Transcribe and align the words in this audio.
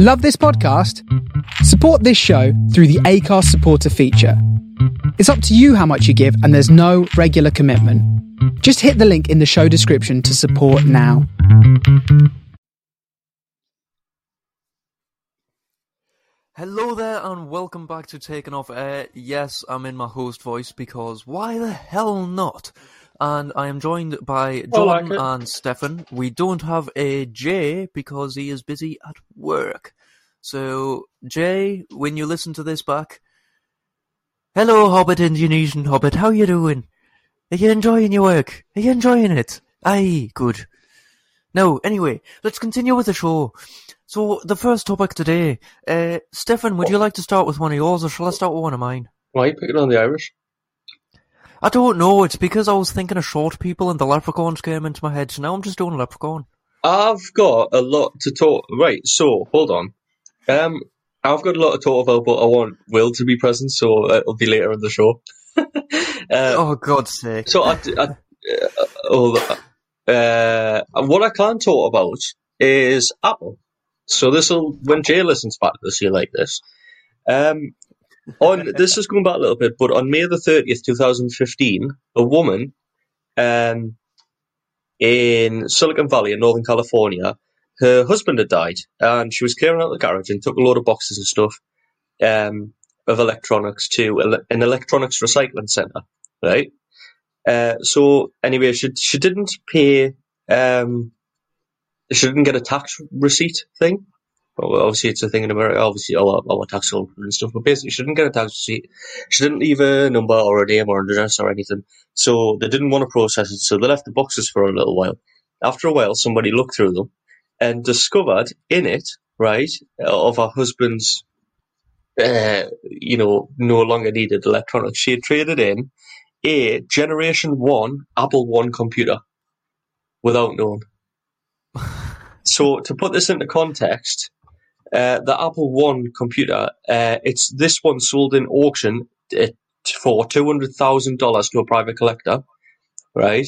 Love 0.00 0.22
this 0.22 0.36
podcast? 0.36 1.02
Support 1.64 2.04
this 2.04 2.16
show 2.16 2.52
through 2.72 2.86
the 2.86 3.00
Anchor 3.04 3.42
supporter 3.42 3.90
feature. 3.90 4.40
It's 5.18 5.28
up 5.28 5.42
to 5.42 5.56
you 5.56 5.74
how 5.74 5.86
much 5.86 6.06
you 6.06 6.14
give, 6.14 6.36
and 6.44 6.54
there's 6.54 6.70
no 6.70 7.08
regular 7.16 7.50
commitment. 7.50 8.00
Just 8.62 8.78
hit 8.78 8.98
the 8.98 9.04
link 9.04 9.28
in 9.28 9.40
the 9.40 9.44
show 9.44 9.66
description 9.66 10.22
to 10.22 10.36
support 10.36 10.84
now. 10.84 11.26
Hello 16.56 16.94
there 16.94 17.20
and 17.24 17.50
welcome 17.50 17.88
back 17.88 18.06
to 18.06 18.20
Taking 18.20 18.54
Off 18.54 18.70
Air. 18.70 19.08
Yes, 19.14 19.64
I'm 19.68 19.84
in 19.84 19.96
my 19.96 20.06
host 20.06 20.42
voice 20.42 20.70
because 20.70 21.26
why 21.26 21.58
the 21.58 21.72
hell 21.72 22.24
not? 22.24 22.70
And 23.20 23.52
I 23.56 23.66
am 23.66 23.80
joined 23.80 24.18
by 24.22 24.62
Jordan 24.72 25.08
like 25.08 25.20
and 25.20 25.48
Stefan. 25.48 26.06
We 26.12 26.30
don't 26.30 26.62
have 26.62 26.88
a 26.94 27.26
Jay 27.26 27.88
because 27.92 28.36
he 28.36 28.48
is 28.50 28.62
busy 28.62 28.98
at 29.06 29.16
work. 29.34 29.92
So, 30.40 31.06
Jay, 31.26 31.84
when 31.90 32.16
you 32.16 32.26
listen 32.26 32.52
to 32.54 32.62
this 32.62 32.82
back, 32.82 33.20
hello 34.54 34.90
Hobbit 34.90 35.18
Indonesian 35.18 35.84
Hobbit, 35.86 36.14
how 36.14 36.30
you 36.30 36.46
doing? 36.46 36.86
Are 37.50 37.56
you 37.56 37.70
enjoying 37.70 38.12
your 38.12 38.22
work? 38.22 38.64
Are 38.76 38.80
you 38.80 38.92
enjoying 38.92 39.32
it? 39.32 39.60
Aye, 39.84 40.30
good. 40.34 40.66
No, 41.54 41.78
anyway, 41.78 42.20
let's 42.44 42.58
continue 42.60 42.94
with 42.94 43.06
the 43.06 43.14
show. 43.14 43.52
So, 44.06 44.40
the 44.44 44.56
first 44.56 44.86
topic 44.86 45.14
today, 45.14 45.58
uh, 45.88 46.20
Stefan, 46.32 46.76
would 46.76 46.88
you 46.88 46.98
like 46.98 47.14
to 47.14 47.22
start 47.22 47.46
with 47.46 47.58
one 47.58 47.72
of 47.72 47.76
yours, 47.76 48.04
or 48.04 48.08
shall 48.08 48.26
I 48.26 48.30
start 48.30 48.52
with 48.52 48.62
one 48.62 48.74
of 48.74 48.80
mine? 48.80 49.08
Why 49.32 49.42
are 49.42 49.46
you 49.48 49.54
picking 49.54 49.76
on 49.76 49.88
the 49.88 49.98
Irish? 49.98 50.32
I 51.62 51.68
don't 51.68 51.98
know, 51.98 52.24
it's 52.24 52.36
because 52.36 52.68
I 52.68 52.74
was 52.74 52.92
thinking 52.92 53.18
of 53.18 53.24
short 53.24 53.58
people 53.58 53.90
and 53.90 53.98
the 53.98 54.06
leprechauns 54.06 54.60
came 54.60 54.86
into 54.86 55.02
my 55.02 55.12
head, 55.12 55.30
so 55.30 55.42
now 55.42 55.54
I'm 55.54 55.62
just 55.62 55.78
doing 55.78 55.96
leprechaun. 55.96 56.46
I've 56.84 57.32
got 57.34 57.70
a 57.72 57.80
lot 57.82 58.20
to 58.20 58.30
talk. 58.30 58.64
Right, 58.70 59.00
so 59.04 59.46
hold 59.52 59.70
on. 59.70 59.94
Um, 60.48 60.80
I've 61.24 61.42
got 61.42 61.56
a 61.56 61.60
lot 61.60 61.72
to 61.72 61.78
talk 61.78 62.06
about, 62.06 62.24
but 62.24 62.40
I 62.40 62.44
want 62.46 62.76
Will 62.88 63.10
to 63.12 63.24
be 63.24 63.36
present, 63.36 63.72
so 63.72 64.10
it'll 64.12 64.36
be 64.36 64.46
later 64.46 64.72
in 64.72 64.80
the 64.80 64.88
show. 64.88 65.20
uh, 65.56 65.64
Oh, 66.30 66.76
God's 66.76 67.18
sake. 67.18 67.48
so 67.48 67.64
I, 67.64 67.72
I 67.98 68.04
uh, 68.04 68.86
hold 69.04 69.38
on. 69.38 70.14
Uh, 70.14 70.82
what 70.94 71.22
I 71.22 71.30
can't 71.30 71.60
talk 71.60 71.88
about 71.92 72.18
is 72.60 73.12
Apple. 73.22 73.58
So 74.06 74.30
this 74.30 74.48
will 74.48 74.72
when 74.84 75.02
Jay 75.02 75.22
listens 75.22 75.58
back 75.58 75.72
to 75.72 75.78
this, 75.82 75.98
he'll 75.98 76.12
like 76.12 76.30
this. 76.32 76.60
Um, 77.28 77.74
on 78.40 78.72
this 78.76 78.98
is 78.98 79.06
going 79.06 79.24
back 79.24 79.36
a 79.36 79.40
little 79.40 79.56
bit, 79.56 79.74
but 79.78 79.92
on 79.92 80.10
May 80.10 80.26
the 80.26 80.38
thirtieth, 80.38 80.82
two 80.84 80.94
thousand 80.94 81.30
fifteen, 81.32 81.90
a 82.16 82.24
woman, 82.24 82.74
um, 83.36 83.96
in 85.00 85.68
Silicon 85.68 86.08
Valley 86.08 86.32
in 86.32 86.40
Northern 86.40 86.64
California, 86.64 87.36
her 87.80 88.06
husband 88.06 88.38
had 88.38 88.48
died, 88.48 88.76
and 89.00 89.32
she 89.32 89.44
was 89.44 89.54
clearing 89.54 89.82
out 89.82 89.90
the 89.90 89.98
garage 89.98 90.30
and 90.30 90.42
took 90.42 90.56
a 90.56 90.60
load 90.60 90.78
of 90.78 90.84
boxes 90.84 91.18
and 91.18 91.26
stuff, 91.26 91.54
um, 92.22 92.74
of 93.06 93.20
electronics 93.20 93.88
to 93.88 94.20
an 94.50 94.62
electronics 94.62 95.20
recycling 95.22 95.68
center, 95.68 96.02
right? 96.42 96.72
Uh, 97.46 97.76
so 97.82 98.32
anyway, 98.42 98.72
she 98.72 98.90
she 98.98 99.18
didn't 99.18 99.50
pay. 99.72 100.14
Um, 100.50 101.12
she 102.12 102.26
didn't 102.26 102.44
get 102.44 102.56
a 102.56 102.60
tax 102.60 102.98
receipt 103.12 103.64
thing. 103.78 104.06
Well, 104.58 104.82
obviously, 104.82 105.10
it's 105.10 105.22
a 105.22 105.28
thing 105.28 105.44
in 105.44 105.50
America. 105.52 105.80
Obviously, 105.80 106.16
our, 106.16 106.42
our 106.50 106.66
tax 106.66 106.90
code 106.90 107.10
and 107.16 107.32
stuff. 107.32 107.52
But 107.54 107.64
basically, 107.64 107.90
she 107.90 108.02
didn't 108.02 108.14
get 108.14 108.26
a 108.26 108.30
tax 108.30 108.52
receipt. 108.52 108.90
She 109.30 109.44
didn't 109.44 109.60
leave 109.60 109.80
a 109.80 110.10
number 110.10 110.34
or 110.34 110.62
a 110.62 110.66
name 110.66 110.88
or 110.88 111.00
an 111.00 111.10
address 111.10 111.38
or 111.38 111.50
anything. 111.50 111.84
So 112.14 112.58
they 112.60 112.68
didn't 112.68 112.90
want 112.90 113.02
to 113.02 113.08
process 113.08 113.52
it. 113.52 113.58
So 113.58 113.78
they 113.78 113.86
left 113.86 114.04
the 114.04 114.10
boxes 114.12 114.50
for 114.50 114.64
a 114.64 114.72
little 114.72 114.96
while. 114.96 115.18
After 115.62 115.88
a 115.88 115.92
while, 115.92 116.14
somebody 116.14 116.50
looked 116.50 116.74
through 116.74 116.92
them 116.92 117.10
and 117.60 117.84
discovered 117.84 118.48
in 118.68 118.86
it, 118.86 119.08
right, 119.38 119.70
of 120.00 120.36
her 120.36 120.48
husband's, 120.48 121.24
uh, 122.20 122.64
you 122.82 123.16
know, 123.16 123.50
no 123.58 123.82
longer 123.82 124.10
needed 124.10 124.44
electronics. 124.44 124.98
She 124.98 125.12
had 125.12 125.22
traded 125.22 125.60
in 125.60 125.90
a 126.44 126.80
Generation 126.80 127.52
One 127.58 128.00
Apple 128.16 128.46
One 128.46 128.72
computer 128.72 129.18
without 130.22 130.56
knowing. 130.56 130.82
So 132.44 132.80
to 132.80 132.94
put 132.94 133.12
this 133.12 133.28
into 133.28 133.46
context, 133.46 134.30
uh, 134.92 135.20
the 135.20 135.34
Apple 135.34 135.72
One 135.72 136.06
computer, 136.16 136.70
uh, 136.88 137.18
it's 137.24 137.52
this 137.56 137.78
one 137.82 138.00
sold 138.00 138.34
in 138.34 138.46
auction 138.46 139.08
uh, 139.38 139.48
for 140.02 140.26
two 140.26 140.46
hundred 140.46 140.72
thousand 140.78 141.18
dollars 141.18 141.48
to 141.50 141.60
a 141.60 141.66
private 141.66 141.96
collector, 141.96 142.44
right? 143.14 143.46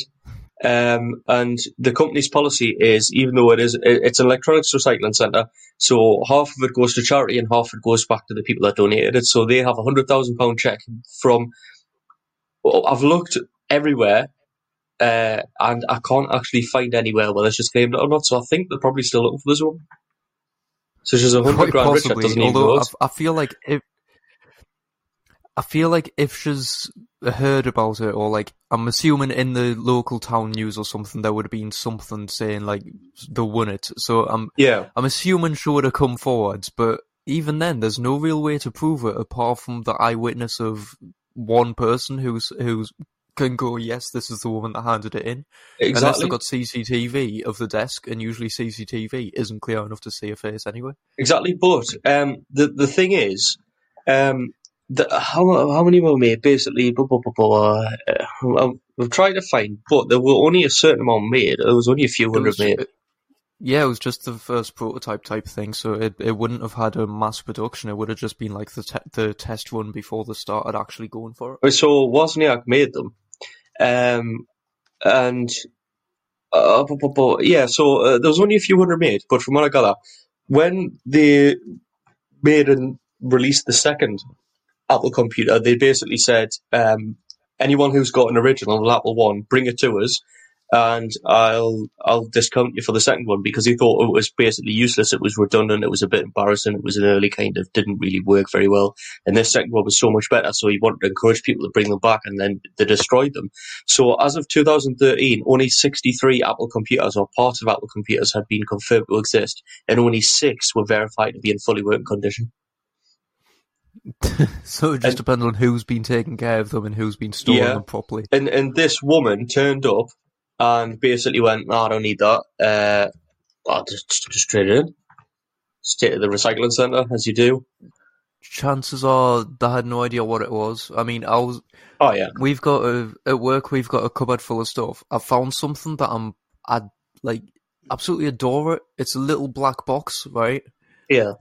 Um, 0.65 1.23
and 1.29 1.59
the 1.79 1.93
company's 1.93 2.29
policy 2.29 2.77
is, 2.81 3.11
even 3.15 3.35
though 3.35 3.53
it 3.53 3.61
is, 3.61 3.79
it's 3.83 4.21
an 4.21 4.27
electronics 4.27 4.75
recycling 4.75 5.15
center, 5.15 5.47
so 5.79 6.23
half 6.29 6.49
of 6.51 6.63
it 6.63 6.75
goes 6.75 6.95
to 6.95 7.03
charity 7.03 7.39
and 7.39 7.49
half 7.53 7.71
it 7.75 7.83
goes 7.83 8.07
back 8.07 8.27
to 8.29 8.35
the 8.35 8.43
people 8.43 8.67
that 8.67 8.77
donated 8.77 9.17
it. 9.17 9.27
So 9.27 9.47
they 9.47 9.59
have 9.59 9.79
a 9.79 9.85
hundred 9.85 10.09
thousand 10.09 10.37
pound 10.37 10.59
check 10.59 10.81
from. 11.21 11.49
well, 12.63 12.87
I've 12.87 13.03
looked 13.03 13.39
everywhere 13.71 14.29
uh, 15.01 15.43
and 15.61 15.85
I 15.89 16.01
can't 16.07 16.33
actually 16.35 16.63
find 16.63 16.95
anywhere 16.95 17.33
where 17.33 17.47
it's 17.47 17.57
just 17.57 17.73
claimed 17.73 17.95
it 17.95 18.01
or 18.01 18.09
not. 18.09 18.27
So 18.27 18.39
I 18.39 18.43
think 18.51 18.69
they're 18.69 18.81
probably 18.81 19.03
still 19.03 19.25
looking 19.25 19.41
for 19.41 19.53
this 19.53 19.63
one. 19.63 19.79
So 21.03 21.17
she's 21.17 21.35
a 21.35 21.43
hundred 21.43 21.71
grand 21.73 21.93
rich 21.93 22.05
that 22.05 22.19
doesn't 22.19 22.41
although. 22.41 22.79
I, 22.79 22.83
I 23.03 23.09
feel 23.09 23.33
like 23.33 23.55
if 23.67 23.83
I 25.57 25.63
feel 25.63 25.91
like 25.91 26.13
if 26.17 26.37
she's 26.37 26.91
heard 27.23 27.67
about 27.67 28.01
it, 28.01 28.13
or 28.13 28.31
like 28.31 28.53
I'm 28.71 28.89
assuming 28.89 29.31
in 29.31 29.53
the 29.53 29.75
local 29.75 30.21
town 30.21 30.53
news 30.53 30.79
or 30.79 30.85
something, 30.85 31.23
there 31.23 31.33
would 31.33 31.47
have 31.47 31.51
been 31.51 31.73
something 31.73 32.29
saying 32.29 32.63
like 32.63 32.83
they 33.29 33.43
won 33.43 33.69
it. 33.69 33.91
So 33.97 34.27
I'm 34.27 34.51
Yeah, 34.57 34.87
I'm 34.97 35.05
assuming 35.05 35.55
she 35.55 35.71
would 35.71 35.85
have 35.85 35.93
come 35.93 36.17
forwards, 36.17 36.71
but 36.71 37.01
even 37.27 37.59
then, 37.59 37.81
there's 37.81 37.99
no 37.99 38.17
real 38.17 38.43
way 38.43 38.59
to 38.59 38.71
prove 38.71 39.05
it 39.05 39.17
apart 39.17 39.59
from 39.59 39.83
the 39.83 39.93
eyewitness 39.93 40.61
of 40.61 40.95
one 41.35 41.75
person 41.75 42.19
who's 42.19 42.53
who's 42.59 42.93
can 43.37 43.57
go, 43.57 43.77
yes, 43.77 44.11
this 44.11 44.31
is 44.31 44.41
the 44.41 44.51
woman 44.51 44.73
that 44.73 44.83
handed 44.83 45.15
it 45.15 45.23
in. 45.23 45.45
Unless 45.81 45.91
exactly. 45.91 46.23
they've 46.23 46.31
got 46.31 46.41
CCTV 46.41 47.43
of 47.43 47.59
the 47.59 47.67
desk, 47.67 48.07
and 48.07 48.21
usually 48.21 48.49
CCTV 48.49 49.31
isn't 49.35 49.61
clear 49.61 49.85
enough 49.85 50.01
to 50.03 50.11
see 50.11 50.31
a 50.31 50.37
face 50.37 50.67
anyway. 50.67 50.93
Exactly, 51.19 51.55
but 51.61 51.87
um, 52.05 52.45
the 52.51 52.69
the 52.69 52.87
thing 52.87 53.13
is, 53.13 53.57
um, 54.07 54.51
the, 54.89 55.07
how 55.11 55.73
how 55.73 55.85
many 55.85 56.01
were 56.01 56.17
made? 56.19 56.43
Basically, 56.43 56.93
blah, 56.93 57.07
blah, 57.07 57.21
blah, 57.23 57.33
blah, 57.35 57.89
uh, 58.09 58.27
I'm, 58.43 58.81
I'm 58.99 59.11
trying 59.11 59.35
to 59.35 59.43
find, 59.43 59.79
but 59.89 60.09
there 60.09 60.21
were 60.21 60.35
only 60.35 60.65
a 60.65 60.71
certain 60.71 61.01
amount 61.01 61.31
made. 61.31 61.57
There 61.59 61.75
was 61.75 61.89
only 61.89 62.05
a 62.05 62.09
few 62.09 62.33
hundred 62.33 62.49
was, 62.49 62.59
made. 62.59 62.81
it- 62.81 62.89
yeah, 63.61 63.83
it 63.83 63.87
was 63.87 63.99
just 63.99 64.25
the 64.25 64.33
first 64.33 64.75
prototype 64.75 65.23
type 65.23 65.47
thing, 65.47 65.75
so 65.75 65.93
it 65.93 66.15
it 66.19 66.37
wouldn't 66.37 66.63
have 66.63 66.73
had 66.73 66.97
a 66.97 67.07
mass 67.07 67.43
production. 67.43 67.91
It 67.91 67.97
would 67.97 68.09
have 68.09 68.19
just 68.19 68.39
been 68.39 68.53
like 68.53 68.71
the 68.71 68.83
te- 68.83 69.11
the 69.13 69.35
test 69.35 69.71
run 69.71 69.93
before 69.93 70.25
they 70.25 70.33
started 70.33 70.77
actually 70.79 71.09
going 71.09 71.35
for 71.35 71.59
it. 71.63 71.73
So 71.73 72.09
Wozniak 72.09 72.63
made 72.67 72.95
them, 72.95 73.15
um, 73.79 74.47
and 75.05 75.51
uh, 76.53 76.85
bu- 76.85 76.97
bu- 76.99 77.13
bu- 77.13 77.45
yeah, 77.45 77.67
so 77.67 77.99
uh, 77.99 78.19
there 78.19 78.31
was 78.31 78.41
only 78.41 78.57
a 78.57 78.61
few 78.61 78.79
hundred 78.79 78.99
made. 78.99 79.23
But 79.29 79.43
from 79.43 79.55
what 79.55 79.65
I 79.65 79.69
gather, 79.69 79.95
when 80.47 80.99
they 81.05 81.57
made 82.43 82.71
and 82.71 82.99
released 83.21 83.67
the 83.67 83.75
second 83.75 84.21
Apple 84.89 85.11
computer, 85.11 85.59
they 85.59 85.77
basically 85.77 86.17
said, 86.17 86.49
um, 86.73 87.17
anyone 87.59 87.91
who's 87.91 88.11
got 88.11 88.31
an 88.31 88.39
original 88.39 88.91
Apple 88.91 89.15
One, 89.15 89.43
bring 89.43 89.67
it 89.67 89.79
to 89.81 90.01
us, 90.01 90.21
and 90.73 91.11
I'll 91.27 91.87
I'll 92.05 92.27
discount 92.27 92.75
you 92.77 92.83
for 92.83 92.93
the 92.93 93.01
second 93.01 93.27
one 93.27 93.43
because 93.43 93.65
he 93.67 93.77
thought 93.77 94.05
it 94.05 94.13
was 94.13 94.31
basically 94.31 94.73
useless. 94.73 95.13
It 95.13 95.21
was 95.21 95.37
redundant. 95.37 95.83
It 95.83 95.91
was 95.91 96.03
a 96.03 96.09
bit 96.09 96.23
embarrassing. 96.23 96.75
It 96.75 96.85
was 96.85 96.97
an 96.97 97.05
early 97.05 97.29
kind 97.29 97.57
of 97.59 97.73
didn't 97.73 97.99
really 98.01 98.21
work 98.21 98.47
very 98.53 98.69
well, 98.69 98.95
and 99.27 99.37
this 99.37 99.51
second 99.53 99.73
one 99.73 99.85
was 99.85 99.99
so 99.99 100.11
much 100.11 100.27
better. 100.31 100.53
So 100.53 100.69
he 100.69 100.79
wanted 100.81 101.01
to 101.03 101.09
encourage 101.09 101.43
people 101.43 101.65
to 101.67 101.71
bring 101.73 101.91
them 101.91 101.99
back, 101.99 102.21
and 102.25 102.39
then 102.39 102.61
they 102.79 102.85
destroyed 102.85 103.35
them. 103.35 103.51
So 103.87 104.15
as 104.15 104.37
of 104.37 104.47
2013, 104.49 105.43
only 105.47 105.69
63 105.69 106.43
Apple 106.43 106.69
computers 106.69 107.17
or 107.17 107.29
parts 107.37 107.63
of 107.63 107.69
Apple 107.69 107.89
computers 107.93 108.33
had 108.33 108.45
been 108.49 108.63
confirmed 108.69 109.07
to 109.11 109.19
exist, 109.19 109.63
and 109.89 109.99
only 109.99 110.21
six 110.21 110.75
were 110.75 110.85
verified 110.87 111.35
to 111.35 111.41
be 111.41 111.51
in 111.51 111.59
fully 111.59 111.83
working 111.83 112.05
condition. 112.05 112.53
so 114.65 114.93
it 114.93 114.99
just 115.03 115.05
And- 115.09 115.17
depends 115.17 115.45
on 115.45 115.55
who's 115.55 115.85
been 115.85 116.03
taking 116.05 116.37
care 116.37 116.61
of 116.61 116.71
them 116.71 116.87
and 116.87 116.95
who's 116.95 117.17
been 117.17 117.33
storing 117.33 117.59
Yeah. 117.63 117.75
them 117.75 117.83
properly. 117.85 118.25
And 118.31 118.49
and 118.49 118.75
this 118.75 119.03
woman 119.03 119.47
turned 119.49 119.85
up 119.85 120.07
and 120.61 121.01
basically 121.01 121.41
went, 121.41 121.67
no, 121.67 121.79
I 121.79 121.89
don't 121.89 122.03
need 122.03 122.19
that. 122.19 122.45
Uh, 122.63 123.09
I'll 123.69 123.85
just, 123.85 124.29
just 124.31 124.49
trade 124.51 124.69
it 124.69 124.79
in. 124.79 124.95
Stay 125.81 126.13
at 126.13 126.21
the 126.21 126.29
recycling 126.29 126.71
centre, 126.71 127.05
as 127.13 127.27
you 127.27 127.35
do. 127.35 127.65
Chances 128.43 129.03
are 129.05 129.45
they 129.45 129.69
had 129.69 129.87
no 129.87 130.03
idea 130.03 130.23
what 130.25 130.43
it 130.43 130.51
was. 130.53 130.91
I 130.97 131.03
mean, 131.03 131.25
I 131.25 131.39
was 131.39 131.61
Oh, 132.01 132.13
yeah. 132.13 132.29
we've 132.39 132.61
got 132.61 132.85
a 132.85 133.13
at 133.27 133.39
work 133.39 133.71
we've 133.71 133.89
got 133.89 134.05
a 134.05 134.11
cupboard 134.11 134.41
full 134.41 134.61
of 134.61 134.69
stuff. 134.69 135.05
I 135.11 135.19
found 135.19 135.55
something 135.55 135.97
that 135.97 136.11
I'm 136.11 136.35
I 136.67 136.83
like 137.23 137.43
absolutely 137.91 138.27
adore 138.27 138.75
it. 138.77 138.83
It's 138.99 139.15
a 139.15 139.19
little 139.19 139.49
black 139.49 139.85
box, 139.87 140.27
right? 140.31 140.63
Yeah. 141.09 141.33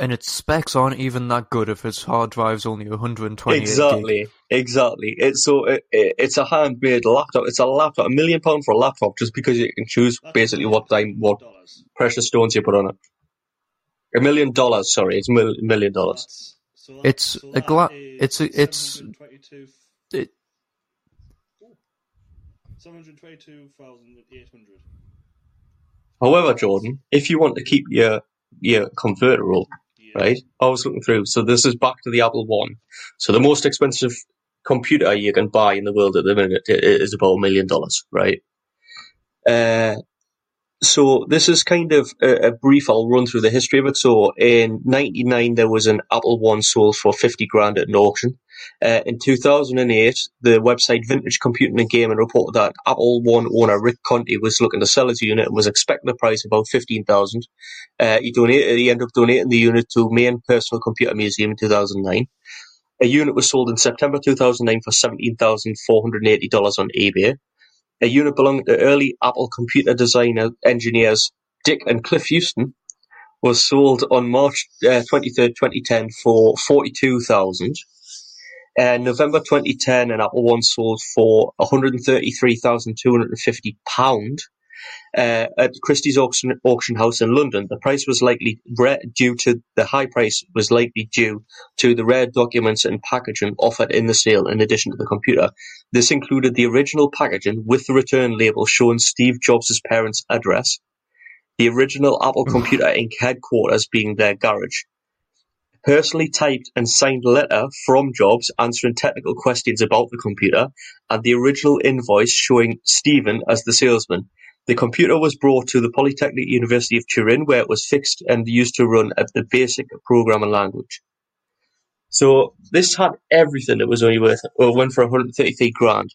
And 0.00 0.12
its 0.12 0.30
specs 0.32 0.76
aren't 0.76 1.00
even 1.00 1.26
that 1.28 1.50
good 1.50 1.68
if 1.68 1.84
its 1.84 2.04
hard 2.04 2.30
drive's 2.30 2.64
only 2.66 2.88
128 2.88 3.52
gig. 3.58 3.62
Exactly, 3.62 4.28
exactly. 4.48 5.12
It's 5.18 5.42
so 5.44 5.64
it, 5.64 5.84
it, 5.90 6.14
it's 6.18 6.36
a 6.36 6.44
handmade 6.44 7.04
laptop. 7.04 7.44
It's 7.48 7.58
a 7.58 7.66
laptop, 7.66 8.06
a 8.06 8.10
million 8.10 8.40
pound 8.40 8.64
for 8.64 8.74
a 8.74 8.78
laptop, 8.78 9.18
just 9.18 9.34
because 9.34 9.58
you 9.58 9.68
can 9.74 9.86
choose 9.88 10.20
That's 10.22 10.32
basically 10.34 10.66
what 10.66 10.88
million 10.88 11.14
time, 11.14 11.20
what 11.20 11.40
precious 11.96 12.28
stones 12.28 12.54
you 12.54 12.62
put 12.62 12.76
on 12.76 12.90
it. 12.90 12.96
A 14.16 14.20
million 14.20 14.52
dollars, 14.52 14.94
sorry, 14.94 15.18
it's 15.18 15.28
a 15.28 15.32
mil- 15.32 15.56
million 15.62 15.92
dollars. 15.92 16.20
That's- 16.20 16.54
so 16.74 17.02
that- 17.02 17.08
It's 17.08 17.24
so 17.32 17.48
a 17.48 17.52
that 17.54 17.66
gla- 17.66 17.88
it's 17.92 18.40
a- 18.40 18.44
it's- 18.60 18.98
722 18.98 19.66
It, 20.12 20.30
722,800. 22.78 24.80
However, 26.20 26.54
Jordan, 26.54 27.00
if 27.10 27.30
you 27.30 27.40
want 27.40 27.56
to 27.56 27.64
keep 27.64 27.84
your 27.90 28.22
your 28.60 28.88
converter 28.90 29.52
up, 29.54 29.66
Yeah. 29.70 29.76
Right? 30.14 30.38
I 30.60 30.66
was 30.66 30.84
looking 30.84 31.02
through. 31.02 31.26
So 31.26 31.42
this 31.42 31.64
is 31.64 31.76
back 31.76 31.96
to 32.04 32.10
the 32.10 32.22
Apple 32.22 32.46
One. 32.46 32.76
So 33.18 33.32
the 33.32 33.40
most 33.40 33.66
expensive 33.66 34.12
computer 34.66 35.14
you 35.14 35.32
can 35.32 35.48
buy 35.48 35.74
in 35.74 35.84
the 35.84 35.92
world 35.92 36.16
at 36.16 36.24
the 36.24 36.34
minute 36.34 36.62
is 36.68 37.14
about 37.14 37.34
a 37.34 37.40
million 37.40 37.66
dollars, 37.66 38.04
right? 38.12 38.42
Uh, 39.48 39.96
so 40.82 41.26
this 41.28 41.48
is 41.48 41.62
kind 41.64 41.92
of 41.92 42.10
a, 42.22 42.48
a 42.48 42.52
brief. 42.52 42.88
I'll 42.88 43.08
run 43.08 43.26
through 43.26 43.40
the 43.40 43.50
history 43.50 43.80
of 43.80 43.86
it. 43.86 43.96
So 43.96 44.32
in 44.36 44.80
'99, 44.84 45.54
there 45.54 45.68
was 45.68 45.86
an 45.86 46.00
Apple 46.12 46.38
One 46.38 46.62
sold 46.62 46.96
for 46.96 47.12
50 47.12 47.46
grand 47.46 47.78
at 47.78 47.88
an 47.88 47.96
auction. 47.96 48.38
Uh, 48.84 49.00
in 49.06 49.18
2008, 49.22 50.16
the 50.40 50.58
website 50.58 51.06
Vintage 51.06 51.40
Computing 51.40 51.80
and 51.80 51.90
Gaming 51.90 52.16
reported 52.16 52.54
that 52.54 52.74
Apple 52.86 53.22
One 53.22 53.46
owner 53.54 53.80
Rick 53.80 53.96
Conti 54.06 54.36
was 54.36 54.60
looking 54.60 54.80
to 54.80 54.86
sell 54.86 55.08
his 55.08 55.22
unit 55.22 55.46
and 55.46 55.56
was 55.56 55.66
expecting 55.66 56.10
a 56.10 56.14
price 56.14 56.44
about 56.44 56.68
15,000. 56.68 57.42
Uh, 57.98 58.20
he 58.20 58.32
donated. 58.32 58.78
He 58.78 58.90
ended 58.90 59.06
up 59.06 59.12
donating 59.14 59.48
the 59.48 59.58
unit 59.58 59.88
to 59.94 60.08
Maine 60.10 60.40
Personal 60.46 60.80
Computer 60.80 61.14
Museum 61.14 61.52
in 61.52 61.56
2009. 61.56 62.26
A 63.00 63.06
unit 63.06 63.34
was 63.34 63.48
sold 63.48 63.70
in 63.70 63.76
September 63.76 64.18
2009 64.22 64.80
for 64.82 64.90
$17,480 64.90 66.78
on 66.78 66.88
eBay. 66.98 67.36
A 68.00 68.06
unit 68.06 68.36
belonging 68.36 68.64
to 68.66 68.78
early 68.78 69.16
Apple 69.22 69.48
computer 69.48 69.94
designer 69.94 70.50
engineers 70.64 71.30
Dick 71.64 71.80
and 71.86 72.02
Cliff 72.02 72.26
Huston 72.30 72.74
was 73.42 73.64
sold 73.64 74.04
on 74.10 74.30
March 74.30 74.68
uh, 74.84 75.02
23rd, 75.12 75.54
2010 75.54 76.08
for 76.22 76.54
42000 76.66 77.74
uh, 78.78 78.98
November 78.98 79.40
2010, 79.40 80.12
an 80.12 80.20
Apple 80.20 80.44
One 80.44 80.62
sold 80.62 81.00
for 81.14 81.52
£133,250 81.60 84.38
uh, 85.16 85.46
at 85.58 85.72
Christie's 85.82 86.18
auction, 86.18 86.52
auction 86.64 86.96
house 86.96 87.20
in 87.20 87.34
London. 87.34 87.66
The 87.68 87.78
price 87.78 88.06
was 88.06 88.22
likely 88.22 88.60
re- 88.78 89.00
due 89.14 89.34
to 89.36 89.62
the 89.76 89.84
high 89.84 90.06
price 90.06 90.44
was 90.54 90.70
likely 90.70 91.08
due 91.12 91.44
to 91.78 91.94
the 91.94 92.04
rare 92.04 92.26
documents 92.26 92.84
and 92.84 93.02
packaging 93.02 93.54
offered 93.58 93.90
in 93.90 94.06
the 94.06 94.14
sale 94.14 94.46
in 94.46 94.60
addition 94.60 94.92
to 94.92 94.98
the 94.98 95.06
computer. 95.06 95.50
This 95.92 96.10
included 96.10 96.54
the 96.54 96.66
original 96.66 97.10
packaging 97.10 97.64
with 97.66 97.86
the 97.86 97.94
return 97.94 98.38
label 98.38 98.66
showing 98.66 98.98
Steve 98.98 99.40
Jobs' 99.40 99.80
parents' 99.86 100.24
address, 100.30 100.78
the 101.58 101.68
original 101.68 102.22
Apple 102.22 102.44
Computer 102.44 102.84
Inc. 102.84 103.12
headquarters 103.18 103.88
being 103.90 104.16
their 104.16 104.36
garage, 104.36 104.84
personally 105.84 106.28
typed 106.28 106.70
and 106.76 106.88
signed 106.88 107.24
letter 107.24 107.66
from 107.86 108.12
Jobs 108.14 108.50
answering 108.58 108.94
technical 108.94 109.34
questions 109.34 109.80
about 109.80 110.08
the 110.10 110.18
computer, 110.18 110.68
and 111.10 111.22
the 111.22 111.34
original 111.34 111.80
invoice 111.82 112.32
showing 112.32 112.78
Stephen 112.84 113.42
as 113.48 113.64
the 113.64 113.72
salesman. 113.72 114.28
The 114.66 114.74
computer 114.74 115.18
was 115.18 115.36
brought 115.36 115.68
to 115.68 115.80
the 115.80 115.90
Polytechnic 115.90 116.44
University 116.46 116.98
of 116.98 117.04
Turin, 117.08 117.46
where 117.46 117.60
it 117.60 117.68
was 117.68 117.86
fixed 117.86 118.22
and 118.28 118.46
used 118.46 118.74
to 118.74 118.86
run 118.86 119.12
at 119.16 119.28
the 119.34 119.44
basic 119.50 119.86
programming 120.04 120.50
language. 120.50 121.00
So 122.10 122.54
this 122.72 122.96
had 122.96 123.12
everything 123.30 123.78
that 123.78 123.88
was 123.88 124.02
only 124.02 124.18
worth 124.18 124.40
or 124.56 124.76
went 124.76 124.92
for 124.92 125.04
133 125.04 125.70
grand. 125.70 126.12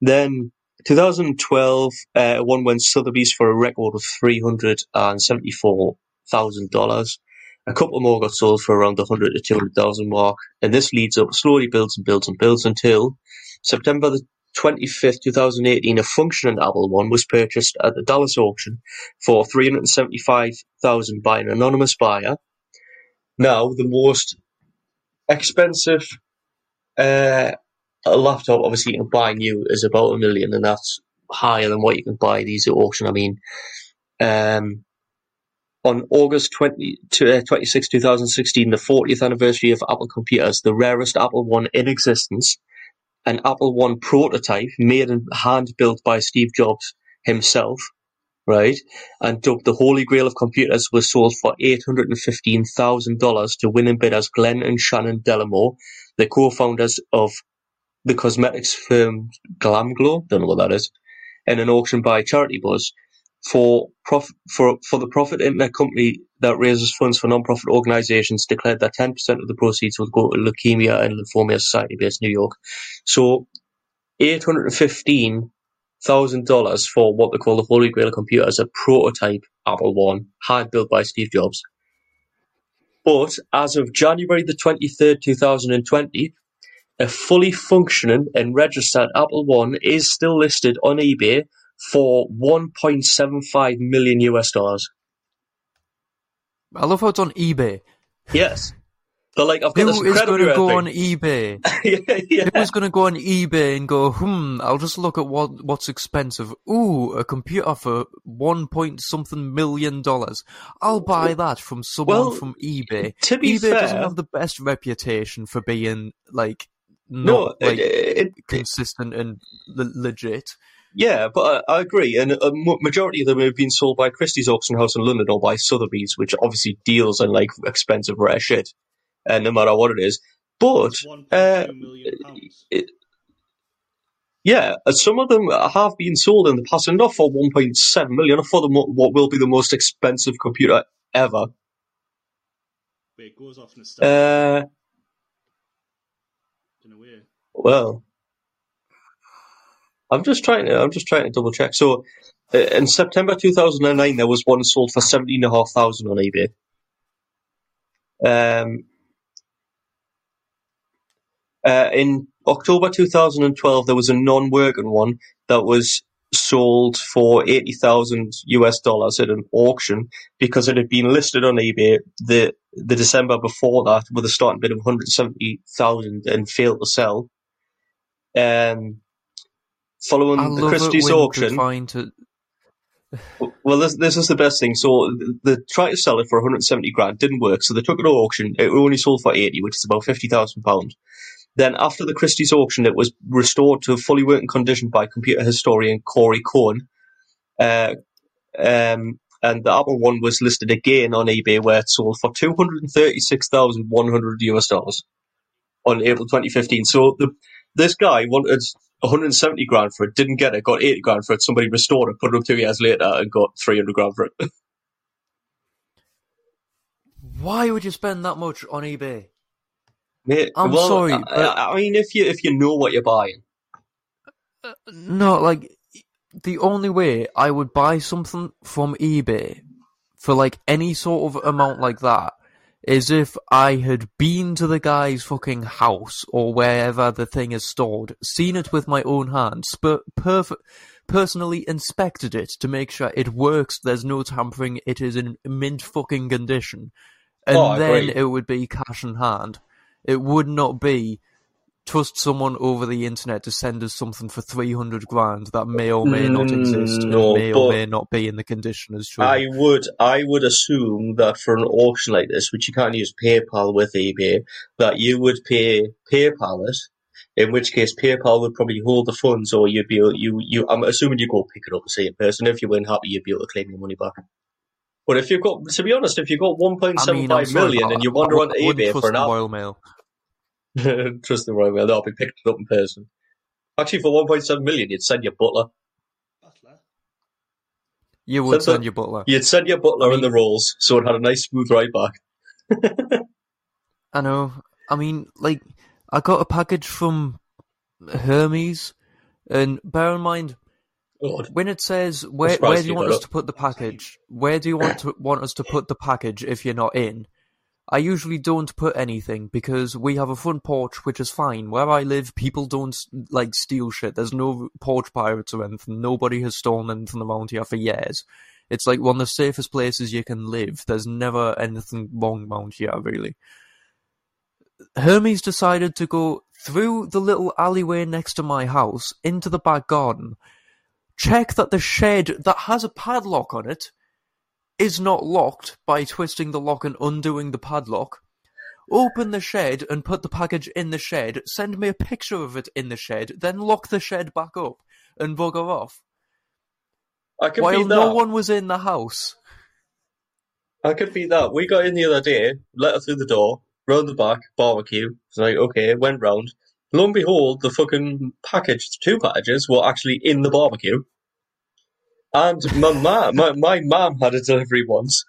Then 0.00 0.50
2012, 0.86 1.92
uh, 2.14 2.38
one 2.40 2.64
went 2.64 2.82
Sotheby's 2.82 3.32
for 3.32 3.50
a 3.50 3.56
record 3.56 3.94
of 3.94 4.02
$374,000. 4.22 7.18
A 7.66 7.72
couple 7.72 8.00
more 8.00 8.20
got 8.20 8.32
sold 8.32 8.62
for 8.62 8.76
around 8.76 8.96
the 8.98 9.04
100 9.04 9.32
to 9.34 9.40
200,000 9.40 10.08
mark, 10.08 10.36
and 10.60 10.72
this 10.72 10.92
leads 10.92 11.16
up, 11.16 11.32
slowly 11.32 11.66
builds 11.66 11.96
and 11.96 12.04
builds 12.04 12.28
and 12.28 12.36
builds 12.38 12.66
until 12.66 13.16
September 13.62 14.10
the 14.10 14.22
25th, 14.58 15.20
2018, 15.22 15.98
a 15.98 16.02
functioning 16.02 16.58
Apple 16.60 16.88
One 16.88 17.10
was 17.10 17.24
purchased 17.24 17.76
at 17.82 17.94
the 17.94 18.02
Dallas 18.02 18.38
auction 18.38 18.80
for 19.24 19.44
375,000 19.44 21.22
by 21.22 21.40
an 21.40 21.50
anonymous 21.50 21.96
buyer. 21.96 22.36
Now, 23.38 23.68
the 23.70 23.88
most 23.88 24.36
expensive 25.28 26.06
uh, 26.96 27.52
laptop, 28.06 28.60
obviously, 28.62 28.92
you 28.92 29.00
can 29.00 29.08
buy 29.08 29.32
new 29.32 29.66
is 29.68 29.84
about 29.84 30.12
a 30.12 30.18
million, 30.18 30.54
and 30.54 30.64
that's 30.64 31.00
higher 31.30 31.68
than 31.68 31.82
what 31.82 31.96
you 31.96 32.04
can 32.04 32.16
buy 32.16 32.44
these 32.44 32.68
at 32.68 32.74
auction. 32.74 33.08
I 33.08 33.12
mean, 33.12 33.38
um, 34.20 34.84
on 35.84 36.04
August 36.10 36.52
20, 36.52 36.98
to, 37.12 37.38
uh, 37.38 37.42
26, 37.46 37.88
2016, 37.88 38.70
the 38.70 38.76
40th 38.78 39.22
anniversary 39.22 39.72
of 39.72 39.82
Apple 39.88 40.08
computers, 40.08 40.62
the 40.62 40.74
rarest 40.74 41.16
Apple 41.16 41.44
One 41.44 41.68
in 41.74 41.88
existence, 41.88 42.58
an 43.26 43.40
Apple 43.44 43.74
One 43.74 44.00
prototype 44.00 44.70
made 44.78 45.10
and 45.10 45.22
hand 45.32 45.74
built 45.78 46.02
by 46.04 46.20
Steve 46.20 46.50
Jobs 46.56 46.94
himself, 47.24 47.80
right, 48.46 48.78
and 49.22 49.42
dubbed 49.42 49.64
the 49.66 49.74
Holy 49.74 50.04
Grail 50.04 50.26
of 50.26 50.36
computers, 50.36 50.88
was 50.92 51.10
sold 51.10 51.34
for 51.40 51.56
$815,000 51.62 53.58
to 53.60 53.70
winning 53.70 53.98
bidders 53.98 54.28
Glenn 54.30 54.62
and 54.62 54.80
Shannon 54.80 55.20
Dellimore, 55.20 55.76
the 56.18 56.26
co-founders 56.26 57.00
of 57.12 57.32
the 58.04 58.14
cosmetics 58.14 58.74
firm 58.74 59.30
Glamglow, 59.58 60.26
don't 60.28 60.42
know 60.42 60.46
what 60.48 60.58
that 60.58 60.72
is, 60.72 60.90
in 61.46 61.60
an 61.60 61.70
auction 61.70 62.02
by 62.02 62.22
Charity 62.22 62.60
Buzz 62.62 62.92
for 63.46 63.88
prof- 64.04 64.32
for 64.50 64.78
for 64.88 64.98
the 64.98 65.06
profit 65.08 65.40
internet 65.42 65.72
company 65.74 66.16
that 66.40 66.56
raises 66.58 66.94
funds 66.96 67.18
for 67.18 67.28
non-profit 67.28 67.68
organizations 67.70 68.46
declared 68.46 68.80
that 68.80 68.94
10% 68.98 69.10
of 69.40 69.46
the 69.48 69.54
proceeds 69.56 69.98
would 69.98 70.12
go 70.12 70.28
to 70.30 70.38
Leukemia 70.38 71.00
and 71.02 71.14
Lymphoma 71.14 71.54
Society 71.60 71.96
based 71.98 72.20
New 72.22 72.30
York. 72.30 72.52
So 73.06 73.46
$815,000 74.20 76.88
for 76.88 77.16
what 77.16 77.32
they 77.32 77.38
call 77.38 77.56
the 77.56 77.64
Holy 77.68 77.90
Grail 77.90 78.12
computer 78.12 78.46
as 78.48 78.60
a 78.60 78.66
prototype 78.84 79.42
Apple 79.66 79.94
One, 79.94 80.26
hand 80.48 80.70
built 80.72 80.90
by 80.90 81.04
Steve 81.04 81.30
Jobs. 81.32 81.62
But 83.04 83.34
as 83.52 83.76
of 83.76 83.92
January 83.94 84.44
the 84.44 84.56
23rd, 84.64 85.22
2020, 85.22 86.34
a 87.00 87.08
fully 87.08 87.50
functioning 87.52 88.26
and 88.34 88.54
registered 88.54 89.08
Apple 89.16 89.44
One 89.46 89.76
is 89.82 90.12
still 90.12 90.38
listed 90.38 90.76
on 90.82 90.98
eBay 90.98 91.44
for 91.90 92.28
1.75 92.28 93.76
million 93.78 94.20
US 94.20 94.50
dollars. 94.52 94.88
I 96.74 96.86
love 96.86 97.00
how 97.00 97.08
it's 97.08 97.18
on 97.18 97.30
eBay. 97.32 97.80
Yes. 98.32 98.72
They're 99.36 99.44
like, 99.44 99.64
I've 99.64 99.74
got 99.74 99.86
this 99.86 99.98
Who 99.98 100.04
is 100.04 100.20
going 100.22 100.38
to 100.46 100.54
go 100.54 100.68
thing. 100.68 100.76
on 100.76 100.86
eBay? 100.86 101.58
yeah, 101.84 102.20
yeah. 102.30 102.48
Who 102.54 102.60
is 102.60 102.70
going 102.70 102.84
to 102.84 102.90
go 102.90 103.06
on 103.06 103.16
eBay 103.16 103.76
and 103.76 103.88
go, 103.88 104.12
hmm, 104.12 104.60
I'll 104.60 104.78
just 104.78 104.96
look 104.96 105.18
at 105.18 105.26
what 105.26 105.64
what's 105.64 105.88
expensive. 105.88 106.54
Ooh, 106.70 107.12
a 107.14 107.24
computer 107.24 107.74
for 107.74 108.06
one 108.22 108.68
point 108.68 109.00
something 109.00 109.52
million 109.52 110.02
dollars. 110.02 110.44
I'll 110.80 111.00
buy 111.00 111.34
that 111.34 111.58
from 111.58 111.82
someone 111.82 112.16
Well, 112.16 112.30
from 112.30 112.54
eBay. 112.62 113.14
to 113.22 113.38
be 113.38 113.54
eBay 113.58 113.70
doesn't 113.72 113.96
have 114.02 114.14
the 114.16 114.22
best 114.22 114.60
reputation 114.60 115.46
for 115.46 115.60
being 115.60 116.12
like 116.30 116.68
No, 117.08 117.46
not 117.46 117.56
like 117.60 117.78
it, 117.78 118.16
it, 118.18 118.32
consistent 118.46 119.14
and 119.14 119.40
le- 119.66 119.90
legit. 119.96 120.50
Yeah, 120.94 121.28
but 121.34 121.64
I, 121.68 121.74
I 121.76 121.80
agree. 121.80 122.16
And 122.16 122.32
a 122.32 122.50
majority 122.80 123.22
of 123.22 123.26
them 123.26 123.40
have 123.40 123.56
been 123.56 123.70
sold 123.70 123.96
by 123.96 124.10
Christie's 124.10 124.48
Auction 124.48 124.78
House 124.78 124.96
in 124.96 125.04
London 125.04 125.26
or 125.28 125.40
by 125.40 125.56
Sotheby's, 125.56 126.14
which 126.16 126.34
obviously 126.40 126.78
deals 126.84 127.20
in 127.20 127.30
like 127.30 127.50
expensive 127.66 128.16
rare 128.18 128.40
shit, 128.40 128.70
and 129.26 129.44
no 129.44 129.52
matter 129.52 129.76
what 129.76 129.90
it 129.90 129.98
is. 130.02 130.20
But 130.60 130.94
uh, 131.32 131.66
it, 132.70 132.90
yeah, 134.44 134.74
uh, 134.86 134.92
some 134.92 135.18
of 135.18 135.28
them 135.28 135.48
have 135.50 135.96
been 135.98 136.16
sold 136.16 136.48
in 136.48 136.56
the 136.56 136.62
past, 136.70 136.88
and 136.88 136.98
not 136.98 137.14
for 137.14 137.30
1.7 137.30 138.08
million, 138.10 138.42
for 138.44 138.60
the 138.62 138.68
mo- 138.68 138.86
what 138.86 139.14
will 139.14 139.28
be 139.28 139.38
the 139.38 139.46
most 139.48 139.72
expensive 139.72 140.34
computer 140.40 140.84
ever. 141.14 141.46
But 143.16 143.26
it 143.26 143.36
goes 143.36 143.58
off 143.58 143.74
in 143.76 143.82
a 143.82 143.84
Uh, 144.04 144.62
in 146.84 146.92
a 146.92 146.98
way. 146.98 147.22
well, 147.54 148.04
I'm 150.14 150.24
just 150.24 150.44
trying 150.44 150.66
to. 150.66 150.80
I'm 150.80 150.90
just 150.90 151.06
trying 151.06 151.24
to 151.24 151.30
double 151.30 151.52
check. 151.52 151.74
So, 151.74 152.04
uh, 152.54 152.58
in 152.58 152.86
September 152.86 153.34
2009, 153.34 154.16
there 154.16 154.26
was 154.26 154.42
one 154.44 154.62
sold 154.64 154.92
for 154.92 155.00
seventeen 155.00 155.44
and 155.44 155.52
a 155.52 155.56
half 155.56 155.70
thousand 155.70 156.08
on 156.08 156.18
eBay. 156.18 156.48
Um, 158.24 158.84
uh, 161.64 161.90
in 161.92 162.28
October 162.46 162.90
2012, 162.90 163.86
there 163.86 163.96
was 163.96 164.08
a 164.08 164.14
non-working 164.14 164.88
one 164.90 165.18
that 165.48 165.64
was 165.64 166.02
sold 166.32 166.96
for 166.96 167.48
eighty 167.48 167.72
thousand 167.72 168.32
US 168.46 168.80
dollars 168.80 169.18
at 169.20 169.30
an 169.30 169.44
auction 169.52 170.08
because 170.38 170.68
it 170.68 170.76
had 170.76 170.88
been 170.88 171.08
listed 171.08 171.44
on 171.44 171.56
eBay 171.56 171.98
the 172.18 172.52
the 172.72 172.96
December 172.96 173.38
before 173.38 173.84
that 173.84 174.04
with 174.12 174.24
a 174.24 174.28
starting 174.28 174.60
bid 174.60 174.72
of 174.72 174.78
one 174.78 174.94
hundred 174.94 175.08
seventy 175.08 175.60
thousand 175.76 176.22
and 176.26 176.48
failed 176.48 176.80
to 176.80 176.86
sell. 176.86 177.28
Um, 178.36 179.00
following 180.08 180.40
I 180.40 180.60
the 180.60 180.68
Christie's 180.68 181.10
auction, 181.10 181.86
to. 181.88 182.12
well, 183.64 183.78
this 183.78 183.96
this 183.96 184.16
is 184.16 184.28
the 184.28 184.36
best 184.36 184.60
thing. 184.60 184.74
So 184.74 185.10
they 185.44 185.56
tried 185.70 185.90
to 185.90 185.96
sell 185.96 186.18
it 186.20 186.26
for 186.28 186.40
170 186.40 186.90
grand, 186.92 187.18
didn't 187.18 187.40
work. 187.40 187.62
So 187.62 187.74
they 187.74 187.82
took 187.82 188.00
it 188.00 188.02
to 188.02 188.08
auction. 188.08 188.54
It 188.58 188.68
only 188.68 188.96
sold 188.96 189.20
for 189.22 189.34
80, 189.34 189.60
which 189.62 189.76
is 189.76 189.84
about 189.84 190.04
50,000 190.04 190.62
pounds. 190.62 190.96
Then 191.56 191.76
after 191.78 192.04
the 192.04 192.14
Christie's 192.14 192.52
auction, 192.52 192.84
it 192.86 192.96
was 192.96 193.12
restored 193.28 193.82
to 193.82 193.96
fully 193.96 194.24
working 194.24 194.48
condition 194.48 194.88
by 194.88 195.06
computer 195.06 195.44
historian 195.44 196.00
Corey 196.00 196.42
Cohen. 196.44 196.88
Uh, 197.58 197.94
um, 198.58 199.20
and 199.42 199.62
the 199.62 199.70
Apple 199.70 199.98
one 199.98 200.20
was 200.20 200.40
listed 200.40 200.70
again 200.70 201.14
on 201.14 201.26
eBay 201.26 201.62
where 201.62 201.80
it 201.80 201.88
sold 201.88 202.16
for 202.20 202.32
236,100 202.34 204.40
US 204.40 204.66
dollars 204.66 205.04
on 205.84 206.02
April 206.02 206.26
2015. 206.26 206.86
So 206.86 207.14
the, 207.18 207.30
this 207.74 207.94
guy 207.94 208.26
wanted 208.26 208.60
170 209.00 209.64
grand 209.66 209.94
for 209.94 210.04
it, 210.04 210.14
didn't 210.14 210.36
get 210.36 210.54
it, 210.54 210.64
got 210.64 210.82
80 210.82 211.00
grand 211.00 211.24
for 211.26 211.34
it. 211.34 211.42
Somebody 211.42 211.68
restored 211.68 212.10
it, 212.10 212.18
put 212.20 212.34
it 212.34 212.38
up 212.38 212.44
two 212.44 212.56
years 212.56 212.80
later, 212.80 213.04
and 213.04 213.30
got 213.30 213.50
300 213.62 213.92
grand 213.94 214.14
for 214.14 214.26
it. 214.26 214.32
Why 217.40 217.70
would 217.70 217.84
you 217.84 217.90
spend 217.90 218.24
that 218.24 218.36
much 218.36 218.64
on 218.70 218.82
eBay? 218.82 219.26
Mate, 220.26 220.52
I'm 220.56 220.72
well, 220.72 220.88
sorry, 220.88 221.12
I, 221.12 221.18
but- 221.18 221.58
I 221.58 221.76
mean, 221.76 221.94
if 221.94 222.14
you 222.14 222.24
if 222.24 222.42
you 222.44 222.56
know 222.56 222.74
what 222.74 222.92
you're 222.92 223.02
buying, 223.02 223.42
uh, 224.62 224.72
No, 224.90 225.38
like 225.40 225.70
the 226.42 226.58
only 226.58 226.88
way 226.88 227.26
I 227.36 227.50
would 227.50 227.74
buy 227.74 227.98
something 227.98 228.50
from 228.62 228.94
eBay 228.96 229.60
for 230.16 230.32
like 230.34 230.58
any 230.66 230.94
sort 230.94 231.34
of 231.36 231.44
amount 231.44 231.80
like 231.80 232.00
that 232.00 232.32
is 232.86 233.10
if 233.10 233.36
I 233.50 233.76
had 233.76 234.08
been 234.18 234.54
to 234.56 234.66
the 234.66 234.78
guy's 234.80 235.22
fucking 235.22 235.62
house 235.62 236.24
or 236.28 236.52
wherever 236.52 237.10
the 237.10 237.26
thing 237.26 237.52
is 237.52 237.64
stored, 237.68 238.14
seen 238.22 238.56
it 238.56 238.72
with 238.72 238.86
my 238.86 239.02
own 239.04 239.28
hands, 239.28 239.74
but 239.80 240.02
perf- 240.18 240.56
personally 241.06 241.64
inspected 241.66 242.34
it 242.34 242.50
to 242.60 242.68
make 242.68 242.90
sure 242.90 243.12
it 243.16 243.30
works, 243.30 243.78
there's 243.82 244.04
no 244.04 244.22
tampering, 244.22 244.80
it 244.86 245.00
is 245.00 245.16
in 245.16 245.36
mint 245.44 245.82
fucking 245.82 246.28
condition. 246.28 246.92
And 247.46 247.56
Oh, 247.56 247.78
then 247.78 248.10
it 248.10 248.24
would 248.24 248.46
be 248.46 248.66
cash 248.66 249.02
in 249.02 249.16
hand. 249.16 249.58
It 250.04 250.20
would 250.20 250.48
not 250.48 250.80
be 250.80 251.20
trust 251.86 252.16
someone 252.18 252.56
over 252.60 252.86
the 252.86 253.04
internet 253.06 253.42
to 253.42 253.50
send 253.50 253.82
us 253.82 253.94
something 253.94 254.28
for 254.28 254.40
300 254.40 255.06
grand 255.06 255.48
that 255.52 255.66
may 255.66 255.92
or 255.92 256.06
may 256.06 256.28
not 256.28 256.46
Mm, 256.46 256.60
exist 256.60 257.02
and 257.02 257.10
no, 257.12 257.34
may 257.34 257.52
or 257.52 257.70
may 257.70 257.86
not 257.86 258.08
be 258.10 258.26
in 258.26 258.36
the 258.36 258.44
condition 258.44 258.94
as 258.94 259.08
true. 259.08 259.24
I 259.24 259.46
would 259.50 259.84
I 260.00 260.22
would 260.24 260.44
assume 260.44 261.14
that 261.16 261.36
for 261.38 261.54
an 261.56 261.64
auction 261.64 262.12
like 262.14 262.28
this, 262.28 262.50
which 262.52 262.68
you 262.68 262.74
can't 262.74 262.94
use 262.94 263.12
PayPal 263.22 263.74
with 263.74 263.92
eBay, 263.94 264.40
that 264.78 264.98
you 264.98 265.20
would 265.20 265.38
pay 265.44 265.88
PayPal 266.12 266.68
it. 266.68 266.76
In 267.36 267.50
which 267.52 267.72
case, 267.72 267.94
PayPal 267.94 268.40
would 268.40 268.54
probably 268.54 268.80
hold 268.84 269.06
the 269.06 269.12
funds, 269.12 269.52
or 269.52 269.66
you'd 269.66 269.88
be 269.88 269.96
able, 269.96 270.14
you 270.14 270.38
you. 270.40 270.66
I'm 270.68 270.84
assuming 270.84 271.18
you 271.18 271.28
go 271.28 271.42
pick 271.52 271.64
it 271.66 271.74
up 271.74 271.82
and 271.82 271.90
see 271.90 272.06
it 272.06 272.16
person. 272.16 272.46
If 272.46 272.62
you 272.62 272.68
weren't 272.68 272.88
happy, 272.88 273.08
you'd 273.08 273.24
be 273.24 273.32
able 273.32 273.40
to 273.40 273.46
claim 273.52 273.70
your 273.70 273.78
money 273.80 273.96
back. 273.96 274.12
But 275.06 275.16
if 275.18 275.30
you've 275.30 275.42
got, 275.42 275.64
to 275.68 275.82
be 275.82 275.92
honest, 275.92 276.18
if 276.18 276.30
you've 276.30 276.40
got 276.40 276.56
I 276.56 277.12
mean, 277.12 277.28
1.75 277.28 277.36
I'm 277.38 277.46
sorry, 277.46 277.64
million 277.66 277.92
and 277.92 278.02
you 278.04 278.10
I- 278.10 278.14
wander 278.14 278.38
I 278.38 278.42
on 278.42 278.52
I 278.52 278.66
wouldn't 278.66 278.78
eBay 278.78 278.92
for 279.00 279.08
an 279.08 279.50
Mail. 279.50 279.78
trust 281.22 281.46
the 281.46 281.54
right 281.54 281.72
way, 281.72 281.80
that'll 281.82 282.02
be 282.02 282.12
picked 282.12 282.40
up 282.46 282.56
in 282.58 282.66
person. 282.66 283.08
Actually, 283.78 284.00
for 284.00 284.26
1.7 284.26 284.62
million, 284.62 284.90
you'd 284.90 285.02
send 285.02 285.24
your 285.24 285.32
butler. 285.38 285.64
Butler. 286.42 286.78
You 288.26 288.44
would 288.44 288.62
Send 288.62 288.80
the- 288.80 288.84
your 288.84 288.92
butler. 288.92 289.24
You'd 289.26 289.44
send 289.44 289.66
your 289.68 289.78
butler 289.78 290.10
I 290.12 290.14
in 290.14 290.20
the 290.20 290.30
rolls, 290.30 290.74
so 290.78 290.98
it 290.98 291.06
had 291.06 291.14
a 291.14 291.18
nice 291.20 291.44
smooth 291.44 291.70
ride 291.70 291.88
back. 291.92 292.12
I 294.12 294.20
know. 294.20 294.52
I 294.88 294.96
mean, 294.96 295.26
like, 295.36 295.60
I 296.12 296.20
got 296.20 296.40
a 296.40 296.44
package 296.44 296.86
from 296.86 297.38
Hermes, 298.08 298.94
and 299.50 299.80
bear 299.84 300.14
in 300.14 300.20
mind, 300.20 300.56
God. 301.22 301.48
when 301.52 301.68
it 301.68 301.80
says 301.80 302.22
where 302.26 302.56
where 302.58 302.76
do 302.76 302.82
you 302.82 302.88
you 302.92 302.94
want 302.94 303.10
us 303.10 303.18
it. 303.18 303.22
to 303.22 303.28
put 303.28 303.46
the 303.46 303.52
package? 303.52 304.18
Where 304.28 304.58
do 304.58 304.68
you 304.68 304.76
want 304.76 304.98
to 305.00 305.14
want 305.18 305.42
us 305.42 305.54
to 305.54 305.64
put 305.64 305.88
the 305.88 305.94
package 305.94 306.44
if 306.44 306.64
you're 306.64 306.74
not 306.74 306.94
in? 306.94 307.26
I 307.88 307.98
usually 307.98 308.38
don't 308.38 308.74
put 308.76 308.96
anything 308.96 309.48
because 309.48 309.96
we 309.96 310.16
have 310.16 310.30
a 310.30 310.36
front 310.36 310.64
porch, 310.64 311.04
which 311.04 311.20
is 311.20 311.30
fine. 311.30 311.70
Where 311.70 311.88
I 311.88 312.02
live, 312.02 312.34
people 312.34 312.66
don't 312.66 312.96
like 313.30 313.54
steal 313.54 313.90
shit. 313.90 314.14
There's 314.14 314.32
no 314.32 314.70
porch 314.80 315.12
pirates 315.12 315.52
or 315.52 315.64
anything. 315.64 316.00
Nobody 316.00 316.40
has 316.42 316.56
stolen 316.56 316.90
anything 316.90 317.20
around 317.20 317.50
here 317.50 317.64
for 317.64 317.76
years. 317.76 318.24
It's 318.70 318.86
like 318.86 319.00
one 319.00 319.16
of 319.16 319.20
the 319.20 319.26
safest 319.26 319.70
places 319.70 320.14
you 320.14 320.24
can 320.24 320.46
live. 320.46 320.84
There's 320.86 321.06
never 321.06 321.58
anything 321.58 322.08
wrong 322.14 322.48
around 322.50 322.74
here, 322.74 322.98
really. 322.98 323.36
Hermes 324.96 325.42
decided 325.42 325.94
to 325.96 326.06
go 326.06 326.44
through 326.64 327.08
the 327.08 327.20
little 327.20 327.52
alleyway 327.58 328.06
next 328.06 328.34
to 328.34 328.42
my 328.42 328.64
house 328.64 329.12
into 329.22 329.50
the 329.50 329.58
back 329.58 329.86
garden, 329.86 330.36
check 331.18 331.54
that 331.54 331.70
the 331.70 331.78
shed 331.78 332.26
that 332.44 332.56
has 332.60 332.82
a 332.82 332.88
padlock 332.88 333.52
on 333.52 333.68
it 333.68 333.92
is 334.78 335.00
not 335.00 335.24
locked 335.24 335.76
by 335.86 336.04
twisting 336.04 336.50
the 336.50 336.60
lock 336.60 336.84
and 336.84 336.96
undoing 337.00 337.50
the 337.50 337.58
padlock. 337.58 338.20
Open 338.90 339.30
the 339.30 339.40
shed 339.40 339.84
and 339.88 340.04
put 340.04 340.22
the 340.22 340.28
package 340.28 340.68
in 340.68 340.90
the 340.90 340.98
shed, 340.98 341.42
send 341.46 341.78
me 341.78 341.88
a 341.88 341.94
picture 341.94 342.36
of 342.36 342.56
it 342.56 342.68
in 342.74 342.88
the 342.88 342.96
shed, 342.96 343.32
then 343.38 343.58
lock 343.58 343.88
the 343.88 344.00
shed 344.00 344.34
back 344.34 344.56
up 344.56 344.76
and 345.18 345.36
bugger 345.36 345.66
off. 345.66 346.00
I 347.40 347.50
could 347.50 347.62
While 347.64 347.86
no 347.86 348.14
one 348.14 348.32
was 348.32 348.50
in 348.50 348.68
the 348.68 348.78
house. 348.78 349.36
I 350.84 350.92
could 350.94 351.14
be 351.14 351.26
that. 351.26 351.52
We 351.52 351.66
got 351.66 351.86
in 351.86 351.94
the 351.94 352.04
other 352.04 352.20
day, 352.20 352.54
let 352.76 352.94
her 352.94 353.00
through 353.00 353.16
the 353.16 353.26
door, 353.26 353.62
round 353.88 354.08
the 354.08 354.14
back, 354.14 354.40
barbecue. 354.56 355.10
It's 355.28 355.38
like, 355.38 355.56
okay, 355.56 355.94
went 355.94 356.20
round. 356.20 356.52
Lo 356.92 357.04
and 357.04 357.14
behold, 357.14 357.62
the 357.62 357.70
fucking 357.70 358.34
package, 358.44 358.98
two 359.02 359.18
packages, 359.18 359.66
were 359.68 359.84
actually 359.84 360.20
in 360.22 360.42
the 360.42 360.50
barbecue. 360.50 361.02
And 362.34 362.60
my 362.80 362.92
ma, 362.92 363.30
my, 363.32 363.52
my 363.52 363.80
mum 363.80 364.18
had 364.18 364.34
a 364.34 364.40
delivery 364.40 364.84
once 364.86 365.24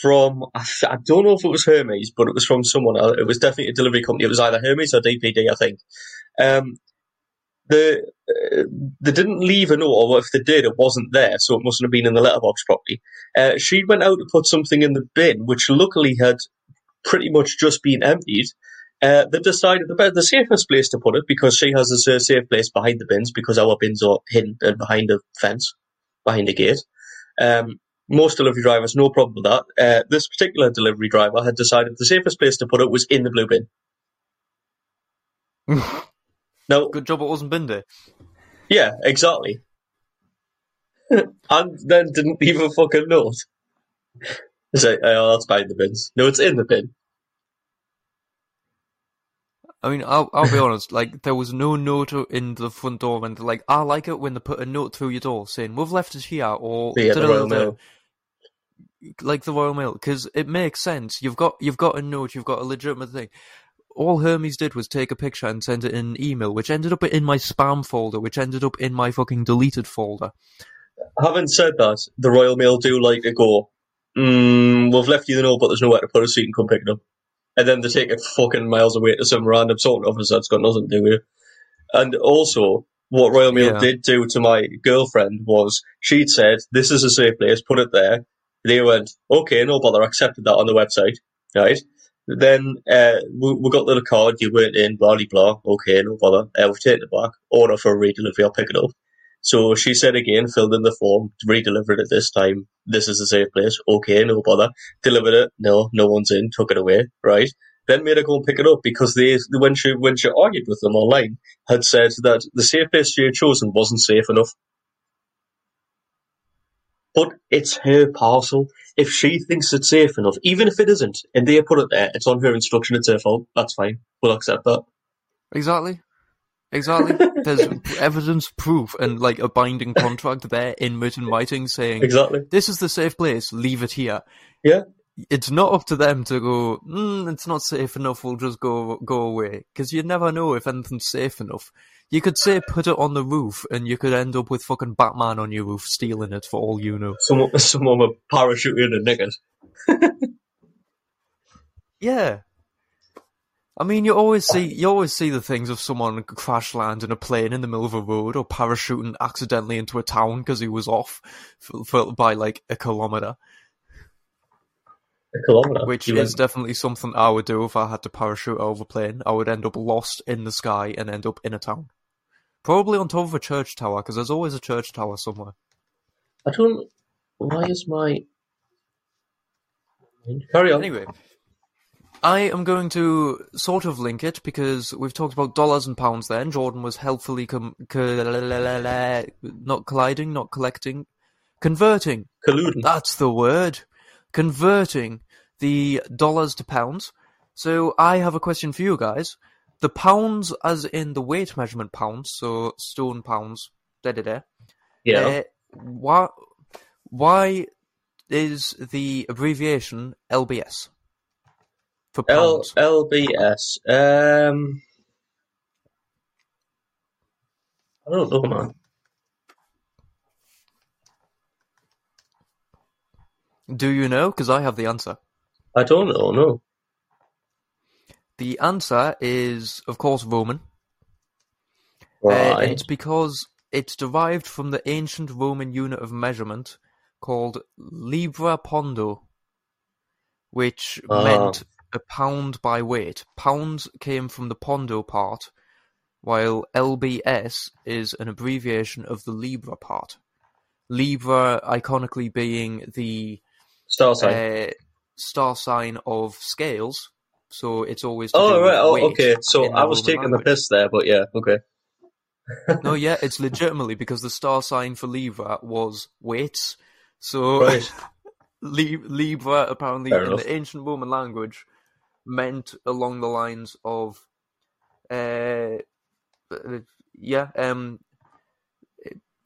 from, 0.00 0.42
I, 0.54 0.64
don't 1.04 1.24
know 1.24 1.34
if 1.34 1.44
it 1.44 1.48
was 1.48 1.66
Hermes, 1.66 2.12
but 2.16 2.28
it 2.28 2.34
was 2.34 2.46
from 2.46 2.64
someone 2.64 2.96
else. 2.96 3.16
It 3.18 3.26
was 3.26 3.38
definitely 3.38 3.72
a 3.72 3.74
delivery 3.74 4.02
company. 4.02 4.24
It 4.24 4.28
was 4.28 4.40
either 4.40 4.60
Hermes 4.62 4.94
or 4.94 5.02
DPD, 5.02 5.50
I 5.50 5.54
think. 5.54 5.80
Um, 6.40 6.76
the, 7.68 8.10
uh, 8.28 8.62
they 9.00 9.12
didn't 9.12 9.40
leave 9.40 9.70
a 9.70 9.76
note, 9.76 9.90
or 9.90 10.18
if 10.18 10.26
they 10.32 10.38
did, 10.38 10.64
it 10.64 10.78
wasn't 10.78 11.12
there, 11.12 11.34
so 11.38 11.56
it 11.56 11.64
mustn't 11.64 11.84
have 11.84 11.90
been 11.90 12.06
in 12.06 12.14
the 12.14 12.20
letterbox 12.22 12.64
properly. 12.64 13.02
Uh, 13.36 13.58
she 13.58 13.84
went 13.84 14.02
out 14.02 14.16
to 14.16 14.26
put 14.32 14.46
something 14.46 14.82
in 14.82 14.94
the 14.94 15.06
bin, 15.14 15.44
which 15.44 15.68
luckily 15.68 16.16
had 16.20 16.36
pretty 17.04 17.30
much 17.30 17.58
just 17.58 17.82
been 17.82 18.02
emptied. 18.02 18.46
Uh, 19.02 19.26
they 19.30 19.40
decided 19.40 19.88
the, 19.88 20.12
the 20.14 20.22
safest 20.22 20.68
place 20.68 20.88
to 20.88 20.98
put 21.02 21.16
it, 21.16 21.24
because 21.26 21.56
she 21.56 21.72
has 21.76 21.90
a 21.90 22.20
safe 22.20 22.48
place 22.48 22.70
behind 22.70 22.98
the 22.98 23.06
bins, 23.06 23.30
because 23.30 23.58
our 23.58 23.76
bins 23.78 24.02
are 24.02 24.20
hidden 24.30 24.56
and 24.62 24.78
behind 24.78 25.10
a 25.10 25.18
fence, 25.38 25.74
behind 26.26 26.50
a 26.50 26.52
gate. 26.52 26.84
Um, 27.40 27.80
most 28.08 28.36
delivery 28.36 28.62
drivers, 28.62 28.94
no 28.94 29.08
problem 29.10 29.36
with 29.36 29.44
that. 29.44 29.64
Uh, 29.82 30.04
this 30.10 30.28
particular 30.28 30.70
delivery 30.70 31.08
driver 31.08 31.42
had 31.42 31.56
decided 31.56 31.94
the 31.96 32.06
safest 32.06 32.38
place 32.38 32.58
to 32.58 32.66
put 32.66 32.82
it 32.82 32.90
was 32.90 33.06
in 33.10 33.22
the 33.24 33.30
blue 33.30 33.46
bin. 33.48 33.68
no, 36.68 36.88
Good 36.90 37.06
job 37.06 37.22
it 37.22 37.28
wasn't 37.28 37.50
bin 37.50 37.66
day. 37.66 37.82
yeah, 38.68 38.92
exactly. 39.02 39.58
and 41.10 41.78
then 41.86 42.10
didn't 42.14 42.38
even 42.42 42.66
a 42.66 42.70
fucking 42.70 43.06
note. 43.08 43.34
It's 44.72 44.84
like, 44.84 45.00
oh, 45.02 45.32
that's 45.32 45.46
behind 45.46 45.70
the 45.70 45.74
bins. 45.76 46.12
No, 46.16 46.26
it's 46.26 46.40
in 46.40 46.56
the 46.56 46.64
bin. 46.64 46.94
I 49.86 49.90
mean, 49.90 50.02
I'll, 50.04 50.28
I'll 50.34 50.50
be 50.50 50.58
honest, 50.58 50.90
like, 50.90 51.22
there 51.22 51.34
was 51.34 51.52
no 51.52 51.76
note 51.76 52.12
in 52.30 52.56
the 52.56 52.70
front 52.70 53.00
door, 53.00 53.24
and 53.24 53.38
like, 53.38 53.62
I 53.68 53.82
like 53.82 54.08
it 54.08 54.18
when 54.18 54.34
they 54.34 54.40
put 54.40 54.58
a 54.58 54.66
note 54.66 54.96
through 54.96 55.10
your 55.10 55.20
door 55.20 55.46
saying, 55.46 55.76
we've 55.76 55.92
left 55.92 56.16
it 56.16 56.24
here, 56.24 56.46
or 56.46 56.92
Yeah, 56.96 57.14
the 57.14 57.22
Royal. 57.22 57.46
Mail. 57.46 57.78
like 59.22 59.44
the 59.44 59.52
Royal 59.52 59.74
Mail, 59.74 59.92
because 59.92 60.28
it 60.34 60.48
makes 60.48 60.82
sense. 60.82 61.22
You've 61.22 61.36
got 61.36 61.54
you've 61.60 61.76
got 61.76 61.96
a 61.96 62.02
note, 62.02 62.34
you've 62.34 62.44
got 62.44 62.58
a 62.58 62.64
legitimate 62.64 63.10
thing. 63.10 63.28
All 63.94 64.18
Hermes 64.18 64.56
did 64.56 64.74
was 64.74 64.88
take 64.88 65.12
a 65.12 65.16
picture 65.16 65.46
and 65.46 65.62
send 65.62 65.84
it 65.84 65.92
in 65.92 66.16
an 66.16 66.22
email, 66.22 66.52
which 66.52 66.68
ended 66.68 66.92
up 66.92 67.04
in 67.04 67.22
my 67.22 67.36
spam 67.36 67.86
folder, 67.86 68.18
which 68.18 68.38
ended 68.38 68.64
up 68.64 68.80
in 68.80 68.92
my 68.92 69.12
fucking 69.12 69.44
deleted 69.44 69.86
folder. 69.86 70.32
Having 71.22 71.46
said 71.46 71.74
that, 71.78 72.04
the 72.18 72.30
Royal 72.30 72.56
Mail 72.56 72.78
do 72.78 73.00
like 73.00 73.22
to 73.22 73.32
go, 73.32 73.70
mm, 74.18 74.92
we've 74.92 75.08
left 75.08 75.28
you 75.28 75.36
the 75.36 75.42
note, 75.42 75.60
but 75.60 75.68
there's 75.68 75.80
nowhere 75.80 76.00
to 76.00 76.08
put 76.08 76.24
it 76.24 76.28
so 76.28 76.40
you 76.40 76.48
can 76.48 76.54
come 76.54 76.66
pick 76.66 76.82
it 76.84 76.90
up. 76.90 76.98
And 77.56 77.66
then 77.66 77.80
they 77.80 77.88
take 77.88 78.10
it 78.10 78.20
fucking 78.36 78.68
miles 78.68 78.96
away 78.96 79.16
to 79.16 79.24
some 79.24 79.46
random 79.46 79.78
sorting 79.78 80.10
office 80.10 80.28
that's 80.30 80.48
got 80.48 80.60
nothing 80.60 80.88
to 80.88 80.96
do 80.98 81.02
with 81.02 81.12
it. 81.14 81.22
And 81.92 82.14
also, 82.16 82.86
what 83.08 83.32
Royal 83.32 83.52
Mail 83.52 83.72
Yeah. 83.72 83.78
did 83.78 84.02
do 84.02 84.26
to 84.26 84.40
my 84.40 84.66
girlfriend 84.82 85.42
was 85.46 85.82
she'd 86.00 86.28
said, 86.28 86.58
this 86.72 86.90
is 86.90 87.04
a 87.04 87.10
safe 87.10 87.38
place, 87.38 87.62
put 87.62 87.78
it 87.78 87.90
there. 87.92 88.26
They 88.64 88.82
went, 88.82 89.10
okay, 89.30 89.64
no 89.64 89.80
bother, 89.80 90.02
accepted 90.02 90.44
that 90.44 90.56
on 90.56 90.66
the 90.66 90.74
website, 90.74 91.16
right? 91.54 91.78
Then 92.26 92.74
uh, 92.90 93.20
we, 93.40 93.54
we 93.54 93.70
got 93.70 93.86
the 93.86 94.04
card, 94.06 94.36
you 94.40 94.50
weren't 94.52 94.74
in, 94.76 94.96
blah, 94.96 95.16
blah, 95.16 95.24
blah. 95.30 95.60
Okay, 95.74 96.02
no 96.02 96.18
bother. 96.20 96.48
Uh, 96.58 96.66
we've 96.66 96.80
taken 96.80 97.04
it 97.04 97.10
back. 97.10 97.30
Order 97.50 97.76
for 97.76 97.92
a 97.92 97.96
re-delivery, 97.96 98.44
I'll 98.44 98.50
pick 98.50 98.68
it 98.68 98.76
up. 98.76 98.90
So 99.46 99.76
she 99.76 99.94
said 99.94 100.16
again, 100.16 100.48
filled 100.48 100.74
in 100.74 100.82
the 100.82 100.96
form, 100.98 101.32
re-delivered 101.46 102.00
it 102.00 102.08
this 102.10 102.32
time. 102.32 102.66
This 102.84 103.06
is 103.06 103.20
a 103.20 103.26
safe 103.28 103.46
place. 103.52 103.78
Okay, 103.88 104.24
no 104.24 104.42
bother. 104.44 104.70
Delivered 105.04 105.34
it. 105.34 105.52
No, 105.56 105.88
no 105.92 106.08
one's 106.08 106.32
in. 106.32 106.50
Took 106.52 106.72
it 106.72 106.76
away. 106.76 107.06
Right. 107.22 107.48
Then 107.86 108.02
made 108.02 108.16
her 108.16 108.24
go 108.24 108.34
and 108.34 108.44
pick 108.44 108.58
it 108.58 108.66
up 108.66 108.80
because 108.82 109.14
they, 109.14 109.38
when 109.56 109.76
she 109.76 109.94
when 109.94 110.16
she 110.16 110.28
argued 110.36 110.64
with 110.66 110.80
them 110.82 110.96
online, 110.96 111.38
had 111.68 111.84
said 111.84 112.10
that 112.24 112.44
the 112.54 112.64
safe 112.64 112.90
place 112.90 113.12
she 113.12 113.22
had 113.22 113.34
chosen 113.34 113.70
wasn't 113.72 114.00
safe 114.00 114.24
enough. 114.28 114.50
But 117.14 117.34
it's 117.48 117.76
her 117.84 118.10
parcel. 118.10 118.66
If 118.96 119.10
she 119.10 119.38
thinks 119.38 119.72
it's 119.72 119.88
safe 119.88 120.18
enough, 120.18 120.34
even 120.42 120.66
if 120.66 120.80
it 120.80 120.88
isn't, 120.88 121.18
and 121.36 121.46
they 121.46 121.62
put 121.62 121.78
it 121.78 121.86
there, 121.92 122.10
it's 122.14 122.26
on 122.26 122.42
her 122.42 122.52
instruction. 122.52 122.96
It's 122.96 123.08
her 123.08 123.20
fault. 123.20 123.46
That's 123.54 123.74
fine. 123.74 124.00
We'll 124.20 124.32
accept 124.32 124.64
that. 124.64 124.82
Exactly. 125.54 126.00
Exactly. 126.76 127.16
There's 127.44 127.68
evidence, 127.98 128.50
proof, 128.56 128.94
and 129.00 129.18
like 129.18 129.38
a 129.38 129.48
binding 129.48 129.94
contract 129.94 130.48
there 130.48 130.74
in 130.78 131.00
written 131.00 131.26
writing 131.26 131.66
saying 131.68 132.02
Exactly. 132.02 132.40
this 132.50 132.68
is 132.68 132.78
the 132.78 132.88
safe 132.88 133.16
place. 133.16 133.52
Leave 133.52 133.82
it 133.82 133.92
here. 133.92 134.20
Yeah. 134.62 134.82
It's 135.30 135.50
not 135.50 135.72
up 135.72 135.86
to 135.86 135.96
them 135.96 136.24
to 136.24 136.40
go. 136.40 136.78
Mm, 136.86 137.32
it's 137.32 137.46
not 137.46 137.62
safe 137.62 137.96
enough. 137.96 138.22
We'll 138.22 138.36
just 138.36 138.60
go 138.60 138.98
go 138.98 139.22
away 139.22 139.64
because 139.72 139.90
you 139.90 140.02
never 140.02 140.30
know 140.30 140.52
if 140.54 140.66
anything's 140.66 141.08
safe 141.08 141.40
enough. 141.40 141.72
You 142.10 142.20
could 142.20 142.36
say 142.38 142.60
put 142.60 142.86
it 142.86 142.98
on 142.98 143.14
the 143.14 143.24
roof, 143.24 143.64
and 143.70 143.88
you 143.88 143.96
could 143.96 144.12
end 144.12 144.36
up 144.36 144.50
with 144.50 144.62
fucking 144.62 144.94
Batman 144.94 145.38
on 145.38 145.52
your 145.52 145.64
roof 145.64 145.82
stealing 145.82 146.32
it 146.32 146.46
for 146.48 146.60
all 146.60 146.80
you 146.80 146.98
know. 146.98 147.14
Someone, 147.20 147.58
someone 147.58 147.98
with 147.98 148.10
parachute 148.30 148.78
in. 148.78 149.30
Yeah. 152.00 152.40
I 153.78 153.84
mean, 153.84 154.06
you 154.06 154.14
always 154.14 154.46
see 154.46 154.64
you 154.72 154.88
always 154.88 155.12
see 155.12 155.28
the 155.28 155.42
things 155.42 155.68
of 155.68 155.78
someone 155.80 156.22
crash 156.22 156.74
land 156.74 157.02
in 157.02 157.10
a 157.12 157.16
plane 157.16 157.52
in 157.52 157.60
the 157.60 157.66
middle 157.66 157.84
of 157.84 157.92
a 157.92 158.00
road 158.00 158.34
or 158.34 158.46
parachuting 158.46 159.14
accidentally 159.20 159.76
into 159.76 159.98
a 159.98 160.02
town 160.02 160.38
because 160.38 160.60
he 160.60 160.68
was 160.68 160.88
off 160.88 161.20
for, 161.58 161.84
for, 161.84 162.12
by 162.14 162.32
like 162.32 162.62
a 162.70 162.76
kilometer, 162.76 163.36
A 165.34 165.38
kilometre. 165.46 165.84
which 165.86 166.08
is 166.08 166.14
went- 166.14 166.36
definitely 166.36 166.72
something 166.72 167.12
I 167.14 167.28
would 167.28 167.44
do 167.44 167.64
if 167.64 167.76
I 167.76 167.88
had 167.88 168.02
to 168.04 168.08
parachute 168.08 168.58
over 168.58 168.82
a 168.82 168.86
plane. 168.86 169.20
I 169.26 169.32
would 169.32 169.48
end 169.48 169.66
up 169.66 169.76
lost 169.76 170.22
in 170.26 170.44
the 170.44 170.52
sky 170.52 170.94
and 170.96 171.10
end 171.10 171.26
up 171.26 171.38
in 171.44 171.52
a 171.52 171.58
town, 171.58 171.90
probably 172.62 172.96
on 172.98 173.08
top 173.08 173.24
of 173.26 173.34
a 173.34 173.38
church 173.38 173.76
tower 173.76 174.02
because 174.02 174.14
there's 174.14 174.30
always 174.30 174.54
a 174.54 174.60
church 174.60 174.92
tower 174.94 175.18
somewhere. 175.18 175.52
I 176.46 176.50
don't. 176.52 176.88
Why 177.36 177.64
is 177.64 177.84
my. 177.86 178.24
Carry 180.52 180.72
on. 180.72 180.82
Anyway, 180.82 181.04
I 182.22 182.40
am 182.40 182.64
going 182.64 182.88
to 182.90 183.44
sort 183.54 183.84
of 183.84 183.98
link 183.98 184.24
it 184.24 184.42
because 184.42 184.94
we've 184.94 185.14
talked 185.14 185.34
about 185.34 185.54
dollars 185.54 185.86
and 185.86 185.96
pounds 185.96 186.28
then. 186.28 186.50
Jordan 186.50 186.82
was 186.82 186.96
helpfully 186.96 187.46
com- 187.46 187.76
co- 187.88 189.24
not 189.42 189.86
colliding, 189.86 190.32
not 190.32 190.50
collecting, 190.50 191.06
converting. 191.60 192.28
Colluding. 192.46 192.82
That's 192.82 193.16
the 193.16 193.30
word. 193.30 193.80
Converting 194.32 195.20
the 195.60 196.02
dollars 196.14 196.54
to 196.56 196.64
pounds. 196.64 197.12
So 197.54 197.94
I 197.98 198.18
have 198.18 198.34
a 198.34 198.40
question 198.40 198.72
for 198.72 198.82
you 198.82 198.96
guys. 198.96 199.36
The 199.80 199.88
pounds, 199.88 200.52
as 200.64 200.84
in 200.86 201.12
the 201.12 201.22
weight 201.22 201.56
measurement 201.56 201.92
pounds, 201.92 202.30
so 202.30 202.72
stone 202.78 203.22
pounds, 203.22 203.70
da 204.02 204.12
da 204.12 204.22
da. 204.22 204.40
yeah. 205.04 205.20
Uh, 205.20 205.42
why, 205.72 206.28
why 207.04 207.66
is 208.30 208.70
the 208.78 209.26
abbreviation 209.28 210.14
LBS 210.32 210.88
for 212.16 212.24
L? 212.30 212.62
LBS. 212.76 213.78
Um. 213.88 214.82
I 218.06 218.10
don't 218.10 218.30
know, 218.30 218.42
man. 218.42 218.74
Do 223.74 223.88
you 223.88 224.08
know? 224.08 224.30
Because 224.30 224.48
I 224.48 224.60
have 224.62 224.76
the 224.76 224.86
answer. 224.86 225.16
I 225.74 225.82
don't 225.82 226.08
know. 226.08 226.30
No. 226.30 226.62
The 228.38 228.58
answer 228.60 229.16
is, 229.20 229.82
of 229.88 229.98
course, 229.98 230.24
Roman. 230.24 230.60
Uh, 232.24 232.28
Right. 232.28 232.62
and 232.64 232.72
it's 232.72 232.82
because 232.84 233.46
it's 233.72 233.96
derived 233.96 234.46
from 234.46 234.70
the 234.70 234.86
ancient 234.88 235.30
Roman 235.30 235.72
unit 235.72 235.98
of 236.00 236.12
measurement 236.12 236.78
called 237.20 237.58
libra 237.76 238.56
pondo, 238.58 239.22
which 240.50 241.00
Ah. 241.10 241.24
meant 241.24 241.64
a 241.96 242.00
pound 242.08 242.62
by 242.62 242.82
weight. 242.82 243.24
Pounds 243.36 243.88
came 244.00 244.28
from 244.28 244.48
the 244.48 244.54
pondo 244.54 245.02
part, 245.02 245.50
while 246.20 246.64
LBS 246.74 247.70
is 247.84 248.14
an 248.20 248.28
abbreviation 248.28 249.04
of 249.04 249.24
the 249.24 249.32
libra 249.32 249.76
part. 249.76 250.18
Libra 250.88 251.60
iconically 251.66 252.32
being 252.32 252.84
the 252.94 253.40
Star 253.88 254.14
sign. 254.14 254.32
uh, 254.34 254.70
star 255.16 255.56
sign 255.56 255.98
of 256.06 256.34
scales, 256.36 257.10
so 257.50 257.82
it's 257.82 258.04
always 258.04 258.30
oh 258.34 258.60
right. 258.62 258.76
Oh 258.78 258.96
okay. 259.10 259.36
So 259.40 259.72
I 259.72 259.84
was 259.84 260.02
taking 260.02 260.30
the 260.30 260.38
piss 260.38 260.68
there, 260.68 260.88
but 260.88 261.06
yeah. 261.06 261.24
Okay. 261.34 261.58
No, 262.84 262.94
yeah, 262.94 263.16
it's 263.22 263.40
legitimately 263.40 263.96
because 263.96 264.20
the 264.20 264.30
star 264.30 264.62
sign 264.62 264.94
for 264.94 265.08
Libra 265.08 265.58
was 265.62 266.06
weights. 266.20 266.76
So 267.18 267.62
Right. 267.62 267.92
Li- 268.62 268.98
Libra 269.02 269.66
apparently 269.68 270.10
Fair 270.10 270.22
in 270.22 270.26
enough. 270.28 270.44
the 270.44 270.52
ancient 270.52 270.84
Roman 270.86 271.10
language 271.10 271.66
meant 272.26 272.74
along 272.84 273.20
the 273.20 273.28
lines 273.28 273.76
of, 273.84 274.20
uh, 275.10 275.78
yeah, 277.14 277.48
um, 277.56 278.00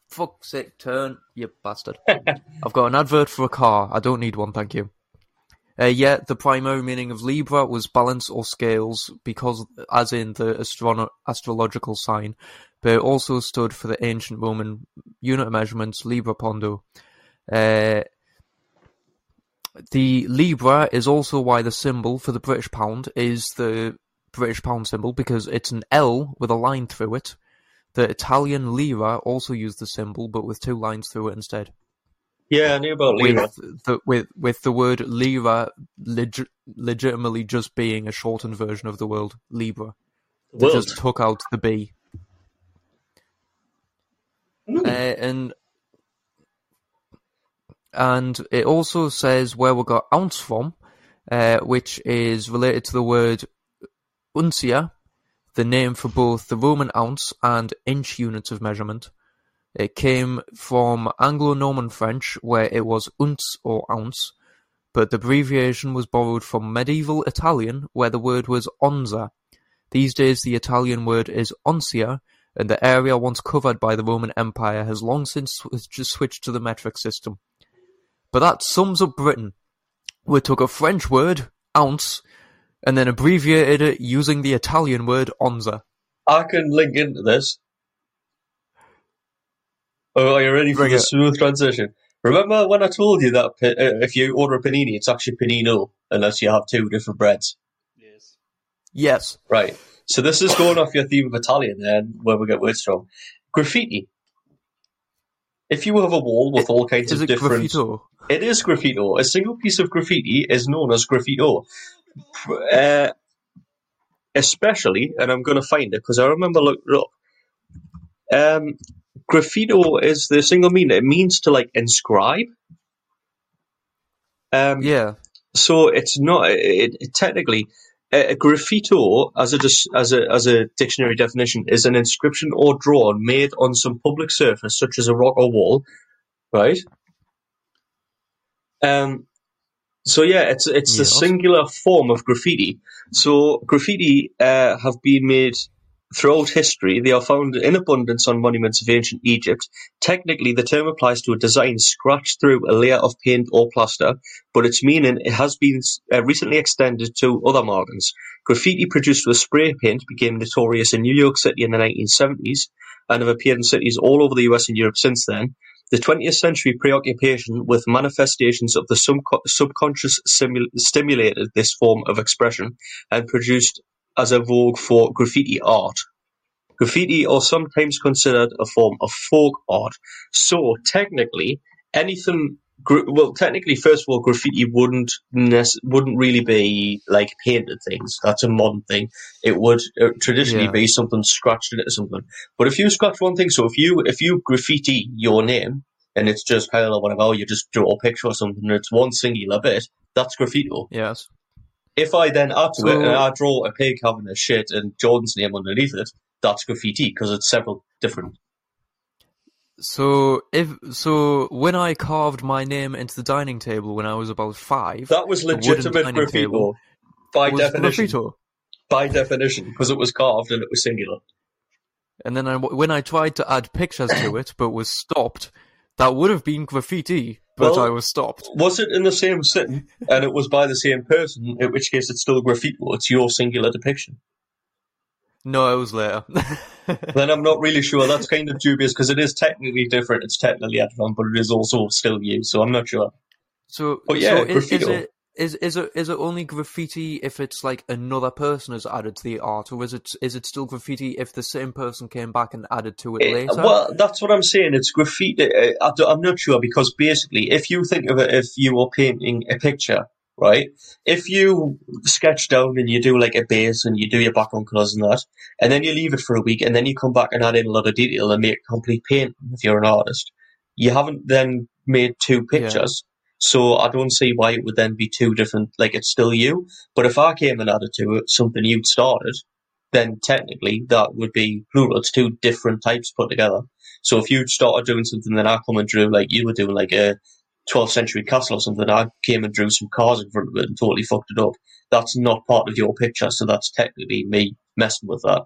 fuck's 0.08 0.50
sake, 0.50 0.78
turn, 0.78 1.18
you 1.34 1.50
bastard. 1.62 1.98
I've 2.08 2.72
got 2.72 2.86
an 2.86 2.94
advert 2.94 3.28
for 3.28 3.44
a 3.44 3.48
car. 3.48 3.88
I 3.92 4.00
don't 4.00 4.20
need 4.20 4.36
one, 4.36 4.52
thank 4.52 4.74
you. 4.74 4.90
Uh, 5.80 5.86
yeah, 5.86 6.18
the 6.26 6.36
primary 6.36 6.82
meaning 6.82 7.10
of 7.10 7.22
Libra 7.22 7.64
was 7.64 7.86
balance 7.86 8.28
or 8.28 8.44
scales, 8.44 9.10
because 9.24 9.64
as 9.90 10.12
in 10.12 10.34
the 10.34 10.54
astrono- 10.54 11.08
astrological 11.26 11.94
sign, 11.94 12.36
but 12.82 12.94
it 12.94 13.00
also 13.00 13.40
stood 13.40 13.72
for 13.72 13.88
the 13.88 14.04
ancient 14.04 14.40
Roman 14.40 14.86
unit 15.20 15.46
of 15.46 15.52
measurements, 15.52 16.04
Libra 16.04 16.34
Pondo. 16.34 16.84
Uh, 17.50 18.02
the 19.92 20.26
Libra 20.28 20.88
is 20.92 21.06
also 21.06 21.40
why 21.40 21.62
the 21.62 21.70
symbol 21.72 22.18
for 22.18 22.32
the 22.32 22.40
British 22.40 22.70
pound 22.70 23.08
is 23.16 23.46
the 23.56 23.96
British 24.32 24.62
pound 24.62 24.86
symbol, 24.88 25.12
because 25.12 25.46
it's 25.48 25.70
an 25.72 25.82
L 25.90 26.34
with 26.38 26.50
a 26.50 26.54
line 26.54 26.86
through 26.86 27.14
it. 27.16 27.36
The 27.94 28.08
Italian 28.08 28.74
lira 28.74 29.18
also 29.18 29.52
used 29.52 29.80
the 29.80 29.86
symbol, 29.86 30.28
but 30.28 30.44
with 30.46 30.60
two 30.60 30.78
lines 30.78 31.08
through 31.12 31.28
it 31.28 31.32
instead 31.36 31.72
Yeah, 32.48 32.74
I 32.74 32.78
knew 32.78 32.92
about 32.92 33.16
Lira. 33.16 33.42
with 33.42 33.82
the 33.84 33.98
with 34.06 34.26
with 34.36 34.60
the 34.62 34.70
word 34.72 35.00
lira 35.00 35.70
legi- 36.00 36.46
legitimately 36.76 37.42
just 37.44 37.74
being 37.74 38.06
a 38.06 38.12
shortened 38.12 38.54
version 38.56 38.88
of 38.88 38.98
the 38.98 39.06
word 39.08 39.32
libra. 39.50 39.94
They 40.52 40.66
World. 40.66 40.74
just 40.84 40.98
took 40.98 41.18
out 41.20 41.40
the 41.50 41.58
b. 41.58 41.92
Hmm. 44.68 44.78
Uh, 44.84 44.88
and 44.88 45.54
and 47.92 48.38
it 48.50 48.66
also 48.66 49.08
says 49.08 49.56
where 49.56 49.74
we 49.74 49.84
got 49.84 50.06
ounce 50.12 50.38
from, 50.38 50.74
uh, 51.30 51.58
which 51.58 52.00
is 52.04 52.50
related 52.50 52.84
to 52.84 52.92
the 52.92 53.02
word 53.02 53.44
uncia, 54.36 54.92
the 55.54 55.64
name 55.64 55.94
for 55.94 56.08
both 56.08 56.48
the 56.48 56.56
Roman 56.56 56.90
ounce 56.96 57.32
and 57.42 57.74
inch 57.86 58.18
units 58.18 58.50
of 58.50 58.60
measurement. 58.60 59.10
It 59.74 59.94
came 59.94 60.40
from 60.54 61.10
Anglo-Norman 61.20 61.90
French, 61.90 62.38
where 62.42 62.68
it 62.70 62.84
was 62.84 63.08
unce 63.20 63.56
or 63.62 63.86
ounce, 63.90 64.32
but 64.92 65.10
the 65.10 65.16
abbreviation 65.16 65.94
was 65.94 66.06
borrowed 66.06 66.42
from 66.42 66.72
medieval 66.72 67.22
Italian, 67.24 67.86
where 67.92 68.10
the 68.10 68.18
word 68.18 68.48
was 68.48 68.68
onza. 68.82 69.30
These 69.90 70.14
days, 70.14 70.42
the 70.42 70.54
Italian 70.54 71.04
word 71.04 71.28
is 71.28 71.54
oncia, 71.66 72.20
and 72.56 72.68
the 72.68 72.84
area 72.84 73.16
once 73.16 73.40
covered 73.40 73.78
by 73.78 73.94
the 73.94 74.04
Roman 74.04 74.32
Empire 74.36 74.84
has 74.84 75.02
long 75.02 75.24
since 75.24 75.52
sw- 75.52 76.02
switched 76.02 76.42
to 76.44 76.52
the 76.52 76.60
metric 76.60 76.98
system. 76.98 77.38
But 78.32 78.40
that 78.40 78.62
sums 78.62 79.02
up 79.02 79.16
Britain. 79.16 79.52
We 80.24 80.40
took 80.40 80.60
a 80.60 80.68
French 80.68 81.10
word, 81.10 81.48
ounce, 81.76 82.22
and 82.86 82.96
then 82.96 83.08
abbreviated 83.08 83.82
it 83.82 84.00
using 84.00 84.42
the 84.42 84.54
Italian 84.54 85.06
word 85.06 85.30
onza. 85.40 85.82
I 86.26 86.44
can 86.44 86.70
link 86.70 86.96
into 86.96 87.22
this. 87.22 87.58
Oh, 90.14 90.34
are 90.34 90.42
you 90.42 90.52
ready 90.52 90.72
for 90.72 90.78
Bring 90.78 90.90
the 90.90 90.96
it. 90.96 91.02
smooth 91.02 91.38
transition? 91.38 91.94
Remember 92.22 92.68
when 92.68 92.82
I 92.82 92.88
told 92.88 93.22
you 93.22 93.30
that 93.32 93.46
uh, 93.46 93.50
if 93.62 94.14
you 94.14 94.36
order 94.36 94.56
a 94.56 94.62
panini, 94.62 94.94
it's 94.94 95.08
actually 95.08 95.36
panino, 95.36 95.90
unless 96.10 96.42
you 96.42 96.50
have 96.50 96.66
two 96.66 96.88
different 96.88 97.18
breads. 97.18 97.56
Yes. 97.96 98.36
Yes. 98.92 99.38
Right. 99.48 99.76
So 100.06 100.20
this 100.20 100.42
is 100.42 100.54
going 100.54 100.76
off 100.76 100.94
your 100.94 101.06
theme 101.06 101.28
of 101.28 101.34
Italian, 101.34 101.78
then, 101.78 102.18
where 102.22 102.36
we 102.36 102.46
get 102.46 102.60
words 102.60 102.82
from. 102.82 103.06
Graffiti. 103.52 104.08
If 105.70 105.86
you 105.86 105.98
have 106.00 106.12
a 106.12 106.18
wall 106.18 106.52
with 106.52 106.68
all 106.68 106.86
kinds 106.88 107.12
of 107.12 107.22
it 107.22 107.26
different, 107.26 107.64
graffito? 107.64 108.00
it 108.28 108.42
is 108.42 108.62
graffito. 108.62 109.18
A 109.20 109.24
single 109.24 109.56
piece 109.56 109.78
of 109.78 109.88
graffiti 109.90 110.44
is 110.48 110.68
known 110.68 110.92
as 110.92 111.06
graffito. 111.06 111.64
Uh, 112.72 113.10
especially, 114.34 115.14
and 115.18 115.30
I'm 115.30 115.42
going 115.42 115.60
to 115.60 115.66
find 115.66 115.94
it 115.94 115.98
because 115.98 116.18
I 116.18 116.26
remember 116.26 116.60
looking 116.60 116.82
it 116.88 116.98
up. 116.98 117.10
Um, 118.32 118.78
graffito 119.30 120.02
is 120.02 120.28
the 120.28 120.42
single 120.42 120.70
meaning. 120.70 120.96
It 120.96 121.04
means 121.04 121.40
to 121.42 121.50
like 121.50 121.70
inscribe. 121.74 122.46
Um, 124.52 124.82
Yeah. 124.82 125.14
so 125.54 125.88
it's 125.88 126.18
not 126.18 126.50
it, 126.50 126.96
it, 127.00 127.14
technically 127.14 127.68
a, 128.12 128.34
graffito 128.34 129.30
as 129.36 129.54
a 129.54 129.58
as 129.96 130.12
a 130.12 130.22
as 130.30 130.46
a 130.46 130.66
dictionary 130.76 131.14
definition 131.14 131.64
is 131.68 131.84
an 131.84 131.94
inscription 131.94 132.50
or 132.54 132.76
drawing 132.78 133.24
made 133.24 133.50
on 133.58 133.74
some 133.74 134.00
public 134.00 134.30
surface 134.30 134.78
such 134.78 134.98
as 134.98 135.08
a 135.08 135.14
rock 135.14 135.36
or 135.36 135.50
wall, 135.50 135.84
right? 136.52 136.78
Um. 138.82 139.26
So 140.06 140.22
yeah, 140.22 140.42
it's 140.42 140.66
it's 140.66 140.96
the 140.96 141.04
singular 141.04 141.66
form 141.66 142.10
of 142.10 142.24
graffiti. 142.24 142.80
So 143.12 143.58
graffiti 143.66 144.32
uh, 144.40 144.78
have 144.78 145.02
been 145.02 145.26
made 145.26 145.54
throughout 146.14 146.48
history. 146.50 147.00
They 147.00 147.12
are 147.12 147.20
found 147.20 147.56
in 147.56 147.76
abundance 147.76 148.26
on 148.26 148.40
monuments 148.40 148.82
of 148.82 148.88
ancient 148.88 149.22
Egypt. 149.24 149.68
Technically, 150.00 150.52
the 150.52 150.62
term 150.62 150.88
applies 150.88 151.22
to 151.22 151.32
a 151.32 151.38
design 151.38 151.78
scratched 151.78 152.40
through 152.40 152.68
a 152.68 152.74
layer 152.74 152.96
of 152.96 153.14
paint 153.24 153.48
or 153.52 153.68
plaster, 153.72 154.14
but 154.52 154.66
its 154.66 154.82
meaning 154.82 155.18
has 155.26 155.56
been 155.56 155.80
uh, 156.12 156.22
recently 156.24 156.58
extended 156.58 157.14
to 157.20 157.42
other 157.46 157.62
markings. 157.62 158.12
Graffiti 158.44 158.86
produced 158.86 159.26
with 159.26 159.36
spray 159.36 159.74
paint 159.80 160.02
became 160.08 160.38
notorious 160.38 160.94
in 160.94 161.02
New 161.02 161.14
York 161.14 161.38
City 161.38 161.62
in 161.62 161.70
the 161.70 161.78
1970s 161.78 162.68
and 163.08 163.22
have 163.22 163.28
appeared 163.28 163.58
in 163.58 163.62
cities 163.62 163.98
all 164.00 164.22
over 164.22 164.34
the 164.34 164.50
US 164.52 164.68
and 164.68 164.76
Europe 164.78 164.96
since 164.96 165.26
then. 165.26 165.54
The 165.90 165.98
20th 165.98 166.34
century 166.34 166.76
preoccupation 166.78 167.66
with 167.66 167.84
manifestations 167.88 168.76
of 168.76 168.86
the 168.88 168.94
subco- 168.94 169.40
subconscious 169.46 170.20
simul- 170.24 170.68
stimulated 170.76 171.48
this 171.54 171.74
form 171.74 172.04
of 172.06 172.20
expression 172.20 172.76
and 173.10 173.26
produced 173.26 173.82
as 174.16 174.32
a 174.32 174.40
vogue 174.40 174.78
for 174.78 175.12
graffiti 175.12 175.60
art. 175.60 175.96
Graffiti 176.78 177.26
are 177.26 177.40
sometimes 177.42 177.98
considered 177.98 178.50
a 178.58 178.64
form 178.66 178.96
of 179.00 179.10
folk 179.10 179.54
art. 179.68 179.92
So 180.32 180.76
technically, 180.86 181.60
anything 181.92 182.58
well, 182.88 183.34
technically, 183.34 183.76
first 183.76 184.04
of 184.04 184.06
all, 184.08 184.20
graffiti 184.20 184.64
wouldn't 184.64 185.12
wouldn't 185.34 186.16
really 186.16 186.40
be 186.40 187.02
like 187.08 187.28
painted 187.44 187.78
things. 187.86 188.16
That's 188.22 188.42
a 188.42 188.48
modern 188.48 188.80
thing. 188.82 189.10
It 189.44 189.56
would 189.60 189.80
uh, 190.00 190.08
traditionally 190.20 190.64
Yeah. 190.64 190.70
be 190.70 190.86
something 190.86 191.22
scratched 191.22 191.74
into 191.74 191.84
something. 191.90 192.22
But 192.56 192.68
if 192.68 192.78
you 192.78 192.88
scratch 192.88 193.16
one 193.20 193.36
thing, 193.36 193.50
so 193.50 193.66
if 193.66 193.76
you 193.76 194.02
if 194.06 194.22
you 194.22 194.40
graffiti 194.42 195.10
your 195.14 195.42
name 195.42 195.84
and 196.16 196.26
it's 196.28 196.42
just 196.42 196.70
hello 196.72 196.96
or 196.96 197.02
whatever, 197.02 197.34
you 197.34 197.44
just 197.44 197.70
draw 197.70 197.92
a 197.92 197.98
picture 197.98 198.28
or 198.28 198.34
something, 198.34 198.62
and 198.62 198.72
it's 198.72 198.90
one 198.90 199.12
singular 199.12 199.60
bit. 199.60 199.84
That's 200.14 200.36
graffito. 200.36 200.86
Yes. 200.90 201.28
If 201.96 202.14
I 202.14 202.30
then 202.30 202.52
add 202.52 202.72
to 202.74 202.86
it 202.86 202.96
and 202.96 203.10
I 203.10 203.30
draw 203.30 203.64
a 203.66 203.72
pig 203.72 203.98
having 204.02 204.26
a 204.28 204.34
shit 204.34 204.70
and 204.70 204.96
Jordan's 204.98 205.36
name 205.36 205.54
underneath 205.54 205.94
it, 205.94 206.10
that's 206.42 206.64
graffiti 206.64 207.08
because 207.08 207.30
it's 207.30 207.48
several 207.50 207.84
different. 208.00 208.38
So 209.80 210.42
if 210.52 210.68
so, 210.92 211.48
when 211.50 211.74
I 211.74 211.94
carved 211.94 212.42
my 212.42 212.64
name 212.64 212.94
into 212.94 213.16
the 213.16 213.22
dining 213.22 213.58
table 213.58 213.94
when 213.94 214.06
I 214.06 214.14
was 214.14 214.28
about 214.28 214.56
five, 214.56 215.08
That 215.08 215.26
was 215.26 215.42
legitimate 215.42 216.06
graffito 216.14 216.74
by 217.32 217.50
definition. 217.50 218.06
graffito. 218.06 218.32
By 218.90 219.08
definition, 219.08 219.66
because 219.66 219.90
it 219.90 219.96
was 219.96 220.12
carved 220.12 220.50
and 220.50 220.62
it 220.62 220.68
was 220.70 220.82
singular. 220.82 221.18
And 222.24 222.36
then 222.36 222.46
I, 222.46 222.56
when 222.56 222.90
I 222.90 223.00
tried 223.00 223.36
to 223.36 223.50
add 223.50 223.72
pictures 223.72 224.10
to 224.10 224.36
it, 224.36 224.52
but 224.58 224.70
was 224.70 224.90
stopped, 224.90 225.50
that 225.96 226.14
would 226.14 226.30
have 226.30 226.44
been 226.44 226.66
graffiti, 226.66 227.40
but 227.60 227.72
Well- 227.72 227.80
I 227.86 227.88
was 227.90 228.06
stopped. 228.06 228.48
Was 228.54 228.78
it 228.80 228.88
in 228.90 229.04
the 229.04 229.12
same 229.12 229.44
sitting 229.44 229.86
and 230.08 230.24
it 230.24 230.32
was 230.32 230.48
by 230.48 230.66
the 230.66 230.74
same 230.74 231.04
person, 231.04 231.56
in 231.60 231.70
which 231.72 231.90
case 231.90 232.10
it's 232.10 232.22
still 232.22 232.40
graffiti. 232.42 232.76
it's 232.80 233.10
your 233.10 233.30
singular 233.30 233.70
depiction. 233.70 234.18
No, 235.44 235.72
it 235.72 235.76
was 235.76 235.94
later. 235.94 236.24
Then 237.14 237.30
I'm 237.30 237.42
not 237.42 237.60
really 237.60 237.82
sure. 237.82 238.06
That's 238.08 238.26
kind 238.26 238.50
of 238.50 238.58
dubious 238.58 238.92
because 238.92 239.10
it 239.10 239.18
is 239.18 239.32
technically 239.32 239.86
different. 239.86 240.24
It's 240.24 240.36
technically 240.36 240.80
added 240.80 240.98
on, 240.98 241.14
but 241.14 241.26
it 241.32 241.38
is 241.38 241.50
also 241.50 241.86
still 241.88 242.18
you, 242.20 242.42
so 242.42 242.62
I'm 242.62 242.72
not 242.72 242.88
sure. 242.88 243.12
so, 243.68 244.00
But 244.08 244.20
yeah, 244.20 244.36
so 244.38 244.42
is, 244.44 244.72
is 244.72 244.88
it 244.88 245.10
is 245.40 245.54
is 245.56 245.76
it 245.76 245.90
is 245.94 246.08
it 246.10 246.18
only 246.18 246.44
graffiti 246.44 247.16
if 247.16 247.40
it's 247.40 247.64
like 247.64 247.82
another 247.88 248.30
person 248.30 248.74
has 248.74 248.84
added 248.86 249.16
to 249.16 249.24
the 249.24 249.40
art, 249.40 249.72
or 249.72 249.82
is 249.82 249.94
it 249.94 250.10
is 250.20 250.34
it 250.34 250.44
still 250.44 250.66
graffiti 250.66 251.12
if 251.12 251.32
the 251.32 251.42
same 251.42 251.72
person 251.72 252.08
came 252.08 252.30
back 252.30 252.52
and 252.54 252.66
added 252.70 252.98
to 252.98 253.16
it 253.16 253.22
Eh, 253.22 253.32
later? 253.32 253.54
Well, 253.56 253.92
that's 253.96 254.20
what 254.20 254.30
I'm 254.30 254.42
saying. 254.42 254.74
It's 254.74 254.90
graffiti. 254.92 255.42
eh, 255.42 255.72
I 255.80 255.90
don't- 255.96 256.10
I'm 256.10 256.20
not 256.20 256.38
sure 256.38 256.60
because 256.60 256.92
basically, 256.96 257.50
if 257.50 257.70
you 257.70 257.82
think 257.84 258.10
of 258.10 258.18
it, 258.18 258.32
if 258.34 258.46
you 258.56 258.76
were 258.76 258.90
painting 258.90 259.44
a 259.50 259.56
picture, 259.56 260.04
right? 260.36 260.68
If 261.06 261.28
you 261.30 261.78
sketch 262.04 262.48
down 262.48 262.78
and 262.78 262.88
you 262.90 263.00
do 263.02 263.18
like 263.18 263.34
a 263.34 263.44
base 263.44 263.84
and 263.86 263.98
you 263.98 264.08
do 264.10 264.20
your 264.20 264.32
background 264.32 264.68
colours 264.68 264.94
and 264.94 265.04
that, 265.04 265.24
and 265.60 265.72
then 265.72 265.82
you 265.84 265.92
leave 265.94 266.12
it 266.14 266.20
for 266.20 266.36
a 266.36 266.42
week, 266.42 266.60
and 266.60 266.76
then 266.76 266.86
you 266.86 266.94
come 266.94 267.12
back 267.14 267.30
and 267.32 267.42
add 267.42 267.56
in 267.56 267.66
a 267.66 267.70
lot 267.70 267.86
of 267.88 267.94
detail 267.94 268.30
and 268.30 268.42
make 268.42 268.58
a 268.58 268.72
complete 268.72 269.02
painting 269.08 269.34
if 269.54 269.64
you're 269.64 269.78
an 269.78 269.86
artist, 269.86 270.32
you 270.76 270.90
haven't 270.90 271.26
then 271.26 271.66
made 271.86 272.14
two 272.22 272.46
Yeah. 272.52 272.84
So 273.40 273.76
I 273.76 273.88
don't 273.88 274.12
see 274.12 274.32
why 274.34 274.52
it 274.52 274.64
would 274.64 274.76
then 274.76 274.94
be 274.96 275.08
two 275.08 275.34
different. 275.34 275.70
Like 275.78 275.94
it's 275.94 276.10
still 276.10 276.32
you, 276.32 276.66
but 276.94 277.06
if 277.06 277.18
I 277.18 277.34
came 277.34 277.58
and 277.58 277.70
added 277.70 277.90
to 277.94 278.14
it 278.16 278.30
something 278.30 278.64
you'd 278.64 278.86
started, 278.86 279.34
then 279.92 280.20
technically 280.22 280.84
that 280.88 281.14
would 281.14 281.32
be 281.32 281.64
plural. 281.72 281.96
It's 281.96 282.12
two 282.12 282.30
different 282.42 282.82
types 282.82 283.12
put 283.12 283.30
together. 283.30 283.62
So 284.02 284.18
if 284.18 284.30
you 284.30 284.46
started 284.46 284.86
doing 284.86 285.04
something, 285.04 285.34
then 285.34 285.46
I 285.46 285.58
come 285.66 285.78
and 285.78 285.88
drew 285.88 286.12
like 286.12 286.28
you 286.30 286.44
were 286.44 286.52
doing 286.52 286.74
like 286.74 286.92
a 286.92 287.16
12th 287.72 287.90
century 287.90 288.24
castle 288.24 288.58
or 288.58 288.60
something. 288.60 288.88
I 288.90 289.06
came 289.24 289.44
and 289.44 289.52
drew 289.52 289.70
some 289.70 289.88
cars 289.92 290.20
in 290.20 290.30
front 290.30 290.48
of 290.48 290.62
it 290.62 290.68
and 290.68 290.78
totally 290.78 291.02
fucked 291.02 291.32
it 291.36 291.40
up. 291.40 291.52
That's 291.90 292.16
not 292.16 292.46
part 292.46 292.68
of 292.68 292.76
your 292.76 292.94
picture, 292.94 293.30
so 293.30 293.46
that's 293.46 293.70
technically 293.72 294.24
me 294.28 294.54
messing 294.76 295.08
with 295.08 295.22
that. 295.24 295.42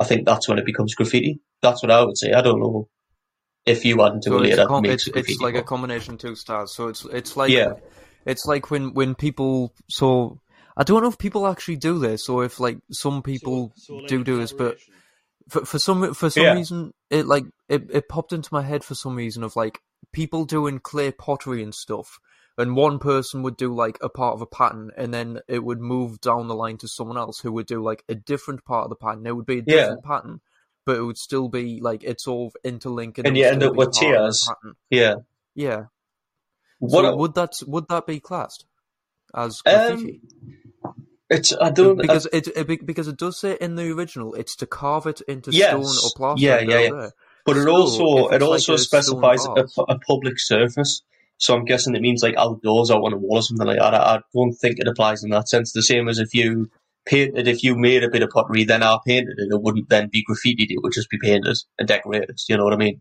I 0.00 0.04
think 0.04 0.26
that's 0.26 0.48
when 0.48 0.58
it 0.58 0.66
becomes 0.66 0.94
graffiti. 0.94 1.40
That's 1.62 1.82
what 1.82 1.92
I 1.92 2.04
would 2.04 2.18
say. 2.18 2.32
I 2.32 2.42
don't 2.42 2.60
know 2.60 2.88
if 3.66 3.84
you 3.84 4.02
add 4.02 4.22
to 4.22 4.30
So 4.30 4.42
it 4.42 4.50
it's, 4.52 4.66
com- 4.66 4.84
it's, 4.84 5.08
it's 5.08 5.40
like 5.40 5.54
a 5.54 5.62
combination 5.62 6.14
of 6.14 6.20
two 6.20 6.34
styles. 6.34 6.74
So 6.74 6.88
it's 6.88 7.04
it's 7.06 7.36
like 7.36 7.50
Yeah. 7.50 7.74
it's 8.26 8.44
like 8.46 8.70
when 8.70 8.92
when 8.94 9.14
people 9.14 9.72
so 9.88 10.40
I 10.76 10.82
don't 10.82 11.02
know 11.02 11.08
if 11.08 11.18
people 11.18 11.46
actually 11.46 11.76
do 11.76 11.98
this 11.98 12.28
or 12.28 12.44
if 12.44 12.60
like 12.60 12.78
some 12.90 13.22
people 13.22 13.72
So- 13.76 13.82
so 13.86 13.94
like 13.96 14.08
do 14.08 14.24
do 14.24 14.38
this, 14.38 14.52
but 14.52 14.78
for 15.48 15.64
for 15.64 15.78
some 15.78 16.14
for 16.14 16.30
some 16.30 16.42
Yeah. 16.44 16.54
reason 16.54 16.92
it 17.10 17.26
like 17.26 17.44
it, 17.68 17.84
it 17.90 18.08
popped 18.08 18.32
into 18.32 18.48
my 18.52 18.62
head 18.62 18.84
for 18.84 18.94
some 18.94 19.16
reason 19.16 19.42
of 19.42 19.56
like 19.56 19.80
people 20.12 20.44
doing 20.44 20.78
clay 20.78 21.10
pottery 21.12 21.62
and 21.62 21.74
stuff. 21.74 22.18
And 22.56 22.76
one 22.76 23.00
person 23.00 23.42
would 23.42 23.56
do 23.56 23.74
like 23.74 23.98
a 24.00 24.08
part 24.08 24.34
of 24.34 24.40
a 24.40 24.46
pattern, 24.46 24.92
and 24.96 25.12
then 25.12 25.40
it 25.48 25.64
would 25.64 25.80
move 25.80 26.20
down 26.20 26.46
the 26.46 26.54
line 26.54 26.76
to 26.78 26.86
someone 26.88 27.18
else 27.18 27.40
who 27.40 27.50
would 27.50 27.66
do 27.66 27.82
like 27.82 28.04
a 28.08 28.14
different 28.14 28.64
part 28.64 28.84
of 28.84 28.90
the 28.90 28.94
pattern. 28.96 29.26
It 29.26 29.34
would 29.34 29.44
be 29.46 29.54
a 29.58 29.64
Yeah. 29.66 29.74
different 29.80 30.04
pattern, 30.04 30.40
but 30.86 30.96
it 30.96 31.02
would 31.02 31.18
still 31.18 31.48
be 31.48 31.80
like 31.80 32.04
it's 32.04 32.26
all 32.26 32.52
interlinked. 32.64 33.18
And 33.18 33.36
you 33.36 33.46
end 33.46 33.62
up 33.62 33.74
with 33.74 33.92
tears. 33.92 34.48
yeah. 34.90 35.16
Yeah. 35.54 35.84
What 36.78 37.02
so 37.02 37.12
I- 37.12 37.14
would 37.14 37.34
that 37.34 37.52
would 37.66 37.88
that 37.88 38.06
be 38.06 38.20
classed 38.20 38.66
as 39.34 39.62
Um, 39.66 39.72
graffiti? 39.74 40.20
it's 41.30 41.54
I 41.58 41.70
don't 41.70 41.96
because 41.96 42.26
it, 42.32 42.48
it 42.48 42.86
because 42.86 43.08
it 43.08 43.16
does 43.16 43.38
say 43.38 43.56
in 43.60 43.76
the 43.76 43.90
original 43.92 44.34
it's 44.34 44.56
to 44.56 44.66
carve 44.66 45.06
it 45.06 45.20
into 45.22 45.50
Yes. 45.52 45.70
stone 45.70 45.84
or 46.04 46.10
plaster. 46.16 46.44
Yeah, 46.44 46.60
yeah, 46.60 46.78
yeah. 46.78 46.90
there. 46.90 47.12
But 47.46 47.56
it 47.56 47.68
also 47.68 48.28
it 48.28 48.42
also 48.42 48.72
like 48.72 48.80
a 48.80 48.82
specifies 48.82 49.44
a, 49.46 49.66
a 49.88 49.98
public 49.98 50.38
surface. 50.38 51.02
So 51.36 51.54
I'm 51.54 51.64
guessing 51.64 51.94
it 51.94 52.00
means 52.02 52.22
like 52.22 52.36
outdoors 52.36 52.90
out 52.90 53.02
on 53.02 53.12
a 53.12 53.16
wall 53.18 53.38
or 53.38 53.42
something 53.42 53.66
like 53.66 53.78
that. 53.78 53.94
I, 53.94 54.16
I 54.16 54.20
don't 54.34 54.52
think 54.54 54.78
it 54.78 54.86
applies 54.88 55.24
in 55.24 55.30
that 55.30 55.48
sense. 55.48 55.72
The 55.72 55.82
same 55.82 56.08
as 56.08 56.18
if 56.18 56.32
you 56.32 56.70
painted, 57.06 57.46
if 57.48 57.62
you 57.62 57.76
made 57.76 58.02
a 58.04 58.10
bit 58.10 58.22
of 58.22 58.30
pottery, 58.30 58.64
then 58.64 58.82
I 58.82 58.98
painted 59.06 59.34
it, 59.38 59.48
it 59.52 59.62
wouldn't 59.62 59.88
then 59.88 60.08
be 60.10 60.24
graffitied. 60.28 60.70
It 60.70 60.82
would 60.82 60.92
just 60.92 61.10
be 61.10 61.18
painted 61.20 61.56
and 61.78 61.88
decorated. 61.88 62.38
You 62.48 62.56
know 62.56 62.64
what 62.64 62.72
I 62.72 62.76
mean? 62.76 63.00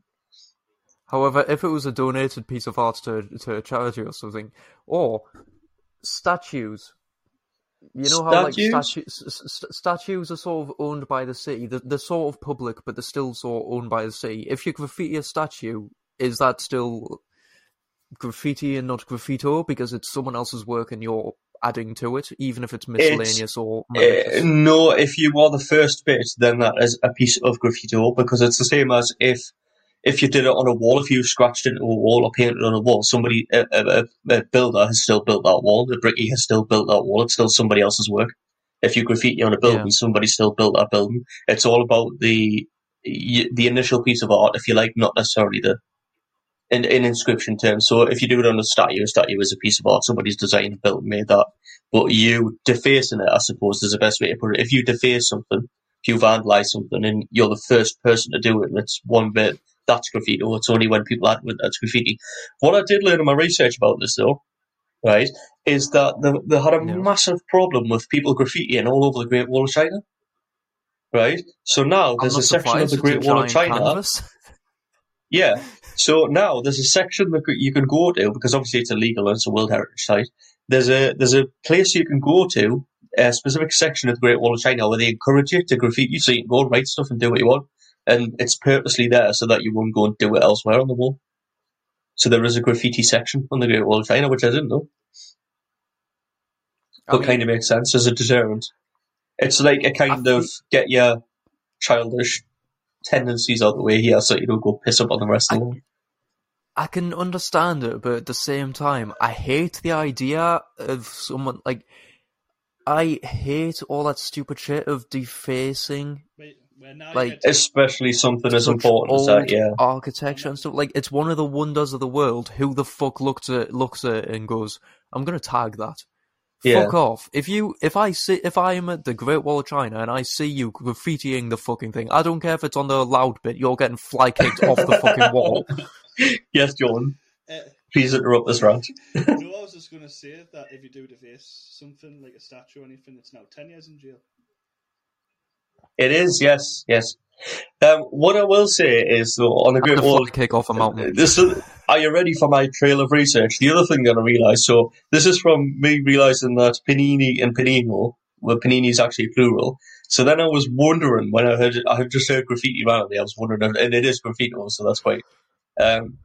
However, 1.08 1.46
if 1.48 1.64
it 1.64 1.68
was 1.68 1.86
a 1.86 1.92
donated 1.92 2.48
piece 2.48 2.66
of 2.68 2.78
art 2.80 2.96
to 3.04 3.24
to 3.42 3.56
a 3.58 3.62
charity 3.62 4.02
or 4.02 4.14
something, 4.14 4.52
or 4.88 5.22
statues. 6.04 6.94
You 7.94 8.10
know 8.10 8.24
how 8.24 8.50
Statues? 8.50 8.72
like 8.72 8.84
statu- 8.86 9.04
s- 9.08 9.42
s- 9.46 9.66
statues 9.76 10.32
are 10.32 10.38
sort 10.38 10.70
of 10.70 10.76
owned 10.80 11.08
by 11.08 11.26
the 11.26 11.34
city. 11.34 11.68
They're, 11.68 11.82
they're 11.84 11.98
sort 11.98 12.34
of 12.34 12.40
public, 12.42 12.78
but 12.86 12.96
they're 12.96 13.02
still 13.04 13.34
sort 13.34 13.66
of 13.66 13.74
owned 13.74 13.90
by 13.90 14.06
the 14.06 14.12
city. 14.12 14.48
If 14.50 14.66
you 14.66 14.72
graffiti 14.72 15.18
a 15.18 15.24
statue, 15.24 15.90
is 16.18 16.38
that 16.38 16.62
still 16.62 17.20
graffiti 18.18 18.78
and 18.78 18.88
not 18.88 19.06
graffito 19.06 19.68
because 19.68 19.92
it's 19.94 20.12
someone 20.12 20.36
else's 20.36 20.66
work 20.66 20.92
and 20.92 21.04
you're 21.04 21.34
adding 21.64 21.96
to 21.96 22.18
it, 22.18 22.30
even 22.38 22.64
if 22.64 22.74
it's 22.74 22.88
miscellaneous 22.88 23.58
or 23.58 23.86
Uh, 23.96 24.42
no, 24.44 24.92
if 24.92 25.18
you 25.18 25.32
are 25.40 25.50
the 25.50 25.64
first 25.64 26.06
bit, 26.06 26.28
then 26.38 26.60
that 26.60 26.76
is 26.80 27.00
a 27.04 27.12
piece 27.14 27.40
of 27.44 27.58
graffito 27.60 28.16
because 28.16 28.42
it's 28.42 28.58
the 28.58 28.66
same 28.66 28.92
as 28.92 29.14
if 29.20 29.40
if 30.04 30.22
you 30.22 30.28
did 30.28 30.44
it 30.44 30.50
on 30.50 30.68
a 30.68 30.74
wall, 30.74 31.00
if 31.02 31.10
you 31.10 31.24
scratched 31.24 31.66
into 31.66 31.82
a 31.82 31.86
wall 31.86 32.26
or 32.26 32.32
painted 32.32 32.62
on 32.62 32.74
a 32.74 32.82
wall, 32.82 33.04
somebody 33.04 33.48
a, 33.54 33.66
a, 33.72 34.04
a 34.30 34.44
builder 34.52 34.86
has 34.86 35.02
still 35.02 35.24
built 35.24 35.46
that 35.46 35.62
wall. 35.64 35.86
The 35.86 35.96
brickie 35.98 36.30
has 36.30 36.44
still 36.44 36.66
built 36.66 36.88
that 36.90 37.04
wall. 37.04 37.24
It's 37.24 37.34
still 37.36 37.48
somebody 37.48 37.80
else's 37.82 38.10
work. 38.10 38.30
If 38.82 38.98
you 38.98 39.06
graffiti 39.06 39.42
on 39.44 39.54
a 39.54 39.60
building, 39.60 39.80
Yeah. 39.86 39.92
somebody 39.92 40.28
still 40.28 40.52
built 40.52 40.76
that 40.76 40.90
building. 40.92 41.24
It's 41.48 41.66
all 41.66 41.82
about 41.82 42.20
the 42.20 42.68
the 43.06 43.68
initial 43.68 44.02
piece 44.04 44.24
of 44.24 44.32
art, 44.32 44.56
if 44.56 44.68
you 44.68 44.74
like, 44.76 44.92
not 44.96 45.14
necessarily 45.16 45.60
the 45.62 45.78
in, 46.74 46.86
in 46.86 47.06
inscription 47.06 47.58
terms. 47.58 47.88
So 47.88 48.02
if 48.04 48.22
you 48.22 48.28
do 48.28 48.40
it 48.40 48.46
on 48.46 48.60
a 48.60 48.64
statue, 48.64 49.04
a 49.04 49.08
statue 49.08 49.40
is 49.40 49.54
a 49.54 49.58
piece 49.58 49.80
of 49.80 49.86
art. 49.86 50.04
Somebody's 50.04 50.38
designed, 50.38 50.82
built, 50.82 51.04
made 51.04 51.28
that. 51.28 51.46
But 51.92 52.12
you 52.12 52.58
defacing 52.66 53.22
it, 53.22 53.30
I 53.32 53.38
suppose, 53.38 53.84
is 53.84 53.92
the 53.92 54.00
best 54.00 54.20
way 54.20 54.30
to 54.30 54.38
put 54.40 54.56
it. 54.56 54.62
If 54.62 54.72
you 54.72 54.84
deface 54.84 55.30
something, 55.30 55.62
if 56.02 56.08
you 56.08 56.16
vandalize 56.16 56.66
something, 56.66 57.06
and 57.06 57.24
you're 57.30 57.50
the 57.50 57.62
first 57.68 58.02
person 58.04 58.32
to 58.34 58.40
do 58.40 58.64
it, 58.64 58.70
and 58.72 58.80
it's 58.80 59.00
one 59.06 59.32
bit, 59.32 59.60
that's 59.86 60.10
graffiti. 60.10 60.42
Or 60.42 60.58
it's 60.58 60.70
only 60.70 60.88
when 60.88 61.04
people 61.04 61.28
admit 61.30 61.58
that's 61.62 61.78
graffiti. 61.78 62.18
What 62.62 62.76
I 62.76 62.82
did 62.88 63.04
learn 63.04 63.20
in 63.20 63.26
my 63.26 63.34
research 63.34 63.78
about 63.78 63.98
this, 64.02 64.16
though, 64.16 64.42
right, 65.06 65.30
is 65.66 65.90
that 65.92 66.16
they, 66.24 66.32
they 66.48 66.62
had 66.62 66.74
a 66.74 66.84
Yeah. 66.86 66.96
massive 66.96 67.40
problem 67.48 67.90
with 67.90 68.10
people 68.10 68.36
graffitiing 68.36 68.88
all 68.88 69.06
over 69.06 69.20
the 69.24 69.30
Great 69.30 69.50
Wall 69.50 69.66
of 69.66 69.70
China. 69.70 69.98
Right? 71.14 71.42
So 71.64 71.84
now 71.84 72.14
I'm 72.14 72.18
there's 72.22 72.38
a 72.38 72.42
section 72.42 72.80
of 72.80 72.90
the 72.90 72.98
Great 72.98 73.24
Wall 73.24 73.44
of 73.44 73.50
China. 73.50 73.76
canvas. 73.78 74.24
Yeah. 75.30 75.62
So 75.96 76.26
now 76.26 76.62
there's 76.62 76.80
a 76.80 76.84
section 76.84 77.32
that 77.32 77.44
you 77.48 77.72
can 77.74 77.86
go 77.86 78.12
to 78.12 78.32
because 78.32 78.54
obviously 78.54 78.82
it's 78.82 78.92
illegal 78.92 79.28
and 79.28 79.36
it's 79.36 79.48
a 79.48 79.52
World 79.52 79.72
Heritage 79.72 80.04
Site. 80.04 80.30
There's 80.68 80.90
a 80.90 81.14
there's 81.14 81.34
a 81.36 81.46
place 81.66 81.94
you 81.94 82.06
can 82.06 82.20
go 82.20 82.48
to, 82.54 82.86
a 83.18 83.34
specific 83.34 83.72
section 83.72 84.10
of 84.10 84.16
the 84.16 84.22
Great 84.22 84.40
Wall 84.40 84.54
of 84.54 84.62
China 84.62 84.90
where 84.90 84.98
they 84.98 85.10
encourage 85.10 85.52
you 85.52 85.64
to 85.66 85.76
graffiti, 85.76 86.20
so 86.20 86.32
you 86.32 86.42
can 86.42 86.48
go 86.48 86.62
and 86.62 86.72
write 86.72 86.88
stuff 86.88 87.08
and 87.10 87.20
do 87.20 87.30
what 87.30 87.40
you 87.40 87.48
want, 87.48 87.68
and 88.08 88.36
it's 88.40 88.58
purposely 88.58 89.08
there 89.08 89.34
so 89.34 89.46
that 89.48 89.62
you 89.62 89.74
won't 89.74 89.94
go 89.94 90.06
and 90.06 90.18
do 90.18 90.34
it 90.36 90.44
elsewhere 90.44 90.80
on 90.80 90.88
the 90.88 90.94
wall. 90.94 91.20
So 92.16 92.30
there 92.30 92.44
is 92.44 92.56
a 92.58 92.62
graffiti 92.62 93.04
section 93.04 93.48
on 93.52 93.60
the 93.60 93.68
Great 93.68 93.86
Wall 93.86 94.00
of 94.00 94.08
China, 94.08 94.30
which 94.30 94.44
I 94.44 94.50
didn't 94.50 94.70
know, 94.70 94.88
I 97.08 97.14
but 97.14 97.22
mean, 97.22 97.28
kind 97.28 97.42
of 97.42 97.48
makes 97.48 97.68
sense 97.68 97.96
as 97.96 98.08
a 98.08 98.12
deterrent. 98.12 98.66
It's 99.38 99.62
like 99.62 99.84
a 99.84 99.92
kind 99.92 100.28
of 100.28 100.46
get 100.72 100.90
your 100.90 101.24
childish 101.82 102.44
tendencies 103.04 103.62
out 103.62 103.70
of 103.72 103.78
the 103.78 103.84
way 103.84 104.02
here, 104.02 104.22
so 104.22 104.36
you 104.36 104.48
don't 104.48 104.62
go 104.64 104.80
piss 104.84 105.00
up 105.02 105.12
on 105.12 105.20
the 105.20 105.28
rest 105.28 105.52
of 105.52 105.60
the 105.60 105.66
wall. 105.66 105.76
I 106.76 106.88
can 106.88 107.14
understand 107.14 107.84
it, 107.84 108.02
but 108.02 108.14
at 108.14 108.26
the 108.26 108.34
same 108.34 108.74
time, 108.74 109.14
I 109.22 109.32
hate 109.32 109.80
the 109.84 109.92
idea 109.92 110.62
of 110.80 111.06
someone 111.06 111.60
like. 111.66 111.86
I 112.86 113.20
hate 113.24 113.82
all 113.88 114.04
that 114.06 114.20
stupid 114.20 114.60
shit 114.60 114.88
of 114.88 115.10
defacing 115.10 116.24
Wait, 116.38 116.58
Like- 117.16 117.40
especially 117.46 118.12
something 118.12 118.54
as 118.54 118.68
important 118.68 119.22
as 119.22 119.26
that. 119.28 119.50
Yeah, 119.50 119.70
architecture 119.80 120.50
and 120.50 120.60
stuff. 120.60 120.74
Like 120.74 120.92
it's 120.96 121.10
one 121.12 121.32
of 121.32 121.38
the 121.38 121.46
wonders 121.46 121.94
of 121.94 122.02
the 122.02 122.08
world. 122.08 122.50
Who 122.50 122.74
the 122.74 122.84
fuck 122.84 123.22
looks 123.22 123.50
at 123.50 123.74
looks 123.74 124.04
at 124.04 124.16
it 124.16 124.30
and 124.30 124.48
goes, 124.48 124.80
"I'm 125.14 125.24
gonna 125.24 125.40
tag 125.40 125.78
that." 125.78 126.04
Yeah. 126.64 126.84
Fuck 126.84 126.94
off! 126.94 127.30
If 127.34 127.50
you, 127.50 127.76
if 127.82 127.98
I 127.98 128.12
see, 128.12 128.36
if 128.36 128.58
I'm 128.58 128.90
at 128.90 129.04
the 129.04 129.14
Great 129.14 129.44
Wall 129.44 129.60
of 129.60 129.66
China 129.66 130.00
and 130.00 130.10
I 130.10 130.22
see 130.22 130.46
you 130.48 130.72
graffitiing 130.72 131.50
the 131.50 131.58
fucking 131.58 131.92
thing, 131.92 132.10
I 132.10 132.22
don't 132.22 132.40
care 132.40 132.56
if 132.56 132.64
it's 132.64 132.78
on 132.78 132.88
the 132.88 133.06
loud 133.06 133.42
bit. 133.42 133.58
You're 133.58 133.76
getting 133.76 133.98
fly 133.98 134.32
kicked 134.32 134.64
off 134.64 134.78
the 134.78 134.98
fucking 135.02 135.34
wall. 135.34 135.66
yes, 136.54 136.74
John. 136.74 137.16
Uh, 137.50 137.60
Please 137.92 138.14
interrupt 138.14 138.48
this 138.48 138.62
rant. 138.62 138.88
no, 139.14 139.22
I 139.24 139.62
was 139.62 139.74
just 139.74 139.92
going 139.92 140.02
to 140.02 140.10
say 140.10 140.46
that 140.52 140.68
if 140.72 140.84
you 140.84 140.90
do 140.90 141.06
deface 141.06 141.46
something 141.78 142.22
like 142.24 142.34
a 142.34 142.40
statue 142.40 142.82
or 142.82 142.86
anything, 142.86 143.18
it's 143.20 143.34
now 143.34 143.42
10 143.54 143.70
years 143.70 143.88
in 143.88 144.00
jail. 144.00 144.18
It 145.98 146.12
is, 146.12 146.40
yes, 146.42 146.86
yes. 146.88 147.16
Um, 147.82 148.02
what 148.04 148.38
I 148.38 148.44
will 148.44 148.68
say 148.68 149.02
is, 149.02 149.36
though, 149.36 149.52
on 149.52 149.74
the 149.74 149.82
Great 149.82 150.02
Wall, 150.02 150.26
kick 150.26 150.54
off 150.54 150.70
a 150.70 150.74
mountain. 150.74 151.14
this 151.14 151.38
is, 151.38 151.62
are 151.90 152.00
you 152.00 152.14
ready 152.14 152.34
for 152.34 152.48
my 152.48 152.70
trail 152.74 153.02
of 153.02 153.12
research? 153.12 153.60
The 153.60 153.72
other 153.72 153.86
thing 153.86 154.04
that 154.04 154.18
I 154.18 154.22
realised, 154.22 154.64
so 154.64 154.94
this 155.12 155.26
is 155.26 155.40
from 155.40 155.80
me 155.80 156.02
realising 156.06 156.56
that 156.56 156.80
Panini 156.88 157.44
and 157.44 157.56
Panino, 157.56 158.14
well, 158.40 158.60
Panini 158.60 158.90
is 158.90 159.00
actually 159.00 159.30
plural. 159.36 159.80
So 160.08 160.24
then 160.24 160.40
I 160.40 160.46
was 160.46 160.70
wondering 160.72 161.32
when 161.32 161.46
I 161.46 161.58
heard, 161.58 161.76
I 161.88 161.98
had 161.98 162.12
just 162.12 162.30
heard 162.30 162.46
graffiti 162.46 162.84
randomly, 162.86 163.20
I 163.20 163.22
was 163.24 163.36
wondering, 163.38 163.64
and 163.64 163.94
it 163.94 164.06
is 164.06 164.22
graffito, 164.22 164.70
so 164.70 164.86
that's 164.86 165.02
quite. 165.02 165.22
Um, 165.80 166.20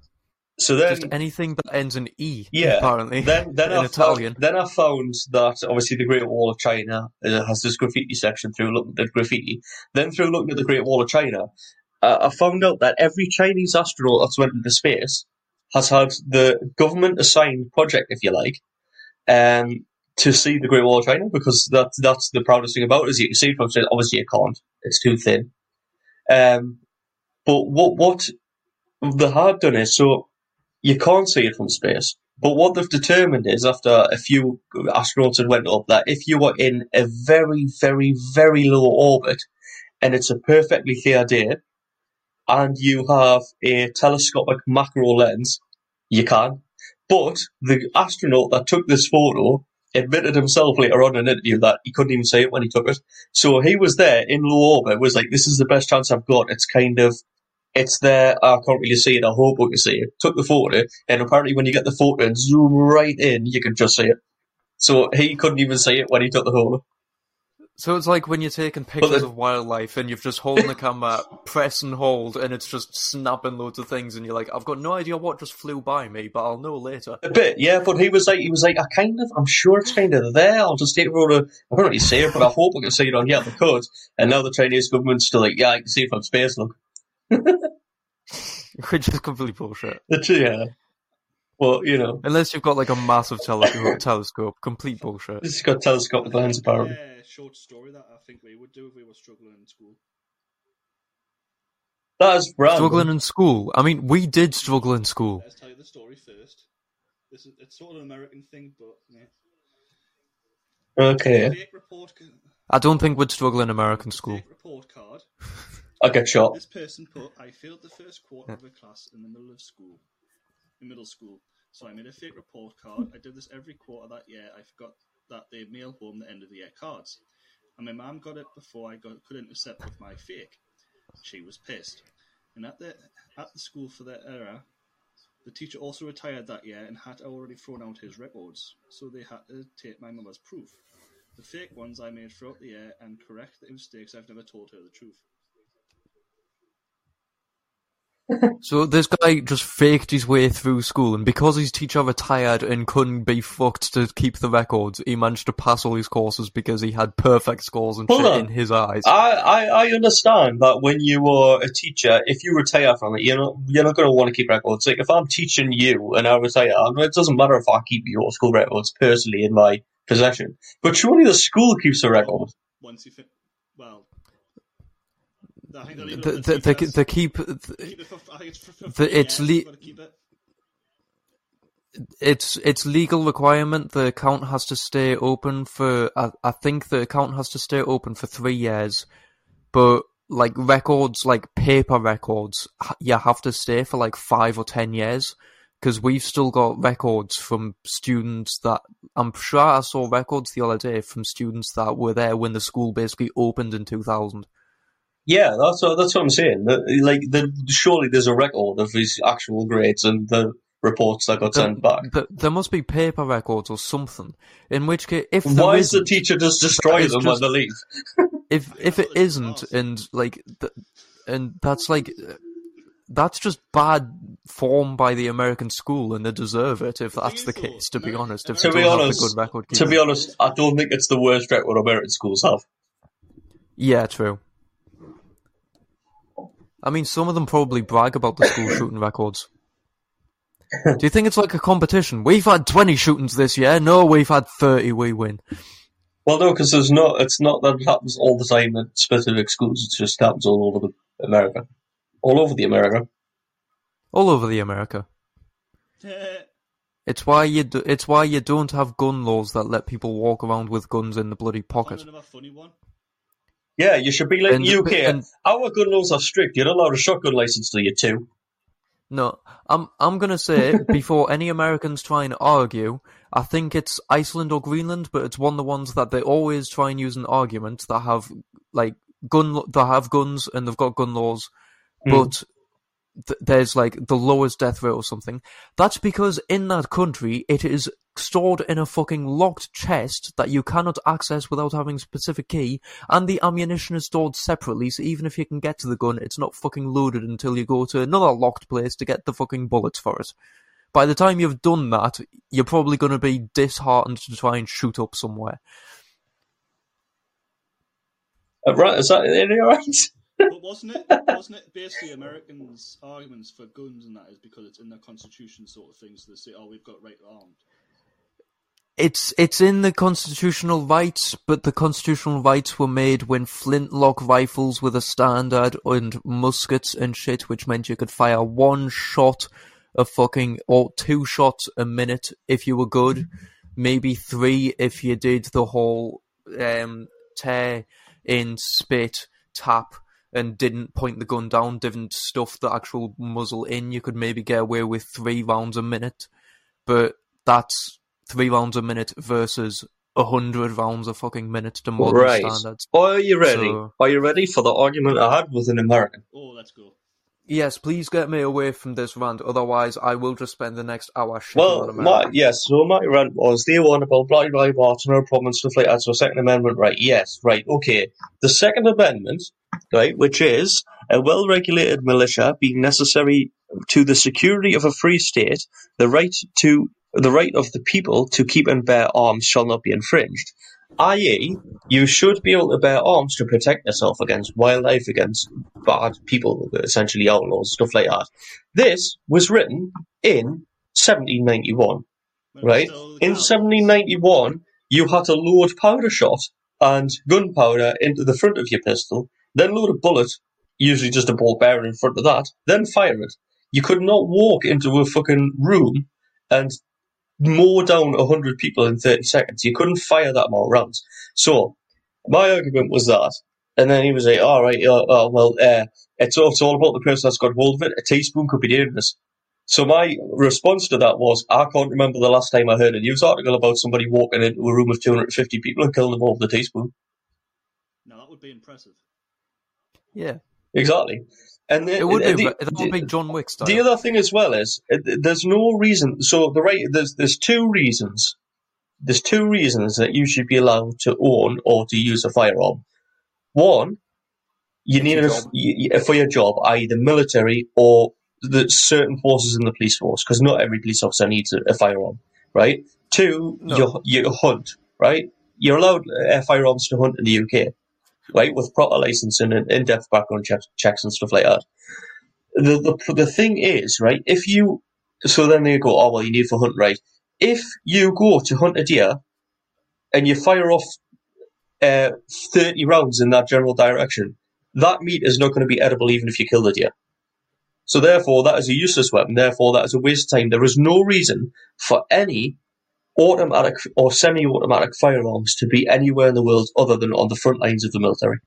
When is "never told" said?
144.29-144.71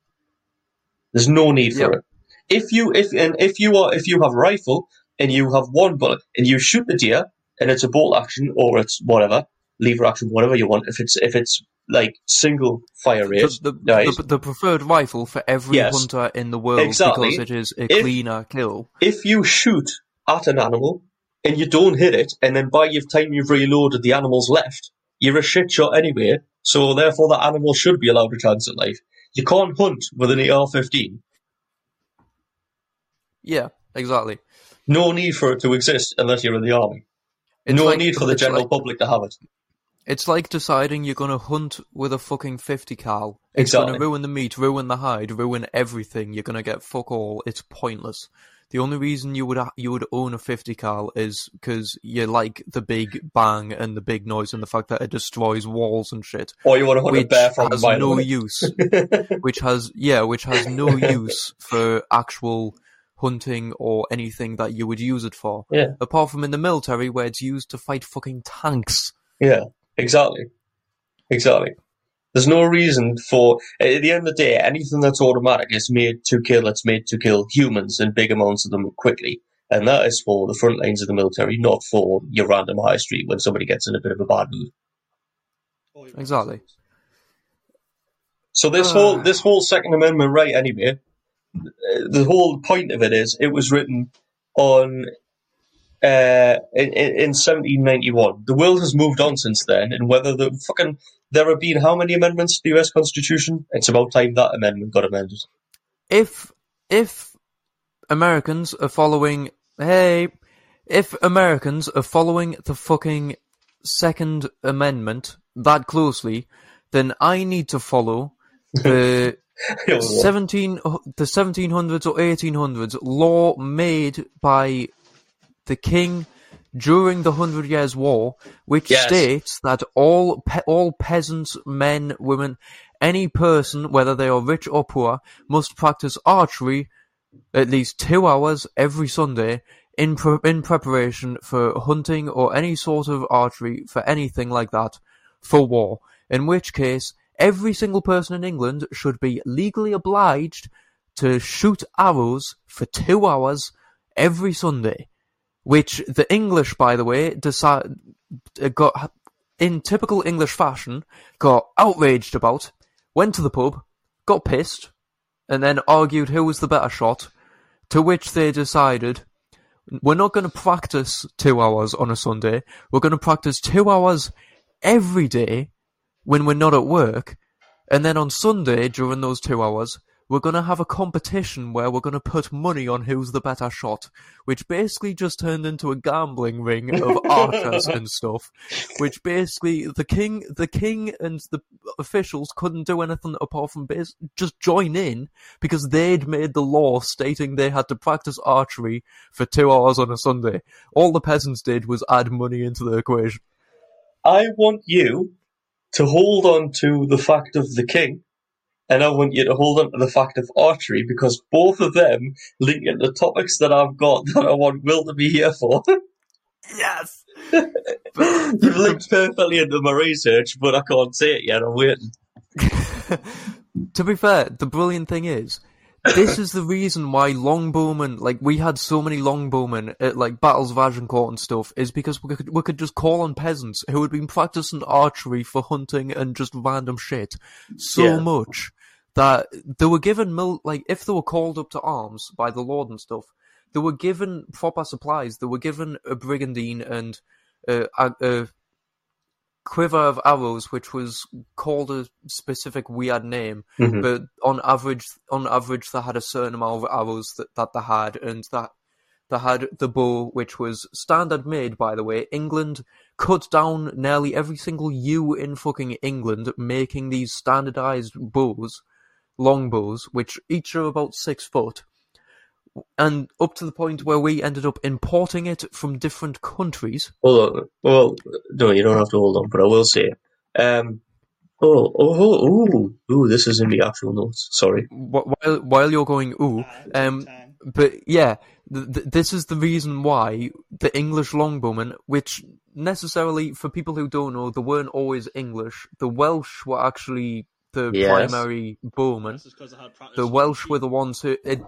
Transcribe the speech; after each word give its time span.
There's 1.13 1.27
no 1.27 1.51
need 1.51 1.73
for 1.73 1.81
Yep. 1.81 1.91
it. 1.91 2.01
If 2.49 2.71
you 2.71 2.91
if 2.93 3.13
and 3.13 3.35
if 3.39 3.59
you 3.59 3.75
are 3.77 3.93
if 3.93 4.07
you 4.07 4.21
have 4.21 4.31
a 4.33 4.35
rifle 4.35 4.87
and 5.19 5.31
you 5.31 5.53
have 5.53 5.65
one 5.71 5.97
bullet 5.97 6.21
and 6.35 6.47
you 6.47 6.59
shoot 6.59 6.85
the 6.87 6.95
deer 6.97 7.25
and 7.59 7.69
it's 7.71 7.83
a 7.83 7.89
bolt 7.89 8.17
action 8.17 8.53
or 8.55 8.77
it's 8.79 8.99
whatever 9.05 9.45
lever 9.79 10.05
action 10.05 10.29
whatever 10.29 10.55
you 10.55 10.67
want 10.67 10.85
if 10.87 10.99
it's 10.99 11.15
if 11.17 11.35
it's 11.35 11.61
like 11.89 12.13
single 12.27 12.81
fire 13.03 13.27
rate 13.27 13.41
the, 13.61 13.71
the, 13.71 14.13
the, 14.17 14.23
the 14.23 14.39
preferred 14.39 14.81
rifle 14.83 15.25
for 15.25 15.43
every 15.47 15.77
Yes. 15.77 15.97
hunter 15.97 16.29
in 16.35 16.51
the 16.51 16.59
world 16.59 16.81
Exactly. 16.81 17.31
because 17.31 17.49
it 17.49 17.55
is 17.55 17.73
a 17.77 17.91
If- 17.91 18.01
cleaner 18.01 18.45
kill. 18.49 18.89
if 19.01 19.25
you 19.25 19.43
shoot 19.43 19.89
at 20.29 20.47
an 20.47 20.59
animal 20.59 21.03
and 21.43 21.57
you 21.57 21.65
don't 21.67 21.97
hit 21.97 22.13
it, 22.15 22.33
and 22.41 22.55
then 22.55 22.69
by 22.69 22.87
the 22.87 23.01
time 23.11 23.33
you've 23.33 23.49
reloaded, 23.49 24.03
the 24.03 24.13
animal's 24.13 24.49
left, 24.49 24.91
you're 25.19 25.37
a 25.37 25.41
shit 25.41 25.71
shot 25.71 25.97
anyway. 25.97 26.39
So 26.63 26.93
therefore, 26.93 27.27
the 27.29 27.41
animal 27.43 27.73
should 27.73 27.99
be 27.99 28.09
allowed 28.09 28.33
a 28.33 28.37
chance 28.37 28.67
at 28.69 28.77
life. 28.77 28.99
You 29.33 29.43
can't 29.43 29.77
hunt 29.77 30.05
with 30.15 30.29
an 30.31 30.39
AR-15. 30.39 31.19
Yeah, 33.43 33.69
exactly. 33.95 34.37
No 34.87 35.11
need 35.11 35.31
for 35.31 35.53
it 35.53 35.61
to 35.61 35.73
exist 35.73 36.15
unless 36.17 36.43
you're 36.43 36.55
in 36.55 36.61
the 36.63 36.71
army. 36.71 37.05
It's 37.65 37.75
no 37.77 37.85
like- 37.85 37.97
need 37.99 38.15
for 38.15 38.25
the 38.25 38.35
general 38.35 38.61
like- 38.61 38.69
public 38.69 38.99
to 38.99 39.07
have 39.07 39.23
it. 39.23 39.35
It's 40.07 40.27
like 40.27 40.49
deciding 40.49 41.03
you're 41.03 41.13
gonna 41.15 41.37
hunt 41.37 41.79
with 41.93 42.11
a 42.11 42.17
fucking 42.17 42.57
50 42.57 42.95
cal. 42.95 43.39
It's 43.53 43.69
Exactly. 43.69 43.93
gonna 43.93 43.99
ruin 43.99 44.21
the 44.23 44.27
meat, 44.27 44.57
ruin 44.57 44.87
the 44.87 44.97
hide, 44.97 45.31
ruin 45.31 45.67
everything. 45.73 46.33
You're 46.33 46.41
gonna 46.43 46.63
get 46.63 46.81
fuck 46.81 47.11
all. 47.11 47.43
It's 47.45 47.61
pointless. 47.69 48.27
The 48.71 48.79
only 48.79 48.97
reason 48.97 49.35
you 49.35 49.45
would 49.45 49.57
ha- 49.57 49.71
you 49.75 49.91
would 49.91 50.05
own 50.11 50.33
a 50.33 50.37
50 50.37 50.75
cal 50.75 51.11
is 51.15 51.49
because 51.51 51.97
you 52.01 52.25
like 52.25 52.63
the 52.67 52.81
big 52.81 53.19
bang 53.33 53.73
and 53.73 53.95
the 53.95 54.01
big 54.01 54.25
noise 54.25 54.53
and 54.53 54.63
the 54.63 54.67
fact 54.67 54.87
that 54.87 55.01
it 55.01 55.11
destroys 55.11 55.67
walls 55.67 56.11
and 56.11 56.25
shit. 56.25 56.53
Or 56.63 56.77
you 56.77 56.85
want 56.85 56.97
to 56.97 57.03
hunt 57.03 57.17
a 57.17 57.25
bear 57.25 57.51
from 57.51 57.71
has 57.71 57.83
no 57.83 58.17
use. 58.17 58.63
which 59.41 59.59
has 59.59 59.91
yeah, 59.93 60.21
which 60.21 60.45
has 60.45 60.67
no 60.67 60.89
use 60.89 61.53
for 61.59 62.03
actual 62.11 62.75
hunting 63.17 63.73
or 63.73 64.07
anything 64.09 64.55
that 64.55 64.73
you 64.73 64.87
would 64.87 64.99
use 64.99 65.25
it 65.25 65.35
for. 65.35 65.65
Yeah. 65.69 65.93
Apart 65.99 66.31
from 66.31 66.43
in 66.43 66.51
the 66.51 66.57
military 66.57 67.09
where 67.09 67.25
it's 67.25 67.41
used 67.41 67.69
to 67.71 67.77
fight 67.77 68.03
fucking 68.03 68.43
tanks. 68.43 69.13
Yeah, 69.39 69.65
exactly. 69.97 70.45
Exactly. 71.29 71.75
There's 72.33 72.47
no 72.47 72.63
reason 72.63 73.17
for, 73.17 73.59
at 73.79 74.01
the 74.01 74.11
end 74.11 74.27
of 74.27 74.35
the 74.35 74.43
day, 74.43 74.57
anything 74.57 75.01
that's 75.01 75.19
automatic 75.21 75.67
is 75.71 75.89
made 75.91 76.23
to 76.25 76.41
kill, 76.41 76.67
it's 76.67 76.85
made 76.85 77.05
to 77.07 77.17
kill 77.17 77.45
humans 77.51 77.99
in 77.99 78.11
big 78.13 78.31
amounts 78.31 78.65
of 78.65 78.71
them 78.71 78.89
quickly. 78.97 79.41
And 79.69 79.87
that 79.87 80.05
is 80.05 80.21
for 80.25 80.47
the 80.47 80.53
front 80.53 80.79
lines 80.81 81.01
of 81.01 81.07
the 81.07 81.13
military, 81.13 81.57
not 81.57 81.83
for 81.83 82.21
your 82.29 82.47
random 82.47 82.77
high 82.77 82.97
street 82.97 83.27
when 83.27 83.39
somebody 83.39 83.65
gets 83.65 83.87
in 83.87 83.95
a 83.95 84.01
bit 84.01 84.11
of 84.13 84.19
a 84.21 84.25
bad 84.25 84.47
mood. 84.51 84.71
Exactly. 86.17 86.61
So 88.53 88.69
this 88.69 88.89
Ah. 88.91 88.93
whole, 88.93 89.17
this 89.19 89.39
whole 89.41 89.61
Second 89.61 89.93
Amendment 89.93 90.31
right 90.31 90.53
anyway, 90.53 90.99
uh, 91.55 91.59
the 92.09 92.25
whole 92.25 92.59
point 92.59 92.91
of 92.91 93.01
it 93.01 93.13
is, 93.13 93.37
it 93.39 93.47
was 93.47 93.71
written 93.71 94.11
on, 94.57 95.05
uh, 96.03 96.59
in 96.73 96.93
in 96.93 97.33
1791. 97.33 98.43
The 98.45 98.55
world 98.55 98.79
has 98.81 98.95
moved 98.95 99.21
on 99.21 99.37
since 99.37 99.63
then, 99.65 99.93
and 99.93 100.09
whether 100.09 100.35
the 100.35 100.51
fucking, 100.67 100.97
there 101.31 101.49
have 101.49 101.59
been 101.59 101.81
how 101.81 101.95
many 101.95 102.13
amendments 102.13 102.59
to 102.59 102.69
the 102.69 102.79
US 102.79 102.91
Constitution? 102.91 103.65
It's 103.71 103.89
about 103.89 104.11
time 104.11 104.33
that 104.35 104.53
amendment 104.53 104.93
got 104.93 105.05
amended. 105.05 105.39
If 106.09 106.51
if 106.89 107.35
Americans 108.09 108.73
are 108.73 108.89
following 108.89 109.49
hey 109.77 110.29
if 110.85 111.15
Americans 111.21 111.87
are 111.87 112.03
following 112.03 112.57
the 112.65 112.75
fucking 112.75 113.35
Second 113.83 114.49
Amendment 114.61 115.37
that 115.55 115.87
closely, 115.87 116.47
then 116.91 117.13
I 117.19 117.45
need 117.45 117.69
to 117.69 117.79
follow 117.79 118.33
the 118.73 119.37
seventeen 120.01 120.79
the 121.15 121.25
seventeen 121.25 121.71
hundreds 121.71 122.05
or 122.05 122.19
eighteen 122.19 122.55
hundreds 122.55 122.95
law 123.01 123.55
made 123.57 124.25
by 124.41 124.89
the 125.65 125.75
king 125.75 126.25
during 126.75 127.23
the 127.23 127.33
Hundred 127.33 127.65
Years' 127.65 127.95
War, 127.95 128.35
which 128.65 128.89
Yes. 128.89 129.05
states 129.07 129.59
that 129.63 129.83
all 129.95 130.41
pe- 130.45 130.61
all 130.67 130.91
peasants, 130.93 131.57
men, 131.65 132.15
women, 132.19 132.57
any 133.01 133.27
person, 133.27 133.91
whether 133.91 134.15
they 134.15 134.29
are 134.29 134.39
rich 134.41 134.67
or 134.67 134.83
poor, 134.85 135.19
must 135.49 135.75
practice 135.75 136.17
archery 136.25 136.89
at 137.53 137.69
least 137.69 137.99
two 137.99 138.27
hours 138.27 138.67
every 138.77 139.07
Sunday 139.07 139.61
in 139.97 140.15
pre- 140.15 140.39
in 140.43 140.61
preparation 140.61 141.37
for 141.43 141.79
hunting 141.79 142.29
or 142.29 142.55
any 142.55 142.75
sort 142.75 143.07
of 143.07 143.25
archery 143.29 143.85
for 143.87 144.01
anything 144.03 144.49
like 144.49 144.71
that 144.71 144.99
for 145.41 145.65
war. 145.67 145.99
In 146.29 146.45
which 146.45 146.73
case, 146.73 147.13
every 147.37 147.73
single 147.73 148.01
person 148.01 148.35
in 148.35 148.43
England 148.43 148.87
should 148.93 149.19
be 149.19 149.41
legally 149.45 149.91
obliged 149.91 150.69
to 151.15 151.39
shoot 151.39 151.83
arrows 151.97 152.55
for 152.67 152.85
two 152.85 153.25
hours 153.25 153.71
every 154.15 154.53
Sunday. 154.53 155.07
Which 155.63 156.01
the 156.07 156.31
English, 156.33 156.73
by 156.75 156.95
the 156.95 157.05
way, 157.05 157.35
decide 157.35 157.95
uh, 158.61 158.69
got 158.69 159.11
in 159.59 159.81
typical 159.81 160.23
English 160.25 160.51
fashion, 160.51 161.05
got 161.37 161.67
outraged 161.77 162.33
about, 162.33 162.71
went 163.13 163.35
to 163.35 163.43
the 163.43 163.49
pub, 163.49 163.81
got 164.25 164.43
pissed, 164.43 164.91
and 165.47 165.61
then 165.61 165.79
argued 165.87 166.29
who 166.29 166.43
was 166.43 166.59
the 166.59 166.67
better 166.67 166.89
shot. 166.89 167.29
To 167.89 168.01
which 168.01 168.31
they 168.31 168.51
decided, 168.51 169.23
we're 170.01 170.15
not 170.15 170.33
going 170.33 170.45
to 170.45 170.49
practice 170.49 171.25
two 171.37 171.61
hours 171.61 171.93
on 171.93 172.09
a 172.09 172.15
Sunday. 172.15 172.63
We're 172.91 173.01
going 173.01 173.11
to 173.11 173.17
practice 173.17 173.59
two 173.59 173.89
hours 173.89 174.31
every 174.81 175.27
day 175.27 175.71
when 176.23 176.45
we're 176.45 176.53
not 176.53 176.73
at 176.73 176.85
work. 176.85 177.37
And 177.89 178.05
then 178.05 178.15
on 178.17 178.29
Sunday, 178.29 178.87
during 178.87 179.21
those 179.21 179.41
two 179.41 179.61
hours, 179.61 179.99
we're 180.31 180.39
going 180.39 180.55
to 180.55 180.61
have 180.61 180.79
a 180.79 180.85
competition 180.85 181.73
where 181.73 181.91
we're 181.91 181.99
going 181.99 182.13
to 182.13 182.19
put 182.21 182.53
money 182.53 182.87
on 182.87 183.01
who's 183.01 183.33
the 183.33 183.41
better 183.41 183.69
shot, 183.69 184.09
which 184.45 184.65
basically 184.69 185.13
just 185.13 185.37
turned 185.37 185.65
into 185.65 185.91
a 185.91 185.95
gambling 185.97 186.61
ring 186.61 187.01
of 187.01 187.19
archers 187.29 187.85
and 187.85 188.07
stuff, 188.07 188.49
which 188.97 189.21
basically 189.23 189.87
the 189.87 190.05
king, 190.05 190.45
the 190.55 190.67
king 190.67 191.13
and 191.19 191.41
the 191.51 191.59
officials 191.99 192.53
couldn't 192.55 192.87
do 192.87 193.01
anything 193.01 193.35
apart 193.41 193.71
from 193.71 193.85
bas- 193.85 194.15
just 194.37 194.57
join 194.61 194.95
in 194.95 195.27
because 195.59 195.89
they'd 195.89 196.29
made 196.29 196.53
the 196.53 196.61
law 196.61 197.01
stating 197.01 197.57
they 197.57 197.69
had 197.69 197.89
to 197.89 197.95
practice 197.97 198.39
archery 198.45 199.03
for 199.33 199.45
two 199.45 199.69
hours 199.69 199.99
on 199.99 200.09
a 200.09 200.17
Sunday. 200.17 200.61
All 200.93 201.11
the 201.11 201.19
peasants 201.19 201.61
did 201.61 201.87
was 201.87 202.05
add 202.09 202.31
money 202.31 202.63
into 202.63 202.85
the 202.85 202.95
equation. 202.95 203.41
I 204.23 204.45
want 204.55 204.83
you 204.85 205.33
to 205.95 206.05
hold 206.05 206.45
on 206.45 206.71
to 206.79 207.05
the 207.05 207.17
fact 207.17 207.57
of 207.57 207.75
the 207.75 207.85
king, 207.85 208.23
and 208.89 209.03
I 209.03 209.09
want 209.09 209.33
you 209.33 209.45
to 209.45 209.55
hold 209.55 209.79
on 209.79 209.91
to 209.91 209.97
the 209.97 210.11
fact 210.11 210.37
of 210.37 210.49
archery 210.57 211.03
because 211.07 211.41
both 211.51 211.79
of 211.79 211.93
them 211.93 212.33
link 212.59 212.83
into 212.85 213.07
the 213.07 213.13
topics 213.13 213.57
that 213.59 213.71
I've 213.71 213.97
got 213.97 214.25
that 214.33 214.45
I 214.45 214.53
want 214.53 214.83
Will 214.83 215.05
to 215.05 215.13
be 215.13 215.29
here 215.29 215.53
for. 215.53 215.83
Yes! 216.77 217.25
You've 217.51 218.77
linked 218.77 219.09
perfectly 219.09 219.57
into 219.57 219.81
my 219.81 219.91
research, 219.91 220.57
but 220.59 220.73
I 220.73 220.81
can't 220.81 221.13
say 221.13 221.35
it 221.35 221.43
yet. 221.43 221.63
I'm 221.63 221.73
waiting. 221.73 222.11
to 223.93 224.03
be 224.05 224.15
fair, 224.15 224.45
the 224.57 224.67
brilliant 224.67 225.09
thing 225.09 225.25
is, 225.25 225.59
this 226.03 226.39
is 226.39 226.51
the 226.51 226.63
reason 226.63 227.11
why 227.11 227.31
longbowmen, 227.31 228.19
like 228.19 228.39
we 228.41 228.57
had 228.57 228.77
so 228.77 229.01
many 229.01 229.17
longbowmen 229.17 229.95
at 229.99 230.17
like 230.17 230.39
battles 230.41 230.71
of 230.71 230.77
Agincourt 230.77 231.29
and 231.29 231.39
stuff, 231.39 231.71
is 231.77 231.91
because 231.91 232.23
we 232.23 232.35
could 232.35 232.49
we 232.49 232.61
could 232.61 232.79
just 232.79 232.95
call 232.95 233.21
on 233.21 233.35
peasants 233.35 233.83
who 233.89 234.01
had 234.01 234.11
been 234.11 234.27
practicing 234.27 234.83
archery 234.83 235.43
for 235.43 235.61
hunting 235.61 236.11
and 236.11 236.35
just 236.35 236.53
random 236.55 236.97
shit 236.97 237.35
so 237.77 238.03
Yeah. 238.03 238.19
much 238.19 238.71
that 239.13 239.47
they 239.77 239.85
were 239.85 239.99
given 239.99 240.33
mil- 240.33 240.61
like 240.63 240.83
if 240.87 241.05
they 241.05 241.13
were 241.13 241.21
called 241.21 241.57
up 241.57 241.69
to 241.71 241.81
arms 241.81 242.31
by 242.37 242.49
the 242.49 242.61
lord 242.61 242.89
and 242.89 242.99
stuff, 242.99 243.25
they 243.73 243.79
were 243.79 243.91
given 243.91 244.45
proper 244.53 244.83
supplies. 244.83 245.37
They 245.37 245.47
were 245.47 245.57
given 245.59 245.97
a 246.05 246.15
brigandine 246.15 246.81
and 246.81 247.19
uh, 247.67 247.85
a, 247.97 248.11
a 248.21 248.47
quiver 249.71 249.97
of 249.97 250.19
arrows, 250.25 250.65
which 250.73 250.93
was 250.93 251.25
called 251.55 251.89
a 251.89 252.05
specific 252.27 252.89
weird 252.89 253.23
name, 253.23 253.63
Mhm. 253.79 254.01
but 254.01 254.21
on 254.43 254.59
average, 254.65 255.05
on 255.31 255.47
average, 255.47 255.89
they 255.91 256.01
had 256.01 256.17
a 256.17 256.21
certain 256.35 256.55
amount 256.55 256.83
of 256.83 256.89
arrows 256.91 257.31
that, 257.37 257.47
that 257.55 257.71
they 257.73 257.79
had, 257.79 258.17
and 258.17 258.43
that 258.51 258.71
they 259.29 259.39
had 259.39 259.69
the 259.79 259.87
bow, 259.87 260.29
which 260.33 260.59
was 260.59 260.89
standard 260.93 261.45
made, 261.47 261.77
by 261.77 261.95
the 261.95 262.03
way. 262.03 262.27
England 262.33 262.83
cut 263.17 263.47
down 263.49 263.93
nearly 263.95 264.35
every 264.35 264.57
single 264.57 264.91
yew 264.91 265.33
in 265.33 265.55
fucking 265.55 265.91
England, 266.01 266.51
making 266.57 267.07
these 267.07 267.31
standardized 267.33 268.13
bows, 268.19 268.81
long 269.37 269.69
bows, 269.69 270.09
which 270.11 270.37
each 270.49 270.75
are 270.75 270.83
about 270.83 271.15
six 271.15 271.47
foot. 271.47 271.85
And 272.97 273.29
up 273.39 273.55
to 273.55 273.65
the 273.65 273.71
point 273.71 274.05
where 274.05 274.19
we 274.19 274.41
ended 274.41 274.65
up 274.65 274.79
importing 274.83 275.45
it 275.45 275.63
from 275.73 275.99
different 275.99 276.41
countries. 276.41 277.11
Hold 277.21 277.55
on. 277.55 277.69
Well, 277.83 278.15
no, 278.51 278.71
you 278.71 278.83
don't 278.83 278.97
have 278.97 279.09
to 279.09 279.17
hold 279.17 279.37
on, 279.37 279.49
but 279.49 279.61
I 279.61 279.65
will 279.65 279.83
say. 279.83 280.13
Um, 280.57 281.01
oh, 281.61 281.91
oh, 281.93 281.93
oh, 281.97 282.47
ooh, 282.47 282.95
ooh, 283.11 283.27
this 283.27 283.47
is 283.47 283.59
in 283.59 283.69
the 283.69 283.81
actual 283.85 284.13
notes. 284.13 284.47
Sorry. 284.51 284.87
While 284.89 285.61
while 285.63 285.91
you're 285.91 286.05
going 286.05 286.33
ooh, 286.41 286.65
Ah, 286.95 287.05
um, 287.05 287.27
but 287.65 288.07
yeah, 288.07 288.35
th- 288.73 288.91
th- 288.93 289.05
this 289.07 289.33
is 289.33 289.45
the 289.45 289.55
reason 289.55 290.03
why 290.03 290.51
the 290.79 290.95
English 290.97 291.31
longbowmen, 291.31 291.95
which 292.05 292.43
necessarily 292.73 293.53
for 293.53 293.69
people 293.69 293.95
who 293.95 294.07
don't 294.07 294.33
know, 294.33 294.49
they 294.49 294.61
weren't 294.61 294.89
always 294.89 295.27
English. 295.35 295.87
The 295.99 296.07
Welsh 296.07 296.65
were 296.65 296.83
actually 296.83 297.47
the 297.73 297.91
Yes. 297.93 298.29
primary 298.31 298.77
bowmen. 298.83 299.33
This 299.33 299.45
is 299.47 299.53
'cause 299.53 299.73
I 299.73 299.81
had 299.83 299.95
practice 299.95 300.15
The 300.17 300.27
Welsh 300.27 300.67
were 300.67 300.79
the 300.79 300.87
ones 300.87 301.21
who. 301.21 301.37
It, 301.43 301.61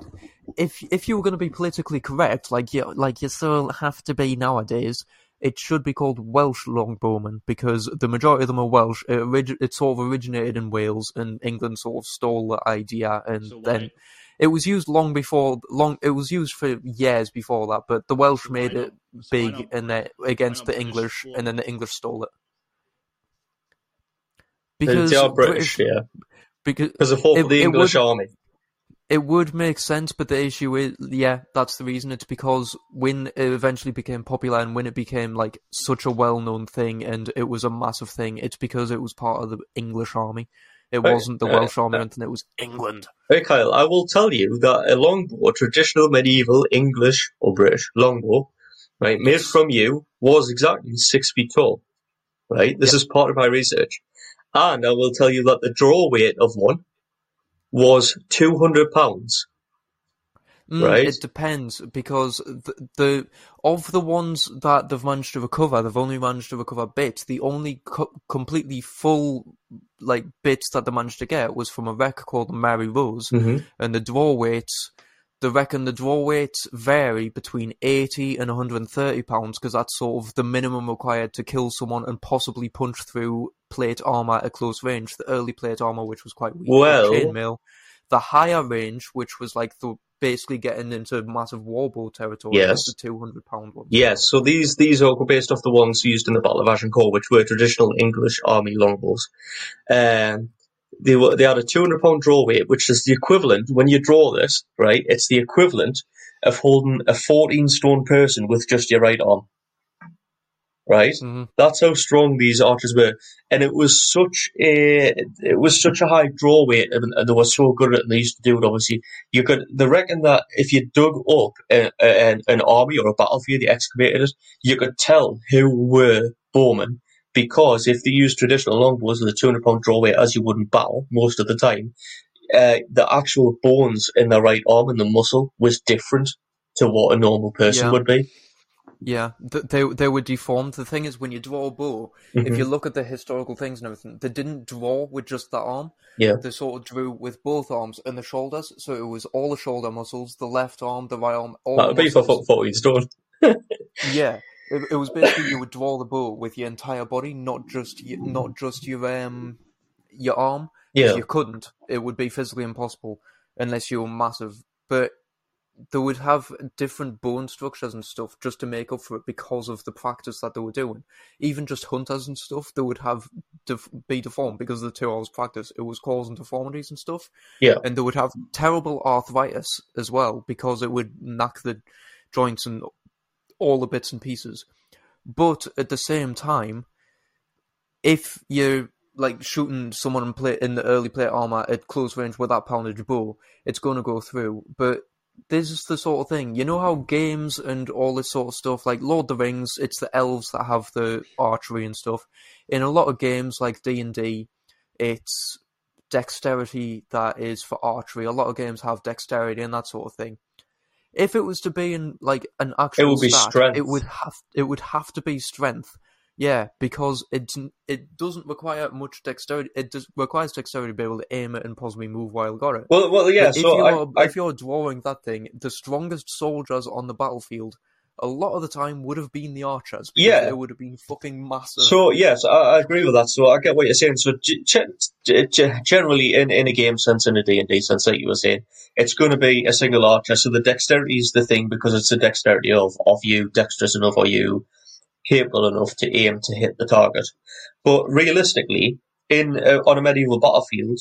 if 0.57 0.83
if 0.91 1.07
you 1.07 1.15
were 1.17 1.23
going 1.23 1.31
to 1.33 1.37
be 1.37 1.49
politically 1.49 1.99
correct, 1.99 2.51
like 2.51 2.73
you 2.73 2.91
like 2.95 3.21
you 3.21 3.29
still 3.29 3.69
have 3.69 4.03
to 4.03 4.13
be 4.13 4.35
nowadays, 4.35 5.05
it 5.39 5.57
should 5.59 5.83
be 5.83 5.93
called 5.93 6.19
Welsh 6.19 6.67
longbowmen 6.67 7.41
because 7.45 7.85
the 7.99 8.07
majority 8.07 8.43
of 8.43 8.47
them 8.47 8.59
are 8.59 8.67
Welsh. 8.67 9.03
It, 9.07 9.19
orig- 9.19 9.57
it 9.61 9.73
sort 9.73 9.97
of 9.99 10.05
originated 10.07 10.57
in 10.57 10.69
Wales, 10.69 11.11
and 11.15 11.39
England 11.43 11.79
sort 11.79 12.03
of 12.03 12.07
stole 12.07 12.47
the 12.49 12.59
idea, 12.67 13.21
and 13.25 13.45
So 13.47 13.61
then 13.63 13.91
it 14.39 14.47
was 14.47 14.65
used 14.65 14.87
long 14.87 15.13
before. 15.13 15.59
Long 15.69 15.97
it 16.01 16.11
was 16.11 16.31
used 16.31 16.53
for 16.53 16.79
years 16.83 17.29
before 17.29 17.67
that, 17.67 17.83
but 17.87 18.07
the 18.07 18.15
Welsh 18.15 18.45
So 18.47 18.51
made 18.53 18.73
not- 18.73 18.87
it 18.87 18.93
so 19.21 19.27
big 19.31 19.51
not 19.53 19.67
and 19.71 19.87
Brit- 19.87 20.11
they 20.19 20.31
against 20.31 20.65
the 20.65 20.71
British 20.73 20.85
English, 20.87 21.23
bowmen? 21.23 21.37
and 21.37 21.47
then 21.47 21.55
the 21.57 21.67
English 21.67 21.91
stole 21.91 22.23
it. 22.23 22.29
They 24.79 24.85
Because 24.87 25.13
are 25.13 25.31
British, 25.33 25.79
yeah. 25.79 26.01
because 26.65 26.89
Because 26.91 27.09
they 27.11 27.15
fought 27.21 27.37
It- 27.37 27.43
for 27.43 27.49
the 27.49 27.61
English 27.63 27.93
would- 27.95 28.01
army. 28.01 28.25
It 29.09 29.23
would 29.23 29.53
make 29.53 29.77
sense, 29.79 30.11
but 30.11 30.29
the 30.29 30.43
issue 30.43 30.75
is, 30.75 30.95
yeah, 30.99 31.41
that's 31.53 31.77
the 31.77 31.83
reason. 31.83 32.11
It's 32.11 32.23
because 32.23 32.75
when 32.91 33.27
it 33.27 33.51
eventually 33.51 33.91
became 33.91 34.23
popular 34.23 34.59
and 34.59 34.73
when 34.73 34.87
it 34.87 34.95
became 34.95 35.35
like 35.35 35.59
such 35.71 36.05
a 36.05 36.09
well-known 36.09 36.65
thing 36.65 37.03
and 37.03 37.31
it 37.35 37.43
was 37.43 37.63
a 37.63 37.69
massive 37.69 38.09
thing, 38.09 38.37
it's 38.39 38.55
because 38.55 38.89
it 38.91 39.01
was 39.01 39.13
part 39.13 39.43
of 39.43 39.49
the 39.51 39.57
English 39.75 40.15
army. 40.15 40.47
It 40.91 40.99
wasn't 41.03 41.39
the 41.39 41.47
Uh, 41.47 41.53
Welsh 41.59 41.77
army 41.77 41.95
uh, 41.95 41.99
or 41.99 42.01
anything. 42.01 42.23
It 42.23 42.29
was 42.31 42.45
England. 42.57 43.07
Hey 43.29 43.41
Kyle, 43.41 43.73
I 43.73 43.83
will 43.83 44.07
tell 44.07 44.33
yew 44.33 44.57
that 44.61 44.89
a 44.89 44.95
longbow, 44.95 45.47
a 45.49 45.53
traditional 45.53 46.09
medieval 46.09 46.65
English 46.71 47.33
or 47.39 47.53
British 47.53 47.91
longbow, 47.95 48.49
right, 48.99 49.19
made 49.19 49.41
from 49.41 49.69
you, 49.69 50.05
was 50.21 50.49
exactly 50.49 50.95
six 50.95 51.31
feet 51.33 51.51
tall. 51.53 51.83
Right? 52.49 52.79
This 52.79 52.93
is 52.93 53.05
part 53.05 53.29
of 53.29 53.35
my 53.35 53.45
research. 53.47 54.01
And 54.53 54.85
I 54.85 54.91
will 54.91 55.11
tell 55.11 55.29
you 55.29 55.43
that 55.43 55.61
the 55.61 55.73
draw 55.73 56.09
weight 56.09 56.35
of 56.39 56.53
one 56.55 56.85
was 57.71 58.17
two 58.29 58.57
hundred 58.59 58.91
pounds. 58.91 59.47
Mm, 60.71 60.83
Right. 60.87 61.07
It 61.07 61.19
depends 61.21 61.81
because 61.81 62.37
the, 62.37 62.87
the 62.97 63.27
of 63.63 63.91
the 63.91 63.99
ones 63.99 64.49
that 64.61 64.87
they've 64.89 65.03
managed 65.03 65.33
to 65.33 65.39
recover, 65.41 65.81
they've 65.81 65.97
only 65.97 66.19
managed 66.19 66.51
to 66.51 66.57
recover 66.57 66.87
bits. 66.87 67.25
The 67.25 67.41
only 67.41 67.81
co- 67.83 68.13
completely 68.29 68.79
full 68.81 69.55
like 69.99 70.25
bits 70.43 70.69
that 70.69 70.85
they 70.85 70.91
managed 70.91 71.19
to 71.19 71.25
get 71.25 71.55
was 71.55 71.69
from 71.69 71.87
a 71.87 71.93
wreck 71.93 72.15
called 72.17 72.49
the 72.49 72.53
Mary 72.53 72.87
Rose. 72.87 73.29
Mm-hmm. 73.29 73.57
and 73.79 73.93
the 73.95 73.99
draw 73.99 74.33
weights, 74.33 74.91
they 75.43 75.49
reckon 75.49 75.85
the 75.85 75.91
draw 75.91 76.23
weights 76.23 76.67
vary 76.73 77.29
between 77.29 77.73
80 77.81 78.37
and 78.37 78.49
130 78.49 79.21
pounds 79.23 79.59
because 79.59 79.73
that's 79.73 79.97
sort 79.97 80.25
of 80.25 80.33
the 80.35 80.43
minimum 80.43 80.89
required 80.89 81.33
to 81.33 81.43
kill 81.43 81.69
someone 81.69 82.03
and 82.07 82.19
possibly 82.21 82.69
punch 82.69 83.03
through 83.03 83.51
plate 83.69 84.01
armor 84.05 84.39
at 84.43 84.53
close 84.53 84.81
range. 84.83 85.15
The 85.17 85.29
early 85.29 85.51
plate 85.53 85.81
armor, 85.81 86.05
which 86.05 86.23
was 86.23 86.33
quite 86.33 86.55
weak, 86.55 86.69
Well- 86.69 87.11
chainmail. 87.11 87.57
The 88.09 88.19
higher 88.19 88.63
range, 88.63 89.07
which 89.13 89.39
was 89.39 89.55
like 89.55 89.77
the 89.79 89.95
basically 90.19 90.57
getting 90.57 90.93
into 90.93 91.21
massive 91.23 91.63
warbow 91.65 92.09
territory, 92.09 92.55
Yes. 92.57 92.69
was 92.71 92.85
the 92.85 92.93
200 93.09 93.43
pound 93.45 93.73
one. 93.75 93.87
Yes, 93.89 94.29
so 94.29 94.39
these 94.39 94.75
these 94.77 95.01
are 95.01 95.15
based 95.25 95.51
off 95.51 95.61
the 95.63 95.71
ones 95.71 96.05
used 96.05 96.27
in 96.27 96.33
the 96.33 96.39
Battle 96.41 96.61
of 96.61 96.67
Agincourt, 96.69 97.11
which 97.11 97.29
were 97.29 97.43
traditional 97.43 97.91
English 97.97 98.39
army 98.45 98.73
longbows. 98.75 99.27
Um, 99.89 100.49
they 101.01 101.15
were 101.15 101.35
they 101.35 101.43
had 101.45 101.57
a 101.57 101.63
two 101.63 101.81
hundred 101.81 102.01
pound 102.01 102.21
draw 102.21 102.45
weight, 102.45 102.67
which 102.67 102.89
is 102.89 103.03
the 103.05 103.13
equivalent 103.13 103.69
when 103.71 103.87
you 103.87 103.99
draw 103.99 104.33
this, 104.35 104.63
right? 104.77 105.03
It's 105.05 105.27
the 105.27 105.37
equivalent 105.37 105.99
of 106.43 106.57
holding 106.59 107.01
a 107.07 107.13
fourteen 107.13 107.67
stone 107.67 108.03
person 108.05 108.47
with 108.47 108.67
just 108.69 108.91
your 108.91 109.01
right 109.01 109.21
arm. 109.21 109.41
Right? 110.85 111.13
Mhm. 111.21 111.47
That's 111.55 111.79
how 111.79 111.93
strong 111.93 112.37
these 112.37 112.59
archers 112.59 112.93
were, 112.93 113.13
and 113.49 113.63
it 113.63 113.73
was 113.73 114.11
such 114.11 114.49
a 114.59 115.13
it 115.41 115.57
was 115.57 115.81
such 115.81 116.01
a 116.01 116.07
high 116.07 116.27
draw 116.35 116.65
weight, 116.67 116.89
and, 116.91 117.13
and 117.15 117.27
they 117.29 117.33
were 117.33 117.45
so 117.45 117.71
good 117.71 117.93
at 117.93 117.99
it. 117.99 118.03
And 118.03 118.11
they 118.11 118.17
used 118.17 118.35
to 118.35 118.41
do 118.43 118.57
it. 118.57 118.65
Obviously, 118.65 119.01
you 119.31 119.43
could. 119.43 119.63
They 119.73 119.87
reckon 119.87 120.23
that 120.23 120.43
if 120.57 120.73
you 120.73 120.85
dug 120.93 121.13
up 121.29 121.53
a, 121.71 121.89
a, 122.01 122.31
an, 122.31 122.41
an 122.49 122.61
army 122.61 122.97
or 122.97 123.07
a 123.07 123.13
battlefield, 123.13 123.61
you 123.61 123.69
excavated 123.69 124.23
it, 124.23 124.31
you 124.61 124.75
could 124.75 124.97
tell 124.97 125.39
who 125.51 125.73
were 125.73 126.31
bowmen 126.53 126.99
because 127.33 127.87
if 127.87 128.03
they 128.03 128.11
used 128.11 128.37
traditional 128.37 128.79
longbows 128.79 129.19
with 129.19 129.29
a 129.33 129.37
two 129.37 129.47
hundred 129.47 129.63
pound 129.63 129.81
draw 129.81 129.99
weight, 129.99 130.15
as 130.15 130.35
you 130.35 130.41
would 130.43 130.57
in 130.57 130.65
battle 130.65 131.07
most 131.11 131.39
of 131.39 131.47
the 131.47 131.55
time, 131.55 131.93
uh, 132.53 132.79
the 132.91 133.07
actual 133.11 133.55
bones 133.63 134.09
in 134.15 134.29
the 134.29 134.41
right 134.41 134.63
arm 134.69 134.89
and 134.89 134.99
the 134.99 135.05
muscle 135.05 135.53
was 135.59 135.79
different 135.81 136.29
to 136.77 136.87
what 136.87 137.15
a 137.15 137.19
normal 137.19 137.51
person 137.51 137.85
Yeah. 137.87 137.91
would 137.91 138.05
be. 138.05 138.29
Yeah, 139.05 139.31
they 139.41 139.83
they 139.83 140.07
were 140.07 140.21
deformed. 140.21 140.75
The 140.75 140.85
thing 140.85 141.03
is, 141.03 141.19
when 141.19 141.33
you 141.33 141.39
draw 141.41 141.65
a 141.67 141.71
bow, 141.71 142.13
Mhm. 142.33 142.47
if 142.47 142.57
you 142.57 142.63
look 142.63 142.85
at 142.85 142.93
the 142.93 143.03
historical 143.03 143.55
things 143.55 143.79
and 143.81 143.87
everything, 143.87 144.17
they 144.21 144.29
didn't 144.29 144.65
draw 144.65 145.07
with 145.11 145.25
just 145.25 145.51
that 145.51 145.59
arm. 145.59 145.91
Yeah. 146.17 146.35
They 146.41 146.51
sort 146.51 146.79
of 146.79 146.85
drew 146.85 147.11
with 147.11 147.43
both 147.43 147.69
arms 147.69 147.99
and 148.05 148.17
the 148.17 148.23
shoulders, 148.23 148.71
so 148.77 148.93
it 148.93 149.07
was 149.07 149.25
all 149.25 149.49
the 149.49 149.57
shoulder 149.57 149.91
muscles, 149.91 150.37
the 150.39 150.45
left 150.47 150.81
arm, 150.81 151.09
the 151.09 151.17
right 151.17 151.35
arm, 151.35 151.57
all 151.65 151.75
That 151.77 151.87
would 151.87 151.97
be 151.97 152.09
for 152.09 152.23
fourteen 152.23 152.73
stone. 152.73 153.07
Yeah, 154.13 154.39
it, 154.71 154.83
it 154.91 154.95
was 154.95 155.09
basically 155.09 155.49
you 155.49 155.59
would 155.59 155.69
draw 155.71 155.97
the 155.97 156.05
bow 156.05 156.31
with 156.31 156.57
your 156.57 156.67
entire 156.67 157.05
body, 157.05 157.33
not 157.33 157.67
just 157.67 158.03
your, 158.03 158.19
not 158.19 158.57
just 158.57 158.85
your 158.87 159.05
um 159.25 159.57
your 160.11 160.37
arm. 160.37 160.67
'cause 160.67 160.69
Yeah. 160.93 161.15
you 161.15 161.25
couldn't. 161.25 161.71
It 161.89 162.03
would 162.03 162.15
be 162.17 162.29
physically 162.29 162.63
impossible 162.63 163.19
unless 163.57 163.89
you 163.89 164.01
were 164.01 164.07
massive. 164.07 164.63
But 164.87 165.11
they 165.89 165.97
would 165.97 166.17
have 166.17 166.51
different 166.77 167.19
bone 167.19 167.47
structures 167.47 167.95
and 167.95 168.05
stuff 168.05 168.39
just 168.39 168.59
to 168.59 168.67
make 168.67 168.91
up 168.91 169.01
for 169.01 169.17
it 169.17 169.25
because 169.25 169.69
of 169.69 169.83
the 169.85 169.91
practice 169.91 170.39
that 170.41 170.53
they 170.53 170.61
were 170.61 170.71
doing. 170.71 171.03
Even 171.39 171.65
just 171.65 171.85
hunters 171.85 172.27
and 172.27 172.37
stuff, 172.37 172.71
they 172.75 172.83
would 172.83 172.99
have 172.99 173.27
def- 173.65 173.89
be 174.07 174.21
deformed 174.21 174.59
because 174.59 174.83
of 174.83 174.93
the 174.93 174.99
two 174.99 175.11
hours 175.11 175.29
practice. 175.29 175.71
It 175.75 175.81
was 175.81 175.97
causing 175.97 176.35
deformities 176.35 176.91
and 176.91 176.99
stuff 176.99 177.31
Yeah. 177.59 177.77
and 177.83 177.95
they 177.97 178.01
would 178.01 178.13
have 178.13 178.33
terrible 178.51 179.01
arthritis 179.03 179.81
as 179.97 180.11
well 180.11 180.43
because 180.47 180.83
it 180.83 180.91
would 180.91 181.19
knock 181.19 181.63
the 181.63 181.81
joints 182.31 182.67
and 182.67 182.83
all 183.63 183.79
the 183.79 183.87
bits 183.87 184.11
and 184.11 184.21
pieces. 184.21 184.65
But 185.25 185.67
at 185.77 185.89
the 185.89 185.97
same 185.97 186.35
time, 186.35 186.85
if 188.03 188.43
you're 188.49 188.89
like 189.15 189.43
shooting 189.43 189.91
someone 189.91 190.23
in, 190.23 190.33
plate, 190.33 190.59
in 190.59 190.75
the 190.75 190.83
early 190.83 191.09
plate 191.09 191.27
armor 191.27 191.65
at 191.69 191.87
close 191.87 192.17
range 192.17 192.37
with 192.37 192.49
that 192.49 192.65
poundage 192.65 193.05
bow, 193.05 193.37
it's 193.65 193.79
going 193.79 193.97
to 193.97 194.03
go 194.03 194.19
through. 194.19 194.63
But 194.77 195.01
this 195.49 195.71
is 195.71 195.83
the 195.83 195.97
sort 195.97 196.25
of 196.25 196.29
thing, 196.29 196.55
you 196.55 196.65
know 196.65 196.79
how 196.79 196.95
games 196.95 197.57
and 197.57 197.89
all 197.89 198.13
this 198.15 198.31
sort 198.31 198.49
of 198.49 198.53
stuff, 198.53 198.85
like 198.85 199.01
Lord 199.01 199.25
of 199.25 199.27
the 199.29 199.43
Rings, 199.43 199.73
it's 199.79 199.99
the 199.99 200.15
elves 200.15 200.51
that 200.51 200.65
have 200.65 200.91
the 200.93 201.23
archery 201.39 201.85
and 201.85 201.95
stuff. 201.95 202.27
In 202.69 202.81
a 202.81 202.89
lot 202.89 203.07
of 203.07 203.19
games 203.19 203.57
like 203.59 203.81
D 203.81 203.99
and 203.99 204.13
D, 204.13 204.47
it's 204.99 205.57
dexterity 206.09 207.05
that 207.09 207.39
is 207.39 207.63
for 207.63 207.83
archery. 207.83 208.25
A 208.25 208.31
lot 208.31 208.47
of 208.47 208.55
games 208.55 208.81
have 208.81 209.03
dexterity 209.03 209.61
and 209.61 209.73
that 209.73 209.87
sort 209.87 210.05
of 210.05 210.13
thing. 210.13 210.37
If 211.13 211.35
it 211.35 211.41
was 211.41 211.61
to 211.61 211.71
be 211.71 211.93
in 211.93 212.17
like 212.21 212.47
an 212.59 212.73
actual 212.79 213.05
it 213.05 213.09
would 213.09 213.21
be 213.21 213.29
stat, 213.29 213.51
strength. 213.51 213.77
it 213.77 213.85
would 213.85 214.03
have 214.03 214.33
it 214.55 214.63
would 214.63 214.79
have 214.79 215.11
to 215.13 215.21
be 215.21 215.39
strength. 215.39 215.97
Yeah, 216.35 216.69
because 216.79 217.23
it 217.31 217.53
it 217.87 218.17
doesn't 218.17 218.47
require 218.47 218.89
much 218.89 219.21
dexterity. 219.23 219.69
It 219.75 219.91
does, 219.91 220.07
requires 220.15 220.51
dexterity 220.51 220.91
to 220.91 220.95
be 220.95 221.03
able 221.03 221.19
to 221.19 221.27
aim 221.29 221.55
it 221.55 221.63
and 221.63 221.77
possibly 221.77 222.07
move 222.07 222.33
while 222.33 222.57
got 222.57 222.75
it. 222.75 222.85
Well, 222.89 223.11
well, 223.11 223.29
yeah. 223.29 223.49
But 223.49 223.57
if 223.57 223.61
So 223.61 223.77
you're 223.77 224.17
I, 224.17 224.21
I, 224.21 224.25
if 224.25 224.35
you're 224.35 224.53
drawing 224.53 225.01
that 225.01 225.23
thing, 225.23 225.49
the 225.53 225.69
strongest 225.69 226.35
soldiers 226.35 226.87
on 226.87 227.05
the 227.05 227.13
battlefield, 227.13 227.75
a 228.19 228.27
lot 228.27 228.53
of 228.53 228.61
the 228.61 228.67
time 228.67 229.03
would 229.03 229.17
have 229.17 229.31
been 229.31 229.53
the 229.53 229.63
archers. 229.63 230.11
because 230.13 230.27
Yeah. 230.27 230.47
it 230.47 230.57
would 230.57 230.69
have 230.69 230.77
been 230.77 230.97
fucking 230.97 231.47
massive. 231.47 231.83
So 231.85 232.11
yes, 232.11 232.45
I, 232.45 232.49
I 232.75 232.79
agree 232.79 233.03
with 233.03 233.15
that. 233.15 233.27
So 233.29 233.47
I 233.49 233.57
get 233.59 233.75
what 233.75 233.85
you're 233.87 233.95
saying. 233.95 234.17
So 234.17 234.33
g- 234.41 234.63
g- 234.65 235.71
generally, 235.83 236.33
in, 236.35 236.51
in 236.51 236.67
a 236.67 236.73
game 236.73 236.97
sense, 236.97 237.25
in 237.27 237.37
a 237.37 237.43
D 237.43 237.59
and 237.59 237.67
D 237.67 237.81
sense, 237.81 238.05
like 238.07 238.19
you 238.19 238.27
were 238.27 238.35
saying, 238.35 238.61
it's 238.95 239.13
going 239.15 239.31
to 239.31 239.37
be 239.37 239.65
a 239.65 239.73
single 239.73 240.05
archer. 240.05 240.35
So 240.35 240.49
the 240.51 240.61
dexterity 240.61 241.15
is 241.17 241.31
the 241.33 241.45
thing 241.45 241.69
because 241.69 241.93
it's 241.95 242.09
the 242.09 242.17
dexterity 242.17 242.71
of 242.71 242.93
of 243.07 243.19
you 243.23 243.49
dexterous 243.49 243.95
enough 243.95 244.13
or 244.17 244.27
you 244.27 244.65
capable 245.27 245.67
enough 245.67 245.95
to 245.97 246.15
aim 246.15 246.39
to 246.43 246.55
hit 246.55 246.77
the 246.77 246.85
target. 246.85 247.25
But 247.83 248.05
realistically, 248.09 248.99
in 249.29 249.57
uh, 249.57 249.79
on 249.87 249.97
a 249.97 250.01
medieval 250.01 250.39
battlefield. 250.39 250.99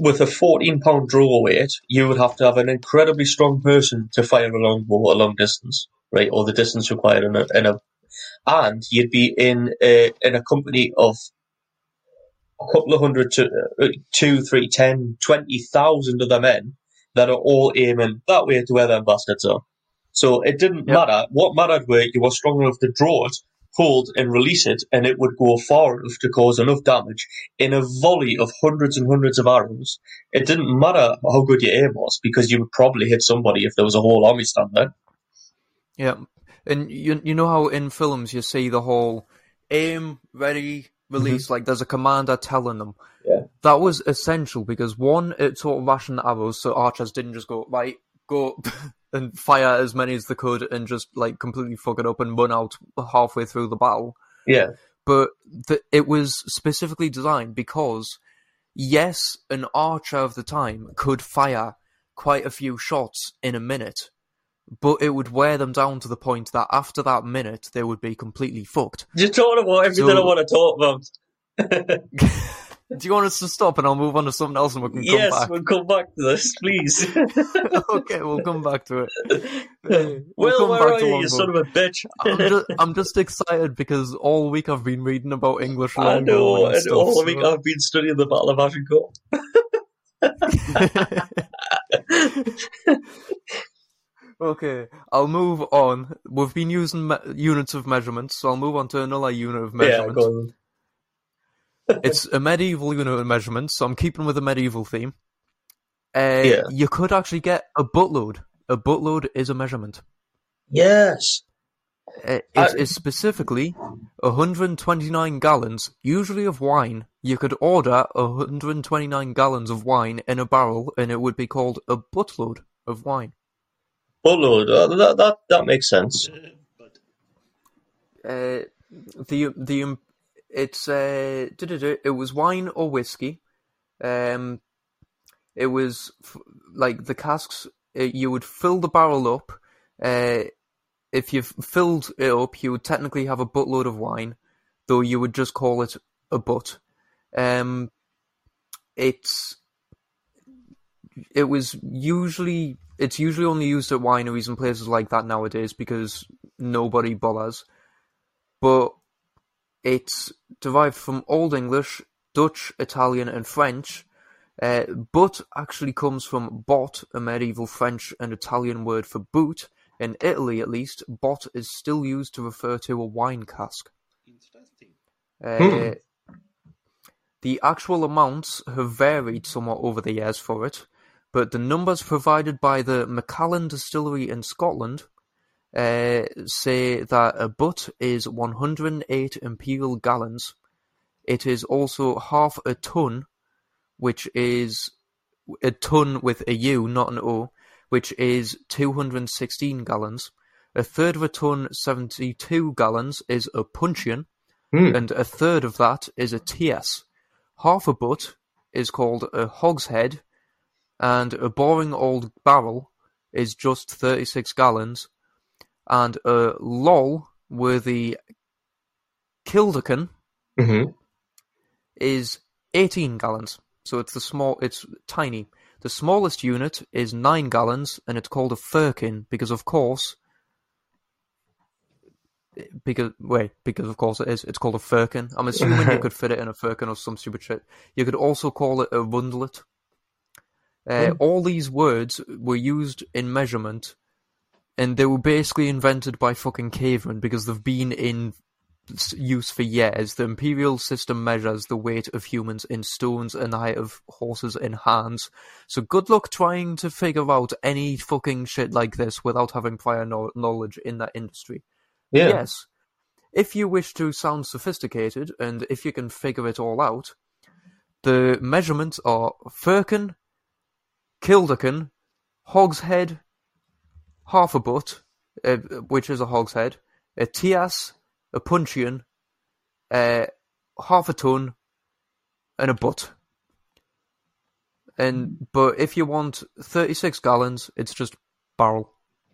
With 0.00 0.20
a 0.20 0.26
14 0.28 0.78
pound 0.78 1.08
draw 1.08 1.42
weight, 1.42 1.72
you 1.88 2.06
would 2.06 2.18
have 2.18 2.36
to 2.36 2.44
have 2.44 2.56
an 2.56 2.68
incredibly 2.68 3.24
strong 3.24 3.60
person 3.60 4.08
to 4.12 4.22
fire 4.22 4.54
a 4.54 4.62
longbow 4.62 5.10
a 5.12 5.18
long 5.18 5.34
distance, 5.36 5.88
right? 6.12 6.30
Or 6.32 6.44
the 6.46 6.52
distance 6.54 6.90
required 6.90 7.24
in 7.24 7.36
a, 7.36 7.46
in 7.54 7.66
a 7.66 7.80
and 8.46 8.82
you'd 8.90 9.10
be 9.10 9.34
in 9.36 9.74
a, 9.82 10.12
in 10.22 10.34
a 10.36 10.42
company 10.42 10.92
of 10.96 11.16
a 12.60 12.66
couple 12.72 12.94
of 12.94 13.00
hundred 13.00 13.32
to 13.32 13.50
uh, 13.82 13.88
two, 14.14 14.42
three, 14.42 14.68
ten, 14.68 15.16
twenty 15.24 15.58
thousand 15.72 16.22
other 16.22 16.40
men 16.40 16.74
that 17.14 17.30
are 17.30 17.36
all 17.36 17.72
aiming 17.76 18.22
that 18.28 18.46
way 18.46 18.62
to 18.64 18.74
where 18.74 18.86
their 18.88 19.02
bastards 19.02 19.44
are. 19.44 19.60
So 20.12 20.42
it 20.42 20.58
didn't 20.58 20.88
Yep. 20.88 21.06
matter. 21.06 21.26
What 21.30 21.56
mattered 21.56 21.86
were 21.88 22.02
you 22.12 22.20
were 22.22 22.30
strong 22.30 22.62
enough 22.62 22.78
to 22.80 22.92
draw 22.94 23.26
it, 23.26 23.36
hold 23.76 24.10
and 24.16 24.32
release 24.32 24.66
it, 24.66 24.82
and 24.92 25.06
it 25.06 25.18
would 25.18 25.36
go 25.38 25.58
far 25.58 26.00
enough 26.00 26.18
to 26.22 26.30
cause 26.30 26.58
enough 26.58 26.84
damage 26.84 27.28
in 27.58 27.74
a 27.74 27.82
volley 28.02 28.38
of 28.38 28.52
hundreds 28.62 28.98
and 28.98 29.08
hundreds 29.08 29.38
of 29.38 29.46
arrows. 29.46 30.00
It 30.32 30.46
didn't 30.46 30.78
matter 30.78 31.16
how 31.24 31.42
good 31.44 31.62
your 31.62 31.74
aim 31.84 31.92
was 31.94 32.20
because 32.22 32.50
you 32.50 32.60
would 32.60 32.72
probably 32.72 33.08
hit 33.08 33.22
somebody 33.22 33.64
if 33.64 33.74
there 33.76 33.86
was 33.86 33.94
a 33.96 34.00
whole 34.02 34.26
army 34.26 34.44
stand 34.44 34.70
there. 34.72 34.94
Yeah, 35.98 36.14
and 36.66 36.90
you 36.90 37.20
you 37.22 37.34
know 37.34 37.48
how 37.48 37.66
in 37.68 37.90
films 37.90 38.32
you 38.32 38.40
see 38.40 38.70
the 38.70 38.80
whole 38.80 39.28
aim, 39.70 40.18
ready, 40.32 40.82
mm-hmm. 40.82 41.14
released, 41.14 41.50
like 41.50 41.64
there's 41.64 41.82
a 41.82 41.86
commander 41.86 42.36
telling 42.36 42.78
them. 42.78 42.94
Yeah. 43.24 43.44
That 43.62 43.80
was 43.80 44.02
essential 44.06 44.64
because 44.64 44.96
one, 44.96 45.34
it 45.38 45.58
sort 45.58 45.78
of 45.78 45.86
rationed 45.86 46.20
arrows 46.24 46.60
so 46.60 46.74
archers 46.74 47.12
didn't 47.12 47.34
just 47.34 47.48
go, 47.48 47.66
right, 47.68 47.96
go 48.26 48.60
and 49.12 49.38
fire 49.38 49.76
as 49.80 49.94
many 49.94 50.14
as 50.14 50.26
they 50.26 50.34
could 50.34 50.62
and 50.72 50.86
just 50.86 51.08
like 51.14 51.38
completely 51.38 51.76
fuck 51.76 51.98
it 51.98 52.06
up 52.06 52.20
and 52.20 52.38
run 52.38 52.52
out 52.52 52.76
halfway 53.12 53.44
through 53.44 53.68
the 53.68 53.76
battle. 53.76 54.16
Yeah. 54.46 54.70
But 55.04 55.30
the, 55.46 55.80
it 55.90 56.06
was 56.06 56.42
specifically 56.52 57.08
designed 57.08 57.54
because, 57.54 58.18
yes, 58.74 59.38
an 59.48 59.64
archer 59.74 60.18
of 60.18 60.34
the 60.34 60.42
time 60.42 60.90
could 60.96 61.22
fire 61.22 61.76
quite 62.14 62.44
a 62.44 62.50
few 62.50 62.76
shots 62.76 63.32
in 63.42 63.54
a 63.54 63.60
minute, 63.60 64.10
but 64.80 65.02
it 65.02 65.10
would 65.10 65.30
wear 65.30 65.58
them 65.58 65.72
down 65.72 66.00
to 66.00 66.08
the 66.08 66.16
point 66.16 66.52
that 66.52 66.68
after 66.72 67.02
that 67.02 67.24
minute 67.24 67.68
they 67.72 67.82
would 67.82 68.00
be 68.00 68.14
completely 68.14 68.64
fucked. 68.64 69.06
You're 69.14 69.30
talking 69.30 69.62
about 69.64 69.86
everything 69.86 70.06
So- 70.06 70.22
I 70.22 70.24
want 70.24 70.46
to 70.46 70.54
talk 70.54 70.76
about. 70.78 72.30
Do 72.90 73.06
you 73.06 73.12
want 73.12 73.26
us 73.26 73.38
to 73.40 73.48
stop 73.48 73.76
and 73.76 73.86
I'll 73.86 73.94
move 73.94 74.16
on 74.16 74.24
to 74.24 74.32
something 74.32 74.56
else 74.56 74.74
and 74.74 74.82
we 74.82 74.88
can 74.88 75.04
come 75.04 75.18
yes, 75.18 75.38
back? 75.38 75.50
we'll 75.50 75.62
come 75.62 75.86
back 75.86 76.06
to 76.06 76.22
this, 76.24 76.54
please. 76.56 77.06
okay, 77.90 78.22
we'll 78.22 78.40
come 78.40 78.62
back 78.62 78.86
to 78.86 79.00
it. 79.00 79.10
We'll 79.84 80.22
well, 80.36 80.58
come 80.58 80.68
where 80.70 80.78
back 80.78 80.92
are 80.96 81.00
to 81.00 81.06
you, 81.06 81.20
you 81.20 81.28
son 81.28 81.50
of 81.50 81.56
a 81.56 81.64
bitch? 81.64 82.06
I'm 82.20 82.38
just, 82.38 82.64
I'm 82.78 82.94
just 82.94 83.16
excited 83.18 83.74
because 83.74 84.14
all 84.14 84.48
week 84.50 84.70
I've 84.70 84.84
been 84.84 85.02
reading 85.02 85.32
about 85.32 85.60
English 85.62 85.98
I 85.98 86.20
know, 86.20 86.64
and 86.66 86.74
and 86.74 86.82
stuff. 86.82 86.96
all 86.96 87.14
so- 87.14 87.24
week 87.26 87.44
I've 87.44 87.62
been 87.62 87.78
studying 87.78 88.16
the 88.16 88.24
Battle 88.26 88.48
of 88.48 88.58
Agincourt. 88.58 89.18
Okay, 94.40 94.86
I'll 95.12 95.28
move 95.28 95.62
on. 95.72 96.16
We've 96.28 96.52
been 96.54 96.70
using 96.70 97.08
me- 97.08 97.16
units 97.34 97.74
of 97.74 97.86
measurement, 97.86 98.32
so 98.32 98.48
I'll 98.50 98.56
move 98.56 98.76
on 98.76 98.88
to 98.88 99.02
another 99.02 99.30
unit 99.30 99.62
of 99.62 99.72
Yeah, 99.74 99.78
measurement. 100.06 100.18
on. 100.18 100.54
it's 102.04 102.26
a 102.26 102.38
medieval 102.40 102.92
unit 102.94 103.18
of 103.18 103.26
measurement, 103.26 103.70
so 103.72 103.86
I'm 103.86 103.96
keeping 103.96 104.24
with 104.26 104.34
the 104.34 104.42
medieval 104.42 104.84
theme. 104.84 105.14
Uh, 106.14 106.42
Yeah. 106.44 106.62
You 106.70 106.88
could 106.88 107.12
actually 107.12 107.40
get 107.40 107.64
a 107.76 107.84
buttload. 107.84 108.42
A 108.68 108.76
buttload 108.76 109.28
is 109.34 109.50
a 109.50 109.54
measurement. 109.54 110.02
Yes. 110.70 111.42
Uh, 112.26 112.32
It 112.32 112.48
I- 112.56 112.74
is 112.76 112.94
specifically 112.94 113.74
129 114.22 115.38
gallons, 115.38 115.90
usually 116.02 116.44
of 116.44 116.60
wine. 116.60 117.06
You 117.22 117.36
could 117.38 117.54
order 117.60 118.06
129 118.14 119.32
gallons 119.32 119.70
of 119.70 119.84
wine 119.84 120.20
in 120.26 120.38
a 120.38 120.46
barrel, 120.46 120.92
and 120.96 121.10
it 121.10 121.20
would 121.20 121.36
be 121.36 121.46
called 121.46 121.78
a 121.88 121.96
buttload 121.96 122.58
of 122.86 123.04
wine. 123.04 123.32
Uh, 124.32 124.86
that, 124.88 125.16
that, 125.16 125.38
that 125.48 125.66
makes 125.66 125.88
sense. 125.88 126.28
Uh, 128.24 128.64
the 129.28 129.52
the 129.56 129.82
um, 129.82 129.98
it's 130.50 130.88
uh, 130.88 131.48
it 131.60 132.14
was 132.14 132.32
wine 132.32 132.68
or 132.68 132.90
whiskey. 132.90 133.40
Um, 134.02 134.60
it 135.54 135.66
was 135.66 136.12
f- 136.24 136.36
like 136.74 137.04
the 137.04 137.14
casks. 137.14 137.66
Uh, 137.98 138.04
you 138.04 138.30
would 138.30 138.44
fill 138.44 138.78
the 138.78 138.88
barrel 138.88 139.32
up. 139.32 139.52
Uh, 140.02 140.44
if 141.12 141.32
you've 141.32 141.54
filled 141.62 142.10
it 142.18 142.30
up, 142.30 142.62
you 142.62 142.72
would 142.72 142.84
technically 142.84 143.26
have 143.26 143.40
a 143.40 143.46
buttload 143.46 143.86
of 143.86 143.96
wine, 143.96 144.36
though 144.86 145.00
you 145.00 145.18
would 145.20 145.34
just 145.34 145.54
call 145.54 145.82
it 145.82 145.96
a 146.30 146.38
butt. 146.38 146.78
Um, 147.36 147.90
it's 148.96 149.56
it 151.34 151.44
was 151.44 151.76
usually 151.82 152.78
it's 152.98 153.18
usually 153.18 153.46
only 153.46 153.66
used 153.66 153.92
at 153.92 154.00
wineries 154.00 154.48
and 154.48 154.58
places 154.58 154.88
like 154.88 155.10
that 155.10 155.26
nowadays 155.26 155.72
because 155.72 156.26
nobody 156.58 157.14
bothers. 157.14 157.64
But 158.60 158.92
it's 159.84 160.32
derived 160.60 160.96
from 160.96 161.24
Old 161.28 161.54
English, 161.54 162.02
Dutch, 162.34 162.72
Italian, 162.78 163.28
and 163.28 163.46
French. 163.46 164.04
Uh, 164.60 164.84
but 165.12 165.40
actually 165.56 165.92
comes 165.92 166.24
from 166.24 166.64
bot, 166.66 167.04
a 167.14 167.20
medieval 167.20 167.66
French 167.66 168.12
and 168.18 168.32
Italian 168.32 168.84
word 168.84 169.06
for 169.06 169.20
boot. 169.20 169.68
In 170.00 170.16
Italy, 170.20 170.60
at 170.60 170.68
least, 170.68 171.04
bot 171.08 171.46
is 171.54 171.70
still 171.70 172.04
used 172.04 172.34
to 172.34 172.42
refer 172.42 172.78
to 172.78 173.00
a 173.00 173.06
wine 173.06 173.44
cask. 173.44 173.90
interesting. 174.26 174.88
Uh, 175.42 175.94
The 177.40 177.60
actual 177.62 178.02
amounts 178.02 178.62
have 178.66 178.92
varied 178.92 179.46
somewhat 179.46 179.78
over 179.80 180.00
the 180.00 180.14
years 180.14 180.38
for 180.38 180.66
it, 180.66 180.86
but 181.32 181.50
the 181.50 181.58
numbers 181.58 182.02
provided 182.02 182.60
by 182.60 182.82
the 182.82 183.06
Macallan 183.06 183.68
Distillery 183.68 184.28
in 184.28 184.42
Scotland 184.42 185.04
uh, 185.76 186.22
say 186.46 187.02
that 187.02 187.34
a 187.38 187.48
butt 187.48 187.88
is 188.00 188.28
108 188.28 189.36
imperial 189.42 189.96
gallons. 189.96 190.54
It 191.24 191.46
is 191.46 191.64
also 191.64 192.18
half 192.18 192.58
a 192.64 192.74
ton, 192.74 193.26
which 193.98 194.28
is 194.34 194.90
a 195.62 195.70
ton 195.70 196.20
with 196.22 196.42
a 196.48 196.54
U, 196.54 196.88
not 196.88 197.12
an 197.12 197.18
O, 197.18 197.52
which 197.90 198.12
is 198.18 198.58
216 198.68 199.84
gallons. 199.84 200.30
A 200.74 200.82
third 200.82 201.16
of 201.16 201.22
a 201.22 201.28
ton, 201.28 201.68
72 201.72 202.74
gallons, 202.74 203.22
is 203.28 203.50
a 203.54 203.64
puncheon, 203.64 204.26
Hmm. 204.70 204.94
and 204.94 205.10
a 205.10 205.24
third 205.24 205.64
of 205.64 205.78
that 205.78 206.10
is 206.16 206.32
a 206.34 206.38
tierce. 206.38 207.04
Half 207.62 207.88
a 207.88 207.94
butt 207.94 208.34
is 208.72 208.90
called 208.90 209.24
a 209.32 209.46
hogshead, 209.46 210.22
and 211.00 211.34
a 211.34 211.48
boring 211.48 211.94
old 211.94 212.32
barrel 212.44 212.90
is 213.32 213.54
just 213.54 213.90
36 213.90 214.52
gallons, 214.52 215.08
and 215.88 216.18
a 216.24 216.54
lol 216.60 217.28
worthy 217.48 218.16
kilderkin 219.46 220.08
hmm 220.58 220.84
is 222.00 222.38
18 222.74 223.18
gallons. 223.18 223.58
So 223.84 223.98
it's 223.98 224.12
the 224.12 224.20
small, 224.20 224.58
it's 224.60 224.86
tiny. 225.06 225.48
The 225.80 225.88
smallest 225.88 226.44
unit 226.44 226.82
is 226.92 227.14
9 227.14 227.48
gallons, 227.48 228.00
and 228.06 228.18
it's 228.18 228.28
called 228.28 228.52
a 228.52 228.56
firkin 228.56 229.26
because, 229.30 229.50
of 229.50 229.64
course, 229.64 230.16
because 232.84 233.12
wait, 233.20 233.52
because 233.64 233.88
of 233.88 233.96
course 233.96 234.20
it 234.20 234.28
is. 234.28 234.44
It's 234.44 234.58
called 234.58 234.74
a 234.74 234.80
firkin. 234.80 235.30
I'm 235.36 235.48
assuming 235.48 235.90
you 235.90 235.98
could 236.02 236.12
fit 236.12 236.32
it 236.32 236.38
in 236.38 236.48
a 236.48 236.54
firkin 236.54 236.88
or 236.88 236.96
some 236.96 237.16
stupid 237.16 237.42
shit. 237.42 237.62
You 237.94 238.04
could 238.04 238.14
also 238.14 238.50
call 238.50 238.82
it 238.82 238.88
a 238.92 238.96
rundlet. 238.96 239.62
Uh, 240.88 241.14
All 241.18 241.42
these 241.42 241.70
words 241.70 242.20
were 242.28 242.56
used 242.56 243.04
in 243.12 243.32
measurement, 243.32 243.94
and 244.76 244.96
they 244.96 245.06
were 245.06 245.18
basically 245.18 245.68
invented 245.68 246.18
by 246.18 246.34
fucking 246.34 246.70
cavemen 246.70 247.20
because 247.20 247.46
they've 247.46 247.62
been 247.62 247.92
in 247.92 248.32
use 249.16 249.50
for 249.50 249.62
years. 249.62 250.14
The 250.14 250.24
imperial 250.24 250.78
system 250.78 251.22
measures 251.22 251.66
the 251.66 251.76
weight 251.76 252.08
of 252.08 252.24
humans 252.24 252.64
in 252.64 252.82
stones 252.82 253.34
and 253.34 253.52
the 253.52 253.58
height 253.58 253.76
of 253.76 254.00
horses 254.08 254.56
in 254.56 254.74
hands. 254.74 255.30
So 255.66 255.82
good 255.82 256.08
luck 256.08 256.30
trying 256.30 256.76
to 256.76 256.90
figure 256.90 257.30
out 257.30 257.52
any 257.62 257.96
fucking 257.96 258.46
shit 258.46 258.72
like 258.72 258.96
this 258.96 259.22
without 259.22 259.52
having 259.52 259.76
prior 259.76 260.06
no- 260.06 260.30
knowledge 260.34 260.78
in 260.78 260.98
that 260.98 261.12
industry. 261.14 261.62
Yeah. 262.10 262.28
Yes. 262.28 262.66
If 263.32 263.54
you 263.54 263.68
wish 263.68 263.92
to 263.94 264.12
sound 264.12 264.46
sophisticated 264.46 265.32
and 265.38 265.66
if 265.68 265.84
you 265.84 265.92
can 265.92 266.08
figure 266.08 266.48
it 266.48 266.58
all 266.58 266.80
out, 266.80 267.14
the 268.02 268.38
measurements 268.40 268.98
are 269.04 269.34
firkin, 269.52 270.14
kilderkin, 271.20 271.90
hogshead, 272.44 273.20
half 274.26 274.54
a 274.54 274.60
butt, 274.60 275.02
uh, 275.44 275.56
which 275.88 276.10
is 276.10 276.20
a 276.20 276.26
hogshead, 276.26 276.76
a 277.16 277.26
tias, 277.26 277.92
a 278.32 278.40
puncheon, 278.40 279.04
uh, 279.90 280.26
half 280.82 281.08
a 281.08 281.12
ton, 281.12 281.54
and 282.58 282.70
a 282.70 282.74
butt. 282.74 283.10
And 284.96 285.46
but 285.52 285.78
if 285.78 285.96
you 285.96 286.04
want 286.06 286.42
thirty 286.60 286.94
six 286.94 287.20
gallons, 287.20 287.70
it's 287.76 287.94
just 287.94 288.16
barrel. 288.56 288.92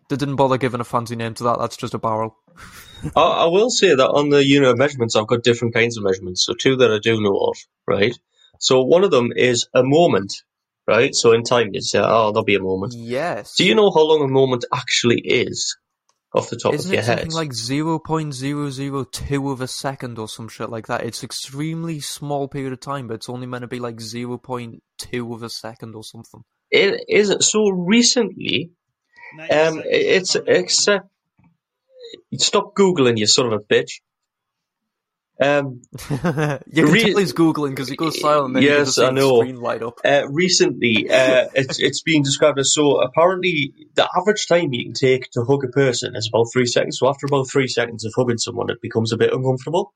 They 0.09 0.15
didn't 0.15 0.35
bother 0.35 0.57
giving 0.57 0.81
a 0.81 0.83
fancy 0.83 1.15
name 1.15 1.33
to 1.35 1.43
that. 1.45 1.57
That's 1.59 1.77
just 1.77 1.95
a 1.95 1.99
barrel. 1.99 2.37
I, 3.15 3.21
I 3.21 3.45
will 3.45 3.71
say 3.71 3.95
that 3.95 4.09
on 4.09 4.29
the 4.29 4.45
unit 4.45 4.69
of 4.69 4.77
measurements, 4.77 5.15
I've 5.15 5.27
got 5.27 5.43
different 5.43 5.73
kinds 5.73 5.97
of 5.97 6.03
measurements. 6.03 6.45
So 6.45 6.53
two 6.53 6.75
that 6.77 6.91
I 6.91 6.99
do 6.99 7.19
know 7.19 7.35
of, 7.37 7.57
right? 7.87 8.17
So 8.59 8.83
one 8.83 9.03
of 9.03 9.11
them 9.11 9.31
is 9.35 9.67
a 9.73 9.83
moment, 9.83 10.43
right? 10.87 11.13
So 11.13 11.33
in 11.33 11.43
time, 11.43 11.69
you 11.73 11.81
say, 11.81 11.99
oh, 11.99 12.31
there'll 12.31 12.43
be 12.43 12.55
a 12.55 12.59
moment. 12.61 12.93
Yes. 12.95 13.55
Do 13.55 13.65
you 13.65 13.75
know 13.75 13.91
how 13.91 14.01
long 14.03 14.21
a 14.23 14.27
moment 14.27 14.65
actually 14.73 15.19
is 15.19 15.77
off 16.33 16.49
the 16.49 16.57
top 16.57 16.73
Isn't 16.73 16.89
of 16.89 16.93
your 16.93 17.01
it 17.01 17.05
something 17.05 17.25
head? 17.27 17.33
like 17.33 17.53
zero 17.53 17.97
point 17.99 18.33
zero 18.33 18.69
zero 18.69 19.03
two 19.05 19.51
of 19.51 19.61
a 19.61 19.67
second 19.67 20.19
or 20.19 20.27
some 20.27 20.47
shit 20.49 20.69
like 20.69 20.87
that? 20.87 21.03
It's 21.03 21.23
extremely 21.23 21.99
small 22.01 22.47
period 22.47 22.73
of 22.73 22.81
time, 22.81 23.07
but 23.07 23.15
it's 23.15 23.29
only 23.29 23.47
meant 23.47 23.61
to 23.63 23.67
be 23.67 23.79
like 23.79 24.01
zero 24.01 24.37
point 24.37 24.83
two 24.97 25.33
of 25.33 25.43
a 25.43 25.49
second 25.49 25.95
or 25.95 26.03
something. 26.03 26.41
It 26.71 27.05
isn't. 27.07 27.43
so 27.43 27.69
recently. 27.69 28.71
Um, 29.39 29.47
seconds 29.49 29.83
it's 29.85 30.35
except 30.35 31.07
stop 32.35 32.75
googling, 32.75 33.17
you 33.17 33.27
son 33.27 33.47
of 33.47 33.53
a 33.53 33.59
bitch. 33.59 34.01
Um, 35.41 35.81
you 36.09 36.17
can 36.17 36.61
Re- 36.91 37.03
tell 37.03 37.17
he's 37.17 37.33
googling 37.33 37.71
because 37.71 37.89
he 37.89 37.95
goes 37.97 38.19
silent. 38.21 38.47
And 38.47 38.55
then 38.55 38.63
you 38.63 38.69
can 38.69 38.77
Yes, 38.79 38.97
I 38.97 39.09
know. 39.11 39.37
Screen 39.39 39.59
light 39.59 39.83
up. 39.83 39.99
uh, 40.05 40.23
recently, 40.29 41.09
uh, 41.09 41.47
it's 41.53 41.79
it's 41.79 42.01
being 42.01 42.23
described 42.23 42.57
as 42.59 42.73
so. 42.73 43.01
Apparently, 43.01 43.73
the 43.95 44.09
average 44.17 44.47
time 44.47 44.71
you 44.73 44.85
can 44.85 44.93
take 44.93 45.29
to 45.31 45.43
hug 45.43 45.65
a 45.65 45.67
person 45.67 46.15
is 46.15 46.29
about 46.31 46.45
three 46.53 46.65
seconds. 46.65 46.99
So 46.99 47.09
after 47.09 47.25
about 47.25 47.49
three 47.49 47.67
seconds 47.67 48.05
of 48.05 48.13
hugging 48.15 48.37
someone, 48.37 48.69
it 48.69 48.81
becomes 48.81 49.11
a 49.11 49.17
bit 49.17 49.33
uncomfortable. 49.33 49.93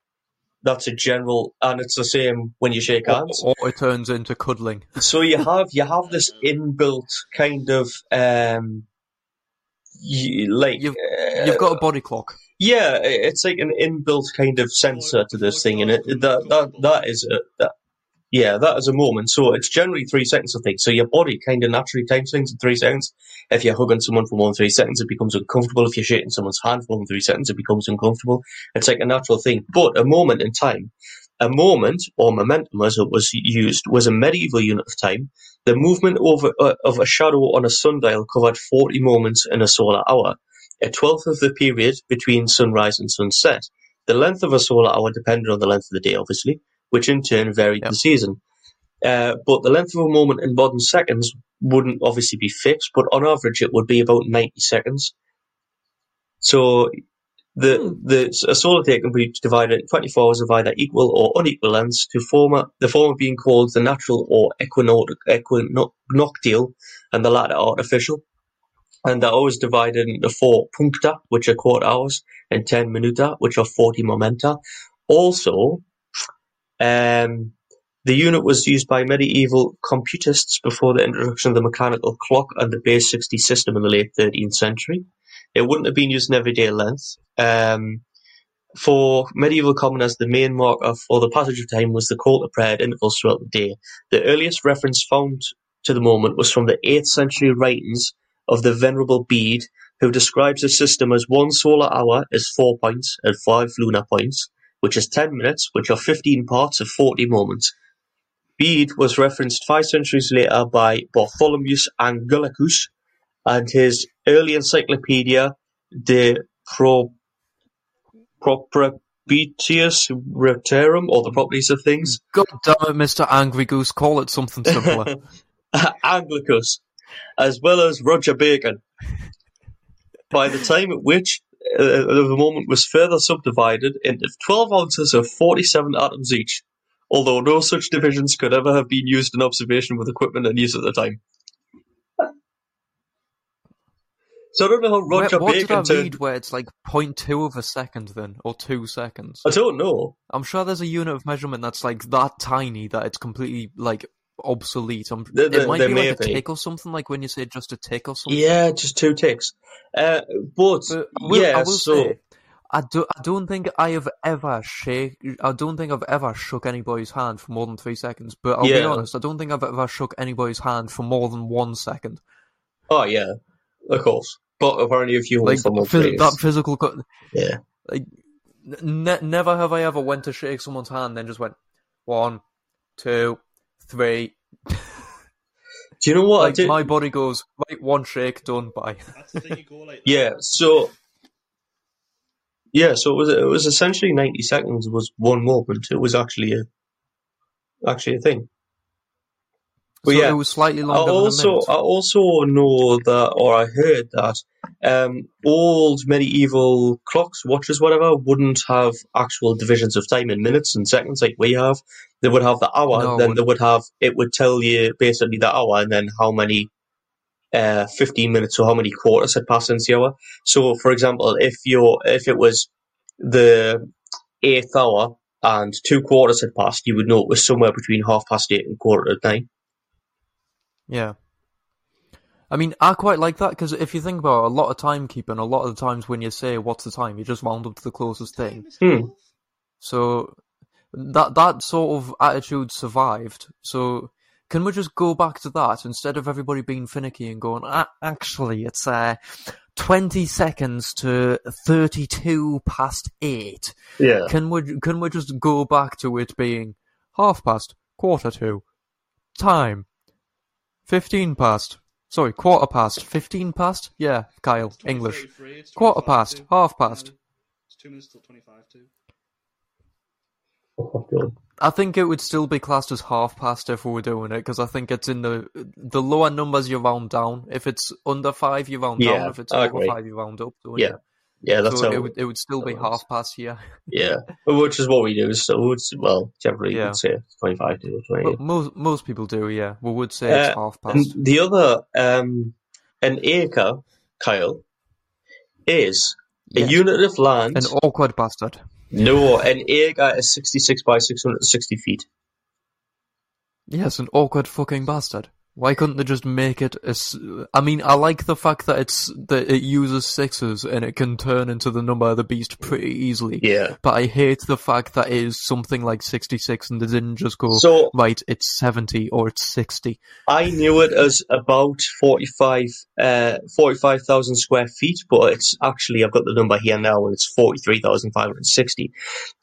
that's 0.62 0.88
a 0.88 0.94
general, 0.94 1.56
and 1.62 1.80
it's 1.80 1.96
the 1.96 2.04
same 2.04 2.54
when 2.60 2.74
you 2.74 2.82
shake 2.82 3.08
hands. 3.08 3.42
Or, 3.42 3.56
or 3.62 3.70
it 3.70 3.78
turns 3.78 4.10
into 4.10 4.36
cuddling. 4.36 4.84
So 5.00 5.22
you 5.22 5.38
have 5.44 5.68
you 5.72 5.86
have 5.86 6.10
this 6.12 6.34
inbuilt 6.44 7.08
kind 7.34 7.70
of 7.70 7.90
um, 8.12 8.84
you, 10.02 10.54
like 10.56 10.82
You've- 10.82 10.98
uh, 11.00 11.46
You've 11.46 11.58
got 11.58 11.74
a 11.74 11.80
body 11.80 12.02
clock. 12.02 12.34
yeah, 12.60 13.00
it's 13.04 13.44
like 13.46 13.58
an 13.60 13.72
inbuilt 13.82 14.26
kind 14.36 14.60
of 14.60 14.72
sensor 14.72 15.26
to 15.30 15.38
this 15.38 15.62
thing, 15.64 15.82
and 15.82 15.92
it 15.92 16.04
that 16.22 16.46
that 16.50 16.72
that 16.82 17.08
is 17.08 17.28
a 17.32 17.40
that 17.60 17.72
yeah 18.32 18.58
that 18.58 18.78
is 18.78 18.88
a 18.88 18.94
moment. 18.94 19.30
So 19.30 19.54
it's 19.54 19.70
generally 19.70 20.06
three 20.06 20.26
seconds, 20.26 20.56
I 20.56 20.60
think. 20.64 20.80
So 20.80 20.92
your 20.92 21.08
body 21.08 21.40
kind 21.46 21.64
of 21.64 21.72
naturally 21.72 22.06
times 22.06 22.32
things 22.32 22.52
in 22.52 22.58
three 22.58 22.76
seconds. 22.76 23.14
If 23.52 23.64
you're 23.64 23.76
hugging 23.78 24.02
someone 24.02 24.28
for 24.28 24.36
more 24.36 24.48
than 24.50 24.54
three 24.56 24.70
seconds, 24.70 25.02
it 25.02 25.08
becomes 25.08 25.34
uncomfortable. 25.36 25.88
If 25.88 25.98
you're 25.98 26.04
shaking 26.04 26.30
someone's 26.30 26.60
hand 26.64 26.82
for 26.86 26.94
more 26.94 27.00
than 27.00 27.08
three 27.08 27.20
seconds, 27.22 27.50
it 27.50 27.58
becomes 27.58 27.88
uncomfortable. 27.88 28.42
It's 28.76 28.88
like 28.88 29.00
a 29.00 29.06
natural 29.06 29.40
thing. 29.42 29.66
But 29.74 29.98
a 29.98 30.04
moment 30.06 30.42
in 30.42 30.52
time, 30.52 30.92
a 31.40 31.50
moment 31.50 32.04
or 32.18 32.34
momentum, 32.34 32.82
as 32.84 32.98
it 32.98 33.10
was 33.12 33.32
used, 33.34 33.86
was 33.90 34.08
a 34.08 34.12
medieval 34.12 34.62
unit 34.62 34.86
of 34.88 34.94
time. 35.02 35.30
The 35.66 35.76
movement 35.78 36.18
over 36.22 36.54
uh, 36.60 36.76
of 36.86 37.00
a 37.00 37.06
shadow 37.08 37.40
on 37.56 37.66
a 37.66 37.70
sundial 37.72 38.26
covered 38.34 38.58
40 38.58 39.02
moments 39.02 39.46
in 39.52 39.62
a 39.62 39.68
solar 39.70 40.04
hour, 40.10 40.36
a 40.84 40.90
twelfth 40.92 41.28
of 41.28 41.40
the 41.40 41.54
period 41.54 41.96
between 42.10 42.48
sunrise 42.48 43.00
and 43.00 43.12
sunset. 43.12 43.62
The 44.08 44.16
length 44.16 44.44
of 44.44 44.54
a 44.54 44.60
solar 44.60 44.92
hour 44.96 45.12
depended 45.14 45.52
on 45.52 45.60
the 45.60 45.68
length 45.68 45.88
of 45.92 46.02
the 46.02 46.10
day, 46.10 46.16
obviously, 46.16 46.62
which 46.92 47.10
in 47.10 47.24
turn 47.24 47.54
varied 47.54 47.84
Yep. 47.84 47.90
the 47.90 47.96
season. 47.96 48.42
Uh, 49.06 49.36
but 49.46 49.64
the 49.64 49.72
length 49.72 49.96
of 49.96 50.06
a 50.06 50.10
moment 50.10 50.42
in 50.44 50.56
modern 50.56 50.80
seconds 50.80 51.34
wouldn't 51.62 52.02
obviously 52.04 52.38
be 52.40 52.50
fixed, 52.50 52.92
but 52.96 53.06
on 53.14 53.26
average 53.28 53.62
it 53.62 53.72
would 53.74 53.88
be 53.88 54.02
about 54.02 54.24
90 54.28 54.54
seconds. 54.58 55.14
So 56.40 56.90
the 57.60 57.98
the 58.04 58.48
a 58.48 58.56
solar 58.56 58.84
day 58.84 59.00
can 59.00 59.12
be 59.12 59.34
divided 59.42 59.82
into 59.82 59.88
24 59.88 60.24
hours 60.28 60.42
of 60.42 60.52
either 60.52 60.74
equal 60.78 61.12
or 61.16 61.40
unequal 61.40 61.72
lengths, 61.72 62.08
to 62.08 62.20
former 62.20 62.66
the 62.80 62.88
former 62.88 63.16
being 63.16 63.36
called 63.36 63.72
the 63.74 63.82
natural 63.82 64.26
or 64.30 64.52
equinoctial, 64.62 65.16
equinoctial, 65.30 66.74
and 67.14 67.26
the 67.26 67.30
latter 67.30 67.56
artificial. 67.56 68.20
And 69.06 69.24
they're 69.24 69.32
always 69.32 69.58
divided 69.58 70.08
into 70.08 70.30
four 70.30 70.68
puncta, 70.78 71.16
which 71.30 71.48
are 71.50 71.56
quarter 71.56 71.86
hours, 71.86 72.24
and 72.52 72.66
ten 72.66 72.88
minuta, 72.88 73.36
which 73.40 73.58
are 73.58 73.66
40 73.66 74.04
momenta. 74.04 74.58
Also, 75.08 75.80
um, 76.80 77.54
the 78.06 78.16
unit 78.16 78.44
was 78.44 78.68
used 78.68 78.88
by 78.88 79.04
medieval 79.04 79.78
computists 79.88 80.60
before 80.64 80.94
the 80.94 81.04
introduction 81.04 81.52
of 81.52 81.56
the 81.56 81.62
mechanical 81.62 82.16
clock 82.16 82.48
and 82.56 82.72
the 82.72 82.82
base 82.84 83.12
60 83.12 83.38
system 83.38 83.76
in 83.76 83.84
the 83.84 83.90
late 83.90 84.12
13th 84.18 84.54
century. 84.54 85.04
It 85.56 85.62
wouldn't 85.68 85.88
have 85.88 85.96
been 85.96 86.12
used 86.12 86.30
in 86.30 86.36
everyday 86.36 86.72
length. 86.72 87.18
Um, 87.38 88.02
for 88.78 89.28
medieval 89.36 89.74
commoners, 89.74 90.16
the 90.18 90.28
main 90.28 90.56
marker 90.56 90.94
for 91.08 91.20
the 91.20 91.30
passage 91.30 91.60
of 91.60 91.70
time 91.70 91.92
was 91.94 92.08
the 92.08 92.16
call 92.16 92.42
to 92.42 92.50
prayer 92.54 92.74
at 92.74 92.82
intervals 92.82 93.18
throughout 93.20 93.40
the 93.40 93.60
day. 93.60 93.76
The 94.12 94.24
earliest 94.24 94.64
reference 94.64 95.06
found 95.10 95.42
to 95.86 95.94
the 95.94 96.02
moment 96.02 96.38
was 96.38 96.52
from 96.52 96.68
the 96.68 96.78
8th 96.86 97.08
century 97.08 97.52
writings 97.52 98.14
of 98.48 98.64
the 98.64 98.74
Venerable 98.74 99.24
Bede, 99.24 99.64
who 100.00 100.12
describes 100.12 100.62
the 100.62 100.70
system 100.70 101.12
as 101.12 101.26
one 101.28 101.52
solar 101.52 101.94
hour 101.94 102.26
is 102.32 102.52
four 102.56 102.78
points 102.78 103.18
and 103.24 103.36
five 103.46 103.70
lunar 103.80 104.06
points, 104.10 104.50
which 104.82 104.98
is 104.98 105.08
10 105.08 105.36
minutes, 105.36 105.70
which 105.74 105.90
are 105.90 105.98
15 105.98 106.46
parts 106.46 106.80
of 106.80 106.88
40 106.88 107.26
moments. 107.26 107.74
Bede 108.58 108.92
was 108.98 109.18
referenced 109.18 109.66
five 109.66 109.86
centuries 109.86 110.32
later 110.34 110.66
by 110.66 111.04
Bartholomeus 111.14 111.88
Anglicus 112.00 112.90
and 113.46 113.70
his 113.72 114.08
early 114.30 114.56
encyclopedia 114.56 115.54
De 116.04 116.38
Pro, 116.66 117.14
Proprieties 118.42 120.08
Reterum, 120.10 121.10
or 121.10 121.24
the 121.24 121.32
properties 121.32 121.70
of 121.70 121.82
things. 121.84 122.20
God 122.34 122.46
damn 122.64 122.76
it, 122.82 122.96
Mr. 122.96 123.28
Angry 123.30 123.66
Goose, 123.66 123.92
call 123.92 124.20
it 124.22 124.30
something 124.30 124.64
simpler. 124.64 125.16
Anglicus, 126.04 126.80
as 127.38 127.60
well 127.62 127.82
as 127.82 128.02
Roger 128.02 128.34
Bacon. 128.34 128.82
By 130.30 130.50
the 130.50 130.60
time 130.60 130.92
at 130.92 131.04
which 131.04 131.42
uh, 131.78 131.84
the 131.84 132.36
moment 132.38 132.70
was 132.70 132.86
further 132.86 133.20
subdivided 133.20 133.98
into 134.04 134.28
12 134.46 134.74
ounces 134.74 135.14
of 135.14 135.30
47 135.30 135.94
atoms 136.00 136.32
each, 136.32 136.64
although 137.10 137.42
no 137.42 137.60
such 137.60 137.90
divisions 137.90 138.36
could 138.36 138.54
ever 138.54 138.76
have 138.76 138.88
been 138.88 139.08
used 139.08 139.34
in 139.36 139.42
observation 139.42 139.98
with 139.98 140.10
equipment 140.10 140.48
in 140.48 140.58
use 140.58 140.76
at 140.76 140.82
the 140.82 140.92
time. 140.92 141.22
So 144.54 144.66
I 144.66 144.68
don't 144.70 144.82
know 144.82 144.90
how 144.90 145.00
Roger 145.02 145.40
what 145.40 145.54
did 145.54 145.64
I 145.72 145.76
Bacon 145.76 145.84
turned. 145.84 146.04
read 146.04 146.16
where 146.16 146.34
it's 146.36 146.52
like 146.52 146.66
0.2 146.88 147.46
of 147.46 147.56
a 147.56 147.62
second 147.62 148.10
then, 148.10 148.36
or 148.44 148.54
2 148.56 148.88
seconds? 148.88 149.42
I 149.46 149.52
don't 149.52 149.78
know. 149.78 150.16
I'm 150.32 150.44
sure 150.44 150.66
there's 150.66 150.82
a 150.82 150.88
unit 150.88 151.14
of 151.16 151.26
measurement 151.26 151.62
that's 151.62 151.84
like 151.84 152.04
that 152.10 152.32
tiny 152.40 152.88
that 152.90 153.06
it's 153.06 153.18
completely 153.18 153.72
like 153.78 154.06
obsolete. 154.44 155.08
I'm, 155.12 155.26
There- 155.32 155.50
there- 155.50 155.62
it 155.62 155.68
might 155.68 155.80
be 155.86 155.94
like 155.94 156.20
a 156.20 156.24
be. 156.24 156.34
tick 156.34 156.50
or 156.50 156.58
something, 156.58 156.92
like 156.92 157.10
when 157.10 157.22
you 157.22 157.28
say 157.28 157.46
just 157.46 157.72
a 157.74 157.78
tick 157.78 158.08
or 158.08 158.16
something. 158.16 158.40
Yeah, 158.40 158.72
just 158.72 158.98
two 158.98 159.14
ticks. 159.14 159.54
Uh, 159.96 160.22
but, 160.56 160.82
But 160.90 161.08
I 161.22 161.26
will, 161.26 161.42
yeah, 161.42 161.58
I 161.60 161.64
so 161.64 161.94
say, 161.96 162.20
I, 162.72 162.82
do, 162.82 163.06
I 163.18 163.22
don't 163.22 163.48
think 163.48 163.70
I 163.78 163.90
have 163.92 164.08
ever 164.24 164.62
shake. 164.64 165.18
I 165.42 165.52
don't 165.52 165.78
think 165.78 165.92
I've 165.92 166.04
ever 166.08 166.34
shook 166.34 166.66
anybody's 166.66 167.12
hand 167.12 167.42
for 167.42 167.52
more 167.52 167.66
than 167.68 167.78
three 167.78 167.96
seconds. 167.96 168.36
But 168.42 168.58
I'll 168.60 168.64
be 168.66 168.82
honest, 168.82 169.16
I 169.16 169.20
don't 169.20 169.38
think 169.38 169.52
I've 169.52 169.64
ever 169.64 169.88
shook 169.88 170.14
anybody's 170.18 170.60
hand 170.60 170.90
for 170.92 171.04
more 171.04 171.30
than 171.30 171.50
one 171.50 171.76
second. 171.76 172.22
oh 172.90 173.04
yeah, 173.04 173.34
of 173.90 174.02
course. 174.04 174.38
But 174.60 174.76
apparently, 174.78 175.16
if 175.18 175.32
you 175.32 175.40
hold 175.40 175.50
Like 175.50 175.60
someone 175.60 175.86
phys- 175.86 176.04
face, 176.12 176.20
that 176.20 176.38
physical. 176.40 176.78
Co- 176.78 177.02
yeah, 177.34 177.58
like 177.90 178.06
ne- 178.82 179.20
never 179.22 179.56
have 179.58 179.72
I 179.74 179.84
ever 179.84 180.00
went 180.02 180.26
to 180.26 180.34
shake 180.34 180.62
someone's 180.62 180.90
hand, 180.90 181.16
then 181.18 181.28
just 181.28 181.40
went 181.40 181.56
one, 182.06 182.42
two, 182.98 183.40
three. 183.88 184.36
do 184.68 184.76
you 186.06 186.14
know 186.14 186.28
what 186.28 186.40
I 186.42 186.44
Like 186.46 186.54
did? 186.56 186.68
my 186.68 186.84
body 186.84 187.10
goes 187.10 187.46
right, 187.70 187.82
one 187.82 188.04
shake, 188.04 188.44
done. 188.44 188.72
Bye. 188.76 188.98
That's 189.16 189.32
the 189.34 189.40
thing 189.42 189.58
you 189.58 189.64
go 189.64 189.78
like. 189.80 190.02
Yeah, 190.06 190.32
so 190.40 190.92
yeah, 192.74 192.94
so 192.96 193.12
it 193.12 193.16
was 193.16 193.30
it 193.30 193.46
was 193.46 193.66
essentially 193.66 194.12
ninety 194.14 194.42
seconds 194.44 194.90
was 194.90 195.12
one 195.18 195.44
moment. 195.44 195.88
It 195.90 196.00
was 196.02 196.16
actually 196.16 196.52
a 196.54 196.64
actually 197.90 198.18
a 198.18 198.20
thing. 198.20 198.50
But 200.04 200.14
so 200.14 200.22
yeah, 200.22 200.30
it 200.30 200.34
was 200.34 200.50
slightly 200.50 200.82
longer. 200.84 201.12
I 201.12 201.14
also 201.14 201.60
I 201.68 201.76
also 201.76 202.22
know 202.46 203.00
that, 203.00 203.34
or 203.36 203.54
I 203.56 203.66
heard 203.66 204.10
that 204.14 204.36
um, 204.84 205.24
old 205.46 206.02
medieval 206.06 207.02
clocks, 207.06 207.46
watches, 207.46 207.82
whatever, 207.82 208.16
wouldn't 208.16 208.62
have 208.68 208.94
actual 209.16 209.56
divisions 209.56 209.98
of 209.98 210.08
time 210.08 210.30
in 210.30 210.42
minutes 210.42 210.76
and 210.76 210.88
seconds 210.88 211.22
like 211.22 211.36
we 211.38 211.54
have. 211.54 211.78
They 212.22 212.30
would 212.30 212.44
have 212.44 212.60
the 212.60 212.72
hour, 212.74 213.04
No, 213.04 213.18
then 213.18 213.36
they 213.36 213.42
would 213.42 213.60
have 213.60 213.84
it 214.00 214.16
would 214.16 214.32
tell 214.32 214.64
you 214.64 214.94
basically 214.98 215.38
the 215.38 215.54
hour, 215.54 215.82
and 215.82 215.92
then 215.92 216.08
how 216.18 216.32
many 216.32 216.70
uh, 217.54 217.88
15 217.98 218.32
minutes 218.32 218.60
or 218.60 218.68
how 218.68 218.74
many 218.76 218.92
quarters 218.92 219.34
had 219.34 219.48
passed 219.48 219.68
since 219.68 219.88
the 219.88 219.96
hour. 219.96 220.14
So, 220.46 220.76
for 220.76 220.92
example, 220.92 221.36
if 221.40 221.56
you're 221.66 222.00
if 222.06 222.28
it 222.28 222.38
was 222.38 222.70
the 223.18 223.86
eighth 224.44 224.76
hour 224.78 225.16
and 225.44 225.74
two 225.86 226.02
quarters 226.02 226.42
had 226.42 226.56
passed, 226.58 226.88
you 226.88 226.96
would 226.96 227.08
know 227.08 227.22
it 227.22 227.30
was 227.30 227.46
somewhere 227.46 227.72
between 227.74 228.04
half 228.04 228.24
past 228.30 228.52
eight 228.52 228.66
and 228.66 228.80
quarter 228.80 229.16
to 229.16 229.28
nine. 229.28 229.50
Yeah. 230.90 231.14
I 232.52 232.58
mean, 232.58 232.74
I 232.82 232.96
quite 232.96 233.20
like 233.20 233.38
that 233.38 233.52
because 233.52 233.74
if 233.74 233.94
you 233.94 234.02
think 234.02 234.20
about 234.20 234.44
it, 234.44 234.48
a 234.48 234.54
lot 234.54 234.70
of 234.70 234.78
timekeeping, 234.78 235.38
a 235.38 235.44
lot 235.44 235.64
of 235.64 235.76
the 235.76 235.80
times 235.80 236.10
when 236.10 236.22
you 236.22 236.32
say 236.32 236.58
what's 236.58 236.84
the 236.84 236.92
time, 236.92 237.18
you 237.18 237.24
just 237.24 237.44
round 237.44 237.68
up 237.68 237.76
to 237.76 237.84
the 237.84 237.92
closest 237.92 238.36
thing. 238.36 238.66
Hmm. 238.80 239.02
So 239.80 240.36
that 240.94 241.36
that 241.36 241.62
sort 241.62 242.04
of 242.04 242.16
attitude 242.20 242.72
survived. 242.72 243.48
So 243.62 244.12
can 244.50 244.64
we 244.64 244.72
just 244.72 244.96
go 244.96 245.14
back 245.14 245.40
to 245.42 245.52
that 245.52 245.86
instead 245.86 246.18
of 246.18 246.28
everybody 246.28 246.64
being 246.64 246.88
finicky 246.88 247.30
and 247.32 247.40
going, 247.40 247.62
ah, 247.66 247.88
actually, 248.02 248.64
it's 248.64 248.88
uh, 248.88 249.16
20 249.76 250.26
seconds 250.26 250.94
to 250.96 251.40
32 251.68 252.62
past 252.66 253.12
8. 253.22 253.76
Yeah. 254.00 254.22
Can 254.28 254.50
we, 254.50 254.80
can 254.80 255.00
we 255.00 255.12
just 255.12 255.40
go 255.40 255.66
back 255.66 255.98
to 256.00 256.18
it 256.18 256.36
being 256.36 256.74
half 257.16 257.44
past, 257.44 257.76
quarter 257.98 258.32
to, 258.32 258.64
time, 259.38 259.86
15 260.90 261.36
past, 261.36 261.78
sorry, 262.10 262.34
quarter 262.34 262.66
past, 262.66 263.06
15 263.06 263.54
past? 263.54 263.92
Yeah, 264.00 264.24
Kyle, 264.42 264.74
English. 264.88 265.28
it's 265.40 265.72
Quarter 265.72 266.02
past, 266.02 266.38
to. 266.38 266.48
half 266.50 266.80
past. 266.80 267.12
It's 267.68 267.76
two 267.76 267.90
minutes 267.92 268.08
till 268.08 268.22
25 268.22 268.68
to. 268.70 268.80
Oh, 270.80 271.08
God. 271.12 271.38
I 271.62 271.70
think 271.70 271.96
it 271.96 272.06
would 272.06 272.22
still 272.22 272.48
be 272.48 272.58
classed 272.58 272.92
as 272.92 273.02
half 273.02 273.36
past 273.36 273.70
if 273.70 273.86
we 273.86 273.92
were 273.92 274.02
doing 274.02 274.32
it 274.32 274.38
because 274.38 274.58
I 274.58 274.66
think 274.66 274.90
it's 274.90 275.08
in 275.10 275.22
the 275.22 275.48
the 275.78 276.02
lower 276.02 276.32
numbers 276.32 276.70
you 276.70 276.80
round 276.80 277.12
down. 277.12 277.46
If 277.52 277.68
it's 277.68 277.92
under 278.06 278.32
five, 278.32 278.68
you 278.68 278.80
round 278.80 279.02
Yeah, 279.02 279.20
down. 279.20 279.30
If 279.30 279.38
it's 279.40 279.54
I 279.54 279.66
over 279.66 279.68
agree. 279.68 279.88
five, 279.88 280.06
you 280.08 280.18
round 280.18 280.42
up. 280.42 280.54
don't 280.64 280.80
Yeah, 280.80 280.88
you? 280.88 281.00
Yeah, 281.42 281.62
that's 281.62 281.80
so 281.80 281.90
how 281.90 281.94
it 281.96 282.02
would 282.04 282.18
it 282.18 282.26
would 282.26 282.38
still 282.38 282.62
be 282.62 282.76
half 282.76 283.08
past 283.08 283.36
here. 283.36 283.58
Yeah, 283.88 284.18
which 284.46 284.80
is 284.80 284.88
what 284.90 285.04
we 285.04 285.14
do. 285.16 285.34
So 285.34 285.72
it's 285.72 285.92
well, 285.98 286.32
generally 286.42 286.76
Yeah. 286.76 286.88
you'd 286.88 286.96
say 286.98 287.18
twenty-five 287.40 287.80
to 287.80 288.02
twenty. 288.08 288.24
But 288.24 288.40
most 288.40 288.76
most 288.76 289.06
people 289.06 289.26
do. 289.26 289.48
Yeah, 289.50 289.76
we 289.82 289.92
would 289.92 290.12
say 290.12 290.28
it's 290.40 290.50
Uh, 290.50 290.60
half 290.62 290.78
and 290.84 290.94
past. 291.06 291.16
the 291.24 291.40
other, 291.40 291.82
um, 291.98 292.54
an 293.02 293.20
acre, 293.24 293.80
Kyle, 294.20 294.64
is 295.66 296.16
a 296.56 296.60
Yeah. 296.62 296.66
unit 296.68 297.02
of 297.04 297.18
land. 297.18 297.58
An 297.58 297.66
awkward 297.84 298.16
bastard. 298.16 298.60
No, 298.92 299.40
an 299.40 299.64
acre 299.68 300.16
is 300.18 300.34
66 300.34 300.84
by 300.84 300.98
660 300.98 301.78
feet. 301.78 302.06
Yes, 303.68 304.00
an 304.00 304.08
awkward 304.14 304.48
fucking 304.48 304.86
bastard. 304.86 305.30
Why 305.60 305.74
couldn't 305.76 305.98
they 305.98 306.06
just 306.06 306.24
make 306.24 306.62
it 306.62 306.78
as? 306.84 307.18
I 307.54 307.60
mean, 307.60 307.82
I 307.84 307.96
like 307.96 308.26
the 308.26 308.36
fact 308.38 308.66
that 308.68 308.80
it's 308.80 309.12
that 309.28 309.52
it 309.52 309.62
uses 309.62 310.06
sixes 310.06 310.64
and 310.64 310.86
it 310.86 310.96
can 310.96 311.18
turn 311.18 311.50
into 311.50 311.70
the 311.70 311.82
number 311.84 312.10
of 312.10 312.16
the 312.16 312.24
beast 312.24 312.62
pretty 312.62 312.92
easily. 312.92 313.42
Yeah. 313.44 313.76
But 313.82 313.96
I 313.96 314.06
hate 314.06 314.40
the 314.48 314.56
fact 314.56 314.94
that 314.94 315.08
it 315.08 315.18
is 315.22 315.44
something 315.44 315.84
like 315.84 316.02
sixty-six 316.02 316.70
and 316.70 316.82
they 316.82 316.86
didn't 316.86 317.18
just 317.18 317.38
go 317.38 317.58
So- 317.58 317.92
right. 317.94 318.22
It's 318.28 318.58
seventy 318.58 319.10
or 319.10 319.28
it's 319.28 319.46
sixty. 319.46 320.00
I 320.30 320.50
knew 320.50 320.80
it 320.80 320.94
as 320.94 321.24
about 321.30 321.82
45, 322.00 322.66
uh, 323.02 323.40
45,000 323.56 324.36
square 324.38 324.68
feet, 324.68 325.00
but 325.10 325.34
it's 325.34 325.56
actually, 325.62 326.04
I've 326.06 326.12
got 326.12 326.24
the 326.24 326.34
number 326.36 326.58
here 326.62 326.78
now, 326.80 327.06
and 327.06 327.14
it's 327.14 327.32
43,560. 327.36 328.92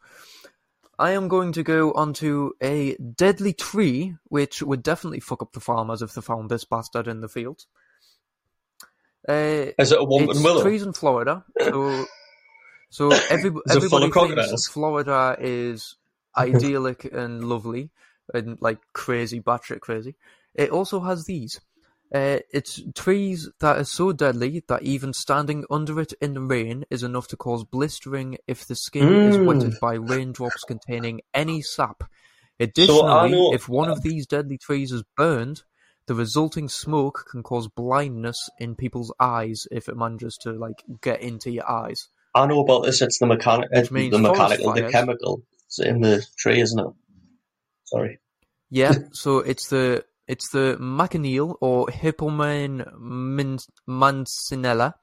I 1.00 1.10
am 1.12 1.26
going 1.26 1.50
to 1.54 1.64
go 1.64 1.90
onto 1.92 2.52
a 2.62 2.94
deadly 2.96 3.54
tree, 3.54 4.14
which 4.28 4.62
would 4.62 4.84
definitely 4.84 5.18
fuck 5.18 5.42
up 5.42 5.52
the 5.52 5.58
farmers 5.60 6.00
if 6.00 6.12
they 6.14 6.20
found 6.20 6.48
this 6.48 6.64
bastard 6.64 7.08
in 7.08 7.20
the 7.22 7.28
field. 7.28 7.64
Uh, 9.28 9.72
Is 9.78 9.90
it 9.90 9.98
a 9.98 10.06
it's 10.08 10.42
willow? 10.44 10.62
trees 10.62 10.82
in 10.82 10.92
Florida, 10.92 11.44
so 11.60 12.04
so 12.90 13.10
every, 13.30 13.50
Is 13.66 13.76
it 13.84 13.88
full 13.88 14.04
everybody 14.04 14.34
thinks? 14.36 14.68
Florida 14.68 15.36
is 15.40 15.96
idyllic 16.36 17.04
and 17.12 17.44
lovely, 17.44 17.90
and 18.32 18.58
like 18.60 18.78
crazy, 18.92 19.40
batshit 19.40 19.80
crazy. 19.80 20.14
It 20.54 20.70
also 20.70 21.00
has 21.00 21.24
these. 21.24 21.60
Uh, 22.14 22.40
it's 22.52 22.78
trees 22.94 23.48
that 23.60 23.78
are 23.78 23.84
so 23.84 24.12
deadly 24.12 24.62
that 24.68 24.82
even 24.82 25.14
standing 25.14 25.64
under 25.70 25.98
it 25.98 26.12
in 26.20 26.34
the 26.34 26.42
rain 26.42 26.84
is 26.90 27.02
enough 27.02 27.26
to 27.28 27.36
cause 27.38 27.64
blistering 27.64 28.36
if 28.46 28.66
the 28.66 28.74
skin 28.74 29.08
is 29.26 29.38
Mm. 29.38 29.46
wetted 29.46 29.80
by 29.80 29.94
raindrops 29.94 30.62
containing 30.64 31.22
any 31.32 31.62
sap. 31.62 32.04
Additionally, 32.60 33.30
know- 33.30 33.54
if 33.54 33.66
one 33.68 33.88
of 33.88 34.02
these 34.02 34.26
deadly 34.26 34.58
trees 34.58 34.92
is 34.92 35.02
burned, 35.16 35.62
the 36.06 36.14
resulting 36.14 36.68
smoke 36.68 37.24
can 37.30 37.42
cause 37.42 37.66
blindness 37.68 38.50
in 38.58 38.74
people's 38.74 39.12
eyes 39.18 39.66
if 39.70 39.88
it 39.88 39.96
manages 39.96 40.36
to 40.42 40.52
like 40.52 40.84
get 41.00 41.22
into 41.22 41.50
your 41.50 41.68
eyes. 41.70 42.08
I 42.34 42.46
know 42.46 42.60
about 42.60 42.84
this. 42.84 43.00
It's 43.00 43.18
the 43.18 43.26
mechanic, 43.26 43.70
means 43.90 44.12
the 44.12 44.18
mechanical, 44.18 44.72
the 44.74 44.90
chemical 44.90 45.42
It's 45.72 45.78
in 45.78 46.02
the 46.02 46.22
tree, 46.36 46.60
isn't 46.60 46.78
it? 46.78 46.86
Sorry. 47.84 48.20
Yeah, 48.68 48.92
so 49.12 49.38
it's 49.38 49.68
the 49.68 50.04
it's 50.28 50.50
the 50.50 50.76
maconil 50.78 51.56
or 51.60 51.86
Hippomane 51.86 52.98
min- 53.00 53.58
mancinella. 53.88 54.94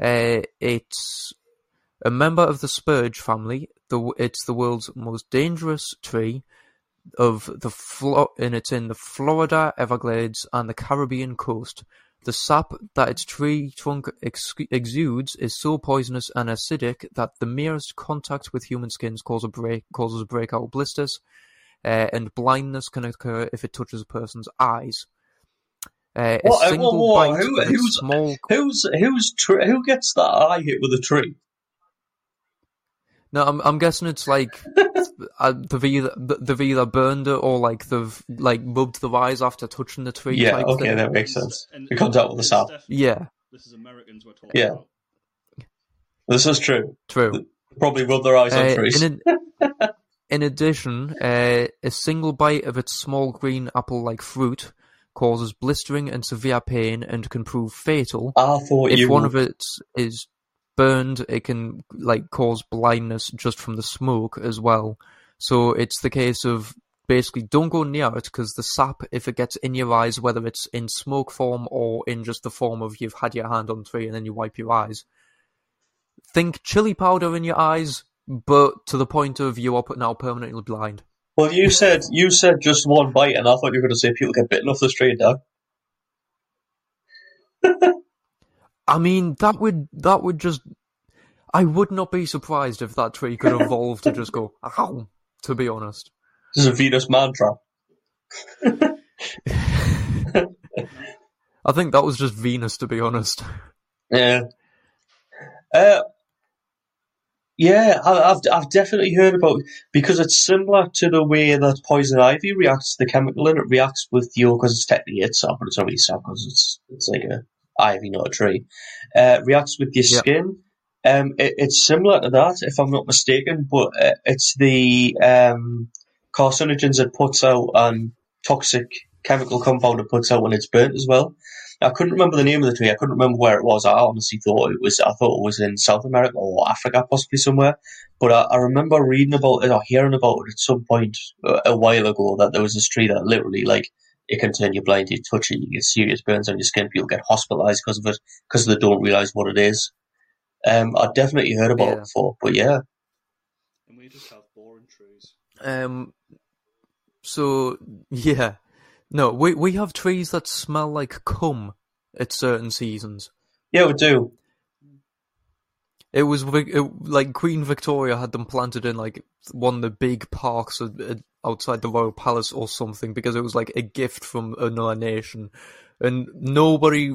Uh, 0.00 0.42
it's 0.60 1.32
a 2.04 2.10
member 2.10 2.42
of 2.42 2.60
the 2.60 2.68
spurge 2.68 3.20
family. 3.20 3.68
The 3.90 4.14
it's 4.16 4.44
the 4.46 4.54
world's 4.54 4.90
most 4.94 5.28
dangerous 5.30 5.86
tree 6.02 6.42
of 7.18 7.50
the 7.60 7.70
Flo- 7.70 8.32
and 8.38 8.54
it's 8.54 8.72
in 8.72 8.88
the 8.88 8.94
Florida 8.94 9.74
Everglades 9.76 10.46
and 10.54 10.70
the 10.70 10.74
Caribbean 10.74 11.36
coast. 11.36 11.84
The 12.24 12.32
sap 12.32 12.72
that 12.94 13.08
its 13.08 13.24
tree 13.24 13.70
trunk 13.76 14.10
ex- 14.22 14.54
exudes 14.70 15.36
is 15.36 15.56
so 15.56 15.78
poisonous 15.78 16.30
and 16.34 16.48
acidic 16.48 17.06
that 17.14 17.30
the 17.38 17.46
merest 17.46 17.96
contact 17.96 18.52
with 18.52 18.64
human 18.64 18.90
skins 18.90 19.22
cause 19.22 19.44
a 19.44 19.48
break, 19.48 19.84
causes 19.92 20.24
breakout 20.24 20.70
blisters, 20.70 21.20
uh, 21.84 22.08
and 22.12 22.34
blindness 22.34 22.88
can 22.88 23.04
occur 23.04 23.48
if 23.52 23.64
it 23.64 23.72
touches 23.72 24.02
a 24.02 24.06
person's 24.06 24.48
eyes. 24.58 25.06
Uh, 26.16 26.38
a 26.44 26.48
What- 26.48 26.66
uh, 26.66 26.70
single 26.70 26.92
whoa, 26.98 27.06
whoa, 27.06 27.14
bite 27.34 27.42
who- 27.44 27.62
who's- 27.62 27.96
small 27.96 28.36
Who's 28.48 28.86
who's 28.98 29.32
tr- 29.32 29.62
who 29.64 29.84
gets 29.84 30.12
that 30.14 30.22
eye 30.22 30.60
hit 30.62 30.78
with 30.80 30.92
a 30.92 31.00
tree? 31.00 31.36
No, 33.32 33.44
I'm 33.44 33.60
I'm 33.60 33.78
guessing 33.78 34.08
it's 34.08 34.26
like 34.26 34.60
uh, 35.38 35.52
they've 35.52 35.84
either 35.84 36.10
they've 36.40 36.60
either 36.60 36.86
burned 36.86 37.28
it 37.28 37.32
or 37.34 37.58
like 37.58 37.86
they've 37.88 38.22
like 38.28 38.62
rubbed 38.64 39.00
the 39.00 39.10
eyes 39.10 39.42
after 39.42 39.66
touching 39.66 40.04
the 40.04 40.12
tree. 40.12 40.36
Yeah, 40.36 40.52
type 40.52 40.66
okay, 40.66 40.84
thing. 40.88 40.96
that 40.96 41.12
makes 41.12 41.34
sense. 41.34 41.66
And- 41.72 41.88
It 41.90 41.96
comes 41.98 42.16
out 42.16 42.28
with 42.28 42.36
the 42.36 42.40
this 42.42 42.48
sap. 42.48 42.68
Yeah, 42.88 43.26
This 43.52 43.66
is 43.66 43.72
Americans 43.74 44.24
we're 44.24 44.32
talking 44.32 44.50
Yeah. 44.54 44.66
about. 44.68 44.86
This 46.28 46.46
is 46.46 46.58
true. 46.58 46.96
true. 47.08 47.46
Probably 47.78 48.04
rub 48.04 48.22
their 48.24 48.36
eyes 48.36 48.52
on 48.54 48.66
Uh, 48.66 48.74
trees. 48.74 49.02
in, 49.02 49.20
ad- 49.62 49.90
in 50.30 50.42
addition, 50.42 51.14
uh, 51.20 51.68
a 51.82 51.90
single 51.90 52.32
bite 52.32 52.64
of 52.64 52.76
its 52.76 52.92
small 52.94 53.32
green 53.32 53.70
apple-like 53.74 54.20
fruit 54.20 54.72
causes 55.14 55.52
blistering 55.52 56.08
and 56.10 56.24
severe 56.24 56.60
pain 56.60 57.02
and 57.02 57.28
can 57.30 57.44
prove 57.44 57.72
fatal. 57.72 58.32
I 58.36 58.58
thought 58.58 58.90
if 58.92 58.98
you. 58.98 59.08
one 59.08 59.24
of 59.24 59.34
it 59.36 59.64
is 59.96 60.28
burned, 60.78 61.26
it 61.28 61.42
can 61.42 61.82
like 61.92 62.30
cause 62.30 62.62
blindness 62.62 63.32
just 63.32 63.58
from 63.58 63.74
the 63.74 63.82
smoke 63.82 64.38
as 64.40 64.60
well. 64.60 64.96
So 65.38 65.72
it's 65.72 66.00
the 66.00 66.08
case 66.08 66.44
of 66.44 66.72
basically 67.08 67.42
don't 67.42 67.68
go 67.68 67.82
near 67.82 68.06
it 68.16 68.24
because 68.24 68.54
the 68.54 68.62
sap, 68.62 69.02
if 69.10 69.26
it 69.26 69.36
gets 69.36 69.56
in 69.56 69.74
your 69.74 69.92
eyes, 69.92 70.20
whether 70.20 70.46
it's 70.46 70.66
in 70.66 70.88
smoke 70.88 71.32
form 71.32 71.66
or 71.72 72.04
in 72.06 72.22
just 72.22 72.44
the 72.44 72.50
form 72.50 72.80
of 72.80 73.00
you've 73.00 73.20
had 73.20 73.34
your 73.34 73.48
hand 73.48 73.70
on 73.70 73.78
the 73.78 73.84
tree 73.84 74.06
and 74.06 74.14
then 74.14 74.24
you 74.24 74.32
wipe 74.32 74.56
your 74.56 74.70
eyes. 74.70 75.04
Think 76.32 76.62
chili 76.62 76.94
powder 76.94 77.34
in 77.34 77.42
your 77.42 77.58
eyes, 77.58 78.04
but 78.28 78.86
to 78.86 78.96
the 78.96 79.06
point 79.06 79.40
of 79.40 79.58
you 79.58 79.74
are 79.74 79.84
now 79.96 80.14
permanently 80.14 80.62
blind. 80.62 81.02
Well, 81.36 81.52
you 81.52 81.70
said 81.70 82.02
you 82.10 82.30
said 82.30 82.56
just 82.60 82.86
one 82.86 83.12
bite, 83.12 83.36
and 83.36 83.48
I 83.48 83.52
thought 83.52 83.72
you 83.72 83.80
were 83.80 83.88
going 83.88 83.90
to 83.90 83.96
say 83.96 84.12
people 84.12 84.32
get 84.32 84.48
bitten 84.48 84.68
off 84.68 84.80
the 84.80 84.88
street. 84.88 85.18
Now, 85.18 85.42
I 88.88 88.98
mean, 88.98 89.36
that 89.40 89.60
would 89.60 89.88
that 89.92 90.22
would 90.22 90.38
just. 90.38 90.62
I 91.52 91.64
would 91.64 91.90
not 91.90 92.12
be 92.12 92.26
surprised 92.26 92.82
if 92.82 92.94
that 92.96 93.14
tree 93.14 93.36
could 93.36 93.58
evolve 93.58 94.02
to 94.02 94.12
just 94.12 94.32
go 94.32 94.52
ow. 94.64 95.08
To 95.44 95.54
be 95.54 95.68
honest, 95.68 96.10
this 96.54 96.66
is 96.66 96.72
a 96.72 96.74
Venus 96.74 97.08
mantra. 97.08 97.54
I 101.64 101.72
think 101.72 101.92
that 101.92 102.04
was 102.04 102.18
just 102.18 102.34
Venus. 102.34 102.76
To 102.78 102.86
be 102.86 103.00
honest, 103.00 103.42
Yeah. 104.10 104.42
Uh, 105.72 106.02
yeah, 107.58 108.00
I, 108.04 108.30
I've 108.30 108.40
I've 108.52 108.70
definitely 108.70 109.14
heard 109.14 109.34
about 109.34 109.60
because 109.92 110.20
it's 110.20 110.44
similar 110.44 110.88
to 110.94 111.10
the 111.10 111.24
way 111.24 111.56
that 111.56 111.82
poison 111.84 112.20
ivy 112.20 112.54
reacts 112.54 112.96
to 112.96 113.04
the 113.04 113.10
chemical 113.10 113.48
and 113.48 113.58
it 113.58 113.68
reacts 113.68 114.06
with 114.12 114.32
your 114.36 114.56
because 114.56 114.72
it's 114.72 114.86
technically 114.86 115.22
itself, 115.22 115.58
but 115.58 115.66
it's 115.66 115.76
not 115.76 115.86
really 115.86 115.96
sap 115.96 116.20
because 116.24 116.46
it's 116.46 116.80
it's 116.88 117.08
like 117.08 117.24
a 117.24 117.42
ivy, 117.78 118.10
not 118.10 118.28
a 118.28 118.30
tree. 118.30 118.64
Uh, 119.14 119.40
reacts 119.44 119.78
with 119.78 119.90
your 119.94 120.04
Yeah. 120.04 120.18
skin. 120.18 120.58
Um, 121.04 121.34
it, 121.38 121.54
it's 121.58 121.86
similar 121.86 122.20
to 122.20 122.30
that, 122.30 122.56
if 122.62 122.78
I'm 122.78 122.90
not 122.90 123.06
mistaken, 123.06 123.66
but 123.70 123.90
uh, 124.00 124.14
it's 124.24 124.54
the 124.58 125.16
um, 125.22 125.88
carcinogens 126.36 127.00
it 127.00 127.14
puts 127.14 127.44
out 127.44 127.70
and 127.74 128.12
toxic 128.46 128.86
chemical 129.24 129.60
compound 129.60 130.00
it 130.00 130.08
puts 130.08 130.30
out 130.32 130.42
when 130.42 130.52
it's 130.52 130.66
burnt 130.66 130.94
as 130.94 131.06
well. 131.08 131.34
I 131.80 131.90
couldn't 131.90 132.14
remember 132.14 132.36
the 132.36 132.44
name 132.44 132.64
of 132.64 132.70
the 132.70 132.76
tree. 132.76 132.90
I 132.90 132.96
couldn't 132.96 133.16
remember 133.16 133.38
where 133.38 133.58
it 133.58 133.64
was. 133.64 133.84
I 133.84 133.92
honestly 133.92 134.40
thought 134.44 134.72
it 134.72 134.80
was. 134.80 134.98
I 134.98 135.12
thought 135.12 135.38
it 135.38 135.44
was 135.44 135.60
in 135.60 135.76
South 135.76 136.04
America 136.04 136.34
or 136.36 136.68
Africa, 136.68 137.04
possibly 137.08 137.38
somewhere. 137.38 137.78
But 138.18 138.32
I, 138.32 138.42
I 138.42 138.56
remember 138.56 139.00
reading 139.00 139.34
about 139.34 139.62
it 139.64 139.70
or 139.70 139.80
hearing 139.86 140.14
about 140.14 140.38
it 140.46 140.52
at 140.54 140.58
some 140.58 140.84
point 140.84 141.16
a, 141.44 141.60
a 141.66 141.76
while 141.76 142.06
ago 142.08 142.34
that 142.40 142.52
there 142.52 142.62
was 142.62 142.74
this 142.74 142.88
tree 142.88 143.06
that 143.06 143.24
literally, 143.24 143.64
like, 143.64 143.88
it 144.28 144.40
can 144.40 144.52
turn 144.52 144.72
you 144.74 144.82
blind. 144.82 145.08
You 145.10 145.18
touch 145.28 145.50
it, 145.50 145.58
you 145.60 145.70
get 145.70 145.82
serious 145.82 146.22
burns 146.22 146.48
on 146.48 146.56
your 146.58 146.64
skin. 146.64 146.88
People 146.88 147.08
get 147.08 147.22
hospitalized 147.28 147.82
because 147.84 147.98
of 147.98 148.06
it 148.06 148.18
because 148.48 148.66
they 148.66 148.76
don't 148.76 149.02
realize 149.02 149.30
what 149.32 149.48
it 149.48 149.58
is. 149.58 149.92
Um, 150.66 150.94
I 150.96 151.08
definitely 151.14 151.54
heard 151.54 151.70
about 151.70 151.88
Yeah. 151.88 151.94
it 151.94 152.00
before, 152.00 152.36
but 152.40 152.54
yeah, 152.54 152.80
And 153.88 153.96
we 153.98 154.08
just 154.08 154.28
have 154.30 154.42
boring 154.54 154.86
trees. 154.88 155.34
um, 155.60 156.12
so 157.22 157.78
yeah, 158.10 158.56
no, 159.10 159.30
we 159.32 159.54
we 159.54 159.72
have 159.72 159.92
trees 159.92 160.30
that 160.32 160.46
smell 160.46 160.90
like 160.90 161.24
cum 161.24 161.74
at 162.18 162.32
certain 162.32 162.70
seasons. 162.70 163.30
yeah, 163.72 163.86
we 163.86 163.94
do. 163.94 164.32
It 166.12 166.22
was 166.22 166.42
it, 166.42 166.80
like 167.02 167.34
Queen 167.34 167.64
Victoria 167.64 168.16
had 168.16 168.32
them 168.32 168.46
planted 168.46 168.86
in 168.86 168.96
like 168.96 169.24
one 169.52 169.76
of 169.76 169.82
the 169.82 169.90
big 169.90 170.30
parks 170.30 170.80
of- 170.80 170.98
uh, 171.00 171.16
outside 171.48 171.80
the 171.82 171.88
royal 171.88 172.12
palace 172.12 172.52
or 172.52 172.68
something 172.68 173.12
because 173.14 173.34
it 173.36 173.42
was 173.42 173.54
like 173.54 173.72
a 173.74 173.82
gift 173.82 174.24
from 174.24 174.54
another 174.58 174.94
nation, 174.94 175.50
and 176.00 176.26
nobody 176.34 177.12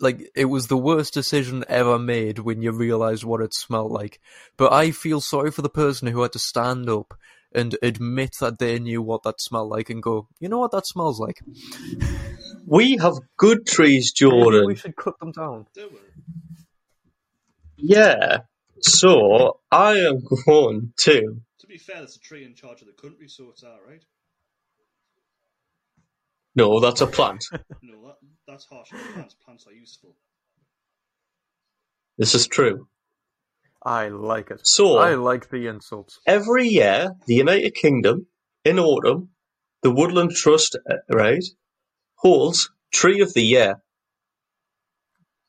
like 0.00 0.30
it 0.36 0.44
was 0.46 0.68
the 0.68 0.76
worst 0.76 1.12
decision 1.14 1.64
ever 1.68 1.98
made 1.98 2.38
when 2.38 2.62
you 2.62 2.70
realized 2.72 3.24
what 3.24 3.40
it 3.40 3.52
smelled 3.54 3.92
like. 3.92 4.20
But 4.56 4.72
I 4.72 4.92
feel 4.92 5.20
sorry 5.20 5.50
for 5.50 5.62
the 5.62 5.68
person 5.68 6.08
who 6.08 6.22
had 6.22 6.32
to 6.32 6.38
stand 6.38 6.88
up 6.88 7.14
and 7.52 7.76
admit 7.82 8.36
that 8.40 8.58
they 8.58 8.78
knew 8.78 9.02
what 9.02 9.22
that 9.24 9.40
smelled 9.40 9.70
like 9.70 9.90
and 9.90 10.02
go, 10.02 10.28
you 10.38 10.48
know 10.48 10.58
what 10.58 10.70
that 10.72 10.86
smells 10.86 11.18
like. 11.20 11.40
We 12.70 12.98
have 12.98 13.14
good 13.38 13.66
trees, 13.66 14.12
Maybe 14.20 14.30
Jordan. 14.30 14.66
we 14.66 14.74
should 14.76 14.94
cut 14.94 15.18
them 15.20 15.32
down. 15.32 15.64
Do 15.74 15.88
we? 15.90 15.98
Yeah. 17.78 18.40
So 18.80 19.60
I 19.70 19.92
am 20.00 20.22
going 20.46 20.92
to. 20.98 21.40
To 21.68 21.74
be 21.74 21.78
fair, 21.78 21.96
there's 21.98 22.16
a 22.16 22.20
tree 22.20 22.46
in 22.46 22.54
charge 22.54 22.80
of 22.80 22.86
the 22.86 22.94
country, 22.94 23.28
so 23.28 23.50
it's 23.50 23.62
alright. 23.62 24.02
No, 26.56 26.80
that's 26.80 27.02
a 27.02 27.06
plant. 27.06 27.44
No, 27.82 28.06
that, 28.06 28.16
that's 28.46 28.64
harsh 28.64 28.88
plants. 28.88 29.34
Plants 29.44 29.66
are 29.66 29.74
useful. 29.74 30.16
this 32.16 32.34
is 32.34 32.46
true. 32.46 32.88
I 33.84 34.08
like 34.08 34.50
it. 34.50 34.60
So- 34.64 34.96
I 34.96 35.16
like 35.16 35.50
the 35.50 35.66
insults. 35.66 36.18
Every 36.26 36.68
year, 36.68 37.10
the 37.26 37.34
United 37.34 37.74
Kingdom, 37.74 38.28
in 38.64 38.78
autumn, 38.78 39.28
the 39.82 39.90
Woodland 39.90 40.30
Trust, 40.30 40.74
uh, 40.90 40.94
right, 41.14 41.44
holds 42.14 42.70
Tree 42.94 43.20
of 43.20 43.34
the 43.34 43.42
Year. 43.44 43.82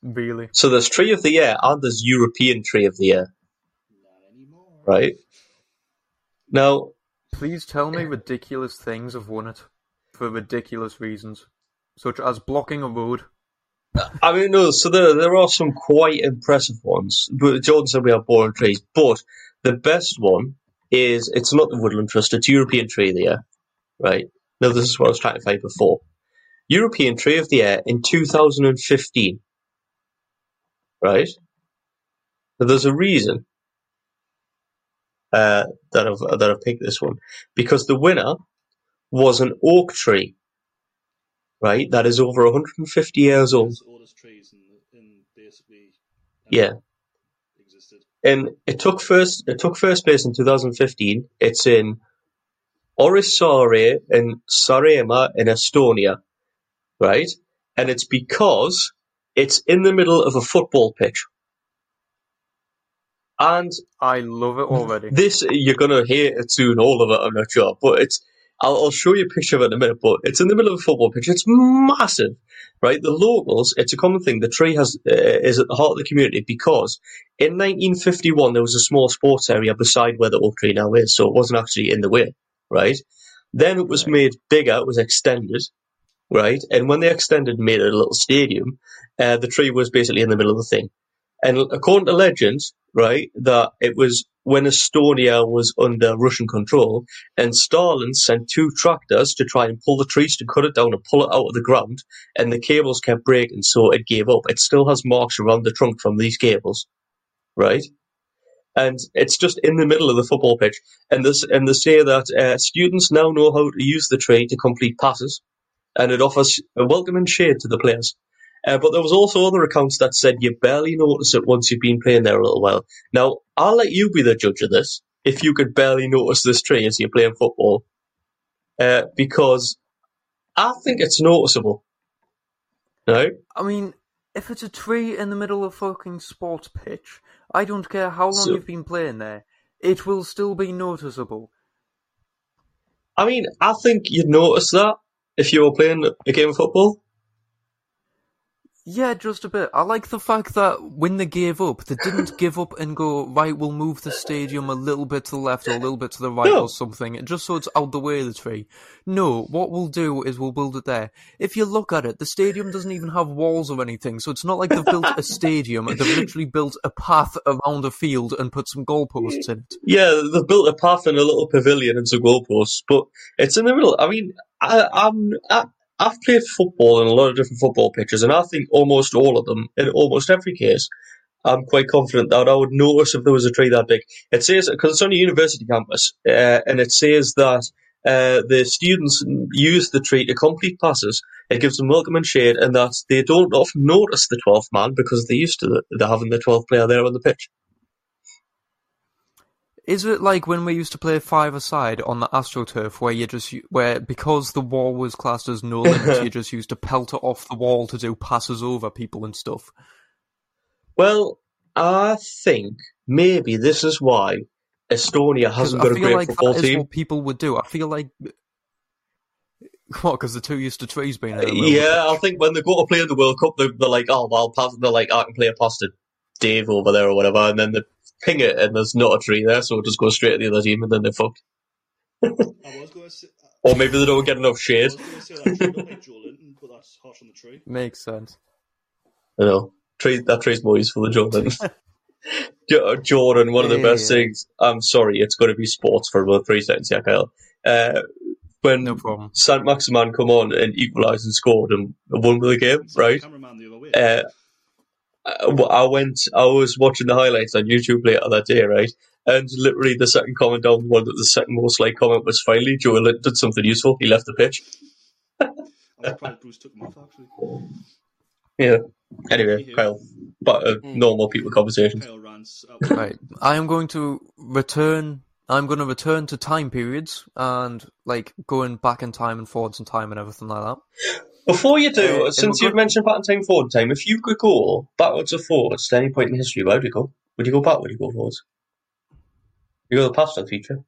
Really. 0.02 0.50
So 0.52 0.68
there's 0.68 0.90
Tree 0.90 1.12
of 1.12 1.22
the 1.22 1.32
Year 1.32 1.56
and 1.62 1.80
there's 1.80 2.02
European 2.04 2.62
Tree 2.62 2.84
of 2.84 2.98
the 2.98 3.06
Year, 3.06 3.34
Not 4.02 4.34
anymore. 4.34 4.82
right? 4.86 5.14
Now, 6.50 6.90
Please 7.32 7.64
tell 7.64 7.90
me 7.90 8.04
ridiculous 8.04 8.76
things 8.76 9.14
have 9.14 9.28
won 9.28 9.46
it 9.46 9.64
for 10.12 10.28
ridiculous 10.28 11.00
reasons, 11.00 11.46
such 11.96 12.20
as 12.20 12.38
blocking 12.38 12.82
a 12.82 12.88
road. 12.88 13.24
I 14.22 14.32
mean, 14.32 14.50
no, 14.50 14.70
so 14.70 14.90
there, 14.90 15.14
there 15.14 15.36
are 15.36 15.48
some 15.48 15.72
quite 15.72 16.20
impressive 16.20 16.76
ones. 16.82 17.28
But 17.32 17.62
Jordan 17.62 17.86
said 17.86 18.04
we 18.04 18.12
have 18.12 18.26
boring 18.26 18.52
trees, 18.52 18.82
but 18.94 19.22
the 19.62 19.72
best 19.72 20.16
one 20.18 20.56
is, 20.90 21.30
it's 21.34 21.54
not 21.54 21.70
the 21.70 21.80
Woodland 21.80 22.08
Trust, 22.08 22.34
it's 22.34 22.48
European 22.48 22.88
Tree 22.88 23.10
of 23.10 23.14
the 23.14 23.22
Year, 23.22 23.46
right? 23.98 24.26
Now, 24.60 24.68
this 24.70 24.84
is 24.84 24.98
what 24.98 25.06
I 25.06 25.10
was 25.10 25.18
trying 25.18 25.36
to 25.36 25.40
find 25.40 25.62
before. 25.62 26.00
European 26.68 27.16
Tree 27.16 27.38
of 27.38 27.48
the 27.48 27.56
Year 27.56 27.80
in 27.86 28.02
2015, 28.02 29.40
right? 31.02 31.28
Now, 32.58 32.66
there's 32.66 32.84
a 32.84 32.94
reason 32.94 33.46
uh, 35.32 35.64
that 35.92 36.06
I've 36.08 36.18
that 36.38 36.50
I've 36.50 36.60
picked 36.60 36.82
this 36.82 37.00
one 37.00 37.16
because 37.54 37.86
the 37.86 37.98
winner 37.98 38.34
was 39.10 39.40
an 39.40 39.52
oak 39.64 39.92
tree, 39.92 40.34
right? 41.62 41.90
That 41.90 42.06
is 42.06 42.20
over 42.20 42.44
150 42.44 43.20
years 43.20 43.54
old. 43.54 43.70
It's 43.70 43.80
the 43.80 43.90
oldest 43.90 44.16
trees 44.16 44.54
in, 44.54 44.98
in 44.98 45.06
basically 45.36 45.92
Yeah. 46.50 46.72
existed. 47.58 48.00
and 48.24 48.50
it 48.66 48.78
took 48.80 49.00
first 49.00 49.44
it 49.46 49.58
took 49.58 49.76
first 49.76 50.04
place 50.04 50.24
in 50.26 50.32
2015. 50.34 51.28
It's 51.40 51.66
in 51.66 52.00
Orissaare 52.98 53.98
in 54.10 54.42
Saaremaa 54.48 55.30
in 55.36 55.46
Estonia, 55.46 56.18
right? 57.00 57.30
And 57.76 57.88
it's 57.88 58.04
because 58.06 58.92
it's 59.34 59.62
in 59.66 59.82
the 59.82 59.92
middle 59.94 60.22
of 60.22 60.36
a 60.36 60.40
football 60.40 60.92
pitch. 60.92 61.26
And 63.40 63.72
I 64.00 64.20
love 64.20 64.58
it 64.58 64.64
already. 64.64 65.08
this 65.10 65.42
you're 65.50 65.74
gonna 65.74 66.04
hate 66.06 66.34
it 66.36 66.52
soon, 66.52 66.78
all 66.78 67.02
of 67.02 67.10
it. 67.10 67.24
I'm 67.26 67.34
not 67.34 67.50
sure, 67.50 67.76
but 67.80 68.00
it's. 68.02 68.20
I'll, 68.62 68.76
I'll 68.76 68.90
show 68.90 69.14
you 69.14 69.24
a 69.24 69.34
picture 69.34 69.56
of 69.56 69.62
it 69.62 69.66
in 69.66 69.72
a 69.72 69.78
minute. 69.78 69.96
But 70.02 70.20
it's 70.24 70.42
in 70.42 70.48
the 70.48 70.54
middle 70.54 70.74
of 70.74 70.80
a 70.80 70.82
football 70.82 71.10
pitch. 71.10 71.26
It's 71.26 71.44
massive, 71.46 72.32
right? 72.82 73.00
The 73.00 73.10
locals. 73.10 73.72
It's 73.78 73.94
a 73.94 73.96
common 73.96 74.20
thing. 74.20 74.40
The 74.40 74.50
tree 74.50 74.74
has 74.74 74.98
uh, 75.10 75.14
is 75.14 75.58
at 75.58 75.68
the 75.68 75.74
heart 75.74 75.92
of 75.92 75.96
the 75.96 76.04
community 76.04 76.44
because 76.46 77.00
in 77.38 77.54
1951 77.54 78.52
there 78.52 78.60
was 78.60 78.74
a 78.74 78.80
small 78.80 79.08
sports 79.08 79.48
area 79.48 79.74
beside 79.74 80.16
where 80.18 80.28
the 80.28 80.40
oak 80.40 80.58
tree 80.58 80.74
now 80.74 80.92
is, 80.92 81.16
so 81.16 81.26
it 81.26 81.34
wasn't 81.34 81.60
actually 81.60 81.90
in 81.90 82.02
the 82.02 82.10
way, 82.10 82.34
right? 82.68 82.98
Then 83.54 83.78
it 83.78 83.88
was 83.88 84.06
made 84.06 84.32
bigger. 84.50 84.76
It 84.76 84.86
was 84.86 84.98
extended, 84.98 85.62
right? 86.30 86.60
And 86.70 86.90
when 86.90 87.00
they 87.00 87.10
extended 87.10 87.56
and 87.56 87.64
made 87.64 87.80
it 87.80 87.90
a 87.90 87.96
little 87.96 88.12
stadium, 88.12 88.78
uh, 89.18 89.38
the 89.38 89.48
tree 89.48 89.70
was 89.70 89.88
basically 89.88 90.20
in 90.20 90.28
the 90.28 90.36
middle 90.36 90.52
of 90.52 90.58
the 90.58 90.76
thing. 90.76 90.90
And 91.44 91.58
according 91.58 92.06
to 92.06 92.12
legends, 92.12 92.74
right, 92.94 93.30
that 93.36 93.72
it 93.80 93.96
was 93.96 94.24
when 94.44 94.64
Estonia 94.64 95.46
was 95.46 95.74
under 95.78 96.16
Russian 96.16 96.46
control, 96.48 97.04
and 97.36 97.54
Stalin 97.54 98.14
sent 98.14 98.50
two 98.52 98.70
tractors 98.76 99.34
to 99.34 99.44
try 99.44 99.66
and 99.66 99.80
pull 99.84 99.96
the 99.96 100.06
trees 100.06 100.36
to 100.38 100.46
cut 100.46 100.64
it 100.64 100.74
down 100.74 100.92
and 100.92 101.04
pull 101.04 101.24
it 101.24 101.34
out 101.34 101.46
of 101.46 101.54
the 101.54 101.62
ground, 101.62 102.02
and 102.36 102.52
the 102.52 102.60
cables 102.60 103.00
kept 103.00 103.24
breaking, 103.24 103.62
so 103.62 103.90
it 103.90 104.06
gave 104.06 104.28
up. 104.28 104.42
It 104.48 104.58
still 104.58 104.88
has 104.88 105.02
marks 105.04 105.38
around 105.38 105.64
the 105.64 105.72
trunk 105.72 106.00
from 106.00 106.16
these 106.16 106.36
cables, 106.36 106.86
right? 107.56 107.84
And 108.76 108.98
it's 109.14 109.38
just 109.38 109.60
in 109.62 109.76
the 109.76 109.86
middle 109.86 110.10
of 110.10 110.16
the 110.16 110.24
football 110.24 110.58
pitch, 110.58 110.78
and 111.10 111.24
this 111.24 111.44
and 111.44 111.68
they 111.68 111.72
say 111.74 112.02
that 112.02 112.26
uh, 112.38 112.58
students 112.58 113.12
now 113.12 113.30
know 113.30 113.52
how 113.52 113.70
to 113.70 113.84
use 113.84 114.08
the 114.10 114.18
tree 114.18 114.46
to 114.46 114.56
complete 114.56 114.98
passes, 114.98 115.42
and 115.98 116.12
it 116.12 116.22
offers 116.22 116.60
a 116.78 116.86
welcoming 116.86 117.26
shade 117.26 117.56
to 117.60 117.68
the 117.68 117.78
players. 117.78 118.16
Uh, 118.66 118.78
but 118.78 118.92
there 118.92 119.02
was 119.02 119.12
also 119.12 119.46
other 119.46 119.62
accounts 119.62 119.98
that 119.98 120.14
said 120.14 120.36
you 120.40 120.56
barely 120.60 120.96
notice 120.96 121.34
it 121.34 121.46
once 121.46 121.70
you've 121.70 121.80
been 121.80 122.00
playing 122.00 122.24
there 122.24 122.38
a 122.38 122.44
little 122.44 122.60
while. 122.60 122.84
Now, 123.12 123.38
I'll 123.56 123.76
let 123.76 123.90
you 123.90 124.10
be 124.10 124.22
the 124.22 124.34
judge 124.34 124.60
of 124.60 124.70
this. 124.70 125.00
If 125.24 125.42
you 125.42 125.54
could 125.54 125.74
barely 125.74 126.08
notice 126.08 126.42
this 126.42 126.62
tree 126.62 126.86
as 126.86 126.98
you're 127.00 127.08
playing 127.08 127.34
football, 127.38 127.84
uh, 128.78 129.04
because 129.16 129.78
I 130.56 130.72
think 130.84 131.00
it's 131.00 131.20
noticeable. 131.20 131.84
No, 133.06 133.30
I 133.56 133.62
mean, 133.62 133.94
if 134.34 134.50
it's 134.50 134.62
a 134.62 134.68
tree 134.68 135.16
in 135.16 135.30
the 135.30 135.36
middle 135.36 135.64
of 135.64 135.74
fucking 135.74 136.20
sports 136.20 136.68
pitch, 136.68 137.20
I 137.52 137.64
don't 137.64 137.88
care 137.88 138.10
how 138.10 138.26
long 138.26 138.32
So- 138.32 138.52
you've 138.52 138.66
been 138.66 138.84
playing 138.84 139.18
there, 139.18 139.44
it 139.80 140.06
will 140.06 140.24
still 140.24 140.54
be 140.54 140.72
noticeable. 140.72 141.50
I 143.16 143.26
mean 143.26 143.46
I 143.60 143.74
think 143.82 144.10
you'd 144.10 144.28
notice 144.28 144.70
that 144.70 144.96
if 145.36 145.52
you 145.52 145.62
were 145.62 145.72
playing 145.72 146.08
a 146.26 146.32
game 146.32 146.50
of 146.50 146.56
football. 146.56 147.02
Yeah, 148.92 149.14
just 149.14 149.44
a 149.44 149.48
bit. 149.48 149.70
I 149.72 149.82
like 149.82 150.08
the 150.08 150.18
fact 150.18 150.54
that 150.54 150.82
when 150.82 151.16
they 151.16 151.26
gave 151.26 151.60
up, 151.60 151.84
they 151.84 151.94
didn't 152.02 152.36
give 152.38 152.58
up 152.58 152.78
and 152.80 152.96
go, 152.96 153.26
right, 153.26 153.56
we'll 153.56 153.70
move 153.70 154.02
the 154.02 154.10
stadium 154.10 154.68
a 154.68 154.74
little 154.74 155.04
bit 155.04 155.26
to 155.26 155.30
the 155.32 155.36
left 155.36 155.68
or 155.68 155.72
a 155.72 155.78
little 155.78 155.96
bit 155.96 156.10
to 156.12 156.22
the 156.22 156.30
right 156.30 156.50
No. 156.50 156.62
or 156.62 156.68
something, 156.68 157.24
just 157.24 157.44
so 157.46 157.54
it's 157.54 157.68
out 157.76 157.92
the 157.92 158.00
way 158.00 158.20
of 158.20 158.26
the 158.26 158.34
tree. 158.34 158.66
No, 159.06 159.42
what 159.44 159.70
we'll 159.70 159.86
do 159.88 160.22
is 160.24 160.40
we'll 160.40 160.50
build 160.50 160.74
it 160.76 160.86
there. 160.86 161.12
If 161.38 161.56
you 161.56 161.66
look 161.66 161.92
at 161.92 162.04
it, 162.04 162.18
the 162.18 162.26
stadium 162.26 162.72
doesn't 162.72 162.90
even 162.90 163.10
have 163.10 163.28
walls 163.28 163.70
or 163.70 163.80
anything, 163.80 164.18
so 164.18 164.32
it's 164.32 164.44
not 164.44 164.58
like 164.58 164.70
they've 164.70 164.84
built 164.84 165.06
a 165.16 165.22
stadium, 165.22 165.86
they've 165.88 166.00
literally 166.00 166.46
built 166.46 166.76
a 166.82 166.90
path 166.90 167.36
around 167.46 167.84
a 167.84 167.92
field 167.92 168.34
and 168.38 168.50
put 168.50 168.68
some 168.68 168.84
goalposts 168.84 169.48
in 169.48 169.58
it. 169.58 169.74
Yeah, 169.84 170.20
they've 170.32 170.46
built 170.46 170.68
a 170.68 170.74
path 170.74 171.06
and 171.06 171.16
a 171.16 171.24
little 171.24 171.46
pavilion 171.46 171.96
and 171.96 172.08
some 172.08 172.20
goalposts, 172.20 172.82
but 172.88 173.04
it's 173.38 173.56
in 173.56 173.66
the 173.66 173.74
middle. 173.76 173.94
I 173.98 174.08
mean, 174.08 174.32
I, 174.60 174.88
I'm 174.92 175.30
I, 175.48 175.66
I've 176.00 176.20
played 176.22 176.42
football 176.56 177.02
in 177.02 177.08
a 177.08 177.12
lot 177.12 177.28
of 177.28 177.36
different 177.36 177.60
football 177.60 177.92
pitches, 177.92 178.22
and 178.22 178.32
I 178.32 178.42
think 178.42 178.68
almost 178.72 179.14
all 179.14 179.38
of 179.38 179.44
them, 179.44 179.68
in 179.76 179.90
almost 179.90 180.30
every 180.30 180.54
case, 180.54 180.88
I'm 181.44 181.66
quite 181.66 181.88
confident 181.88 182.30
that 182.30 182.48
I 182.48 182.54
would 182.54 182.72
notice 182.72 183.14
if 183.14 183.22
there 183.24 183.34
was 183.34 183.44
a 183.44 183.50
tree 183.50 183.68
that 183.68 183.86
big. 183.86 184.00
It 184.32 184.42
says 184.42 184.70
because 184.70 184.92
it's 184.92 185.02
on 185.02 185.12
a 185.12 185.16
university 185.16 185.66
campus, 185.66 186.14
uh, 186.26 186.60
and 186.66 186.80
it 186.80 186.90
says 186.90 187.34
that 187.36 187.70
uh, 188.06 188.42
the 188.48 188.64
students 188.64 189.22
use 189.52 189.90
the 189.90 190.00
tree 190.00 190.24
to 190.24 190.34
complete 190.34 190.80
passes. 190.80 191.20
It 191.50 191.60
gives 191.60 191.76
them 191.76 191.88
welcome 191.88 192.16
and 192.16 192.24
shade, 192.24 192.56
and 192.56 192.74
that 192.74 192.94
they 193.10 193.22
don't 193.22 193.52
often 193.52 193.84
notice 193.84 194.26
the 194.28 194.40
12th 194.46 194.68
man 194.72 194.94
because 194.96 195.26
they're 195.26 195.36
used 195.36 195.60
to 195.60 195.82
the, 195.90 196.08
having 196.08 196.30
the 196.30 196.38
12th 196.38 196.68
player 196.68 196.86
there 196.86 197.04
on 197.04 197.12
the 197.12 197.20
pitch. 197.20 197.50
Is 199.90 200.04
it 200.04 200.20
like 200.20 200.46
when 200.46 200.64
we 200.64 200.74
used 200.74 200.92
to 200.92 200.98
play 200.98 201.18
five-a-side 201.18 202.00
on 202.02 202.20
the 202.20 202.28
AstroTurf, 202.28 203.00
where 203.00 203.12
you 203.12 203.26
just 203.26 203.52
where 203.70 203.98
because 203.98 204.52
the 204.52 204.60
wall 204.60 204.94
was 204.94 205.16
classed 205.16 205.48
as 205.48 205.64
no 205.64 205.80
limits, 205.82 206.20
you 206.22 206.30
just 206.30 206.52
used 206.52 206.68
to 206.68 206.76
pelt 206.76 207.12
it 207.12 207.18
off 207.24 207.48
the 207.48 207.56
wall 207.56 207.88
to 207.88 207.98
do 207.98 208.14
passes 208.14 208.62
over 208.62 208.88
people 208.88 209.24
and 209.24 209.34
stuff? 209.34 209.72
Well, 210.96 211.40
I 211.74 212.18
think 212.44 212.76
maybe 213.08 213.56
this 213.56 213.82
is 213.82 214.00
why 214.00 214.42
Estonia 214.92 215.50
hasn't 215.50 215.82
got 215.82 215.90
a 215.90 215.98
great 215.98 216.14
like 216.14 216.28
football 216.28 216.52
that 216.52 216.58
is 216.58 216.70
team. 216.70 216.78
what 216.78 216.90
people 216.90 217.22
would 217.22 217.38
do. 217.38 217.56
I 217.56 217.66
feel 217.66 217.88
like 217.88 218.10
what 220.02 220.12
because 220.12 220.34
the 220.34 220.40
two 220.40 220.60
used 220.60 220.78
to 220.80 220.86
trees 220.86 221.18
being 221.18 221.34
in 221.34 221.40
the 221.40 221.46
middle 221.46 221.64
of 221.64 221.66
the 221.66 221.72
Yeah, 221.72 222.06
I 222.06 222.16
think 222.18 222.40
when 222.40 222.52
they 222.52 222.62
go 222.62 222.80
to 222.80 222.86
play 222.86 223.00
in 223.00 223.08
the 223.08 223.16
World 223.16 223.40
Cup, 223.40 223.54
they're, 223.58 223.72
they're 223.76 223.88
like, 223.88 224.06
oh, 224.08 224.28
well, 224.30 224.50
pass, 224.50 224.72
they're 224.78 224.88
like, 224.88 225.12
I 225.12 225.24
can 225.24 225.34
play 225.34 225.48
a 225.48 225.52
pass 225.60 225.78
to 225.78 225.88
Dave 226.38 226.70
over 226.70 226.92
there 226.92 227.08
or 227.08 227.16
whatever, 227.16 227.38
and 227.38 227.58
then 227.58 227.72
they 227.72 227.82
ping 228.22 228.40
it, 228.40 228.58
and 228.58 228.74
there's 228.74 228.94
not 228.94 229.14
a 229.14 229.18
tree 229.18 229.44
there, 229.46 229.62
so 229.62 229.78
it 229.78 229.84
just 229.84 229.98
goes 229.98 230.16
straight 230.16 230.32
to 230.32 230.38
the 230.38 230.48
other 230.48 230.62
team, 230.62 230.82
and 230.82 230.90
then 230.92 231.02
they're 231.02 231.12
fucked. 231.12 231.42
I 232.24 232.28
was 232.28 232.90
going 232.90 233.06
to 233.06 233.10
say. 233.10 233.28
Or 233.62 233.74
maybe 233.76 233.98
they 233.98 234.06
don't 234.06 234.24
get 234.24 234.38
enough 234.38 234.58
shade. 234.58 234.84
was 234.92 234.96
going 234.96 235.10
to 235.12 235.20
say 235.20 235.34
that 235.34 235.46
like 235.46 235.60
Linton, 236.08 236.56
but 236.60 236.70
that's 236.72 236.98
harsh 237.02 237.20
on 237.22 237.28
the 237.28 237.34
tree. 237.34 237.60
Makes 237.66 238.02
sense. 238.04 238.38
I 239.40 239.44
know. 239.44 239.72
Tree, 239.98 240.18
that 240.26 240.40
tree's 240.40 240.64
more 240.64 240.78
useful 240.78 241.02
than 241.02 241.12
Jordan. 241.12 241.50
Jordan, 243.02 243.52
one 243.52 243.64
of 243.64 243.70
the 243.70 243.76
Yeah, 243.78 243.82
best 243.82 244.10
yeah. 244.10 244.16
things. 244.16 244.46
I'm 244.58 244.80
sorry, 244.80 245.18
it's 245.20 245.34
going 245.34 245.50
to 245.50 245.54
be 245.56 245.66
sports 245.66 246.08
for 246.10 246.22
about 246.22 246.46
three 246.46 246.60
seconds 246.62 246.88
here, 246.88 247.02
Kyle. 247.02 247.32
Uh, 247.64 248.00
when 248.62 248.84
No 248.84 248.94
problem. 248.94 249.30
Saint-Maximin 249.34 250.12
come 250.12 250.30
on 250.30 250.52
and 250.54 250.76
equalised 250.78 251.24
and 251.24 251.34
scored 251.34 251.70
and 251.70 251.94
won 252.10 252.38
the 252.40 252.58
game, 252.58 252.80
It's 252.82 252.96
right? 252.96 253.20
the 253.20 253.26
cameraman 253.26 253.58
the 253.58 253.66
other 253.66 253.78
way. 253.78 253.90
Uh, 253.92 254.22
Uh, 255.38 255.66
I 255.68 255.82
I 255.82 255.88
went, 255.88 256.20
I 256.34 256.46
was 256.46 256.76
watching 256.78 257.06
the 257.06 257.14
highlights 257.14 257.54
on 257.54 257.64
YouTube 257.64 258.04
later 258.04 258.28
that 258.30 258.46
day, 258.46 258.62
right? 258.64 258.90
And 259.26 259.48
literally 259.56 259.96
the 259.98 260.06
second 260.06 260.36
comment 260.36 260.62
down, 260.62 260.88
one 260.88 261.02
of 261.02 261.06
the 261.06 261.28
second 261.30 261.54
most 261.54 261.78
liked 261.78 261.98
comment 261.98 262.24
was 262.24 262.40
finally 262.40 262.78
Joelinton 262.78 263.22
did 263.22 263.36
something 263.36 263.64
useful. 263.64 263.96
He 264.00 264.06
left 264.06 264.26
the 264.26 264.34
pitch. 264.34 264.62
I'm 265.40 265.48
surprised 266.04 266.40
Bruce 266.40 266.58
took 266.58 266.74
him 266.74 266.82
off, 266.82 266.96
actually. 266.96 267.26
Yeah. 268.58 268.78
Anyway, 269.30 269.64
Kyle, 269.74 270.00
but 270.40 270.66
uh, 270.66 270.74
hmm. 270.76 270.98
normal 270.98 271.28
people 271.28 271.50
conversations. 271.50 272.04
Kyle 272.04 272.18
rants. 272.18 272.64
Uh, 272.68 272.94
right. 272.94 273.18
I 273.40 273.56
am 273.56 273.66
going 273.66 273.88
to 273.88 274.20
return. 274.38 275.22
I'm 275.48 275.66
going 275.66 275.80
to 275.80 275.84
return 275.84 276.26
to 276.28 276.36
time 276.36 276.70
periods 276.70 277.24
and 277.36 277.84
like 278.04 278.34
going 278.46 278.76
back 278.76 279.02
in 279.02 279.12
time 279.12 279.38
and 279.38 279.48
forwards 279.48 279.80
in 279.80 279.84
time 279.84 280.12
and 280.12 280.20
everything 280.20 280.48
like 280.48 280.62
that. 280.62 281.22
Before 281.46 281.78
you 281.78 281.92
do, 281.92 282.26
Uh, 282.26 282.30
since 282.30 282.60
you've 282.60 282.74
mentioned 282.74 283.04
back 283.04 283.16
in 283.16 283.22
time, 283.22 283.42
forward 283.44 283.70
time, 283.72 283.90
if 283.90 284.06
you 284.06 284.20
could 284.22 284.38
go 284.38 284.88
backwards 284.96 285.32
or 285.32 285.38
forwards 285.38 285.92
at 285.92 286.02
any 286.02 286.10
point 286.12 286.30
in 286.30 286.36
history, 286.36 286.62
where 286.64 286.76
would 286.76 286.84
you 286.84 286.90
go? 286.90 287.12
Would 287.36 287.46
you 287.46 287.52
go 287.52 287.60
back? 287.60 287.80
Would 287.80 287.90
you 287.90 287.98
go 287.98 288.10
forwards? 288.10 288.42
You 289.88 289.98
go 289.98 290.04
the 290.04 290.12
past 290.12 290.38
or 290.38 290.42
the 290.42 290.48
future? 290.48 290.84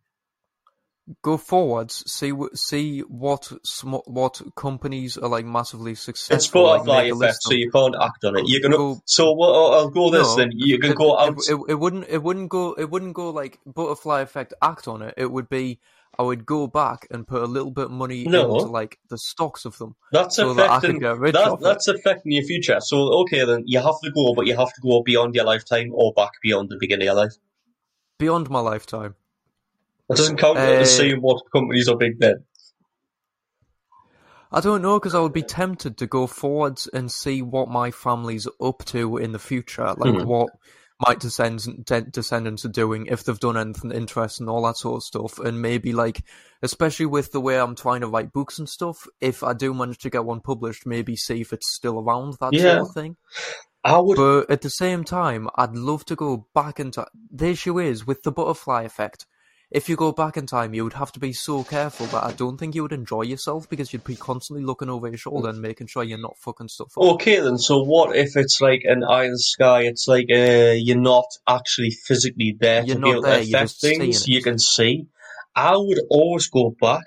Go 1.20 1.36
forwards. 1.36 2.04
See 2.06 2.32
see 2.54 3.00
what 3.00 3.50
sm- 3.64 4.06
what 4.06 4.40
companies 4.54 5.18
are 5.18 5.28
like 5.28 5.44
massively 5.44 5.96
successful. 5.96 6.36
It's 6.36 6.54
like, 6.54 6.84
butterfly 6.84 7.02
make 7.02 7.12
effect, 7.12 7.20
list 7.20 7.42
so 7.42 7.54
you 7.54 7.70
can't 7.72 7.96
act 8.00 8.24
on 8.24 8.36
it. 8.38 8.44
You're 8.46 8.60
gonna. 8.60 8.76
Go- 8.76 9.02
so 9.04 9.32
what? 9.32 9.48
I'll 9.52 9.72
I'll 9.80 9.90
go 9.90 10.10
this 10.12 10.28
No, 10.28 10.36
then. 10.36 10.52
You 10.54 10.78
can 10.78 10.92
it, 10.92 10.96
go 10.96 11.18
it- 11.18 11.34
It, 11.48 11.58
it, 11.70 11.74
wouldn't. 11.74 12.08
It 12.08 12.22
wouldn't 12.22 12.50
go. 12.50 12.74
It 12.74 12.88
wouldn't 12.88 13.14
go 13.14 13.30
like 13.30 13.58
butterfly 13.66 14.20
effect. 14.20 14.54
Act 14.62 14.86
on 14.86 15.02
it. 15.02 15.14
It 15.16 15.30
would 15.32 15.48
be. 15.48 15.80
I 16.18 16.22
would 16.22 16.44
go 16.44 16.66
back 16.66 17.06
and 17.10 17.26
put 17.26 17.42
a 17.42 17.46
little 17.46 17.70
bit 17.70 17.86
of 17.86 17.90
money 17.90 18.24
No. 18.24 18.54
into 18.56 18.66
like 18.70 18.98
the 19.08 19.16
stocks 19.16 19.64
of 19.64 19.78
them. 19.78 19.96
That's 20.12 20.36
so 20.36 20.52
that 20.54 20.68
I 20.70 20.76
affecting. 20.78 21.00
rich 21.00 21.32
that- 21.32 21.48
off 21.48 21.60
it. 21.60 21.64
that's 21.64 21.88
affecting 21.88 22.32
your 22.32 22.44
future. 22.44 22.78
So 22.80 23.20
okay, 23.22 23.44
then 23.46 23.62
you 23.66 23.78
have 23.80 23.98
to 24.04 24.10
go, 24.10 24.34
but 24.34 24.46
you 24.46 24.54
have 24.56 24.68
to 24.74 24.80
go 24.82 25.02
beyond 25.02 25.34
your 25.34 25.44
lifetime 25.46 25.90
or 25.94 26.12
back 26.12 26.32
beyond 26.42 26.68
the 26.68 26.76
beginning 26.78 27.08
of 27.08 27.14
your 27.16 27.24
life. 27.24 27.32
Beyond 28.18 28.50
my 28.50 28.60
lifetime. 28.60 29.14
That 30.08 30.18
doesn't 30.18 30.36
count 30.36 30.58
Uh, 30.58 30.62
as 30.82 30.94
seeing 30.96 31.22
what 31.22 31.42
companies 31.50 31.88
are 31.88 31.96
big 31.96 32.18
then. 32.20 32.44
I 34.54 34.60
don't 34.60 34.82
know 34.82 34.98
because 34.98 35.14
I 35.14 35.20
would 35.20 35.32
be 35.32 35.42
tempted 35.42 35.96
to 35.98 36.06
go 36.06 36.26
forwards 36.26 36.86
and 36.92 37.10
see 37.10 37.40
what 37.40 37.68
my 37.70 37.90
family's 37.90 38.46
up 38.60 38.84
to 38.86 39.16
in 39.16 39.32
the 39.32 39.38
future, 39.38 39.94
like 39.96 40.12
Mhm. 40.12 40.26
what 40.26 40.50
my 41.06 41.14
descend- 41.14 41.84
de- 41.84 42.02
descendants 42.02 42.64
are 42.64 42.68
doing, 42.70 43.06
if 43.06 43.24
they've 43.24 43.38
done 43.38 43.56
anything 43.56 43.90
interesting, 43.92 44.44
and 44.44 44.50
all 44.50 44.62
that 44.66 44.76
sort 44.76 44.96
of 44.96 45.02
stuff, 45.02 45.38
and 45.38 45.60
maybe 45.60 45.92
like, 45.92 46.24
especially 46.62 47.06
with 47.06 47.32
the 47.32 47.40
way 47.40 47.58
I'm 47.58 47.74
trying 47.74 48.00
to 48.02 48.08
write 48.08 48.32
books 48.32 48.58
and 48.58 48.68
stuff, 48.68 49.06
if 49.20 49.42
I 49.42 49.52
do 49.52 49.74
manage 49.74 49.98
to 49.98 50.10
get 50.10 50.24
one 50.24 50.40
published, 50.40 50.86
maybe 50.86 51.16
see 51.16 51.40
if 51.40 51.52
it's 51.52 51.74
still 51.74 51.98
around 51.98 52.34
that 52.40 52.52
Yeah. 52.52 52.76
sort 52.78 52.88
of 52.88 52.94
thing. 52.94 53.16
I 53.84 53.98
would. 53.98 54.16
But 54.16 54.50
at 54.50 54.62
the 54.62 54.70
same 54.70 55.02
time, 55.02 55.48
I'd 55.56 55.74
love 55.74 56.04
to 56.06 56.14
go 56.14 56.46
back 56.54 56.78
into. 56.78 57.06
The 57.32 57.48
issue 57.48 57.80
is 57.80 58.06
with 58.06 58.22
the 58.22 58.30
butterfly 58.30 58.82
effect. 58.82 59.26
If 59.74 59.88
you 59.88 59.96
go 59.96 60.12
back 60.12 60.36
in 60.36 60.44
time, 60.44 60.74
you 60.74 60.84
would 60.84 60.92
have 60.92 61.12
to 61.12 61.20
be 61.20 61.32
so 61.32 61.64
careful 61.64 62.04
that 62.06 62.22
I 62.22 62.32
don't 62.32 62.58
think 62.58 62.74
you 62.74 62.82
would 62.82 62.92
enjoy 62.92 63.22
yourself 63.22 63.70
because 63.70 63.90
you'd 63.90 64.04
be 64.04 64.16
constantly 64.16 64.62
looking 64.62 64.90
over 64.90 65.08
your 65.08 65.16
shoulder 65.16 65.48
and 65.48 65.62
making 65.62 65.86
sure 65.86 66.04
you're 66.04 66.18
not 66.18 66.36
fucking 66.38 66.68
stuff 66.68 66.92
up. 66.98 67.02
Okay 67.14 67.40
then, 67.40 67.56
so 67.56 67.82
what 67.82 68.14
if 68.14 68.36
it's 68.36 68.60
like 68.60 68.82
an 68.84 69.02
eye 69.02 69.24
in 69.24 69.32
the 69.32 69.38
sky? 69.38 69.82
It's 69.82 70.06
like 70.06 70.26
uh, 70.30 70.74
you're 70.76 70.98
not 70.98 71.24
actually 71.48 71.90
physically 71.90 72.54
there 72.60 72.84
You're 72.84 72.96
to 72.96 73.02
be 73.02 73.10
able 73.10 73.22
there, 73.22 73.42
to 73.42 73.48
affect 73.48 73.80
things. 73.80 74.28
You 74.28 74.42
can 74.42 74.58
see. 74.58 75.06
I 75.56 75.74
would 75.74 76.00
always 76.10 76.48
go 76.48 76.74
back, 76.78 77.04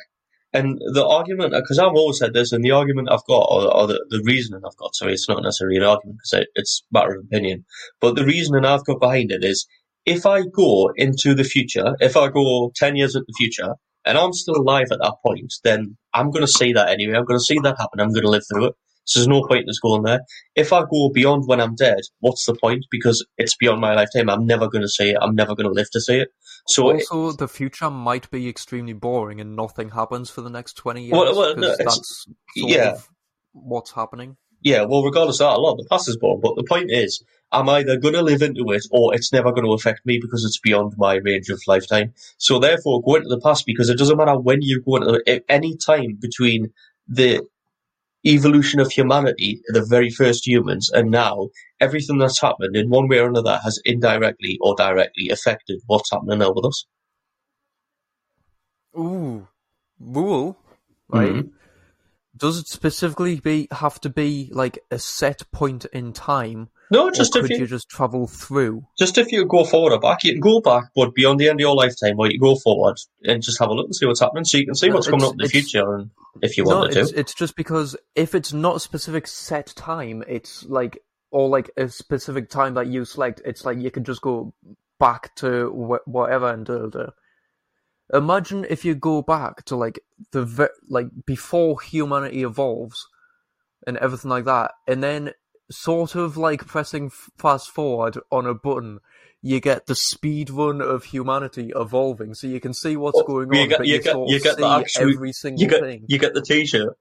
and 0.52 0.80
the 0.94 1.06
argument 1.06 1.54
because 1.54 1.78
I've 1.78 1.94
always 1.94 2.18
said 2.18 2.34
this, 2.34 2.52
and 2.52 2.66
the 2.66 2.72
argument 2.72 3.10
I've 3.12 3.26
got, 3.28 3.46
or, 3.48 3.76
or 3.76 3.88
the, 3.88 4.04
the 4.10 4.24
reasoning 4.26 4.62
I've 4.66 4.78
got, 4.78 4.96
sorry, 4.96 5.14
it's 5.14 5.30
not 5.30 5.44
necessarily 5.44 5.78
an 5.78 5.84
argument 5.84 6.18
because 6.18 6.42
it, 6.42 6.48
it's 6.56 6.84
a 6.92 6.98
matter 6.98 7.16
of 7.16 7.26
opinion, 7.26 7.66
but 8.02 8.16
the 8.16 8.26
reasoning 8.26 8.66
I've 8.66 8.86
got 8.86 9.00
behind 9.00 9.32
it 9.32 9.44
is 9.44 9.68
if 10.06 10.26
I 10.26 10.44
go 10.44 10.91
into 10.95 11.34
the 11.34 11.44
future, 11.44 11.95
if 11.99 12.15
I 12.15 12.30
go 12.30 12.72
ten 12.76 12.95
years 12.95 13.15
into 13.15 13.26
the 13.27 13.34
future, 13.38 13.76
and 14.06 14.18
I'm 14.18 14.34
still 14.34 14.56
alive 14.56 14.88
at 14.91 14.99
that 15.02 15.15
point, 15.26 15.53
then 15.64 15.98
I'm 16.14 16.32
going 16.32 16.45
to 16.45 16.52
see 16.52 16.73
that 16.73 16.90
anyway. 16.90 17.18
I'm 17.18 17.26
going 17.26 17.40
to 17.40 17.44
see 17.44 17.60
that 17.64 17.76
happen. 17.77 17.99
I'm 17.99 18.11
going 18.11 18.23
to 18.23 18.30
live 18.30 18.44
through 18.49 18.68
it. 18.68 18.76
So 19.06 19.19
there's 19.19 19.27
no 19.27 19.45
point 19.48 19.64
in 19.64 19.69
us 19.69 19.80
going 19.80 20.03
there. 20.03 20.22
If 20.56 20.73
I 20.73 20.82
go 20.82 21.10
beyond 21.14 21.44
when 21.45 21.61
I'm 21.61 21.76
dead, 21.76 21.99
what's 22.19 22.45
the 22.45 22.56
point? 22.56 22.86
Because 22.90 23.23
it's 23.38 23.56
beyond 23.56 23.80
my 23.80 23.94
lifetime. 23.94 24.30
I'm 24.30 24.45
never 24.48 24.68
going 24.68 24.82
to 24.82 24.90
see 24.90 25.11
it. 25.11 25.18
I'm 25.22 25.36
never 25.36 25.56
going 25.56 25.68
to 25.68 25.73
live 25.73 25.90
to 25.91 26.02
see 26.02 26.18
it. 26.18 26.30
So 26.68 26.91
Also, 26.91 27.32
the 27.32 27.48
future 27.48 27.91
might 27.91 28.30
be 28.32 28.49
extremely 28.49 28.94
boring 28.94 29.40
and 29.40 29.56
nothing 29.56 29.90
happens 29.90 30.32
for 30.32 30.41
the 30.41 30.49
next 30.49 30.73
20 30.73 31.03
years. 31.03 31.14
Well, 31.14 31.38
well, 31.38 31.56
no, 31.56 31.76
that's 31.77 32.26
yeah. 32.56 32.94
of 32.94 33.07
what's 33.53 33.91
happening. 33.91 34.38
Yeah, 34.66 34.84
well, 34.86 35.04
regardless 35.04 35.40
of 35.40 35.52
that, 35.52 35.58
a 35.58 35.62
lot 35.62 35.74
of 35.74 35.78
the 35.78 35.88
past 35.92 36.10
is 36.10 36.18
born. 36.18 36.42
But 36.42 36.56
the 36.56 36.64
point 36.64 36.90
is, 36.90 37.24
I'm 37.52 37.70
either 37.70 37.98
going 37.98 38.16
to 38.16 38.24
live 38.24 38.42
into 38.42 38.72
it 38.72 38.84
or 38.90 39.14
it's 39.14 39.32
never 39.32 39.52
going 39.52 39.64
to 39.66 39.74
affect 39.74 40.04
me 40.08 40.18
because 40.20 40.44
it's 40.44 40.60
beyond 40.60 40.96
my 40.98 41.18
range 41.18 41.50
of 41.50 41.62
lifetime. 41.68 42.16
So 42.40 42.58
therefore, 42.58 43.04
go 43.04 43.16
into 43.16 43.30
the 43.30 43.40
past 43.40 43.68
because 43.68 43.90
it 43.90 44.00
doesn't 44.00 44.18
matter 44.18 44.40
when 44.40 44.64
you 44.64 44.82
go 44.82 44.96
into 44.96 45.22
at 45.28 45.44
any 45.50 45.78
time 45.78 46.18
between 46.20 46.74
the 47.08 47.46
evolution 48.26 48.80
of 48.80 48.92
humanity, 48.92 49.62
the 49.68 49.86
very 49.86 50.10
first 50.10 50.48
humans, 50.48 50.90
and 50.92 51.12
now, 51.12 51.50
everything 51.80 52.18
that's 52.18 52.42
happened 52.42 52.76
in 52.76 52.90
one 52.90 53.08
way 53.08 53.20
or 53.20 53.28
another 53.30 53.60
has 53.64 53.80
indirectly 53.86 54.58
or 54.62 54.74
directly 54.76 55.30
affected 55.30 55.80
what's 55.86 56.10
happening 56.12 56.40
now 56.40 56.52
with 56.52 56.66
us. 56.66 56.86
Ooh, 58.98 59.48
rule, 60.00 60.58
right? 61.08 61.36
Mhm. 61.36 61.52
Does 62.38 62.60
it 62.60 62.68
specifically 62.68 63.40
be 63.40 63.68
have 63.72 63.99
to 64.02 64.10
be 64.10 64.49
like 64.52 64.80
a 64.91 64.99
set 64.99 65.49
point 65.52 65.86
in 65.86 66.12
time, 66.14 66.70
No, 66.91 67.07
or 67.07 67.12
just 67.12 67.34
could 67.34 67.45
if 67.45 67.52
you, 67.52 67.57
you 67.60 67.68
just 67.68 67.90
travel 67.90 68.28
through? 68.28 68.86
just 68.98 69.18
if 69.18 69.32
you 69.32 69.45
go 69.45 69.64
forward 69.64 69.94
or 69.94 69.99
back, 69.99 70.24
you 70.24 70.34
can 70.34 70.41
go 70.41 70.60
back, 70.60 70.86
but 70.95 71.16
beyond 71.16 71.40
the 71.40 71.49
end 71.49 71.57
of 71.60 71.62
your 71.62 71.76
lifetime, 71.76 72.20
or 72.20 72.30
you 72.30 72.40
go 72.40 72.56
forward 72.56 72.98
and 73.24 73.41
just 73.41 73.60
have 73.60 73.70
a 73.70 73.74
look 73.74 73.86
and 73.86 73.95
see 73.95 74.06
what's 74.06 74.20
happening, 74.20 74.44
so 74.44 74.57
you 74.57 74.66
can 74.66 74.76
see 74.76 74.90
what's 74.90 75.07
coming 75.07 75.26
up 75.26 75.34
in 75.34 75.38
the 75.38 75.48
future, 75.48 75.95
and 75.95 76.12
if 76.41 76.57
you 76.57 76.66
no, 76.66 76.80
wanted 76.82 76.98
it's 76.98 77.12
to. 77.12 77.20
it's 77.20 77.34
just 77.34 77.56
because 77.56 77.95
if 78.16 78.36
it's 78.36 78.52
not 78.53 78.76
a 78.78 78.80
specific 78.80 79.28
set 79.28 79.68
time, 79.76 80.24
it's 80.28 80.66
like 80.66 81.02
or 81.32 81.49
like 81.49 81.70
a 81.78 81.88
specific 81.90 82.49
time 82.49 82.74
that 82.76 82.88
you 82.88 83.06
select. 83.06 83.41
It's 83.45 83.66
like 83.66 83.78
you 83.80 83.91
can 83.91 84.03
just 84.03 84.22
go 84.22 84.53
back 84.99 85.36
to 85.36 85.70
wh- 85.70 86.07
whatever 86.07 86.49
and 86.52 86.66
da, 86.66 86.88
da. 86.88 87.07
Imagine 88.14 88.65
if 88.69 88.86
you 88.86 88.95
go 88.95 89.22
back 89.22 89.65
to 89.65 89.76
like 89.76 89.99
the 90.32 90.69
like 90.88 91.07
before 91.26 91.82
humanity 91.82 92.44
evolves 92.44 93.07
and 93.88 93.98
everything 93.98 94.30
like 94.30 94.45
that, 94.45 94.72
and 94.88 95.03
then 95.03 95.32
sort 95.72 96.15
of 96.15 96.38
like 96.38 96.65
pressing 96.68 97.10
fast 97.38 97.69
forward 97.72 98.18
on 98.32 98.45
a 98.45 98.53
button, 98.53 98.99
you 99.41 99.60
get 99.60 99.88
the 99.88 99.95
speed 99.95 100.49
run 100.52 100.82
of 100.82 101.06
humanity 101.06 101.72
evolving, 101.76 102.36
so 102.36 102.45
you 102.48 102.60
can 102.60 102.73
see 102.73 102.95
what's 102.95 103.19
Oh, 103.19 103.23
going 103.23 103.52
you 103.52 103.61
on, 103.61 103.69
get- 103.69 103.77
but 103.80 103.88
you 103.88 103.95
you, 103.95 104.02
get- 104.02 104.15
you 104.27 104.40
get 104.40 104.56
see 104.56 104.61
the 104.61 104.68
actual- 104.68 105.11
every 105.14 105.34
single 105.34 105.64
You 105.64 105.68
get 105.69 105.82
thing. 105.82 106.06
you 106.07 106.19
get 106.19 106.34
the 106.36 106.41
T-shirt. 106.41 106.95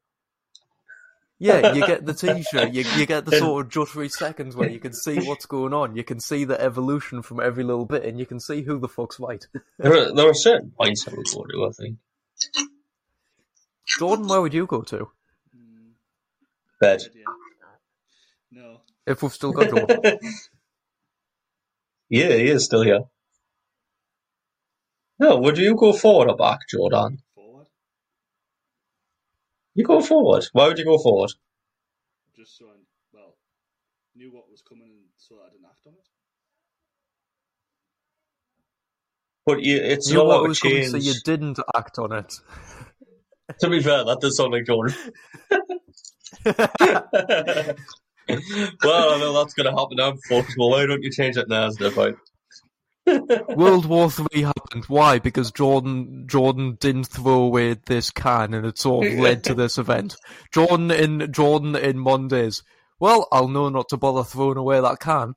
Yeah, 1.39 1.73
you 1.75 1.87
get 1.87 2.07
the 2.07 2.15
T-shirt. 2.15 2.73
You 2.73 2.85
you 2.97 3.07
get 3.07 3.25
the 3.25 3.39
sort 3.39 3.67
of 3.67 3.73
juddery 3.73 4.11
seconds 4.11 4.55
where 4.55 4.71
you 4.71 4.79
can 4.79 4.95
see 4.95 5.19
what's 5.27 5.47
going 5.47 5.75
on. 5.75 5.97
You 5.97 6.05
can 6.05 6.21
see 6.21 6.45
the 6.45 6.61
evolution 6.61 7.23
from 7.23 7.41
every 7.41 7.65
little 7.65 7.87
bit, 7.87 8.05
and 8.05 8.19
you 8.19 8.27
can 8.27 8.39
see 8.41 8.63
who 8.63 8.79
the 8.79 8.89
fuck's 8.89 9.19
right. 9.19 9.45
There 9.79 9.93
are, 9.93 10.15
there 10.15 10.31
are 10.31 10.35
certain 10.35 10.71
points 10.71 11.07
I 11.09 11.13
would 11.13 11.27
go 11.27 11.45
to. 11.45 11.67
I 11.67 11.73
think 11.73 11.99
Jordan, 13.99 14.29
where 14.29 14.41
would 14.41 14.55
you 14.55 14.67
go 14.67 14.83
to 14.83 15.11
bed. 16.85 17.03
No. 18.51 18.81
if 19.07 19.23
we've 19.23 19.33
still 19.33 19.53
got 19.53 19.71
Jordan? 19.71 19.99
yeah, 22.09 22.33
he 22.33 22.49
is 22.49 22.65
still 22.65 22.83
here. 22.83 23.01
No, 25.19 25.39
would 25.39 25.59
you 25.59 25.75
go 25.77 25.93
forward 25.93 26.29
or 26.29 26.37
back, 26.37 26.61
Jordan? 26.69 27.19
Forward. 29.75 29.77
You 29.77 29.85
go 29.85 30.01
forward. 30.01 30.45
Why 30.53 30.69
would 30.69 30.79
you 30.79 30.85
go 30.85 30.99
forward? 30.99 31.33
Just 32.37 32.59
so 32.59 32.67
I, 32.67 32.77
well, 33.13 33.37
knew 34.15 34.31
what 34.33 34.51
was 34.51 34.63
coming 34.63 34.89
and 34.91 35.05
so 35.17 35.37
I 35.47 35.51
didn't 35.51 35.67
act 35.67 35.87
on 35.87 35.95
it. 35.95 36.09
But 39.47 39.63
you, 39.63 39.77
it's 39.77 40.09
you 40.11 40.17
not 40.17 40.27
what 40.27 40.37
like 40.39 40.47
a 40.47 40.49
was 40.49 40.61
coming, 40.61 40.77
change. 40.79 40.91
so 40.91 40.97
you 40.97 41.15
didn't 41.25 41.59
act 41.75 41.99
on 41.99 42.13
it. 42.13 42.35
To 43.61 43.69
be 43.69 43.83
fair, 43.83 44.05
that 44.05 44.21
does 44.21 44.39
sound 44.39 44.53
like 44.53 44.65
Jordan. 44.65 44.95
well, 46.47 46.57
I 49.15 49.19
know 49.19 49.33
that's 49.35 49.53
going 49.55 49.67
to 49.67 49.73
happen 49.79 49.97
now, 49.99 50.15
folks. 50.29 50.57
Well, 50.57 50.71
why 50.71 50.87
don't 50.87 51.03
you 51.03 51.11
change 51.11 51.37
it 51.37 51.49
now? 51.49 51.67
Is 51.67 51.77
the 51.77 51.91
point? 51.91 52.17
World 53.07 53.85
War 53.87 54.11
Three 54.11 54.43
happened. 54.43 54.85
Why? 54.89 55.19
Because 55.19 55.51
Jordan 55.51 56.25
Jordan 56.27 56.77
didn't 56.81 57.05
throw 57.05 57.43
away 57.43 57.75
this 57.75 58.11
can, 58.11 58.55
and 58.55 58.65
it 58.67 58.79
sort 58.79 59.07
of 59.07 59.13
led 59.19 59.45
to 59.45 59.55
this 59.55 59.77
event. 59.79 60.17
Jordan 60.53 60.91
in 60.91 61.33
Jordan 61.33 61.77
in 61.77 61.99
Mondays. 61.99 62.63
Well, 62.99 63.29
I'll 63.33 63.49
know 63.49 63.69
not 63.69 63.89
to 63.91 63.97
bother 63.97 64.25
throwing 64.25 64.57
away 64.57 64.81
that 64.81 65.01
can, 65.01 65.35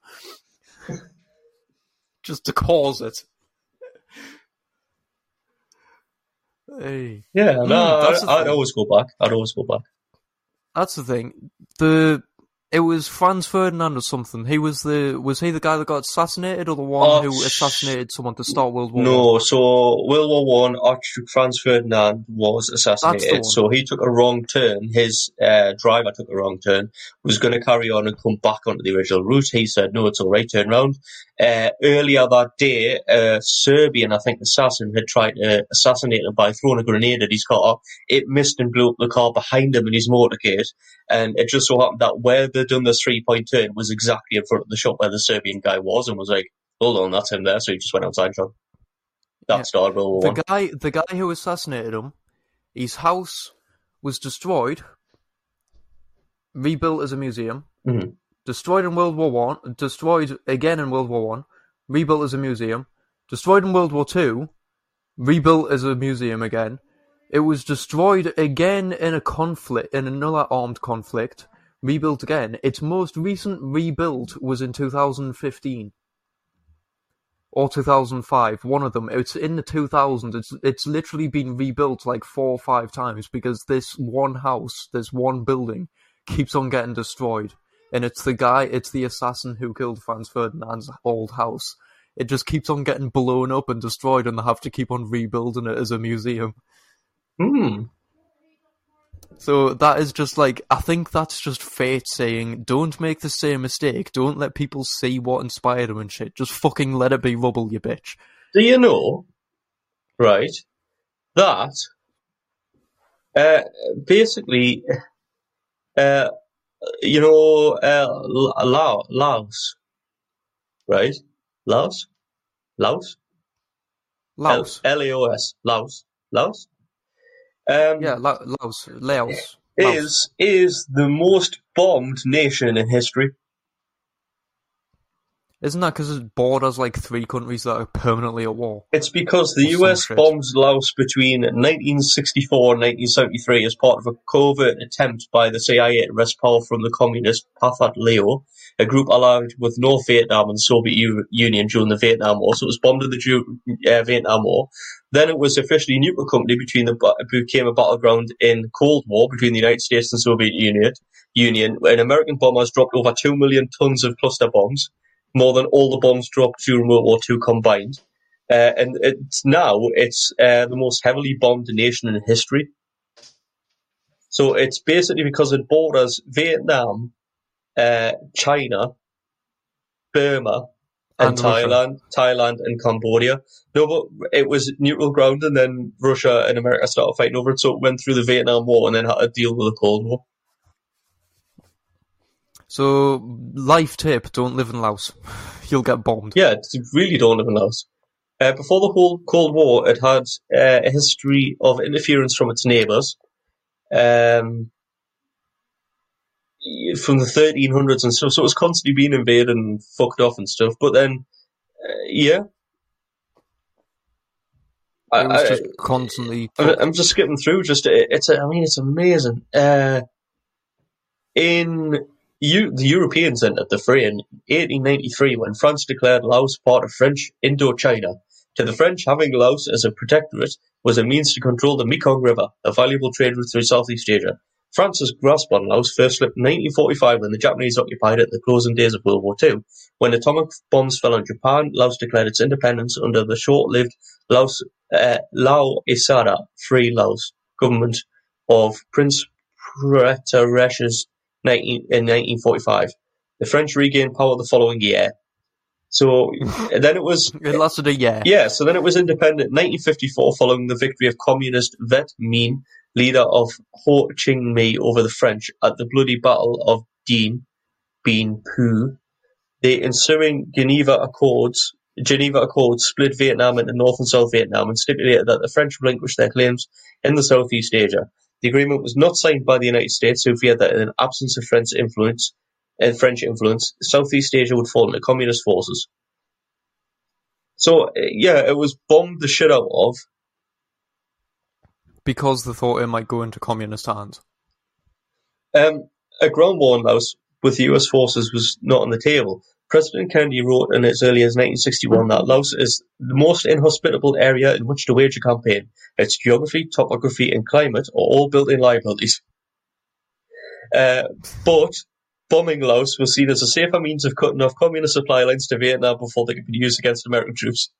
just 2.24 2.46
to 2.46 2.54
cause 2.54 3.02
it. 3.02 3.24
Hey, 6.80 7.24
Yeah, 7.34 7.54
no, 7.54 7.66
Mm, 7.66 8.02
that's 8.02 8.22
the 8.22 8.30
I, 8.30 8.42
I'd 8.42 8.48
always 8.48 8.72
go 8.74 8.86
back. 8.86 9.08
I'd 9.20 9.32
always 9.32 9.54
go 9.54 9.64
back. 9.64 9.82
that's 10.76 10.96
the 10.96 11.04
thing. 11.04 11.50
The 11.80 12.22
it 12.70 12.82
was 12.82 13.08
Franz 13.08 13.48
Ferdinand 13.48 13.96
or 13.96 14.02
something. 14.02 14.46
He 14.46 14.58
was 14.58 14.84
the 14.84 15.18
was 15.22 15.40
he 15.40 15.52
the 15.52 15.60
guy 15.62 15.78
that 15.78 15.88
got 15.88 16.02
assassinated, 16.02 16.68
or 16.68 16.76
the 16.76 16.82
one 16.82 17.10
Oh, 17.10 17.22
who 17.22 17.30
assassinated 17.30 18.12
someone 18.12 18.36
to 18.36 18.44
start 18.44 18.74
World 18.74 18.92
War 18.92 19.04
One? 19.04 19.12
No, 19.12 19.40
so 19.40 19.58
World 20.06 20.30
War 20.30 20.64
One, 20.64 20.76
Archduke 20.76 21.30
Franz 21.30 21.60
Ferdinand 21.60 22.26
was 22.28 22.70
assassinated. 22.70 23.46
So 23.46 23.70
he 23.70 23.86
took 23.86 24.02
a 24.02 24.12
wrong 24.12 24.44
turn. 24.44 24.90
His 24.92 25.32
uh, 25.42 25.74
driver 25.82 26.12
took 26.14 26.28
a 26.30 26.36
wrong 26.36 26.60
turn. 26.60 26.90
Was 27.24 27.38
going 27.38 27.54
to 27.54 27.62
carry 27.62 27.90
on 27.90 28.06
and 28.06 28.22
come 28.22 28.36
back 28.36 28.60
onto 28.68 28.84
the 28.84 28.96
original 28.96 29.24
route. 29.24 29.48
He 29.50 29.66
said, 29.66 29.94
"No, 29.94 30.08
it's 30.08 30.20
all 30.20 30.30
right. 30.30 30.48
Turn 30.52 30.68
round." 30.68 30.98
Uh, 31.40 31.70
earlier 31.84 32.28
that 32.28 32.50
day, 32.58 33.00
a 33.08 33.38
Serbian, 33.42 34.12
I 34.12 34.18
think, 34.18 34.42
assassin 34.42 34.92
had 34.96 35.08
tried 35.08 35.36
to 35.36 35.66
assassinate 35.72 36.22
him 36.22 36.34
by 36.34 36.52
throwing 36.52 36.80
a 36.80 36.84
grenade 36.84 37.22
at 37.22 37.32
his 37.32 37.46
car. 37.46 37.78
It 38.10 38.24
missed 38.28 38.60
and 38.60 38.74
blew 38.74 38.90
up 38.90 38.96
the 38.98 39.08
car 39.08 39.32
behind 39.32 39.76
him 39.76 39.88
in 39.88 39.94
his 39.94 40.10
motorcade. 40.10 40.66
And 41.10 41.38
it 41.38 41.48
just 41.48 41.68
so 41.68 41.80
happened 41.80 42.00
that 42.00 42.20
where 42.20 42.48
they'd 42.58 42.68
done 42.68 42.84
this 42.84 43.02
three 43.02 43.24
point 43.28 43.50
turn 43.52 43.70
was 43.76 43.90
exactly 43.92 44.38
in 44.38 44.44
front 44.48 44.64
of 44.64 44.70
the 44.70 44.78
shop 44.78 44.96
where 44.98 45.10
the 45.10 45.20
Serbian 45.20 45.60
guy 45.60 45.80
was, 45.80 46.08
and 46.08 46.18
was 46.18 46.30
like, 46.30 46.48
"Hold 46.82 46.98
on, 46.98 47.12
that's 47.12 47.32
him 47.32 47.44
there." 47.44 47.60
So 47.60 47.72
he 47.72 47.78
just 47.78 47.94
went 47.94 48.06
outside. 48.06 48.36
Shot. 48.36 48.52
That 49.48 49.58
Yeah. 49.58 49.62
started 49.64 49.96
World 49.96 50.12
War 50.12 50.22
The 50.22 50.28
One. 50.28 50.42
guy, 50.48 50.72
the 50.74 50.92
guy 50.92 51.16
who 51.16 51.32
assassinated 51.32 51.94
him, 51.94 52.14
his 52.74 52.98
house 52.98 53.52
was 54.02 54.20
destroyed, 54.20 54.84
rebuilt 56.54 57.04
as 57.04 57.12
a 57.12 57.18
museum, 57.18 57.66
Mhm. 57.86 58.18
destroyed 58.46 58.86
in 58.86 58.96
World 58.96 59.16
War 59.16 59.32
One, 59.32 59.76
destroyed 59.78 60.38
again 60.48 60.80
in 60.80 60.90
World 60.90 61.10
War 61.10 61.28
One, 61.28 61.46
rebuilt 61.88 62.24
as 62.24 62.34
a 62.34 62.38
museum, 62.38 62.88
destroyed 63.30 63.64
in 63.64 63.74
World 63.74 63.92
War 63.92 64.06
Two, 64.06 64.50
rebuilt 65.18 65.72
as 65.72 65.84
a 65.84 65.96
museum 65.96 66.42
again. 66.42 66.80
It 67.30 67.40
was 67.40 67.64
destroyed 67.64 68.34
again 68.38 68.94
in 68.94 69.14
a 69.14 69.22
conflict, 69.22 69.94
in 69.94 70.08
another 70.08 70.48
armed 70.50 70.82
conflict, 70.82 71.48
rebuilt 71.82 72.24
again. 72.24 72.58
Its 72.64 72.82
most 72.82 73.16
recent 73.18 73.60
rebuild 73.62 74.34
was 74.42 74.62
in 74.62 74.74
2015 74.74 75.92
or 77.52 77.70
2005, 77.70 78.64
one 78.66 78.84
of 78.84 78.94
them. 78.94 79.10
It's 79.12 79.36
in 79.36 79.56
the 79.56 79.64
2000s. 79.64 80.36
It's 80.36 80.54
it's 80.64 80.86
literally 80.86 81.28
been 81.28 81.58
rebuilt 81.58 82.06
like 82.06 82.24
four 82.24 82.50
or 82.50 82.60
five 82.60 82.92
times 82.92 83.28
because 83.28 83.64
this 83.68 83.94
one 83.94 84.36
house, 84.36 84.90
this 84.94 85.12
one 85.12 85.44
building, 85.44 85.88
keeps 86.28 86.56
on 86.56 86.70
getting 86.70 86.94
destroyed. 86.94 87.54
and 87.94 88.04
it's 88.04 88.24
the 88.24 88.34
guy, 88.34 88.64
it's 88.64 88.92
the 88.92 89.06
assassin 89.06 89.56
who 89.56 89.74
killed 89.74 90.04
Franz 90.04 90.30
Ferdinand's 90.30 90.92
old 91.06 91.32
house. 91.32 91.76
It 92.18 92.28
just 92.28 92.46
keeps 92.46 92.70
on 92.70 92.84
getting 92.84 93.10
blown 93.10 93.52
up 93.52 93.70
and 93.70 93.82
destroyed, 93.82 94.28
and 94.28 94.38
they 94.38 94.44
have 94.44 94.60
to 94.62 94.70
keep 94.70 94.92
on 94.92 95.10
rebuilding 95.10 95.68
it 95.68 95.78
as 95.78 95.92
a 95.92 95.98
museum. 95.98 96.54
Hmm. 97.40 97.84
So 99.40 99.74
that 99.76 100.00
is 100.00 100.14
just 100.14 100.38
like 100.38 100.62
I 100.70 100.82
think 100.82 101.12
that's 101.12 101.40
just 101.40 101.62
fate 101.62 102.08
saying, 102.08 102.64
"Don't 102.64 103.00
make 103.00 103.20
the 103.20 103.30
same 103.30 103.62
mistake. 103.62 104.12
Don't 104.12 104.38
let 104.38 104.56
people 104.56 104.84
see 104.84 105.20
what 105.20 105.42
inspired 105.42 105.90
them 105.90 106.00
and 106.00 106.12
shit. 106.12 106.36
Just 106.36 106.52
fucking 106.52 106.94
let 106.94 107.14
it 107.14 107.22
be 107.22 107.36
rubble, 107.36 107.72
you 107.72 107.80
bitch." 107.80 108.18
Do 108.54 108.64
you 108.64 108.78
know, 108.78 109.26
right, 110.18 110.52
that 111.36 111.74
uh, 113.36 113.62
basically, 114.06 114.84
uh, 115.98 116.30
you 117.02 117.22
know, 117.22 117.74
uh, 117.74 118.08
Laos, 118.66 119.06
Laos, 119.10 119.76
right? 120.88 121.16
Laos? 121.66 122.08
Laos? 122.78 123.18
Laos, 124.38 124.82
L 124.84 125.02
A 125.02 125.12
O 125.12 125.26
S. 125.26 125.54
Laos. 125.64 126.06
Laos? 126.32 126.68
Um, 127.70 128.02
yeah, 128.02 128.16
Laos, 128.16 128.56
Laos, 128.62 128.90
Laos. 129.00 129.58
is 129.78 130.30
is 130.40 130.88
the 130.92 131.10
most 131.10 131.60
bombed 131.76 132.20
nation 132.26 132.78
in 132.78 132.90
history. 132.90 133.32
Isn't 135.60 135.82
that 135.82 135.96
because 135.96 136.12
it 136.16 136.36
borders 136.36 136.78
like 136.78 136.96
three 136.96 137.26
countries 137.26 137.64
that 137.64 137.78
are 137.78 137.88
permanently 137.88 138.44
at 138.44 138.56
war? 138.56 138.84
It's 138.92 139.10
because 139.10 139.56
the 139.56 139.66
Or 139.76 139.90
US 139.90 140.08
bombed 140.08 140.44
Laos 140.54 140.94
between 140.96 141.42
1964 141.42 142.74
and 142.76 142.82
1973 142.82 143.66
as 143.66 143.76
part 143.76 143.98
of 143.98 144.06
a 144.06 144.16
covert 144.32 144.78
attempt 144.80 145.28
by 145.32 145.50
the 145.50 145.60
CIA 145.60 146.06
to 146.06 146.14
wrest 146.14 146.38
power 146.40 146.62
from 146.62 146.84
the 146.84 146.92
communist 146.92 147.48
Pathet 147.60 147.94
Lao, 147.96 148.44
a 148.78 148.86
group 148.86 149.08
allied 149.10 149.56
with 149.58 149.80
North 149.80 150.06
Vietnam 150.06 150.50
and 150.50 150.58
the 150.58 150.62
Soviet 150.62 150.96
U- 150.96 151.26
Union 151.32 151.66
during 151.66 151.90
the 151.90 151.98
Vietnam 151.98 152.40
War. 152.40 152.54
So 152.54 152.66
it 152.66 152.68
was 152.68 152.80
bombed 152.80 153.02
in 153.02 153.10
the 153.10 153.18
Ju- 153.18 153.58
uh, 153.88 154.04
Vietnam 154.04 154.44
War. 154.44 154.70
Then 155.12 155.28
it 155.28 155.40
was 155.40 155.58
officially 155.58 155.98
a 155.98 156.00
neutral 156.00 156.28
company 156.28 156.56
between 156.56 156.86
the 156.86 157.16
became 157.32 157.66
a 157.66 157.74
battleground 157.74 158.28
in 158.40 158.70
Cold 158.78 159.06
War 159.08 159.28
between 159.32 159.54
the 159.54 159.60
United 159.60 159.82
States 159.82 160.14
and 160.14 160.22
Soviet 160.22 160.54
Union. 160.54 160.94
Union, 161.34 161.78
when 161.80 162.00
American 162.00 162.38
bombers 162.38 162.70
dropped 162.70 162.94
over 162.94 163.12
two 163.20 163.36
million 163.36 163.68
tons 163.80 164.04
of 164.04 164.16
cluster 164.18 164.50
bombs, 164.52 164.92
more 165.38 165.54
than 165.54 165.66
all 165.68 165.92
the 165.92 166.00
bombs 166.00 166.30
dropped 166.30 166.64
during 166.66 166.88
World 166.88 167.06
War 167.06 167.20
II 167.30 167.38
combined. 167.44 168.00
Uh, 168.50 168.72
and 168.78 168.98
it's 169.02 169.44
now 169.46 169.80
it's 169.94 170.32
uh, 170.40 170.66
the 170.68 170.78
most 170.78 171.04
heavily 171.04 171.36
bombed 171.40 171.68
nation 171.70 172.10
in 172.10 172.22
history. 172.26 172.70
So 174.30 174.54
it's 174.54 174.80
basically 174.80 175.24
because 175.24 175.52
it 175.52 175.68
borders 175.68 176.22
Vietnam, 176.28 177.14
uh, 177.78 178.14
China, 178.36 178.90
Burma, 180.14 180.68
and, 181.20 181.30
And 181.30 181.40
Russia. 181.40 181.68
Thailand, 181.68 182.00
Thailand 182.16 182.58
and 182.60 182.82
Cambodia. 182.82 183.42
No, 183.76 183.88
but 183.88 184.30
it 184.34 184.48
was 184.48 184.72
neutral 184.80 185.12
ground, 185.12 185.44
and 185.44 185.58
then 185.58 185.94
Russia 186.00 186.46
and 186.48 186.58
America 186.58 186.88
started 186.88 187.16
fighting 187.18 187.36
over 187.36 187.52
it. 187.52 187.60
So 187.60 187.74
it 187.74 187.82
went 187.82 188.00
through 188.00 188.16
the 188.16 188.24
Vietnam 188.24 188.66
War 188.66 188.88
and 188.88 188.96
then 188.96 189.06
had 189.06 189.16
to 189.16 189.28
deal 189.30 189.56
with 189.56 189.68
the 189.68 189.78
Cold 189.80 190.06
War. 190.06 190.24
So, 192.68 193.24
life 193.54 193.98
tip: 193.98 194.32
don't 194.32 194.56
live 194.56 194.70
in 194.70 194.82
Laos. 194.82 195.14
You'll 195.70 195.84
get 195.84 196.04
bombed. 196.04 196.34
Yeah, 196.36 196.56
really 196.94 197.18
don't 197.18 197.38
live 197.38 197.48
in 197.48 197.54
Laos. 197.56 197.86
Uh, 198.40 198.54
before 198.54 198.82
the 198.82 198.94
whole 198.94 199.20
Cold 199.20 199.54
War, 199.56 199.90
it 199.90 200.00
had 200.02 200.24
uh, 200.56 200.82
a 200.86 200.92
history 200.92 201.58
of 201.60 201.80
interference 201.80 202.36
from 202.36 202.52
its 202.52 202.66
neighbours. 202.66 203.18
Um, 203.92 204.70
from 207.02 207.20
the 207.20 207.26
1300s 207.26 208.04
and 208.04 208.14
stuff, 208.14 208.34
so 208.34 208.42
it 208.42 208.44
was 208.44 208.54
constantly 208.54 208.94
being 208.94 209.14
invaded 209.14 209.50
and 209.50 209.82
fucked 209.98 210.20
off 210.20 210.38
and 210.38 210.48
stuff. 210.50 210.74
But 210.80 210.94
then, 210.94 211.26
uh, 211.88 211.94
yeah. 212.08 212.42
I, 215.12 215.22
It 215.22 215.28
was 215.30 215.42
I- 215.44 215.48
just 215.48 215.64
constantly. 215.80 216.50
I'm, 216.60 216.76
I'm 216.80 216.94
just 216.94 217.10
skipping 217.12 217.38
through. 217.38 217.64
Just 217.64 217.86
it- 217.86 218.08
it's, 218.12 218.30
I 218.30 218.46
mean, 218.48 218.64
it's 218.64 218.78
amazing. 218.78 219.44
Uh, 219.54 220.02
in 221.36 222.06
the 222.40 222.86
Europeans 222.86 223.42
entered 223.42 223.68
the 223.70 223.80
fray 223.80 224.06
in 224.06 224.18
1893 224.48 225.38
when 225.38 225.56
France 225.56 225.86
declared 225.86 226.24
Laos 226.24 226.58
part 226.64 226.84
of 226.84 226.92
French 226.92 227.32
Indochina. 227.44 228.16
To 228.58 228.64
the 228.64 228.74
French, 228.74 229.06
having 229.08 229.34
Laos 229.34 229.68
as 229.68 229.86
a 229.86 229.92
protectorate 229.92 230.56
was 230.84 230.98
a 230.98 231.04
means 231.04 231.34
to 231.34 231.42
control 231.42 231.78
the 231.78 231.86
Mekong 231.86 232.22
River, 232.22 232.50
a 232.64 232.72
valuable 232.72 233.12
trade 233.12 233.36
route 233.36 233.48
through 233.52 233.64
Southeast 233.64 234.10
Asia. 234.10 234.40
France's 234.74 235.16
grasp 235.20 235.52
on 235.52 235.68
Laos 235.68 235.94
first 235.96 236.20
slipped 236.20 236.38
in 236.38 236.44
1945 236.44 237.22
when 237.22 237.32
the 237.32 237.38
Japanese 237.40 237.78
occupied 237.78 238.20
it 238.20 238.24
at 238.24 238.30
the 238.32 238.42
closing 238.46 238.76
days 238.76 238.94
of 238.94 239.02
World 239.04 239.24
War 239.24 239.36
II. 239.42 239.64
When 239.98 240.14
atomic 240.14 240.50
bombs 240.70 241.00
fell 241.00 241.16
on 241.16 241.26
Japan, 241.26 241.72
Laos 241.74 241.98
declared 241.98 242.28
its 242.28 242.42
independence 242.42 242.98
under 243.04 243.26
the 243.26 243.36
short-lived 243.36 243.96
Laos 244.30 244.62
uh, 244.94 245.18
Lao 245.34 245.82
Issara 245.90 246.38
Free 246.68 246.92
Laos 246.96 247.32
government 247.60 247.98
of 248.50 248.78
Prince 248.94 249.26
Phetsarath's 249.82 251.08
19, 251.48 251.88
in 251.90 252.06
1945. 252.06 252.90
The 253.40 253.46
French 253.48 253.76
regained 253.76 254.16
power 254.16 254.36
the 254.38 254.48
following 254.50 254.82
year. 254.82 255.12
So 255.90 256.32
then 256.72 256.98
it 256.98 257.04
was 257.04 257.32
It 257.42 257.56
lasted 257.58 257.88
a 257.88 257.96
year. 257.96 258.22
yeah, 258.26 258.50
so 258.50 258.66
then 258.66 258.76
it 258.76 258.84
was 258.84 258.98
independent 258.98 259.52
1954 259.52 260.36
following 260.38 260.68
the 260.68 260.76
victory 260.76 261.08
of 261.08 261.18
communist 261.18 261.76
Viet 261.80 262.12
Minh, 262.22 262.62
leader 262.96 263.22
of 263.22 263.50
Ho 263.86 264.08
Chi 264.10 264.34
Minh 264.34 264.80
over 264.80 265.04
the 265.04 265.10
French 265.10 265.50
at 265.64 265.78
the 265.78 265.88
bloody 265.92 266.18
Battle 266.18 266.64
of 266.68 266.84
Dien 267.06 267.46
Bien 268.04 268.44
Phu. 268.58 268.98
The 269.62 269.84
ensuing 269.84 270.52
Geneva 270.56 270.96
Accords 270.96 271.74
Geneva 272.04 272.42
Accords 272.42 272.86
split 272.86 273.18
Vietnam 273.18 273.58
into 273.58 273.74
North 273.74 273.96
and 274.00 274.08
South 274.08 274.32
Vietnam 274.32 274.70
and 274.70 274.78
stipulated 274.78 275.26
that 275.28 275.40
the 275.42 275.50
French 275.54 275.78
relinquish 275.82 276.16
their 276.16 276.30
claims 276.30 276.68
in 277.04 277.16
the 277.16 277.24
Southeast 277.24 277.74
Asia. 277.74 278.10
The 278.42 278.50
agreement 278.50 278.84
was 278.84 278.96
not 278.96 279.16
signed 279.16 279.46
by 279.46 279.58
the 279.58 279.66
United 279.66 279.92
States, 279.92 280.24
who 280.24 280.36
feared 280.36 280.60
that 280.60 280.74
in 280.74 280.82
an 280.82 280.94
absence 281.00 281.38
of 281.38 281.46
French 281.46 281.70
influence, 281.78 282.34
uh, 282.82 282.92
French 282.94 283.24
influence, 283.24 283.74
Southeast 283.82 284.36
Asia 284.36 284.56
would 284.56 284.68
fall 284.68 284.88
into 284.88 285.00
communist 285.00 285.44
forces. 285.44 285.88
So 287.56 287.86
uh, 287.86 287.92
yeah, 287.96 288.48
it 288.48 288.56
was 288.56 288.78
bombed 288.88 289.20
the 289.20 289.28
shit 289.28 289.52
out 289.52 289.68
of. 289.72 289.96
Because 292.04 292.46
they 292.46 292.54
thought 292.54 292.82
it 292.82 292.88
might 292.88 293.08
go 293.08 293.24
into 293.24 293.40
communist 293.40 293.88
hands. 293.88 294.22
Um, 295.54 295.90
a 296.22 296.30
ground 296.30 296.60
war 296.60 296.78
in 296.78 296.84
Laos 296.84 297.16
with 297.42 297.58
the 297.58 297.64
US 297.74 297.88
forces 297.88 298.32
was 298.32 298.58
not 298.62 298.82
on 298.82 298.92
the 298.92 299.00
table. 299.00 299.42
President 299.70 300.12
Kennedy 300.12 300.42
wrote 300.42 300.74
in 300.74 300.86
as 300.86 301.04
early 301.04 301.24
as 301.24 301.36
1961 301.36 302.08
that 302.08 302.26
Laos 302.26 302.54
is 302.54 302.84
the 303.00 303.16
most 303.16 303.46
inhospitable 303.46 304.16
area 304.18 304.56
in 304.56 304.66
which 304.66 304.86
to 304.86 304.94
wage 304.94 305.18
a 305.18 305.20
campaign. 305.20 305.70
Its 305.98 306.18
geography, 306.18 306.68
topography, 306.74 307.32
and 307.32 307.46
climate 307.46 307.88
are 307.90 308.00
all 308.00 308.30
built-in 308.30 308.60
liabilities. 308.60 309.22
Uh, 310.74 311.04
but 311.46 311.74
bombing 312.30 312.62
Laos 312.62 312.98
was 313.00 313.14
seen 313.14 313.30
as 313.30 313.42
a 313.42 313.48
safer 313.48 313.80
means 313.80 314.06
of 314.06 314.16
cutting 314.16 314.42
off 314.42 314.56
communist 314.56 314.94
supply 314.94 315.24
lines 315.24 315.48
to 315.48 315.58
Vietnam 315.58 315.98
before 316.00 316.26
they 316.26 316.34
could 316.34 316.46
be 316.46 316.58
used 316.58 316.80
against 316.80 317.08
American 317.08 317.36
troops. 317.36 317.72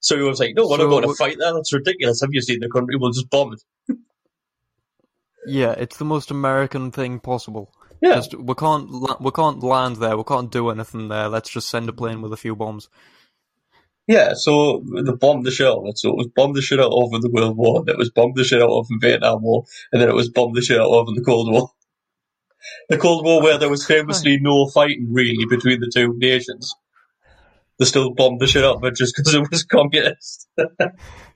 So 0.00 0.16
he 0.16 0.22
was 0.22 0.38
like, 0.38 0.54
"No, 0.54 0.68
we're 0.68 0.76
So 0.76 0.84
not 0.84 0.90
going 0.90 1.08
to 1.08 1.14
fight 1.14 1.36
that. 1.38 1.52
That's 1.52 1.72
ridiculous. 1.72 2.20
Have 2.20 2.30
you 2.32 2.40
seen 2.40 2.60
the 2.60 2.68
country? 2.68 2.96
We'll 2.96 3.10
just 3.10 3.28
bomb 3.30 3.54
it." 3.54 3.96
Yeah, 5.46 5.72
it's 5.72 5.96
the 5.96 6.04
most 6.04 6.30
American 6.30 6.90
thing 6.92 7.18
possible. 7.20 7.72
Yeah, 8.00 8.16
Just 8.16 8.34
we 8.34 8.54
can't 8.54 8.90
we 9.20 9.30
can't 9.30 9.62
land 9.62 9.96
there. 9.96 10.16
We 10.16 10.24
can't 10.24 10.50
do 10.50 10.70
anything 10.70 11.08
there. 11.08 11.28
Let's 11.28 11.50
just 11.50 11.68
send 11.68 11.88
a 11.88 11.92
plane 11.92 12.22
with 12.22 12.32
a 12.32 12.36
few 12.36 12.54
bombs. 12.54 12.88
Yeah, 14.06 14.34
so 14.34 14.84
they 14.94 15.12
bombed 15.12 15.44
the 15.44 15.50
shit 15.50 15.66
out 15.66 15.78
of 15.78 15.86
it. 15.86 15.98
So 15.98 16.10
it 16.10 16.16
was 16.16 16.28
bombed 16.28 16.54
the 16.54 16.62
shit 16.62 16.78
out 16.78 16.92
of 16.92 17.12
in 17.12 17.20
the 17.22 17.30
World 17.30 17.56
War, 17.56 17.80
and 17.80 17.88
it 17.88 17.98
was 17.98 18.10
bombed 18.10 18.36
the 18.36 18.44
shit 18.44 18.62
out 18.62 18.70
of 18.70 18.86
in 18.90 18.98
the 19.00 19.08
Vietnam 19.08 19.42
War, 19.42 19.64
and 19.92 20.00
then 20.00 20.08
it 20.08 20.14
was 20.14 20.30
bombed 20.30 20.54
the 20.54 20.62
shit 20.62 20.80
out 20.80 20.90
of 20.90 21.08
in 21.08 21.14
the 21.14 21.24
Cold 21.24 21.50
War. 21.50 21.70
The 22.88 22.98
Cold 22.98 23.24
War, 23.24 23.40
where 23.42 23.58
there 23.58 23.68
was 23.68 23.86
famously 23.86 24.38
no 24.40 24.66
fighting 24.68 25.08
really 25.12 25.46
between 25.48 25.78
the 25.78 25.88
two 25.94 26.14
nations, 26.16 26.74
they 27.78 27.84
still 27.84 28.12
bombed 28.12 28.40
the 28.40 28.48
shit 28.48 28.64
out 28.64 28.76
of 28.76 28.84
it 28.84 28.96
just 28.96 29.14
because 29.16 29.34
it 29.34 29.48
was 29.48 29.62
communist. 29.70 30.48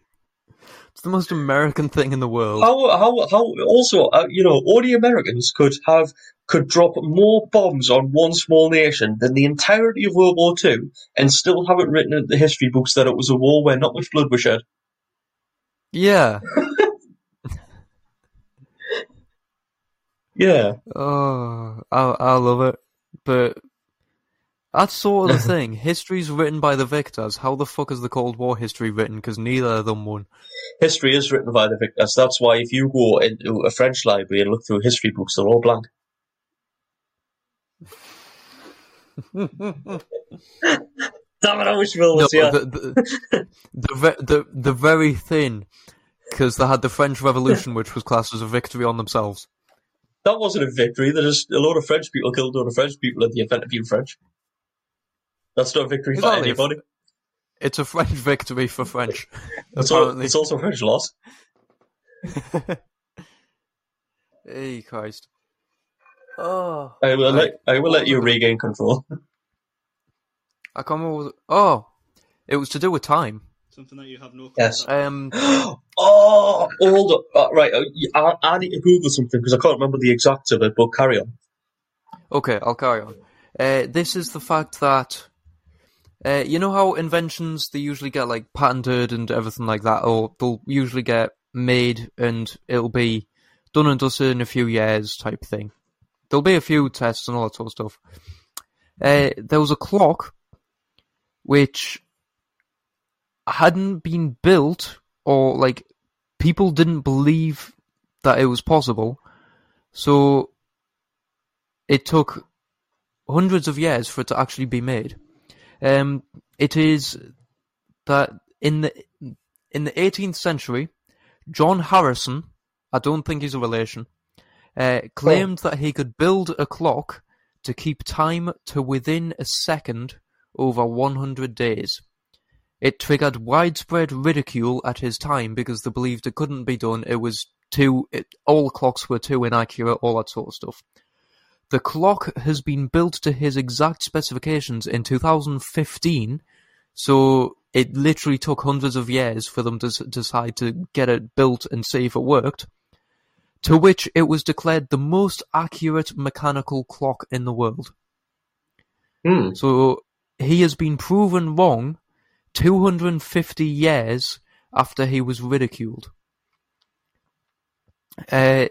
It's 1.00 1.04
the 1.06 1.08
most 1.08 1.32
American 1.32 1.88
thing 1.88 2.12
in 2.12 2.20
the 2.20 2.28
world. 2.28 2.62
How, 2.62 2.90
how, 2.90 3.26
how? 3.30 3.54
Also, 3.66 4.08
uh, 4.08 4.26
you 4.28 4.44
know, 4.44 4.62
only 4.66 4.92
Americans 4.92 5.50
could 5.50 5.72
have 5.86 6.12
could 6.46 6.68
drop 6.68 6.92
more 6.96 7.48
bombs 7.50 7.88
on 7.88 8.10
one 8.12 8.34
small 8.34 8.68
nation 8.68 9.16
than 9.18 9.32
the 9.32 9.46
entirety 9.46 10.04
of 10.04 10.14
World 10.14 10.36
War 10.36 10.54
Two, 10.58 10.90
and 11.16 11.32
still 11.32 11.66
have 11.66 11.80
it 11.80 11.88
written 11.88 12.12
in 12.12 12.26
the 12.26 12.36
history 12.36 12.68
books 12.70 12.92
that 12.92 13.06
it 13.06 13.16
was 13.16 13.30
a 13.30 13.34
war 13.34 13.64
where 13.64 13.78
not 13.78 13.94
much 13.94 14.10
blood 14.12 14.30
was 14.30 14.42
shed. 14.42 14.60
Yeah. 15.90 16.40
Yeah. 20.34 20.74
Oh, 20.94 21.82
I 21.90 22.16
I 22.18 22.34
love 22.36 22.60
it, 22.62 22.76
but 23.24 23.58
that's 24.72 24.92
sort 24.94 25.30
of 25.30 25.36
the 25.36 25.42
thing. 25.48 25.72
History's 25.72 26.30
written 26.30 26.60
by 26.60 26.76
the 26.76 26.84
victors. 26.86 27.36
How 27.38 27.54
the 27.56 27.66
fuck 27.66 27.90
is 27.90 28.00
the 28.00 28.08
Cold 28.08 28.36
War 28.36 28.56
history 28.56 28.90
written? 28.90 29.16
Because 29.16 29.38
neither 29.38 29.66
of 29.68 29.84
them 29.86 30.04
won. 30.04 30.26
history 30.80 31.14
is 31.16 31.32
written 31.32 31.52
by 31.52 31.68
the 31.68 31.76
victors. 31.78 32.14
That's 32.16 32.40
why 32.40 32.56
if 32.58 32.72
you 32.72 32.88
go 32.92 33.18
into 33.18 33.62
a 33.66 33.70
French 33.70 34.04
library 34.04 34.42
and 34.42 34.50
look 34.50 34.62
through 34.66 34.80
history 34.82 35.10
books, 35.14 35.34
they're 35.36 35.46
all 35.46 35.60
blank. 35.60 35.86
Damn 41.42 41.60
it, 41.60 41.66
I 41.66 41.76
wish 41.76 41.96
Will 41.96 42.16
No, 42.18 42.28
here. 42.30 42.50
the, 42.50 42.60
the, 42.66 43.38
the, 43.72 44.16
the, 44.20 44.46
the 44.52 44.72
very 44.72 45.14
thin, 45.14 45.64
because 46.30 46.56
they 46.56 46.66
had 46.66 46.82
the 46.82 46.88
French 46.90 47.22
Revolution, 47.22 47.74
which 47.74 47.94
was 47.94 48.04
classed 48.04 48.34
as 48.34 48.42
a 48.42 48.46
victory 48.46 48.84
on 48.84 48.96
themselves. 48.98 49.48
That 50.24 50.38
wasn't 50.38 50.68
a 50.68 50.70
victory. 50.70 51.12
There's 51.12 51.46
a 51.50 51.58
lot 51.58 51.78
of 51.78 51.86
French 51.86 52.12
people 52.12 52.32
killed 52.32 52.54
a 52.54 52.58
lot 52.58 52.66
of 52.66 52.74
French 52.74 52.92
people 53.00 53.24
at 53.24 53.32
the 53.32 53.40
event 53.40 53.64
of 53.64 53.70
being 53.70 53.84
French. 53.84 54.18
That's 55.56 55.74
not 55.74 55.84
a 55.86 55.88
victory 55.88 56.14
for 56.14 56.20
Exactly. 56.20 56.48
anybody. 56.48 56.76
It's 57.60 57.78
a 57.78 57.84
French 57.84 58.08
victory 58.10 58.66
for 58.66 58.84
French. 58.84 59.26
It's, 59.76 59.90
all, 59.92 59.98
apparently. 60.02 60.24
it's 60.26 60.34
also 60.34 60.56
a 60.56 60.58
French 60.60 60.82
loss. 60.82 61.12
Hey, 64.44 64.82
Christ. 64.82 65.28
Oh. 66.38 66.94
I 67.02 67.14
will 67.14 67.32
Right. 67.34 67.52
let 67.66 67.76
I 67.76 67.78
will 67.80 67.90
let 67.90 68.06
you 68.08 68.20
regain 68.20 68.58
control. 68.58 69.04
I 70.74 70.82
can't 70.82 71.00
remember. 71.00 71.24
what 71.24 71.34
Oh, 71.48 71.86
it 72.48 72.56
was 72.56 72.68
to 72.70 72.78
do 72.78 72.90
with 72.90 73.02
time. 73.02 73.42
Something 73.70 73.98
that 73.98 74.06
you 74.06 74.18
have 74.18 74.34
no 74.34 74.50
Yes. 74.56 74.84
concept. 74.84 74.90
Um, 75.06 75.30
oh, 75.98 76.68
hold 76.80 77.12
up. 77.12 77.24
Uh, 77.34 77.52
right, 77.54 77.72
uh, 77.72 77.84
I, 78.14 78.34
I 78.54 78.58
need 78.58 78.70
to 78.70 78.80
Google 78.80 79.10
something 79.10 79.40
because 79.40 79.52
I 79.54 79.58
can't 79.58 79.74
remember 79.78 79.98
the 79.98 80.10
exact 80.10 80.50
of 80.52 80.62
it. 80.62 80.72
But 80.76 80.88
carry 80.88 81.20
on. 81.20 81.34
okay, 82.32 82.58
I'll 82.62 82.74
carry 82.74 83.02
on. 83.02 83.14
Uh, 83.58 83.86
this 83.88 84.16
is 84.16 84.32
the 84.32 84.40
fact 84.40 84.80
that 84.80 85.28
uh, 86.24 86.44
you 86.46 86.58
know 86.58 86.72
how 86.72 86.94
inventions 86.94 87.70
they 87.70 87.78
usually 87.78 88.10
get 88.10 88.28
like 88.28 88.52
patented 88.52 89.12
and 89.12 89.30
everything 89.30 89.66
like 89.66 89.82
that, 89.82 90.04
or 90.04 90.34
they'll 90.38 90.60
usually 90.66 91.02
get 91.02 91.30
made 91.54 92.10
and 92.18 92.56
it'll 92.68 92.90
be 92.90 93.26
done 93.72 93.86
and 93.86 93.98
dusted 93.98 94.30
in 94.30 94.40
a 94.40 94.46
few 94.46 94.66
years 94.66 95.16
type 95.16 95.44
thing. 95.44 95.70
There'll 96.28 96.42
be 96.42 96.56
a 96.56 96.60
few 96.60 96.88
tests 96.90 97.26
and 97.26 97.36
all 97.36 97.44
that 97.44 97.54
sort 97.54 97.68
of 97.68 97.72
stuff. 97.72 97.98
Uh, 99.00 99.30
there 99.36 99.60
was 99.60 99.70
a 99.70 99.76
clock 99.76 100.34
which 101.42 102.02
hadn't 103.48 104.00
been 104.00 104.36
built 104.42 104.98
or 105.24 105.56
like 105.56 105.86
people 106.38 106.70
didn't 106.70 107.00
believe 107.00 107.72
that 108.22 108.38
it 108.38 108.44
was 108.46 108.60
possible. 108.60 109.18
So 109.92 110.50
it 111.88 112.04
took 112.04 112.46
hundreds 113.28 113.68
of 113.68 113.78
years 113.78 114.08
for 114.08 114.20
it 114.20 114.28
to 114.28 114.38
actually 114.38 114.66
be 114.66 114.80
made. 114.80 115.16
Um, 115.82 116.22
it 116.58 116.76
is 116.76 117.18
that 118.06 118.30
in 118.60 118.82
the 118.82 118.92
in 119.70 119.84
the 119.84 119.92
18th 119.92 120.36
century, 120.36 120.88
John 121.50 121.80
Harrison, 121.80 122.44
I 122.92 122.98
don't 122.98 123.24
think 123.24 123.42
he's 123.42 123.54
a 123.54 123.58
relation, 123.58 124.06
uh, 124.76 125.02
claimed 125.14 125.58
that 125.58 125.78
he 125.78 125.92
could 125.92 126.16
build 126.16 126.54
a 126.58 126.66
clock 126.66 127.22
to 127.64 127.74
keep 127.74 128.02
time 128.04 128.50
to 128.66 128.82
within 128.82 129.34
a 129.38 129.44
second 129.44 130.16
over 130.56 130.84
100 130.84 131.54
days. 131.54 132.00
It 132.80 132.98
triggered 132.98 133.36
widespread 133.36 134.10
ridicule 134.10 134.80
at 134.84 134.98
his 134.98 135.18
time 135.18 135.54
because 135.54 135.82
they 135.82 135.90
believed 135.90 136.26
it 136.26 136.34
couldn't 136.34 136.64
be 136.64 136.76
done. 136.76 137.04
It 137.06 137.16
was 137.16 137.46
too, 137.70 138.08
it, 138.10 138.26
all 138.46 138.70
clocks 138.70 139.08
were 139.08 139.18
too 139.18 139.44
inaccurate, 139.44 139.96
all 139.96 140.16
that 140.16 140.30
sort 140.30 140.48
of 140.48 140.54
stuff. 140.54 140.82
The 141.70 141.80
clock 141.80 142.36
has 142.36 142.60
been 142.60 142.88
built 142.88 143.14
to 143.14 143.32
his 143.32 143.56
exact 143.56 144.02
specifications 144.02 144.86
in 144.86 145.04
2015, 145.04 146.42
so 146.94 147.56
it 147.72 147.94
literally 147.96 148.38
took 148.38 148.62
hundreds 148.62 148.96
of 148.96 149.08
years 149.08 149.46
for 149.46 149.62
them 149.62 149.78
to 149.78 149.86
s- 149.86 149.98
decide 149.98 150.56
to 150.56 150.88
get 150.92 151.08
it 151.08 151.36
built 151.36 151.66
and 151.70 151.86
see 151.86 152.06
if 152.06 152.16
it 152.16 152.20
worked. 152.20 152.66
To 153.62 153.76
which 153.76 154.08
it 154.14 154.22
was 154.22 154.42
declared 154.42 154.88
the 154.88 154.98
most 154.98 155.42
accurate 155.54 156.16
mechanical 156.16 156.82
clock 156.84 157.26
in 157.30 157.44
the 157.44 157.52
world. 157.52 157.92
Hmm. 159.24 159.50
So 159.54 160.02
he 160.38 160.62
has 160.62 160.74
been 160.74 160.96
proven 160.96 161.54
wrong 161.54 161.98
250 162.54 163.64
years 163.64 164.40
after 164.72 165.06
he 165.06 165.20
was 165.20 165.40
ridiculed. 165.40 166.10
Uh, 168.30 168.66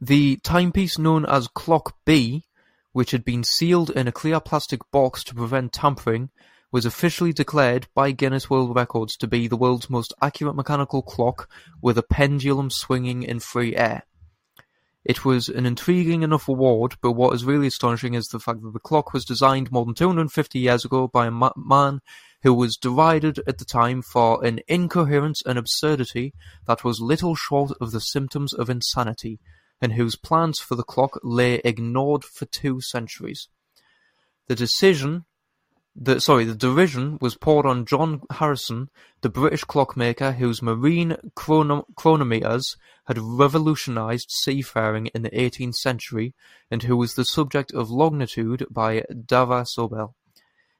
the 0.00 0.36
timepiece 0.44 0.98
known 0.98 1.26
as 1.26 1.48
Clock 1.48 1.96
B, 2.04 2.44
which 2.92 3.10
had 3.10 3.24
been 3.24 3.42
sealed 3.42 3.90
in 3.90 4.06
a 4.06 4.12
clear 4.12 4.40
plastic 4.40 4.80
box 4.90 5.24
to 5.24 5.34
prevent 5.34 5.72
tampering, 5.72 6.30
was 6.70 6.84
officially 6.84 7.32
declared 7.32 7.88
by 7.94 8.10
Guinness 8.10 8.50
World 8.50 8.76
Records 8.76 9.16
to 9.16 9.26
be 9.26 9.48
the 9.48 9.56
world's 9.56 9.90
most 9.90 10.12
accurate 10.22 10.54
mechanical 10.54 11.02
clock 11.02 11.50
with 11.82 11.96
a 11.98 12.02
pendulum 12.02 12.70
swinging 12.70 13.22
in 13.22 13.40
free 13.40 13.74
air. 13.74 14.04
It 15.04 15.24
was 15.24 15.48
an 15.48 15.64
intriguing 15.64 16.22
enough 16.22 16.48
award, 16.48 16.96
but 17.00 17.12
what 17.12 17.34
is 17.34 17.44
really 17.44 17.68
astonishing 17.68 18.14
is 18.14 18.28
the 18.28 18.38
fact 18.38 18.62
that 18.62 18.74
the 18.74 18.78
clock 18.78 19.12
was 19.12 19.24
designed 19.24 19.72
more 19.72 19.84
than 19.84 19.94
250 19.94 20.58
years 20.58 20.84
ago 20.84 21.08
by 21.08 21.26
a 21.26 21.30
ma- 21.30 21.52
man 21.56 22.00
who 22.42 22.52
was 22.52 22.76
derided 22.76 23.40
at 23.46 23.58
the 23.58 23.64
time 23.64 24.02
for 24.02 24.44
an 24.44 24.60
incoherence 24.68 25.42
and 25.46 25.58
absurdity 25.58 26.34
that 26.66 26.84
was 26.84 27.00
little 27.00 27.34
short 27.34 27.72
of 27.80 27.90
the 27.90 28.00
symptoms 28.00 28.52
of 28.52 28.68
insanity, 28.68 29.40
and 29.80 29.92
whose 29.92 30.16
plans 30.16 30.58
for 30.58 30.74
the 30.74 30.82
clock 30.82 31.18
lay 31.22 31.56
ignored 31.64 32.24
for 32.24 32.46
two 32.46 32.80
centuries. 32.80 33.48
The 34.46 34.54
decision 34.54 35.24
the 36.00 36.20
sorry, 36.20 36.44
the 36.44 36.54
derision 36.54 37.18
was 37.20 37.36
poured 37.36 37.66
on 37.66 37.84
John 37.84 38.22
Harrison, 38.30 38.88
the 39.20 39.28
British 39.28 39.64
clockmaker 39.64 40.32
whose 40.32 40.62
marine 40.62 41.16
chrono- 41.34 41.86
chronometers 41.96 42.76
had 43.06 43.18
revolutionized 43.18 44.30
seafaring 44.30 45.06
in 45.08 45.22
the 45.22 45.30
18th 45.30 45.74
century 45.74 46.34
and 46.70 46.84
who 46.84 46.96
was 46.96 47.14
the 47.14 47.24
subject 47.24 47.72
of 47.72 47.90
longitude 47.90 48.64
by 48.70 49.00
Dava 49.10 49.66
Sobel. 49.66 50.14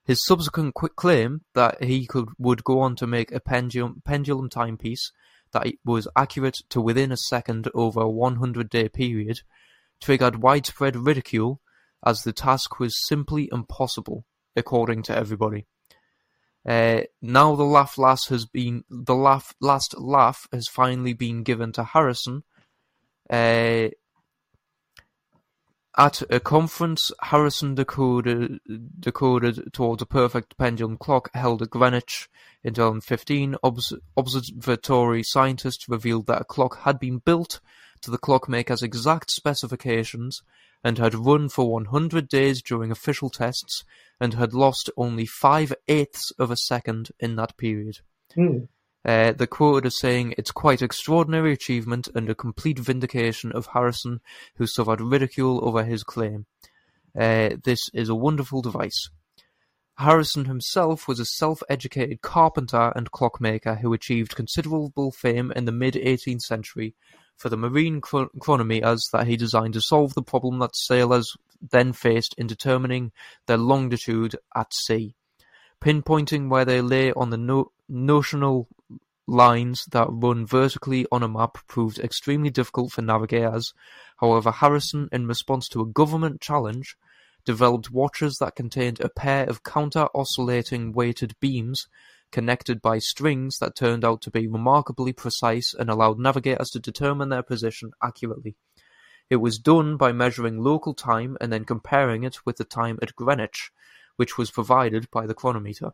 His 0.04 0.24
subsequent 0.24 0.74
claim 0.74 1.42
that 1.54 1.82
he 1.82 2.06
could 2.06 2.28
would 2.38 2.62
go 2.62 2.80
on 2.80 2.94
to 2.96 3.06
make 3.06 3.32
a 3.32 3.40
pendulum, 3.40 4.02
pendulum 4.04 4.48
timepiece 4.48 5.10
that 5.52 5.66
it 5.66 5.78
was 5.84 6.08
accurate 6.16 6.58
to 6.70 6.80
within 6.80 7.12
a 7.12 7.16
second 7.16 7.68
over 7.74 8.00
a 8.00 8.08
100 8.08 8.68
day 8.68 8.88
period 8.88 9.40
triggered 10.00 10.42
widespread 10.42 10.96
ridicule 10.96 11.60
as 12.04 12.22
the 12.22 12.32
task 12.32 12.78
was 12.78 13.06
simply 13.06 13.48
impossible 13.52 14.24
according 14.54 15.02
to 15.02 15.16
everybody. 15.16 15.66
Uh, 16.66 17.02
now 17.22 17.54
the 17.54 17.64
laugh 17.64 17.96
last 17.96 18.28
has 18.28 18.44
been 18.44 18.84
the 18.90 19.14
laugh 19.14 19.54
last 19.60 19.98
laugh 19.98 20.46
has 20.52 20.68
finally 20.68 21.14
been 21.14 21.42
given 21.42 21.72
to 21.72 21.82
Harrison. 21.82 22.42
Uh, 23.30 23.88
at 25.98 26.22
a 26.30 26.38
conference, 26.38 27.10
Harrison 27.20 27.74
decoded, 27.74 28.60
towards 29.72 30.02
a 30.02 30.06
perfect 30.06 30.56
pendulum 30.56 30.96
clock 30.96 31.28
held 31.34 31.60
at 31.60 31.70
Greenwich 31.70 32.28
in 32.62 32.74
2015. 32.74 33.56
Obs- 33.64 33.92
observatory 34.16 35.24
scientists 35.24 35.88
revealed 35.88 36.26
that 36.26 36.42
a 36.42 36.44
clock 36.44 36.78
had 36.82 37.00
been 37.00 37.18
built 37.18 37.60
to 38.02 38.12
the 38.12 38.18
clockmaker's 38.18 38.82
exact 38.82 39.30
specifications 39.32 40.42
and 40.84 40.98
had 40.98 41.14
run 41.14 41.48
for 41.48 41.72
100 41.72 42.28
days 42.28 42.62
during 42.62 42.92
official 42.92 43.28
tests 43.28 43.84
and 44.20 44.34
had 44.34 44.54
lost 44.54 44.90
only 44.96 45.26
five 45.26 45.72
eighths 45.88 46.30
of 46.38 46.52
a 46.52 46.56
second 46.56 47.10
in 47.18 47.34
that 47.34 47.56
period. 47.56 47.98
Hmm. 48.34 48.58
Uh, 49.04 49.32
the 49.32 49.46
quoted 49.46 49.86
as 49.86 49.98
saying, 49.98 50.34
It's 50.36 50.50
quite 50.50 50.82
extraordinary 50.82 51.52
achievement 51.52 52.08
and 52.14 52.28
a 52.28 52.34
complete 52.34 52.78
vindication 52.78 53.52
of 53.52 53.66
Harrison, 53.66 54.20
who 54.56 54.66
suffered 54.66 55.00
ridicule 55.00 55.60
over 55.66 55.84
his 55.84 56.02
claim. 56.02 56.46
Uh, 57.18 57.50
this 57.64 57.88
is 57.94 58.08
a 58.08 58.14
wonderful 58.14 58.62
device. 58.62 59.08
Harrison 59.98 60.44
himself 60.44 61.08
was 61.08 61.18
a 61.18 61.24
self-educated 61.24 62.22
carpenter 62.22 62.92
and 62.94 63.10
clockmaker 63.10 63.76
who 63.76 63.92
achieved 63.92 64.36
considerable 64.36 65.10
fame 65.10 65.52
in 65.56 65.64
the 65.64 65.72
mid-18th 65.72 66.42
century 66.42 66.94
for 67.36 67.48
the 67.48 67.56
marine 67.56 68.00
chron- 68.00 68.28
chronometers 68.38 69.10
that 69.12 69.26
he 69.26 69.36
designed 69.36 69.74
to 69.74 69.80
solve 69.80 70.14
the 70.14 70.22
problem 70.22 70.58
that 70.58 70.76
sailors 70.76 71.36
then 71.60 71.92
faced 71.92 72.34
in 72.38 72.46
determining 72.46 73.10
their 73.46 73.56
longitude 73.56 74.36
at 74.54 74.72
sea. 74.72 75.14
Pinpointing 75.80 76.48
where 76.48 76.64
they 76.64 76.80
lay 76.80 77.12
on 77.12 77.30
the 77.30 77.36
no- 77.36 77.72
notional 77.88 78.68
lines 79.26 79.84
that 79.92 80.08
run 80.10 80.46
vertically 80.46 81.06
on 81.12 81.22
a 81.22 81.28
map 81.28 81.58
proved 81.66 81.98
extremely 81.98 82.50
difficult 82.50 82.92
for 82.92 83.02
navigators. 83.02 83.74
However, 84.18 84.50
Harrison, 84.50 85.08
in 85.12 85.26
response 85.26 85.68
to 85.68 85.82
a 85.82 85.86
government 85.86 86.40
challenge, 86.40 86.96
developed 87.44 87.90
watches 87.90 88.38
that 88.38 88.56
contained 88.56 89.00
a 89.00 89.08
pair 89.08 89.44
of 89.44 89.62
counter-oscillating 89.62 90.92
weighted 90.92 91.34
beams 91.40 91.88
connected 92.30 92.82
by 92.82 92.98
strings 92.98 93.58
that 93.58 93.74
turned 93.74 94.04
out 94.04 94.20
to 94.22 94.30
be 94.30 94.46
remarkably 94.46 95.12
precise 95.12 95.74
and 95.74 95.88
allowed 95.88 96.18
navigators 96.18 96.70
to 96.70 96.78
determine 96.78 97.28
their 97.30 97.42
position 97.42 97.90
accurately. 98.02 98.54
It 99.30 99.36
was 99.36 99.58
done 99.58 99.96
by 99.96 100.12
measuring 100.12 100.62
local 100.62 100.94
time 100.94 101.36
and 101.40 101.52
then 101.52 101.64
comparing 101.64 102.24
it 102.24 102.44
with 102.44 102.56
the 102.56 102.64
time 102.64 102.98
at 103.02 103.14
Greenwich, 103.14 103.70
which 104.16 104.36
was 104.38 104.50
provided 104.50 105.10
by 105.10 105.26
the 105.26 105.34
chronometer. 105.34 105.92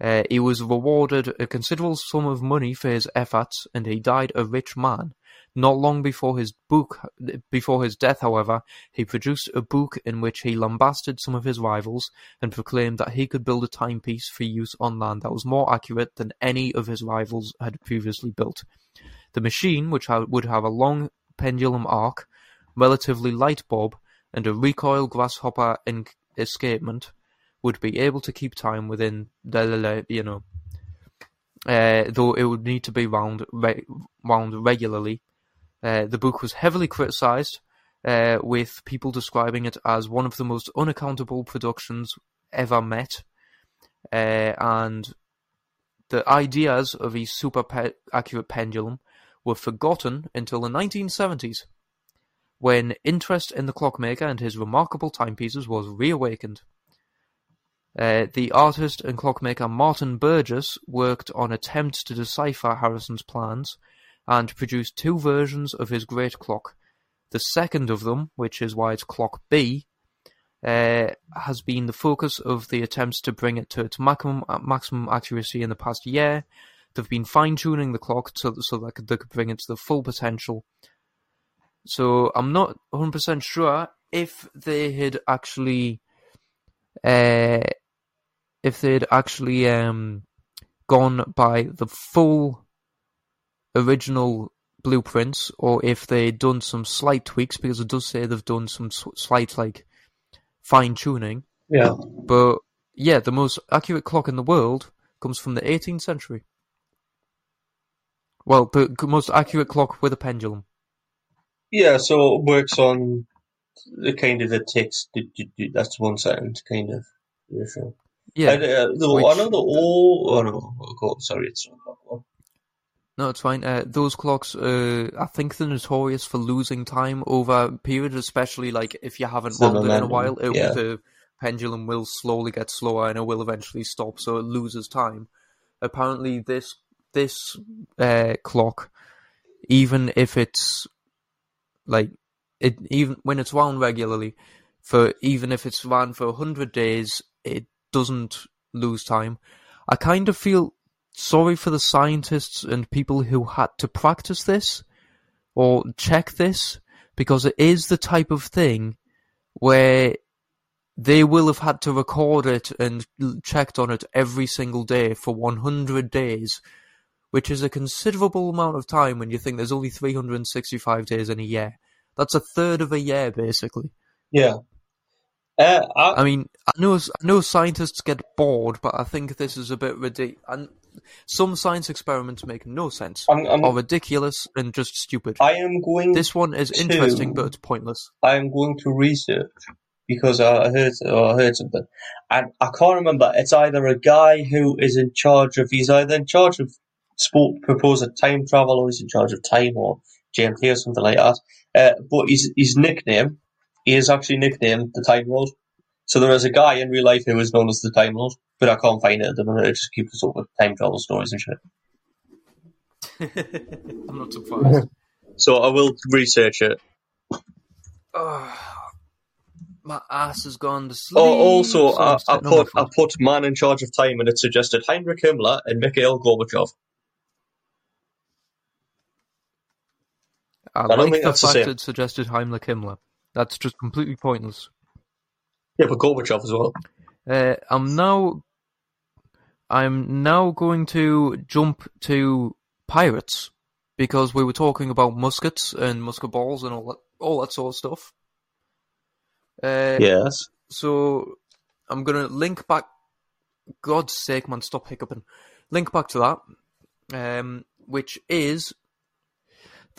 Uh, 0.00 0.22
he 0.30 0.40
was 0.40 0.62
rewarded 0.62 1.34
a 1.38 1.46
considerable 1.46 1.96
sum 1.96 2.26
of 2.26 2.42
money 2.42 2.72
for 2.72 2.88
his 2.88 3.08
efforts, 3.14 3.66
and 3.74 3.86
he 3.86 4.00
died 4.00 4.32
a 4.34 4.44
rich 4.44 4.76
man, 4.76 5.12
Not 5.54 5.76
long 5.76 6.00
before 6.02 6.38
his 6.38 6.54
book, 6.68 7.00
before 7.50 7.82
his 7.82 7.96
death, 7.96 8.20
however, 8.20 8.62
he 8.92 9.04
produced 9.04 9.50
a 9.52 9.60
book 9.60 9.98
in 10.04 10.20
which 10.20 10.40
he 10.40 10.54
lambasted 10.54 11.18
some 11.20 11.34
of 11.34 11.44
his 11.44 11.58
rivals 11.58 12.10
and 12.40 12.52
proclaimed 12.52 12.98
that 12.98 13.14
he 13.14 13.26
could 13.26 13.44
build 13.44 13.64
a 13.64 13.68
timepiece 13.68 14.28
for 14.28 14.44
use 14.44 14.74
on 14.78 14.98
land 14.98 15.22
that 15.22 15.32
was 15.32 15.44
more 15.44 15.72
accurate 15.74 16.14
than 16.16 16.32
any 16.40 16.72
of 16.74 16.86
his 16.86 17.02
rivals 17.02 17.52
had 17.60 17.80
previously 17.84 18.30
built. 18.30 18.62
The 19.32 19.40
machine, 19.40 19.90
which 19.90 20.08
would 20.08 20.44
have 20.44 20.64
a 20.64 20.68
long 20.68 21.10
pendulum 21.36 21.86
arc, 21.86 22.26
relatively 22.76 23.32
light 23.32 23.62
bob, 23.68 23.96
and 24.32 24.46
a 24.46 24.54
recoil 24.54 25.08
grasshopper 25.08 25.78
escapement, 26.38 27.10
would 27.62 27.80
be 27.80 27.98
able 27.98 28.20
to 28.20 28.32
keep 28.32 28.54
time 28.54 28.88
within 28.88 29.28
the, 29.44 30.04
you 30.08 30.22
know, 30.22 30.42
uh, 31.66 32.04
though 32.08 32.32
it 32.34 32.44
would 32.44 32.64
need 32.64 32.84
to 32.84 32.92
be 32.92 33.06
wound, 33.06 33.44
re- 33.52 33.84
regularly 34.24 35.20
uh, 35.82 36.06
the 36.06 36.18
book 36.18 36.42
was 36.42 36.54
heavily 36.54 36.86
criticised, 36.86 37.60
uh, 38.04 38.38
with 38.42 38.82
people 38.84 39.10
describing 39.10 39.64
it 39.64 39.76
as 39.84 40.08
one 40.08 40.26
of 40.26 40.36
the 40.36 40.44
most 40.44 40.70
unaccountable 40.76 41.44
productions 41.44 42.14
ever 42.52 42.82
met. 42.82 43.22
Uh, 44.12 44.54
and 44.58 45.12
the 46.08 46.28
ideas 46.28 46.94
of 46.94 47.14
a 47.14 47.24
super 47.24 47.62
pe- 47.62 47.92
accurate 48.12 48.48
pendulum 48.48 48.98
were 49.44 49.54
forgotten 49.54 50.26
until 50.34 50.60
the 50.60 50.68
1970s, 50.68 51.64
when 52.58 52.94
interest 53.04 53.52
in 53.52 53.66
the 53.66 53.72
clockmaker 53.72 54.26
and 54.26 54.40
his 54.40 54.58
remarkable 54.58 55.10
timepieces 55.10 55.66
was 55.66 55.88
reawakened. 55.88 56.60
Uh, 57.98 58.26
the 58.34 58.52
artist 58.52 59.00
and 59.02 59.18
clockmaker 59.18 59.68
Martin 59.68 60.16
Burgess 60.16 60.78
worked 60.86 61.30
on 61.34 61.52
attempts 61.52 62.04
to 62.04 62.14
decipher 62.14 62.76
Harrison's 62.76 63.22
plans, 63.22 63.76
and 64.30 64.54
produced 64.54 64.96
two 64.96 65.18
versions 65.18 65.74
of 65.74 65.88
his 65.88 66.04
great 66.04 66.38
clock. 66.38 66.76
The 67.32 67.40
second 67.40 67.90
of 67.90 68.00
them, 68.00 68.30
which 68.36 68.62
is 68.62 68.76
why 68.76 68.92
it's 68.92 69.02
Clock 69.02 69.42
B, 69.50 69.86
uh, 70.64 71.08
has 71.34 71.62
been 71.62 71.86
the 71.86 71.92
focus 71.92 72.38
of 72.38 72.68
the 72.68 72.82
attempts 72.82 73.20
to 73.22 73.32
bring 73.32 73.56
it 73.56 73.68
to 73.70 73.80
its 73.80 73.98
maximum, 73.98 74.44
uh, 74.48 74.58
maximum 74.58 75.08
accuracy 75.08 75.62
in 75.62 75.68
the 75.68 75.76
past 75.76 76.06
year. 76.06 76.44
They've 76.94 77.08
been 77.08 77.24
fine 77.24 77.56
tuning 77.56 77.92
the 77.92 77.98
clock 77.98 78.32
so, 78.36 78.54
so 78.60 78.76
that 78.78 79.06
they 79.06 79.16
could 79.16 79.30
bring 79.30 79.50
it 79.50 79.58
to 79.58 79.64
the 79.68 79.76
full 79.76 80.02
potential. 80.02 80.64
So 81.86 82.30
I'm 82.34 82.52
not 82.52 82.78
100% 82.92 83.42
sure 83.42 83.88
if 84.12 84.48
they 84.54 84.92
had 84.92 85.18
actually, 85.26 86.00
uh, 87.02 87.62
if 88.62 88.80
they'd 88.80 89.06
actually 89.10 89.68
um, 89.68 90.22
gone 90.86 91.32
by 91.34 91.68
the 91.72 91.86
full 91.86 92.64
original 93.74 94.52
blueprints 94.82 95.50
or 95.58 95.84
if 95.84 96.06
they'd 96.06 96.38
done 96.38 96.60
some 96.60 96.84
slight 96.84 97.24
tweaks 97.24 97.56
because 97.56 97.80
it 97.80 97.88
does 97.88 98.06
say 98.06 98.26
they've 98.26 98.44
done 98.44 98.66
some 98.66 98.90
slight 98.90 99.56
like 99.56 99.86
fine 100.62 100.94
tuning. 100.94 101.44
Yeah. 101.68 101.94
But 102.26 102.58
yeah, 102.94 103.20
the 103.20 103.32
most 103.32 103.58
accurate 103.70 104.04
clock 104.04 104.28
in 104.28 104.36
the 104.36 104.42
world 104.42 104.90
comes 105.20 105.38
from 105.38 105.54
the 105.54 105.62
18th 105.62 106.02
century. 106.02 106.42
Well, 108.44 108.70
the 108.72 109.06
most 109.06 109.30
accurate 109.30 109.68
clock 109.68 110.02
with 110.02 110.12
a 110.12 110.16
pendulum. 110.16 110.64
Yeah, 111.70 111.98
so 111.98 112.36
it 112.36 112.44
works 112.44 112.78
on 112.78 113.26
the 113.86 114.12
kind 114.12 114.42
of 114.42 114.50
the 114.50 114.64
text. 114.66 115.10
That's 115.72 116.00
one 116.00 116.18
second, 116.18 116.60
kind 116.68 116.90
of. 116.90 117.04
Yeah. 118.34 118.52
And, 118.52 118.62
uh, 118.62 118.86
the, 118.94 119.12
which, 119.12 119.36
the 119.36 119.48
all. 119.52 120.26
Oh 120.30 120.42
no, 120.42 120.96
oh, 121.02 121.16
sorry, 121.18 121.48
it's 121.48 121.68
not 121.86 122.22
no, 123.20 123.28
it's 123.28 123.40
fine. 123.40 123.64
Uh, 123.64 123.84
those 123.84 124.16
clocks, 124.16 124.54
uh, 124.54 125.10
I 125.18 125.26
think 125.26 125.58
they're 125.58 125.68
notorious 125.68 126.24
for 126.24 126.38
losing 126.38 126.86
time 126.86 127.22
over 127.26 127.70
periods, 127.70 128.14
especially 128.14 128.70
like 128.70 128.96
if 129.02 129.20
you 129.20 129.26
haven't 129.26 129.60
wound 129.60 129.76
it 129.76 129.94
in 129.94 130.04
a 130.04 130.06
while. 130.06 130.38
It, 130.38 130.56
yeah. 130.56 130.72
The 130.72 131.00
pendulum 131.38 131.86
will 131.86 132.06
slowly 132.06 132.50
get 132.50 132.70
slower 132.70 133.10
and 133.10 133.18
it 133.18 133.26
will 133.26 133.42
eventually 133.42 133.84
stop, 133.84 134.20
so 134.20 134.38
it 134.38 134.44
loses 134.44 134.88
time. 134.88 135.28
Apparently, 135.82 136.38
this 136.38 136.76
this 137.12 137.58
uh, 137.98 138.36
clock, 138.42 138.90
even 139.68 140.14
if 140.16 140.38
it's 140.38 140.86
like 141.86 142.12
it, 142.58 142.78
even 142.90 143.16
when 143.22 143.38
it's 143.38 143.52
wound 143.52 143.80
regularly, 143.80 144.34
for 144.80 145.12
even 145.20 145.52
if 145.52 145.66
it's 145.66 145.84
run 145.84 146.14
for 146.14 146.32
hundred 146.32 146.72
days, 146.72 147.20
it 147.44 147.66
doesn't 147.92 148.46
lose 148.72 149.04
time. 149.04 149.38
I 149.88 149.96
kind 149.96 150.28
of 150.28 150.36
feel 150.36 150.74
sorry 151.12 151.56
for 151.56 151.70
the 151.70 151.80
scientists 151.80 152.62
and 152.62 152.90
people 152.90 153.22
who 153.22 153.44
had 153.44 153.70
to 153.78 153.88
practice 153.88 154.44
this 154.44 154.84
or 155.54 155.84
check 155.96 156.32
this 156.32 156.80
because 157.16 157.44
it 157.44 157.54
is 157.58 157.88
the 157.88 157.98
type 157.98 158.30
of 158.30 158.44
thing 158.44 158.96
where 159.54 160.14
they 160.96 161.24
will 161.24 161.46
have 161.46 161.58
had 161.58 161.80
to 161.82 161.92
record 161.92 162.46
it 162.46 162.70
and 162.78 163.06
checked 163.42 163.78
on 163.78 163.90
it 163.90 164.04
every 164.12 164.46
single 164.46 164.84
day 164.84 165.14
for 165.14 165.34
100 165.34 166.10
days, 166.10 166.60
which 167.30 167.50
is 167.50 167.62
a 167.62 167.68
considerable 167.68 168.50
amount 168.50 168.76
of 168.76 168.86
time 168.86 169.18
when 169.18 169.30
you 169.30 169.38
think 169.38 169.56
there's 169.56 169.72
only 169.72 169.90
365 169.90 171.06
days 171.06 171.28
in 171.28 171.40
a 171.40 171.44
year. 171.44 171.78
That's 172.16 172.34
a 172.34 172.40
third 172.40 172.80
of 172.80 172.92
a 172.92 173.00
year, 173.00 173.30
basically. 173.30 173.90
Yeah. 174.30 174.58
Uh, 175.60 175.86
I, 175.94 176.22
I, 176.22 176.24
mean, 176.24 176.48
I 176.66 176.72
know 176.80 176.94
I 176.96 177.26
know 177.26 177.42
scientists 177.42 178.00
get 178.00 178.22
bored, 178.36 178.78
but 178.80 178.98
I 178.98 179.04
think 179.04 179.36
this 179.36 179.58
is 179.58 179.70
a 179.70 179.76
bit 179.76 179.96
ridiculous. 179.96 180.68
Some 181.26 181.54
science 181.54 181.90
experiments 181.90 182.46
make 182.46 182.66
no 182.66 182.88
sense, 182.88 183.26
I'm, 183.28 183.46
I'm, 183.46 183.64
are 183.64 183.72
ridiculous, 183.72 184.48
and 184.56 184.72
just 184.72 184.96
stupid. 184.96 185.36
I 185.38 185.52
am 185.52 185.82
going. 185.82 186.12
This 186.12 186.34
one 186.34 186.54
is 186.54 186.70
to, 186.70 186.80
interesting, 186.80 187.34
but 187.34 187.46
it's 187.46 187.56
pointless. 187.58 188.10
I 188.22 188.36
am 188.36 188.50
going 188.50 188.78
to 188.78 188.90
research 188.90 189.50
because 190.08 190.40
I 190.40 190.70
heard 190.70 190.92
I 191.06 191.34
heard 191.34 191.56
something, 191.56 191.86
and 192.30 192.46
I 192.60 192.70
can't 192.76 192.96
remember. 192.96 193.30
It's 193.36 193.52
either 193.52 193.86
a 193.86 193.98
guy 193.98 194.42
who 194.42 194.76
is 194.78 194.96
in 194.96 195.12
charge 195.14 195.58
of. 195.58 195.68
He's 195.70 195.90
either 195.90 196.14
in 196.14 196.26
charge 196.26 196.58
of 196.58 196.74
sport, 197.16 197.62
propose 197.62 198.00
a 198.02 198.08
time 198.08 198.46
travel, 198.48 198.80
or 198.80 198.88
he's 198.88 199.02
in 199.02 199.08
charge 199.08 199.32
of 199.32 199.42
time, 199.48 199.76
or 199.76 200.00
GMT, 200.36 200.72
or 200.72 200.76
something 200.76 201.04
like 201.04 201.18
that. 201.18 201.38
Uh, 201.74 201.92
but 202.10 202.28
his 202.28 202.50
his 202.56 202.76
nickname, 202.76 203.38
he 203.84 203.94
is 203.94 204.10
actually 204.10 204.38
nicknamed 204.38 204.90
the 204.94 205.04
Time 205.06 205.26
Lord. 205.28 205.50
So 206.06 206.20
there 206.20 206.32
is 206.32 206.44
a 206.44 206.50
guy 206.50 206.74
in 206.74 206.90
real 206.90 207.04
life 207.04 207.22
who 207.26 207.38
is 207.38 207.52
known 207.52 207.68
as 207.68 207.80
the 207.80 207.90
Time 207.90 208.14
Lord, 208.14 208.32
but 208.58 208.68
I 208.68 208.76
can't 208.76 209.00
find 209.00 209.22
it 209.22 209.28
at 209.28 209.36
the 209.36 209.44
minute. 209.44 209.66
It 209.66 209.76
just 209.76 209.92
keeps 209.92 210.22
up 210.22 210.34
with 210.34 210.46
time 210.60 210.76
travel 210.76 210.98
stories 210.98 211.32
and 211.32 211.40
shit. 211.40 211.58
I'm 214.08 214.18
not 214.18 214.32
surprised. 214.32 214.88
so 215.36 215.56
I 215.56 215.68
will 215.68 215.92
research 216.10 216.62
it. 216.62 216.80
Oh, 218.12 218.58
my 219.82 220.00
ass 220.10 220.44
has 220.44 220.56
gone 220.56 220.88
to 220.88 220.94
sleep. 220.94 221.18
Oh, 221.18 221.38
also, 221.38 221.92
so 221.92 221.98
I, 221.98 222.18
I 222.28 222.38
put 222.38 222.68
I 222.76 222.86
put 222.94 223.14
man 223.18 223.44
in 223.44 223.54
charge 223.54 223.82
of 223.82 223.90
time, 223.94 224.20
and 224.20 224.28
it 224.28 224.38
suggested 224.38 224.84
Heinrich 224.86 225.22
Himmler 225.22 225.60
and 225.64 225.80
Mikhail 225.80 226.18
Gorbachev. 226.20 226.68
I, 230.74 230.82
I 230.82 230.94
like 230.94 231.22
the 231.22 231.32
fact 231.32 231.56
it 231.56 231.80
suggested 231.80 232.26
Heinrich 232.26 232.64
Himmler. 232.64 232.98
That's 233.34 233.58
just 233.58 233.78
completely 233.78 234.16
pointless. 234.16 234.68
Yeah, 235.78 235.86
but 235.88 235.98
Gorbachev 235.98 236.42
as 236.44 236.52
well. 236.52 236.72
Uh, 237.28 237.56
I'm 237.70 237.94
now. 237.94 238.42
I'm 239.68 240.24
now 240.24 240.50
going 240.50 240.86
to 240.86 241.36
jump 241.46 241.88
to 242.00 242.56
pirates 242.88 243.50
because 243.96 244.34
we 244.34 244.42
were 244.42 244.52
talking 244.52 244.90
about 244.90 245.16
muskets 245.16 245.72
and 245.72 246.02
musket 246.02 246.32
balls 246.32 246.64
and 246.64 246.74
all 246.74 246.86
that, 246.86 246.96
all 247.20 247.40
that 247.40 247.52
sort 247.52 247.72
of 247.72 247.76
stuff. 247.76 248.12
Uh, 249.62 249.98
yes. 250.00 250.48
So 250.70 251.34
I'm 251.88 252.04
gonna 252.04 252.26
link 252.26 252.66
back. 252.66 252.84
God's 253.82 254.14
sake, 254.14 254.48
man, 254.48 254.62
stop 254.62 254.88
hiccuping. 254.88 255.22
Link 255.70 255.92
back 255.92 256.08
to 256.08 256.18
that, 256.18 257.38
um, 257.40 257.64
which 257.86 258.18
is 258.28 258.72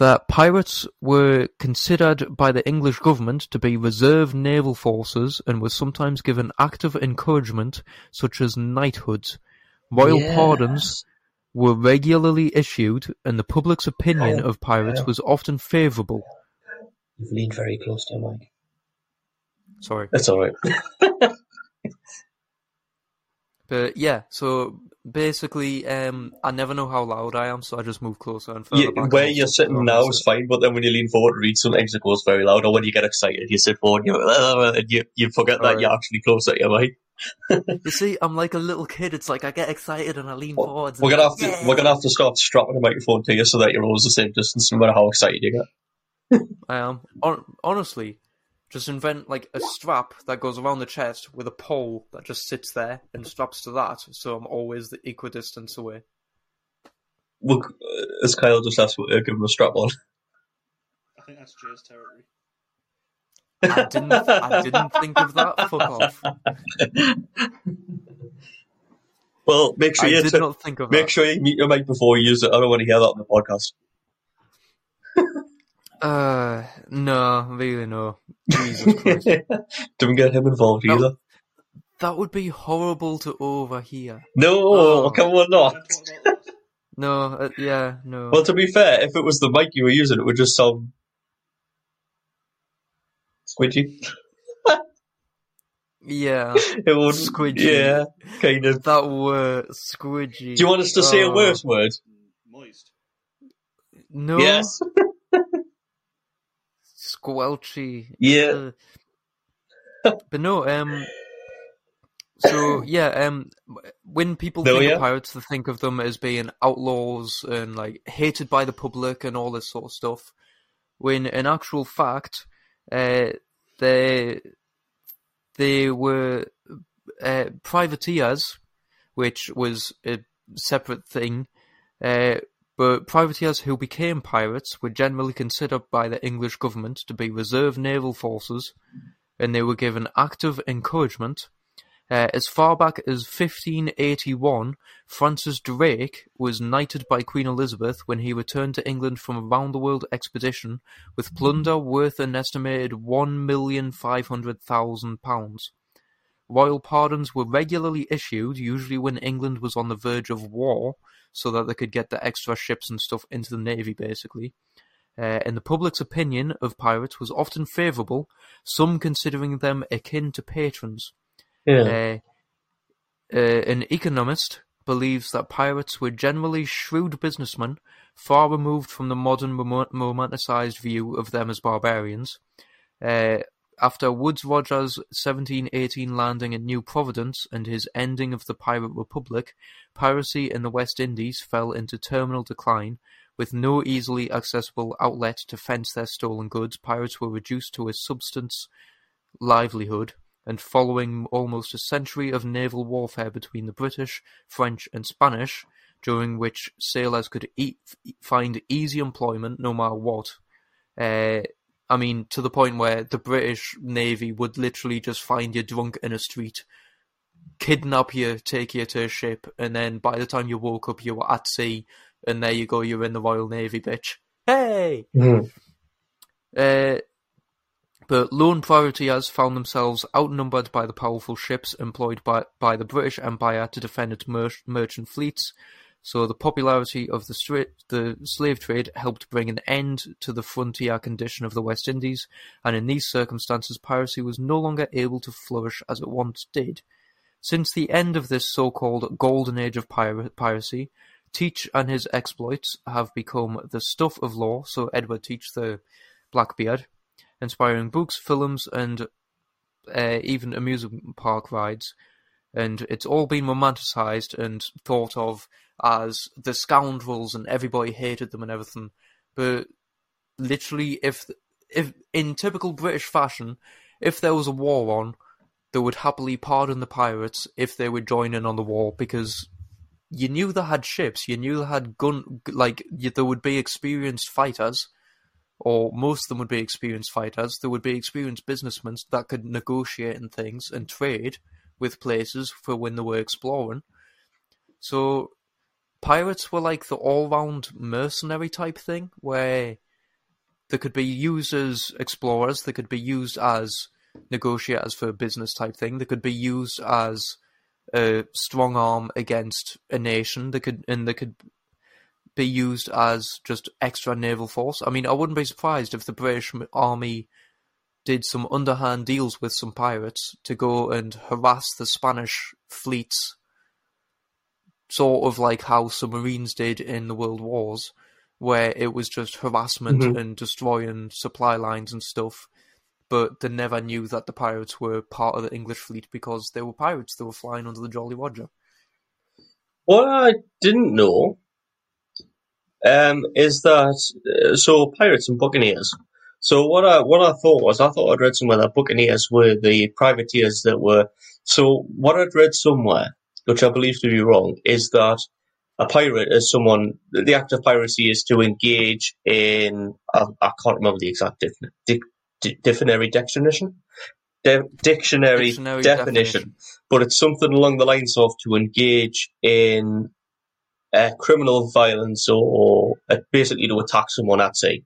that 0.02 0.28
pirates 0.28 0.88
were 1.00 1.48
considered 1.60 2.36
by 2.36 2.52
the 2.52 2.68
English 2.68 2.98
government 2.98 3.44
to 3.44 3.60
be 3.60 3.78
reserve 3.78 4.34
naval 4.34 4.74
forces 4.74 5.44
and 5.46 5.62
were 5.62 5.70
sometimes 5.70 6.24
given 6.24 6.52
active 6.58 6.96
encouragement 6.96 7.84
such 8.10 8.42
as 8.42 8.58
knighthoods. 8.58 9.38
Royal 9.92 10.20
yes. 10.20 10.34
pardons 10.34 11.06
were 11.54 11.76
regularly 11.76 12.52
issued 12.56 13.14
and 13.24 13.38
the 13.38 13.44
public's 13.44 13.86
opinion 13.86 14.42
oh, 14.42 14.50
of 14.50 14.60
pirates 14.60 15.06
was 15.06 15.20
often 15.20 15.60
favourable. 15.60 16.24
You've 17.20 17.32
leaned 17.32 17.54
very 17.54 17.78
close 17.78 18.04
to 18.06 18.16
your 18.16 18.32
mic. 18.32 18.52
Sorry. 19.82 20.10
That's 20.12 20.30
alright. 20.30 20.54
but 23.72 23.96
yeah, 23.96 24.24
so 24.28 24.82
basically, 25.10 25.88
um, 25.88 26.34
I 26.44 26.52
never 26.52 26.74
know 26.74 26.90
how 26.90 27.04
loud 27.04 27.36
I 27.36 27.48
am, 27.48 27.62
so 27.62 27.80
I 27.80 27.84
just 27.84 28.02
move 28.02 28.20
closer 28.20 28.54
and 28.54 28.68
further 28.68 28.84
yeah. 28.94 29.06
Where 29.06 29.30
you're 29.30 29.48
sitting 29.48 29.86
now 29.86 30.10
is 30.10 30.22
fine, 30.26 30.48
but 30.48 30.60
then 30.60 30.74
when 30.74 30.84
you 30.84 30.92
lean 30.92 31.08
forward 31.08 31.36
to 31.36 31.40
read, 31.40 31.58
sometimes 31.58 31.96
it 31.96 32.02
goes 32.02 32.22
very 32.26 32.44
loud. 32.44 32.66
Or 32.66 32.74
when 32.74 32.84
you 32.84 32.92
get 32.92 33.06
excited, 33.06 33.50
you 33.50 33.58
sit 33.58 33.80
forward 33.80 34.04
and 34.06 34.08
you, 34.08 34.74
and 34.76 34.92
you, 34.92 35.04
you 35.16 35.30
forget 35.30 35.62
that 35.62 35.76
right. 35.76 35.80
you're 35.80 35.94
actually 35.94 36.20
closer 36.20 36.54
to 36.54 36.60
your 36.60 36.78
mic. 36.82 36.98
You 37.86 37.92
see, 37.92 38.18
I'm 38.22 38.36
like 38.36 38.56
a 38.56 38.60
little 38.60 38.86
kid. 38.86 39.14
It's 39.14 39.30
like 39.30 39.46
I 39.46 39.52
get 39.52 39.70
excited 39.70 40.18
and 40.18 40.30
I 40.30 40.34
lean 40.34 40.56
forward. 40.56 41.00
We're 41.00 41.12
gonna 41.12 41.24
have 41.24 41.38
to 41.38 41.48
like, 41.48 41.66
we're 41.66 41.76
gonna 41.78 41.94
have 41.94 42.02
to 42.02 42.10
start 42.10 42.38
strapping 42.38 42.76
a 42.76 42.82
microphone 42.82 43.24
to 43.24 43.34
you 43.34 43.46
so 43.46 43.60
that 43.60 43.72
you're 43.72 43.86
always 43.86 44.04
the 44.04 44.10
same 44.10 44.34
distance, 44.34 44.70
no 44.70 44.80
matter 44.80 44.92
how 44.92 45.08
excited 45.08 45.40
you 45.42 45.54
get. 45.54 46.42
I 46.68 46.78
am. 46.78 47.02
Hon- 47.24 47.46
honestly, 47.64 48.20
just 48.72 48.88
invent 48.88 49.30
like 49.30 49.50
a 49.54 49.60
strap 49.60 50.14
that 50.28 50.40
goes 50.40 50.58
around 50.58 50.80
the 50.80 50.86
chest 50.86 51.34
with 51.36 51.46
a 51.48 51.52
pole 51.52 52.08
that 52.14 52.24
just 52.24 52.48
sits 52.48 52.72
there 52.74 53.02
and 53.14 53.28
straps 53.28 53.64
to 53.64 53.72
that, 53.72 54.00
so 54.12 54.36
I'm 54.36 54.48
always 54.48 54.90
the 54.90 55.00
equidistance 55.04 55.78
away. 55.78 56.04
Look, 57.42 57.74
uh, 57.82 58.06
as 58.24 58.36
Kyle 58.36 58.62
just 58.62 58.80
asked, 58.80 58.98
uh, 59.00 59.20
give 59.26 59.36
him 59.36 59.44
a 59.44 59.48
strap 59.48 59.76
on. 59.76 59.90
I 61.20 61.24
think 61.24 61.40
that's 61.40 61.54
Jay's 61.54 61.84
territory. 61.84 62.24
I 63.64 63.86
didn't. 63.90 64.12
I 64.12 64.62
didn't 64.64 64.90
think 64.94 65.20
of 65.20 65.34
that. 65.36 65.70
Fuck 65.70 65.82
off. 65.82 66.24
Well, 69.46 69.74
make 69.78 69.96
sure 69.96 70.06
I 70.08 70.12
you 70.12 70.22
did 70.24 70.32
t- 70.32 70.40
not 70.40 70.62
think 70.62 70.80
of 70.80 70.92
make 70.92 71.08
that. 71.08 71.10
sure 71.12 71.26
you 71.26 71.42
mute 71.42 71.58
your 71.58 71.68
mic 71.68 71.86
before 71.86 72.18
you 72.18 72.30
use 72.30 72.44
it. 72.44 72.52
I 72.54 72.60
don't 72.60 72.70
want 72.70 72.80
to 72.82 72.86
hear 72.86 73.00
that 73.00 73.06
on 73.06 73.18
the 73.18 73.26
podcast. 73.26 73.74
Uh, 76.02 76.64
no, 76.90 77.48
really 77.52 77.86
no. 77.86 78.18
Jesus 78.50 78.94
Don't 80.00 80.16
get 80.16 80.34
him 80.34 80.48
involved 80.48 80.84
No. 80.86 80.96
either. 80.96 81.12
That 82.00 82.18
would 82.18 82.32
be 82.32 82.48
horrible 82.48 83.20
to 83.20 83.36
overhear. 83.40 84.24
No, 84.36 84.74
Oh. 84.74 85.12
come 85.12 85.32
on, 85.32 85.46
Can 85.46 85.54
I 85.54 85.58
not. 85.58 85.74
talk 85.74 85.84
about 85.84 86.24
that? 86.24 86.54
No, 86.98 87.22
uh, 87.24 87.50
yeah, 87.58 87.98
no. 88.04 88.30
Well, 88.34 88.44
to 88.44 88.54
be 88.54 88.68
fair, 88.68 89.02
if 89.02 89.16
it 89.16 89.24
was 89.24 89.40
the 89.40 89.50
mic 89.52 89.70
you 89.74 89.84
were 89.84 89.90
using, 89.92 90.20
it 90.20 90.26
would 90.26 90.36
just 90.36 90.56
sound 90.56 90.92
squidgy. 93.48 94.04
yeah, 96.06 96.54
It 96.86 96.96
would, 96.98 97.16
Squidgy. 97.16 97.60
yeah, 97.60 98.06
kind 98.42 98.66
of. 98.66 98.84
that 98.84 99.08
word, 99.08 99.68
squidgy. 99.70 100.56
Do 100.56 100.64
you 100.64 100.68
want 100.68 100.82
us 100.82 100.94
to 100.94 101.04
say 101.04 101.22
a 101.22 101.28
Oh, 101.30 101.36
worse 101.36 101.64
word? 101.64 101.92
Moist. 102.50 102.92
No. 104.10 104.40
Yes. 104.40 104.80
Squelchy. 107.24 108.16
Yeah. 108.20 108.72
Uh, 110.06 110.12
but 110.30 110.42
no, 110.42 110.68
um. 110.68 111.06
So 112.40 112.82
yeah, 112.82 113.08
um, 113.10 113.52
when 114.04 114.36
people 114.36 114.64
No, 114.64 114.80
think 114.80 114.90
yeah. 114.90 114.96
of 114.96 115.00
pirates, 115.00 115.34
they 115.34 115.42
think 115.42 115.68
of 115.68 115.80
them 115.80 116.00
as 116.00 116.18
being 116.18 116.50
outlaws 116.62 117.46
and 117.48 117.76
like 117.76 118.02
hated 118.08 118.50
by 118.50 118.66
the 118.66 118.74
public 118.74 119.24
and 119.24 119.38
all 119.38 119.52
this 119.52 119.70
sort 119.70 119.86
of 119.86 119.92
stuff. 119.92 120.34
When 120.98 121.28
in 121.28 121.46
actual 121.46 121.86
fact, 121.86 122.48
uh, 122.92 123.34
they 123.78 124.42
they 125.58 125.92
were 125.92 126.48
uh, 127.22 127.46
privateers, 127.62 128.58
which 129.14 129.52
was 129.56 129.94
a 130.04 130.20
separate 130.56 131.06
thing. 131.06 131.46
Uh, 132.04 132.38
but 132.82 133.06
privateers 133.06 133.60
who 133.60 133.78
became 133.78 134.22
pirates 134.22 134.82
were 134.82 134.90
generally 134.90 135.34
considered 135.34 135.84
by 135.92 136.08
the 136.08 136.26
English 136.26 136.56
government 136.56 136.98
to 137.06 137.14
be 137.14 137.30
reserve 137.30 137.78
naval 137.78 138.12
forces, 138.12 138.74
and 139.38 139.54
they 139.54 139.62
were 139.62 139.76
given 139.76 140.08
active 140.18 140.60
encouragement. 140.66 141.50
Uh, 142.10 142.30
as 142.34 142.48
far 142.48 142.76
back 142.76 143.00
as 143.06 143.24
1581, 143.24 144.74
Francis 145.06 145.60
Drake 145.60 146.24
was 146.40 146.60
knighted 146.60 147.06
by 147.08 147.22
Queen 147.22 147.46
Elizabeth 147.46 148.00
when 148.08 148.18
he 148.18 148.34
returned 148.34 148.74
to 148.74 148.90
England 148.90 149.20
from 149.20 149.38
a 149.38 149.42
round 149.42 149.76
the 149.76 149.78
world 149.78 150.06
expedition 150.12 150.82
with 151.16 151.36
plunder 151.36 151.78
worth 151.78 152.20
an 152.20 152.36
estimated 152.36 152.94
£1,500,000. 152.94 155.58
Royal 156.50 156.80
pardons 156.80 157.36
were 157.36 157.46
regularly 157.46 158.08
issued, 158.10 158.58
usually 158.58 158.98
when 158.98 159.20
England 159.20 159.60
was 159.60 159.76
on 159.76 159.88
the 159.88 159.96
verge 159.96 160.32
of 160.32 160.42
war, 160.42 160.96
so 161.32 161.52
that 161.52 161.68
they 161.68 161.74
could 161.74 161.92
get 161.92 162.10
the 162.10 162.24
extra 162.26 162.56
ships 162.56 162.90
and 162.90 163.00
stuff 163.00 163.26
into 163.32 163.52
the 163.52 163.62
navy, 163.62 163.94
basically. 163.94 164.54
Uh, 165.18 165.40
and 165.46 165.58
the 165.58 165.62
public's 165.62 166.02
opinion 166.02 166.54
of 166.62 166.78
pirates 166.78 167.20
was 167.20 167.32
often 167.32 167.66
favourable, 167.66 168.30
some 168.64 168.98
considering 168.98 169.58
them 169.58 169.84
akin 169.92 170.32
to 170.32 170.42
patrons. 170.42 171.14
Yeah. 171.66 171.82
Uh, 171.82 172.18
uh, 173.34 173.62
an 173.62 173.86
economist 173.90 174.62
believes 174.86 175.32
that 175.32 175.50
pirates 175.50 176.02
were 176.02 176.12
generally 176.12 176.66
shrewd 176.66 177.20
businessmen, 177.20 177.78
far 178.16 178.50
removed 178.50 178.90
from 178.90 179.10
the 179.10 179.16
modern 179.16 179.58
rom- 179.58 179.86
romanticized 179.94 180.80
view 180.80 181.16
of 181.16 181.32
them 181.32 181.50
as 181.50 181.60
barbarians. 181.60 182.40
Uh, 183.02 183.40
after 183.82 184.12
Woodes 184.12 184.46
Rogers' 184.46 184.98
1718 184.98 186.16
landing 186.16 186.54
at 186.54 186.62
New 186.62 186.84
Providence 186.84 187.48
and 187.52 187.66
his 187.66 187.90
ending 187.96 188.32
of 188.32 188.46
the 188.46 188.54
Pirate 188.54 188.92
Republic, 188.94 189.56
piracy 189.96 190.52
in 190.52 190.62
the 190.62 190.70
West 190.70 191.00
Indies 191.00 191.42
fell 191.42 191.72
into 191.72 191.98
terminal 191.98 192.44
decline. 192.44 193.00
With 193.38 193.54
no 193.54 193.82
easily 193.84 194.32
accessible 194.32 194.96
outlet 195.00 195.38
to 195.48 195.58
fence 195.58 195.94
their 195.94 196.06
stolen 196.06 196.48
goods, 196.48 196.78
pirates 196.78 197.20
were 197.20 197.30
reduced 197.30 197.74
to 197.74 197.88
a 197.88 197.94
substance 197.94 198.68
livelihood, 199.40 200.14
and 200.46 200.62
following 200.62 201.26
almost 201.32 201.74
a 201.74 201.80
century 201.80 202.30
of 202.32 202.46
naval 202.46 202.86
warfare 202.86 203.32
between 203.32 203.66
the 203.66 203.74
British, 203.74 204.22
French, 204.48 204.88
and 204.94 205.08
Spanish, 205.08 205.66
during 206.04 206.38
which 206.38 206.72
sailors 206.80 207.28
could 207.28 207.48
find 208.22 208.62
easy 208.70 209.00
employment 209.00 209.60
no 209.60 209.74
matter 209.74 209.96
what. 209.96 210.36
Uh, 211.00 211.42
I 211.92 211.98
mean, 211.98 212.26
to 212.30 212.42
the 212.42 212.50
point 212.50 212.78
where 212.78 213.04
the 213.04 213.18
British 213.18 213.76
Navy 213.82 214.32
would 214.32 214.58
literally 214.58 215.02
just 215.02 215.22
find 215.22 215.54
you 215.54 215.62
drunk 215.62 215.98
in 216.02 216.14
a 216.14 216.20
street, 216.20 216.64
kidnap 217.60 218.16
you, 218.16 218.40
take 218.40 218.74
you 218.74 218.86
to 218.86 219.04
a 219.04 219.08
ship, 219.10 219.54
and 219.60 219.76
then 219.76 219.98
by 219.98 220.18
the 220.18 220.26
time 220.26 220.48
you 220.48 220.58
woke 220.58 220.88
up, 220.88 221.04
you 221.04 221.16
were 221.16 221.30
at 221.30 221.50
sea, 221.50 221.86
and 222.26 222.42
there 222.42 222.54
you 222.54 222.66
go, 222.66 222.80
you're 222.80 223.04
in 223.04 223.12
the 223.12 223.20
Royal 223.20 223.50
Navy, 223.50 223.82
bitch. 223.82 224.16
Hey! 224.48 225.06
Mhm. 225.14 225.52
Uh, 226.56 227.00
but 228.08 228.32
lone 228.32 228.62
privateers 228.62 229.28
found 229.28 229.58
themselves 229.58 230.06
outnumbered 230.16 230.72
by 230.72 230.86
the 230.86 230.94
powerful 230.94 231.36
ships 231.36 231.74
employed 231.74 232.24
by, 232.24 232.46
by 232.60 232.78
the 232.78 232.86
British 232.86 233.20
Empire 233.20 233.68
to 233.68 233.82
defend 233.82 234.14
its 234.14 234.30
mer- 234.30 234.50
merchant 234.66 235.10
fleets, 235.10 235.52
so 236.04 236.26
the 236.26 236.34
popularity 236.34 237.10
of 237.10 237.28
the, 237.28 237.68
the 237.90 238.18
slave 238.24 238.60
trade 238.60 238.90
helped 238.96 239.30
bring 239.30 239.50
an 239.50 239.60
end 239.68 240.16
to 240.20 240.34
the 240.34 240.44
frontier 240.44 240.98
condition 240.98 241.46
of 241.46 241.54
the 241.54 241.62
West 241.62 241.88
Indies, 241.88 242.28
and 242.66 242.76
in 242.76 242.88
these 242.88 243.08
circumstances 243.08 243.78
piracy 243.78 244.22
was 244.22 244.40
no 244.40 244.60
longer 244.60 244.88
able 244.94 245.20
to 245.20 245.32
flourish 245.32 245.84
as 245.88 246.00
it 246.00 246.08
once 246.08 246.48
did. 246.52 246.82
Since 247.40 247.72
the 247.72 247.90
end 247.90 248.18
of 248.18 248.28
this 248.28 248.52
so-called 248.52 249.18
golden 249.18 249.58
age 249.58 249.78
of 249.78 249.90
pir- 249.90 250.30
piracy, 250.30 250.90
Teach 251.34 251.70
and 251.74 251.90
his 251.90 252.08
exploits 252.12 252.78
have 252.86 253.14
become 253.14 253.68
the 253.72 253.80
stuff 253.80 254.20
of 254.22 254.36
lore, 254.36 254.66
so 254.66 254.90
Edward 254.94 255.24
Teach 255.24 255.54
the 255.54 255.80
Blackbeard, 256.32 256.88
inspiring 257.40 257.90
books, 257.90 258.18
films, 258.18 258.68
and 258.74 259.08
uh, 259.94 260.20
even 260.24 260.54
amusement 260.54 261.16
park 261.16 261.52
rides. 261.52 261.94
And 262.54 262.86
it's 262.90 263.06
all 263.06 263.28
been 263.28 263.46
romanticized 263.46 264.38
and 264.38 264.64
thought 264.84 265.16
of 265.16 265.48
as 265.84 266.28
the 266.38 266.54
scoundrels, 266.54 267.34
and 267.34 267.48
everybody 267.48 267.92
hated 267.92 268.32
them 268.32 268.44
and 268.44 268.52
everything. 268.52 268.92
But 269.36 269.68
literally, 270.38 271.00
if 271.02 271.26
if 271.70 271.94
in 272.14 272.36
typical 272.36 272.74
British 272.74 273.06
fashion, 273.06 273.58
if 274.02 274.20
there 274.20 274.36
was 274.36 274.48
a 274.48 274.52
war 274.52 275.00
on, 275.00 275.16
they 275.72 275.80
would 275.80 275.96
happily 275.96 276.38
pardon 276.38 276.80
the 276.80 276.88
pirates 276.88 277.48
if 277.56 277.78
they 277.78 277.88
would 277.88 278.08
join 278.08 278.34
in 278.34 278.46
on 278.46 278.58
the 278.58 278.64
war 278.64 278.94
because 278.98 279.48
you 280.10 280.28
knew 280.28 280.52
they 280.52 280.64
had 280.64 280.86
ships, 280.86 281.28
you 281.28 281.38
knew 281.38 281.60
they 281.60 281.66
had 281.66 281.98
gun, 281.98 282.42
like 282.50 282.84
there 282.92 283.24
would 283.24 283.42
be 283.42 283.58
experienced 283.58 284.30
fighters, 284.30 284.90
or 285.60 285.92
most 285.94 286.26
of 286.26 286.30
them 286.30 286.40
would 286.40 286.50
be 286.50 286.60
experienced 286.60 287.12
fighters. 287.12 287.60
There 287.60 287.70
would 287.70 287.82
be 287.82 287.96
experienced 287.96 288.46
businessmen 288.46 288.98
that 289.12 289.30
could 289.30 289.46
negotiate 289.46 290.18
and 290.18 290.32
things 290.32 290.70
and 290.70 290.90
trade 290.90 291.38
with 291.82 292.00
places 292.00 292.54
for 292.64 292.78
when 292.78 292.96
they 292.96 293.02
were 293.02 293.18
exploring. 293.18 293.82
So 294.80 295.32
pirates 296.02 296.52
were 296.52 296.62
like 296.62 296.88
the 296.88 296.96
all-round 296.96 297.72
mercenary 297.74 298.50
type 298.50 298.78
thing, 298.78 299.12
where 299.20 299.78
they 300.70 300.78
could 300.78 300.94
be 300.94 301.04
used 301.04 301.54
as 301.54 301.92
explorers, 302.00 302.62
they 302.62 302.72
could 302.72 302.88
be 302.88 303.00
used 303.00 303.38
as 303.38 303.90
negotiators 304.30 304.94
for 304.94 305.10
a 305.10 305.14
business 305.14 305.54
type 305.54 305.76
thing, 305.76 305.98
they 305.98 306.06
could 306.06 306.22
be 306.22 306.32
used 306.32 306.80
as 306.80 307.38
a 307.94 308.26
strong 308.34 308.76
arm 308.76 309.12
against 309.16 309.78
a 309.90 310.00
nation. 310.00 310.52
They 310.52 310.60
could 310.60 310.86
and 310.88 311.08
they 311.08 311.14
could 311.14 311.36
be 312.36 312.46
used 312.46 312.90
as 312.90 313.40
just 313.44 313.70
extra 313.82 314.16
naval 314.16 314.48
force. 314.48 314.82
I 314.86 314.90
mean, 314.90 315.06
I 315.06 315.12
wouldn't 315.12 315.36
be 315.36 315.46
surprised 315.46 315.94
if 315.94 316.06
the 316.06 316.14
British 316.14 316.54
army 316.72 317.28
did 318.04 318.26
some 318.26 318.48
underhand 318.52 319.06
deals 319.06 319.40
with 319.42 319.54
some 319.54 319.72
pirates 319.72 320.36
to 320.44 320.56
go 320.56 320.90
and 320.92 321.14
harass 321.14 321.68
the 321.78 321.86
Spanish 321.86 322.54
fleets, 322.70 323.36
sort 324.90 325.26
of 325.26 325.38
like 325.40 325.64
how 325.64 325.88
submarines 325.88 326.54
did 326.54 326.80
in 326.82 327.08
the 327.08 327.16
World 327.16 327.42
Wars, 327.42 327.94
where 328.40 328.74
it 328.76 328.94
was 328.94 329.08
just 329.08 329.38
harassment 329.38 330.02
Mhm. 330.02 330.20
and 330.20 330.36
destroying 330.36 331.10
supply 331.12 331.56
lines 331.56 331.94
and 331.94 332.02
stuff. 332.04 332.48
but 333.10 333.42
they 333.42 333.50
never 333.50 333.82
knew 333.82 334.08
that 334.08 334.26
the 334.26 334.32
pirates 334.32 334.80
were 334.80 335.02
part 335.02 335.36
of 335.36 335.44
the 335.44 335.54
English 335.54 335.80
fleet 335.80 336.08
because 336.12 336.50
they 336.54 336.62
were 336.62 336.72
pirates. 336.72 337.14
They 337.18 337.26
were 337.26 337.34
flying 337.34 337.68
under 337.68 337.82
the 337.82 337.90
Jolly 337.90 338.16
Roger. 338.16 338.48
What 339.84 340.08
I 340.08 340.36
didn't 340.62 340.96
know 340.96 341.38
um, 342.86 343.26
is 343.36 343.64
that 343.64 344.02
uh, 344.26 344.56
so 344.56 344.94
pirates 344.98 345.28
and 345.28 345.38
buccaneers. 345.38 345.94
So 346.42 346.66
what 346.66 346.86
I 346.86 347.02
what 347.02 347.22
I 347.22 347.34
thought 347.40 347.64
was 347.64 347.80
I 347.80 347.90
thought 347.90 348.12
I'd 348.12 348.20
read 348.22 348.36
somewhere 348.36 348.58
that 348.58 348.74
buccaneers 348.74 349.30
were 349.32 349.56
the 349.56 349.90
privateers 349.96 350.64
that 350.66 350.80
were. 350.80 351.08
So 351.44 351.86
what 351.96 352.20
I'd 352.20 352.36
read 352.36 352.54
somewhere, 352.54 353.16
which 353.46 353.64
I 353.64 353.70
believe 353.70 354.00
to 354.02 354.10
be 354.10 354.22
wrong, 354.22 354.58
is 354.66 354.90
that 354.90 355.20
a 355.78 355.86
pirate 355.86 356.30
is 356.32 356.52
someone. 356.52 356.94
The 357.12 357.36
act 357.36 357.54
of 357.54 357.62
piracy 357.62 358.10
is 358.10 358.24
to 358.24 358.42
engage 358.42 359.16
in. 359.24 359.94
I, 360.14 360.26
I 360.42 360.52
can't 360.64 360.78
remember 360.78 360.98
the 361.00 361.10
exact 361.10 361.42
defin, 361.42 361.70
dic, 361.86 362.02
di- 362.42 362.58
dictionary 362.64 363.10
definition. 363.10 363.76
De, 364.44 364.64
dictionary, 364.82 365.48
Dictionary 365.50 365.84
definition, 365.84 366.42
definition. 366.42 366.56
but 366.90 367.04
it's 367.04 367.18
something 367.20 367.54
along 367.54 367.78
the 367.78 367.86
lines 367.86 368.18
of 368.18 368.34
to 368.44 368.56
engage 368.56 369.30
in 369.44 370.10
uh, 370.94 371.12
criminal 371.20 371.70
violence 371.70 372.28
or 372.28 372.96
uh, 373.12 373.18
basically 373.32 373.68
to 373.68 373.78
attack 373.78 374.06
someone 374.10 374.42
at 374.42 374.58
sea. 374.58 374.84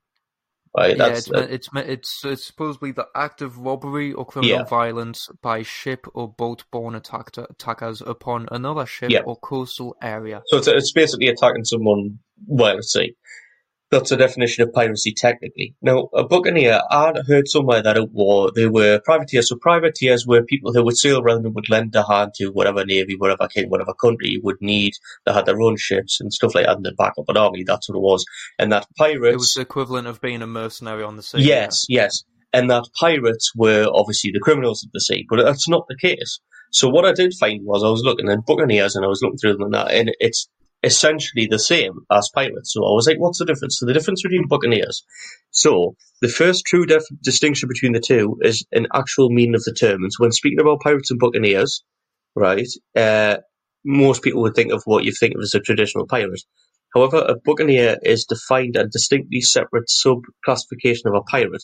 Right, 0.77 0.97
yeah, 0.97 1.07
it's, 1.07 1.31
meant, 1.31 1.51
it's 1.51 1.69
it's 1.73 2.25
it's 2.25 2.45
supposedly 2.45 2.91
the 2.91 3.07
act 3.15 3.41
of 3.41 3.57
robbery 3.59 4.11
or 4.11 4.25
criminal 4.25 4.57
Yeah. 4.57 4.63
violence 4.65 5.29
by 5.41 5.63
ship 5.63 6.05
or 6.13 6.27
boat-borne 6.27 6.95
attack 6.95 7.31
attackers 7.37 8.01
upon 8.01 8.47
another 8.51 8.85
ship 8.85 9.09
Yeah. 9.09 9.21
or 9.25 9.37
coastal 9.37 9.95
area. 10.01 10.41
So 10.47 10.57
it's, 10.57 10.67
it's 10.67 10.91
basically 10.91 11.27
attacking 11.27 11.63
someone 11.63 12.19
while 12.45 12.77
at 12.77 12.83
sea. 12.83 13.15
That's 13.95 14.09
the 14.09 14.17
definition 14.17 14.61
of 14.61 14.73
piracy, 14.73 15.13
technically. 15.13 15.73
Now, 15.81 16.09
a 16.13 16.27
buccaneer, 16.27 16.81
I'd 16.91 17.25
heard 17.29 17.47
somewhere 17.47 17.81
that 17.81 17.95
it 17.95 18.11
war 18.11 18.51
they 18.53 18.67
were 18.67 18.99
privateers. 18.99 19.47
So 19.47 19.55
privateers 19.55 20.27
were 20.27 20.43
people 20.43 20.73
who 20.73 20.83
would 20.83 20.97
sail 20.97 21.21
around 21.21 21.45
and 21.45 21.55
would 21.55 21.69
lend 21.69 21.95
a 21.95 22.05
hand 22.05 22.33
to 22.35 22.49
whatever 22.49 22.83
navy, 22.83 23.15
whatever 23.15 23.47
king, 23.47 23.69
whatever 23.69 23.93
country 23.93 24.37
would 24.43 24.57
need. 24.59 24.95
They 25.25 25.31
had 25.31 25.45
their 25.45 25.61
own 25.61 25.77
ships 25.77 26.19
and 26.19 26.33
stuff 26.33 26.53
like 26.55 26.65
that, 26.65 26.75
and 26.75 26.85
they'd 26.85 26.97
back 26.97 27.13
up 27.17 27.29
an 27.29 27.37
army. 27.37 27.63
That's 27.63 27.87
what 27.87 27.95
it 27.95 28.01
was. 28.01 28.25
And 28.59 28.69
that 28.73 28.85
pirates. 28.97 29.33
It 29.33 29.37
was 29.37 29.53
the 29.53 29.61
equivalent 29.61 30.09
of 30.09 30.19
being 30.19 30.41
a 30.41 30.47
mercenary 30.47 31.03
on 31.03 31.15
the 31.15 31.23
sea. 31.23 31.43
Yes, 31.43 31.85
yes. 31.87 32.25
And 32.51 32.69
that 32.69 32.89
pirates 32.99 33.53
were 33.55 33.87
obviously 33.93 34.31
the 34.31 34.41
criminals 34.41 34.83
of 34.83 34.91
the 34.91 34.99
sea, 34.99 35.25
but 35.29 35.41
that's 35.41 35.69
not 35.69 35.87
the 35.87 35.95
case. 35.95 36.41
So 36.73 36.89
what 36.89 37.05
I 37.05 37.13
did 37.13 37.33
find 37.33 37.61
was 37.63 37.81
I 37.81 37.89
was 37.89 38.03
looking 38.03 38.29
at 38.29 38.45
Buccaneers 38.45 38.97
and 38.97 39.05
I 39.05 39.07
was 39.07 39.21
looking 39.21 39.37
through 39.37 39.53
them 39.53 39.61
and 39.61 39.73
that, 39.73 39.91
and 39.91 40.11
it's 40.19 40.49
essentially 40.85 41.47
the 41.47 41.59
same 41.59 41.93
as 42.11 42.29
pirates. 42.33 42.73
So 42.73 42.81
I 42.81 42.91
was 42.91 43.07
like, 43.07 43.17
what's 43.17 43.39
the 43.39 43.45
difference? 43.45 43.79
So 43.79 43.85
the 43.85 43.93
difference 43.93 44.21
between 44.21 44.47
Buccaneers. 44.47 45.03
So 45.51 45.95
the 46.21 46.29
first 46.29 46.65
true 46.65 46.85
def- 46.85 47.03
distinction 47.21 47.67
between 47.67 47.93
the 47.93 47.99
two 47.99 48.37
is 48.41 48.65
an 48.71 48.87
actual 48.93 49.29
meaning 49.29 49.55
of 49.55 49.63
the 49.63 49.73
term. 49.73 50.03
And 50.03 50.13
so 50.13 50.23
when 50.23 50.31
speaking 50.31 50.61
about 50.61 50.81
pirates 50.81 51.11
and 51.11 51.19
Buccaneers, 51.19 51.83
right, 52.35 52.67
uh, 52.95 53.37
most 53.83 54.21
people 54.21 54.41
would 54.43 54.55
think 54.55 54.71
of 54.71 54.83
what 54.85 55.03
you 55.03 55.11
think 55.11 55.35
of 55.35 55.41
as 55.41 55.55
a 55.55 55.59
traditional 55.59 56.07
pirate. 56.07 56.41
However, 56.93 57.17
a 57.17 57.35
buccaneer 57.43 57.97
is 58.03 58.25
defined 58.25 58.77
a 58.77 58.87
distinctly 58.87 59.41
separate 59.41 59.89
sub-classification 59.89 61.09
of 61.09 61.15
a 61.15 61.21
pirate. 61.23 61.63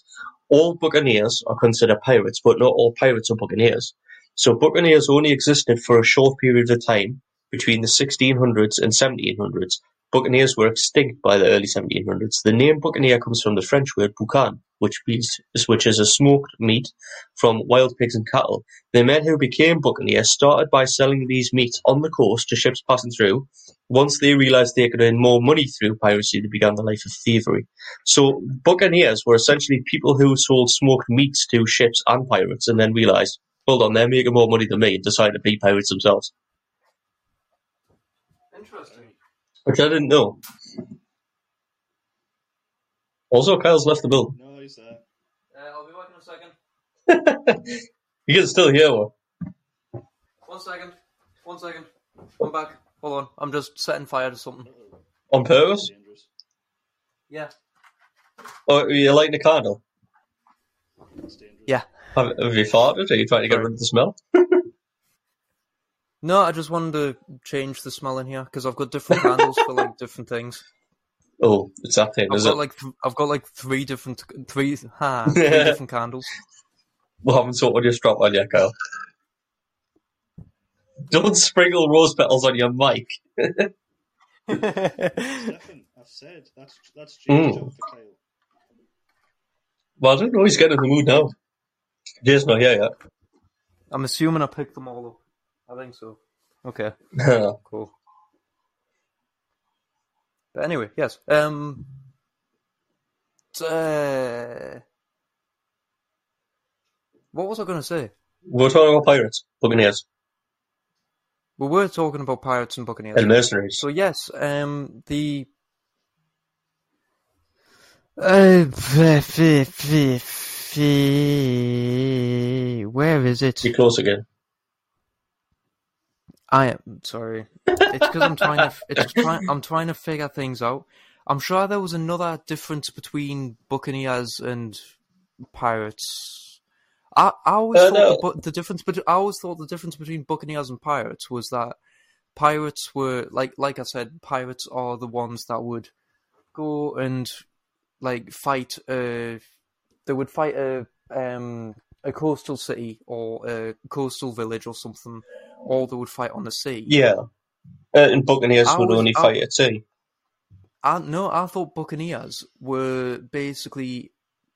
All 0.50 0.76
buccaneers 0.76 1.42
are 1.48 1.56
considered 1.58 2.02
pirates, 2.02 2.42
but 2.44 2.60
not 2.60 2.74
all 2.74 2.94
pirates 3.00 3.32
are 3.32 3.38
buccaneers. 3.38 3.94
So 4.36 4.56
buccaneers 4.56 5.08
only 5.10 5.32
existed 5.32 5.80
for 5.82 6.00
a 6.00 6.06
short 6.06 6.38
period 6.40 6.70
of 6.70 6.86
time 6.86 7.22
between 7.52 7.82
the 7.82 7.88
1600s 7.88 8.82
and 8.82 8.92
1700s. 8.92 9.80
Buccaneers 10.12 10.58
were 10.58 10.68
extinct 10.68 11.22
by 11.22 11.38
the 11.38 11.48
early 11.48 11.68
1700s. 11.68 12.42
The 12.44 12.52
name 12.52 12.80
buccaneer 12.80 13.18
comes 13.20 13.42
from 13.42 13.56
the 13.56 13.62
French 13.62 13.96
word 13.96 14.14
boucan, 14.20 14.60
which 14.80 15.02
means 15.08 15.40
which 15.68 15.88
is 15.88 16.00
a 16.00 16.06
smoked 16.06 16.52
meat 16.60 16.92
from 17.36 17.62
wild 17.66 17.96
pigs 17.98 18.16
and 18.16 18.30
cattle. 18.30 18.66
The 18.92 19.06
men 19.06 19.24
who 19.24 19.38
became 19.38 19.80
buccaneers 19.80 20.34
started 20.34 20.70
by 20.70 20.84
selling 20.84 21.28
these 21.28 21.54
meats 21.54 21.80
on 21.86 22.02
the 22.02 22.10
coast 22.10 22.50
to 22.50 22.58
ships 22.58 22.82
passing 22.90 23.12
through. 23.12 23.48
Once 23.88 24.20
they 24.20 24.36
realized 24.36 24.76
they 24.76 24.90
could 24.90 25.02
earn 25.02 25.22
more 25.22 25.42
money 25.42 25.66
through 25.66 25.96
piracy, 25.98 26.42
they 26.42 26.48
began 26.48 26.76
the 26.76 26.84
life 26.84 27.06
of 27.06 27.12
thievery. 27.24 27.68
So 28.06 28.42
buccaneers 28.66 29.24
were 29.26 29.36
essentially 29.36 29.82
people 29.86 30.18
who 30.18 30.36
sold 30.36 30.70
smoked 30.72 31.06
meats 31.10 31.48
to 31.52 31.66
ships 31.68 32.02
and 32.08 32.28
pirates, 32.28 32.68
and 32.68 32.80
then 32.80 32.94
realized, 32.94 33.40
hold 33.68 33.84
on, 33.84 33.94
they're 33.94 34.10
making 34.10 34.34
more 34.34 34.50
money 34.50 34.66
than 34.66 34.80
me, 34.80 34.96
and 34.96 35.04
decided 35.04 35.34
to 35.34 35.40
be 35.40 35.58
pirates 35.58 35.90
themselves. 35.90 36.34
Interesting. 38.62 39.04
Which 39.64 39.80
I 39.80 39.90
didn't 39.90 40.08
know. 40.08 40.40
Also, 43.30 43.60
Kyle's 43.60 43.86
left 43.86 44.02
the 44.02 44.08
building. 44.08 44.38
No, 44.40 44.60
he's 44.60 44.76
there. 44.76 44.86
Uh, 45.58 45.72
I'll 45.74 45.88
be 45.88 45.94
back 45.94 46.10
in 46.10 46.20
a 46.20 47.48
second. 47.48 47.88
You 48.28 48.36
can 48.36 48.48
still 48.48 48.72
hear 48.72 48.92
one. 48.94 49.10
One 50.46 50.60
second. 50.60 50.94
One 51.44 51.58
second. 51.58 51.86
I'm 52.42 52.52
back. 52.52 52.78
Hold 53.02 53.14
on. 53.24 53.28
I'm 53.40 53.52
just 53.52 53.80
setting 53.80 54.06
fire 54.06 54.30
to 54.30 54.38
something. 54.38 54.72
On 55.34 55.44
purpose? 55.44 55.90
Dangerous. 55.90 56.28
Yeah. 57.30 57.50
Or 58.68 58.84
are 58.84 58.90
you 58.90 59.12
lighting 59.12 59.36
a 59.36 59.40
candle? 59.40 59.82
Yeah. 61.66 61.82
Have, 62.16 62.28
have 62.42 62.56
you 62.56 62.66
farted? 62.66 63.10
Are 63.10 63.16
you 63.16 63.26
trying 63.26 63.42
to 63.42 63.50
get 63.50 63.58
rid 63.58 63.74
of 63.74 63.80
the 63.80 63.86
smell? 63.86 64.16
No, 66.24 66.42
I 66.42 66.52
just 66.52 66.70
wanted 66.70 66.92
to 66.94 67.18
change 67.44 67.82
the 67.82 67.90
smell 67.92 68.20
in 68.20 68.28
here 68.28 68.44
because 68.44 68.66
I've 68.66 68.76
got 68.76 68.92
different 68.92 69.24
candles 69.24 69.58
for 69.58 69.74
like 69.74 69.98
different 69.98 70.30
things. 70.30 70.64
Oh, 71.42 71.72
it's 71.84 71.96
that 71.96 72.14
thing, 72.14 72.28
I've 72.30 72.38
is 72.38 72.44
got 72.44 72.54
it? 72.54 72.58
like 72.58 72.78
th- 72.78 72.94
I've 73.04 73.16
got 73.16 73.28
like 73.28 73.48
three 73.48 73.84
different 73.86 74.24
three 74.48 74.76
ha 75.00 75.32
three 75.34 75.50
different 75.50 75.90
candles. 75.90 76.26
We 77.24 77.34
haven't 77.34 77.54
sorted 77.54 77.84
your 77.86 77.94
strap 77.94 78.18
on 78.20 78.34
yet, 78.36 78.52
Kyle. 78.52 78.72
Don't 81.10 81.36
sprinkle 81.36 81.90
rose 81.90 82.14
petals 82.14 82.46
on 82.46 82.56
your 82.56 82.72
mic. 82.72 83.08
Stefan, 83.40 83.74
I've 85.98 86.06
said 86.06 86.44
that's 86.56 86.78
that's 86.96 87.18
James' 87.18 87.56
Mm. 87.56 87.60
job 87.60 87.74
for 87.74 87.96
Kyle. 87.96 88.00
Well, 90.00 90.18
I 90.18 90.20
don't 90.20 90.34
know. 90.34 90.44
He's 90.44 90.58
getting 90.58 90.78
in 90.78 90.82
the 90.84 90.88
mood 90.88 91.06
now. 91.06 91.30
Jay's 92.24 92.46
not 92.46 92.60
here 92.62 92.90
I'm 93.92 94.04
assuming 94.04 94.42
I 94.42 94.48
picked 94.48 94.74
them 94.76 94.88
all 94.88 95.08
up. 95.08 95.21
I 95.72 95.76
think 95.78 95.96
so. 95.96 96.18
Okay, 96.66 96.92
yet. 97.18 97.54
cool. 97.64 97.92
But 100.54 100.66
anyway, 100.66 100.90
yes. 100.98 101.20
Um. 101.28 101.86
t- 103.54 103.66
uh, 103.68 104.80
what 107.32 107.48
was 107.48 107.60
I 107.60 107.64
going 107.64 107.80
to 107.80 107.84
say? 107.84 108.12
We're 108.46 108.70
talking 108.70 108.94
about 108.94 109.06
pirates, 109.06 109.46
buccaneers, 109.62 110.06
We 111.58 111.68
were 111.68 111.88
talking 111.88 112.22
about 112.22 112.42
pirates 112.42 112.78
and 112.78 112.86
buccaneers. 112.88 113.18
and 113.20 113.28
mercenaries. 113.28 113.78
So 113.80 113.88
yes, 113.88 114.30
um, 114.34 115.04
the 115.06 115.46
uh, 118.18 118.66
f- 118.72 119.40
f- 119.40 119.40
f- 119.40 120.78
where 122.94 123.26
is 123.26 123.42
it? 123.42 123.62
Be 123.64 123.74
close 123.74 123.98
again. 124.00 124.26
I 126.52 126.68
am 126.68 127.02
sorry. 127.04 127.48
It's 127.66 128.08
because 128.08 128.26
I'm 128.26 128.36
trying 128.36 128.62
to. 128.62 128.74
It's. 128.90 129.06
I'm 129.48 129.62
trying 129.62 129.88
to 129.88 129.94
figure 129.94 130.28
things 130.28 130.62
out. 130.62 130.86
I'm 131.28 131.40
sure 131.40 131.68
there 131.68 131.80
was 131.80 131.94
another 131.94 132.40
difference 132.48 132.90
between 132.90 133.58
buccaneers 133.70 134.40
and 134.40 134.78
pirates. 135.54 136.60
I, 137.16 137.32
I 137.46 137.54
always 137.54 137.82
Uh, 137.82 137.90
thought 137.90 138.22
no. 138.22 138.34
the, 138.36 138.42
the 138.42 138.52
difference, 138.52 138.82
but 138.84 138.98
I 139.08 139.14
always 139.14 139.38
thought 139.42 139.58
the 139.58 139.68
difference 139.68 139.96
between 139.96 140.24
buccaneers 140.24 140.70
and 140.70 140.82
pirates 140.82 141.30
was 141.30 141.48
that 141.50 141.76
pirates 142.36 142.94
were 142.96 143.28
like, 143.32 143.54
like 143.58 143.80
I 143.80 143.84
said, 143.84 144.22
pirates 144.22 144.68
are 144.72 144.98
the 144.98 145.08
ones 145.08 145.46
that 145.46 145.62
would 145.62 145.90
go 146.54 146.96
and 146.96 147.30
like 148.02 148.32
fight. 148.32 148.78
Uh, 148.88 149.40
they 150.06 150.14
would 150.14 150.30
fight 150.30 150.56
a 150.56 150.88
um 151.14 151.76
a 152.04 152.12
coastal 152.12 152.58
city 152.58 153.00
or 153.06 153.48
a 153.48 153.76
coastal 153.90 154.32
village 154.32 154.66
or 154.66 154.74
something, 154.74 155.22
or 155.66 155.88
they 155.88 155.96
would 155.96 156.10
fight 156.10 156.32
on 156.32 156.44
the 156.44 156.52
sea. 156.52 156.84
Yeah. 156.88 157.14
Uh, 157.96 158.10
and 158.12 158.26
buccaneers 158.26 158.68
I 158.68 158.78
would 158.80 158.90
was- 158.90 158.98
only 159.00 159.14
I- 159.16 159.22
fight 159.22 159.44
at 159.44 159.54
sea. 159.54 159.84
I 160.84 160.98
no, 161.00 161.30
I 161.30 161.46
thought 161.46 161.76
buccaneers 161.76 162.44
were 162.60 163.20
basically 163.20 164.12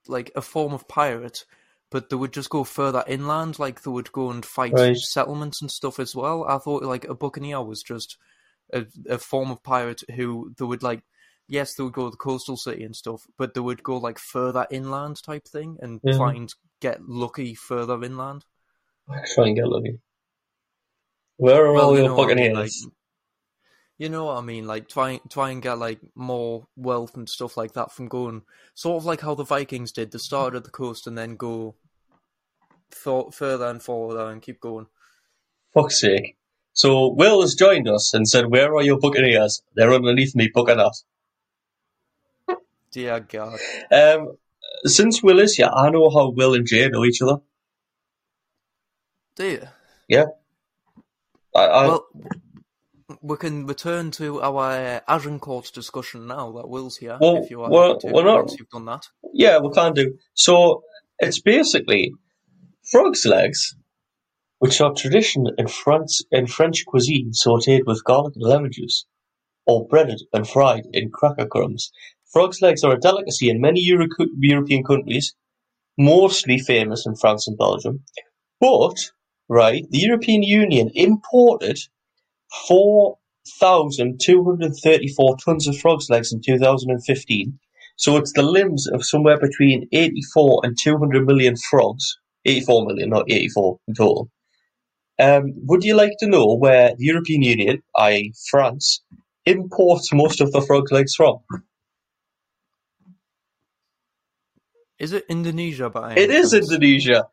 like 0.08 0.32
a 0.36 0.42
form 0.42 0.74
of 0.74 0.88
pirate, 0.88 1.46
but 1.92 2.10
they 2.10 2.16
would 2.16 2.34
just 2.34 2.50
go 2.50 2.64
further 2.64 3.04
inland, 3.08 3.60
like 3.60 3.84
they 3.84 3.92
would 3.92 4.12
go 4.12 4.32
and 4.32 4.44
fight 4.44 4.74
Right. 4.74 4.98
settlements 4.98 5.62
and 5.62 5.70
stuff 5.70 6.00
as 6.00 6.16
well. 6.16 6.44
I 6.46 6.58
thought 6.58 6.82
like 6.84 7.06
a 7.06 7.14
buccaneer 7.14 7.62
was 7.62 7.84
just 7.84 8.18
a, 8.74 8.86
a 9.08 9.20
form 9.20 9.52
of 9.52 9.62
pirate 9.62 10.04
who 10.16 10.54
they 10.58 10.66
would 10.66 10.82
like. 10.82 11.04
Yes, 11.48 11.76
they 11.76 11.84
would 11.84 11.94
go 11.94 12.06
to 12.06 12.12
the 12.12 12.18
coastal 12.18 12.58
city 12.58 12.84
and 12.84 12.96
stuff, 12.96 13.28
but 13.38 13.54
they 13.54 13.60
would 13.60 13.84
go 13.84 13.98
like 13.98 14.18
further 14.18 14.66
inland 14.72 15.22
type 15.22 15.48
thing 15.48 15.78
and 15.80 16.02
try 16.16 16.34
and 16.34 16.52
get 16.82 17.08
lucky 17.08 17.54
further 17.54 18.04
inland. 18.04 18.46
Try 19.36 19.48
and 19.50 19.56
get 19.56 19.68
lucky. 19.68 20.00
Where 21.38 21.66
are 21.66 21.74
Well, 21.74 21.86
all 21.90 21.98
you 21.98 22.04
your 22.04 22.14
what 22.16 22.32
I 22.32 22.36
mean, 22.36 22.54
buccaneers? 22.54 22.84
like- 22.86 22.94
You 23.98 24.10
know 24.10 24.26
what 24.26 24.38
I 24.38 24.42
mean? 24.42 24.68
Like 24.68 24.88
try 24.90 25.20
try 25.30 25.52
and 25.52 25.62
get 25.62 25.78
like 25.78 26.00
more 26.16 26.68
wealth 26.76 27.16
and 27.16 27.30
stuff 27.30 27.56
like 27.58 27.74
that 27.74 27.92
from 27.92 28.08
going 28.10 28.44
sort 28.74 28.98
of 28.98 29.06
like 29.06 29.22
how 29.22 29.36
the 29.36 29.44
Vikings 29.46 29.92
did. 29.94 30.12
They 30.12 30.18
started 30.20 30.58
at 30.58 30.64
the 30.66 30.70
coast 30.72 31.08
and 31.08 31.18
then 31.18 31.36
go 31.38 31.76
thought 32.92 33.34
further 33.34 33.66
and 33.68 33.82
further 33.82 34.30
and 34.32 34.42
keep 34.42 34.60
going. 34.60 34.88
Fuck's 35.74 36.00
sake. 36.02 36.38
So 36.74 37.08
Will 37.14 37.40
has 37.42 37.56
joined 37.56 37.88
us 37.88 38.14
and 38.14 38.28
said, 38.28 38.48
Where 38.52 38.76
are 38.76 38.82
your 38.84 39.00
Buccaneers? 39.00 39.62
They're 39.76 39.94
underneath 39.94 40.36
me, 40.36 40.50
Buccaneers. 40.54 41.06
Dear 42.92 43.20
God. 43.22 43.60
Um, 43.92 44.38
since 44.86 45.22
Will 45.24 45.40
is 45.40 45.56
here, 45.56 45.70
I 45.74 45.90
know 45.90 46.10
how 46.10 46.30
Will 46.32 46.54
and 46.54 46.66
Jay 46.68 46.88
know 46.90 47.04
each 47.06 47.22
other. 47.22 47.38
Do 49.36 49.46
you? 49.46 49.68
Yeah. 50.08 50.26
I, 51.56 51.66
I, 51.66 51.88
Well, 51.88 52.06
we 53.22 53.38
can 53.38 53.66
return 53.66 54.12
to 54.12 54.42
our 54.42 55.02
Agincourt 55.08 55.72
discussion 55.74 56.28
now 56.28 56.52
that 56.54 56.68
Will's 56.70 56.98
here. 56.98 57.18
Well, 57.20 57.38
if 57.44 57.50
you 57.50 57.62
are 57.62 57.70
well, 57.70 57.98
to, 58.00 58.12
we're 58.12 58.24
not- 58.24 58.46
once 58.46 58.56
you've 58.60 58.70
done 58.70 58.86
that. 58.86 59.04
yeah, 59.34 59.60
we 59.60 59.72
can 59.72 59.94
do. 59.94 60.18
So 60.34 60.84
it's 61.20 61.40
basically 61.42 62.12
frog's 62.92 63.26
legs, 63.26 63.76
which 64.60 64.82
are 64.82 64.94
tradition 64.94 65.48
in 65.58 65.68
France 65.68 66.22
in 66.32 66.48
French 66.48 66.86
cuisine, 66.86 67.32
sautéed 67.32 67.86
with 67.86 68.04
garlic 68.04 68.34
and 68.36 68.44
lemon 68.44 68.72
juice, 68.72 69.06
or 69.66 69.88
breaded 69.88 70.22
and 70.34 70.48
fried 70.48 70.84
in 70.94 71.10
cracker 71.12 71.46
crumbs. 71.46 71.92
Frog's 72.32 72.62
legs 72.62 72.84
are 72.84 72.94
a 72.96 73.00
delicacy 73.00 73.50
in 73.50 73.62
many 73.62 73.80
Euro- 73.82 74.08
European 74.40 74.84
countries, 74.84 75.36
mostly 75.98 76.60
famous 76.60 77.06
in 77.06 77.16
France 77.16 77.48
and 77.48 77.58
Belgium. 77.58 78.04
But 78.60 78.96
right, 79.50 79.86
the 79.92 80.00
European 80.00 80.44
Union 80.44 80.92
imported 80.96 81.80
four 82.68 83.18
thousand 83.60 84.20
two 84.22 84.44
hundred 84.46 84.74
thirty-four 84.84 85.38
tons 85.44 85.68
of 85.68 85.78
frog's 85.78 86.10
legs 86.10 86.34
in 86.34 86.42
two 86.42 86.58
thousand 86.60 86.92
and 86.92 87.04
fifteen. 87.06 87.60
So 87.98 88.18
it's 88.18 88.34
the 88.34 88.44
limbs 88.44 88.88
of 88.88 89.06
somewhere 89.06 89.40
between 89.40 89.88
84 89.94 90.62
and 90.64 90.78
200 90.82 91.26
million 91.28 91.56
frogs. 91.70 92.18
84 92.46 92.88
million, 92.88 93.10
not 93.10 93.26
84 93.32 93.80
in 93.88 93.94
total. 93.96 94.30
Um, 95.20 95.54
would 95.64 95.84
you 95.84 95.96
like 95.96 96.14
to 96.20 96.28
know 96.28 96.56
where 96.58 96.90
the 96.98 97.06
European 97.06 97.42
Union, 97.44 97.84
i.e. 97.98 98.34
France, 98.50 99.04
imports 99.46 100.14
most 100.14 100.42
of 100.42 100.52
the 100.52 100.62
frog 100.62 100.92
legs 100.92 101.16
from? 101.16 101.38
Is 105.00 105.14
it 105.14 105.26
Indonesia 105.30 105.90
by 105.90 106.16
It 106.16 106.32
is? 106.32 106.54
Indonesia. 106.54 107.28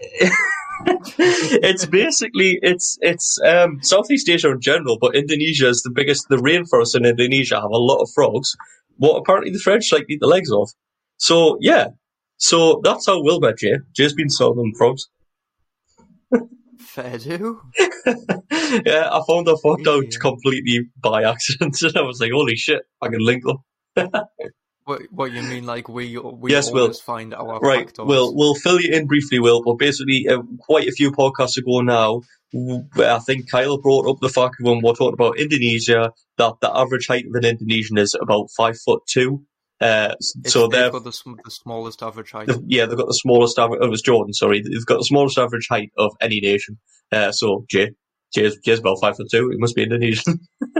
it's 1.18 1.86
basically 1.86 2.58
it's 2.62 2.98
it's 3.00 3.38
um, 3.44 3.78
Southeast 3.82 4.28
Asia 4.28 4.50
in 4.50 4.60
general, 4.60 4.98
but 5.00 5.14
Indonesia 5.14 5.68
is 5.68 5.82
the 5.82 5.90
biggest. 5.90 6.28
The 6.28 6.36
rainforests 6.36 6.96
in 6.96 7.04
Indonesia 7.04 7.56
have 7.56 7.70
a 7.70 7.78
lot 7.78 8.02
of 8.02 8.10
frogs. 8.14 8.54
What 8.96 9.18
apparently 9.18 9.52
the 9.52 9.58
French 9.58 9.92
like 9.92 10.04
eat 10.08 10.20
the 10.20 10.26
legs 10.26 10.50
of. 10.52 10.70
So 11.16 11.58
yeah, 11.60 11.88
so 12.36 12.80
that's 12.84 13.06
how 13.06 13.22
Will 13.22 13.40
met 13.40 13.58
Jay. 13.58 13.74
Jay's 13.94 14.14
been 14.14 14.30
selling 14.30 14.58
them 14.58 14.72
frogs. 14.76 15.08
Fair 16.78 17.18
do. 17.18 17.60
yeah, 17.78 19.08
I 19.12 19.20
found 19.28 19.46
that 19.46 19.60
fucked 19.62 19.86
out 19.86 20.04
completely 20.20 20.88
by 21.00 21.24
accident, 21.24 21.76
and 21.82 21.96
I 21.96 22.02
was 22.02 22.20
like, 22.20 22.32
"Holy 22.32 22.56
shit, 22.56 22.82
I 23.02 23.08
can 23.08 23.20
link 23.20 23.44
them." 23.44 23.58
What, 24.88 25.02
what 25.10 25.32
you 25.32 25.42
mean, 25.42 25.66
like 25.66 25.86
we 25.88 26.16
we 26.16 26.50
Yes, 26.50 26.72
Will. 26.72 26.82
always 26.84 26.98
find 27.00 27.34
our 27.34 27.58
Right, 27.60 27.86
factors. 27.88 28.06
we'll 28.06 28.34
we'll 28.34 28.54
fill 28.54 28.80
you 28.80 28.90
in 28.94 29.06
briefly, 29.06 29.38
Will. 29.38 29.62
But 29.62 29.74
basically, 29.78 30.26
uh, 30.28 30.38
quite 30.60 30.88
a 30.88 30.92
few 30.92 31.12
podcasts 31.12 31.58
ago 31.58 31.80
now, 31.82 32.22
I 32.96 33.18
think 33.18 33.50
Kyle 33.50 33.76
brought 33.76 34.08
up 34.08 34.16
the 34.22 34.30
fact 34.30 34.54
when 34.60 34.80
we're 34.80 34.94
talking 34.94 35.12
about 35.12 35.38
Indonesia 35.38 36.12
that 36.38 36.54
the 36.62 36.74
average 36.74 37.06
height 37.06 37.26
of 37.26 37.34
an 37.34 37.44
Indonesian 37.44 37.98
is 37.98 38.16
about 38.18 38.48
five 38.56 38.78
foot 38.80 39.02
two. 39.06 39.42
Uh, 39.78 40.14
so 40.46 40.68
they've 40.68 40.90
got 40.90 41.04
the, 41.04 41.12
sm- 41.12 41.34
the 41.44 41.50
smallest 41.50 42.02
average 42.02 42.30
height. 42.32 42.46
the- 42.46 42.64
yeah, 42.66 42.86
they've 42.86 42.96
got 42.96 43.08
the 43.08 43.12
smallest 43.12 43.58
average. 43.58 43.80
Oh, 43.82 43.86
it 43.86 43.90
was 43.90 44.00
Jordan. 44.02 44.32
Sorry, 44.32 44.62
they've 44.62 44.86
got 44.86 44.96
the 44.96 45.04
smallest 45.04 45.36
average 45.38 45.66
height 45.68 45.92
of 45.98 46.12
any 46.22 46.40
nation. 46.40 46.78
Uh, 47.12 47.30
so 47.30 47.66
Jay, 47.68 47.90
Jay's, 48.34 48.56
Jay's 48.64 48.78
about 48.78 48.96
five 49.02 49.16
foot 49.18 49.28
two. 49.30 49.50
He 49.50 49.58
must 49.58 49.76
be 49.76 49.82
Indonesian. 49.82 50.40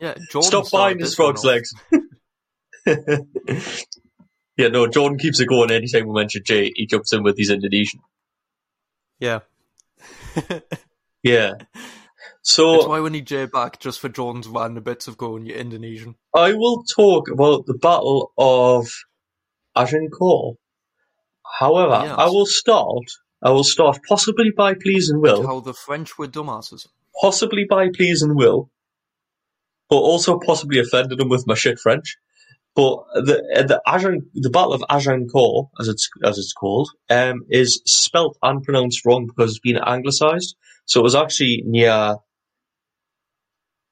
Yeah, 0.00 0.14
Jordan 0.30 0.48
Stop 0.48 0.70
buying 0.70 0.98
his 0.98 1.14
frog's 1.14 1.44
legs. 1.44 1.74
yeah, 4.56 4.68
no, 4.68 4.86
Jordan 4.86 5.18
keeps 5.18 5.40
it 5.40 5.48
going. 5.48 5.70
Anytime 5.70 6.06
we 6.08 6.14
mention 6.14 6.42
Jay, 6.44 6.72
he 6.74 6.86
jumps 6.86 7.12
in 7.12 7.22
with 7.22 7.36
his 7.38 7.50
Indonesian. 7.50 8.00
Yeah, 9.18 9.40
Yeah. 11.22 11.52
So 12.42 12.72
that's 12.72 12.86
why 12.86 13.00
we 13.00 13.10
need 13.10 13.26
Jay 13.26 13.44
back 13.44 13.78
just 13.80 14.00
for 14.00 14.08
Jordan's 14.08 14.48
random 14.48 14.82
bits 14.82 15.06
of 15.08 15.18
going. 15.18 15.44
You're 15.44 15.58
Indonesian. 15.58 16.14
I 16.34 16.54
will 16.54 16.84
talk 16.96 17.28
about 17.30 17.66
the 17.66 17.74
Battle 17.74 18.32
of 18.38 18.88
Agincourt. 19.76 20.56
However, 21.58 22.00
Yes. 22.06 22.14
I 22.16 22.26
will 22.26 22.46
start. 22.46 23.04
I 23.42 23.50
will 23.50 23.64
start 23.64 23.98
possibly 24.08 24.52
by 24.56 24.72
please 24.74 25.10
and 25.10 25.20
will, 25.20 25.46
How 25.46 25.60
the 25.60 25.74
French 25.74 26.16
were 26.18 26.28
dumbasses. 26.28 26.86
possibly 27.20 27.66
by 27.68 27.88
please 27.94 28.22
and 28.22 28.36
will, 28.36 28.70
but 29.90 29.96
also 29.96 30.38
possibly 30.38 30.78
offended 30.80 31.18
them 31.18 31.28
with 31.28 31.46
my 31.46 31.54
shit 31.54 31.78
French. 31.78 32.16
But 32.76 32.98
the 33.14 33.42
uh, 33.56 33.62
the 33.64 33.82
Agen, 33.86 34.30
the 34.34 34.50
Battle 34.50 34.72
of 34.72 34.84
Agincourt, 34.88 35.68
as 35.80 35.88
it's 35.88 36.08
as 36.24 36.38
it's 36.38 36.52
called, 36.52 36.88
um, 37.08 37.40
is 37.50 37.82
spelt 37.84 38.38
and 38.42 38.62
pronounced 38.62 39.04
wrong 39.04 39.26
because 39.26 39.50
it's 39.50 39.60
been 39.60 39.78
anglicised. 39.78 40.56
So 40.84 41.00
it 41.00 41.02
was 41.02 41.14
actually 41.16 41.62
near. 41.66 42.16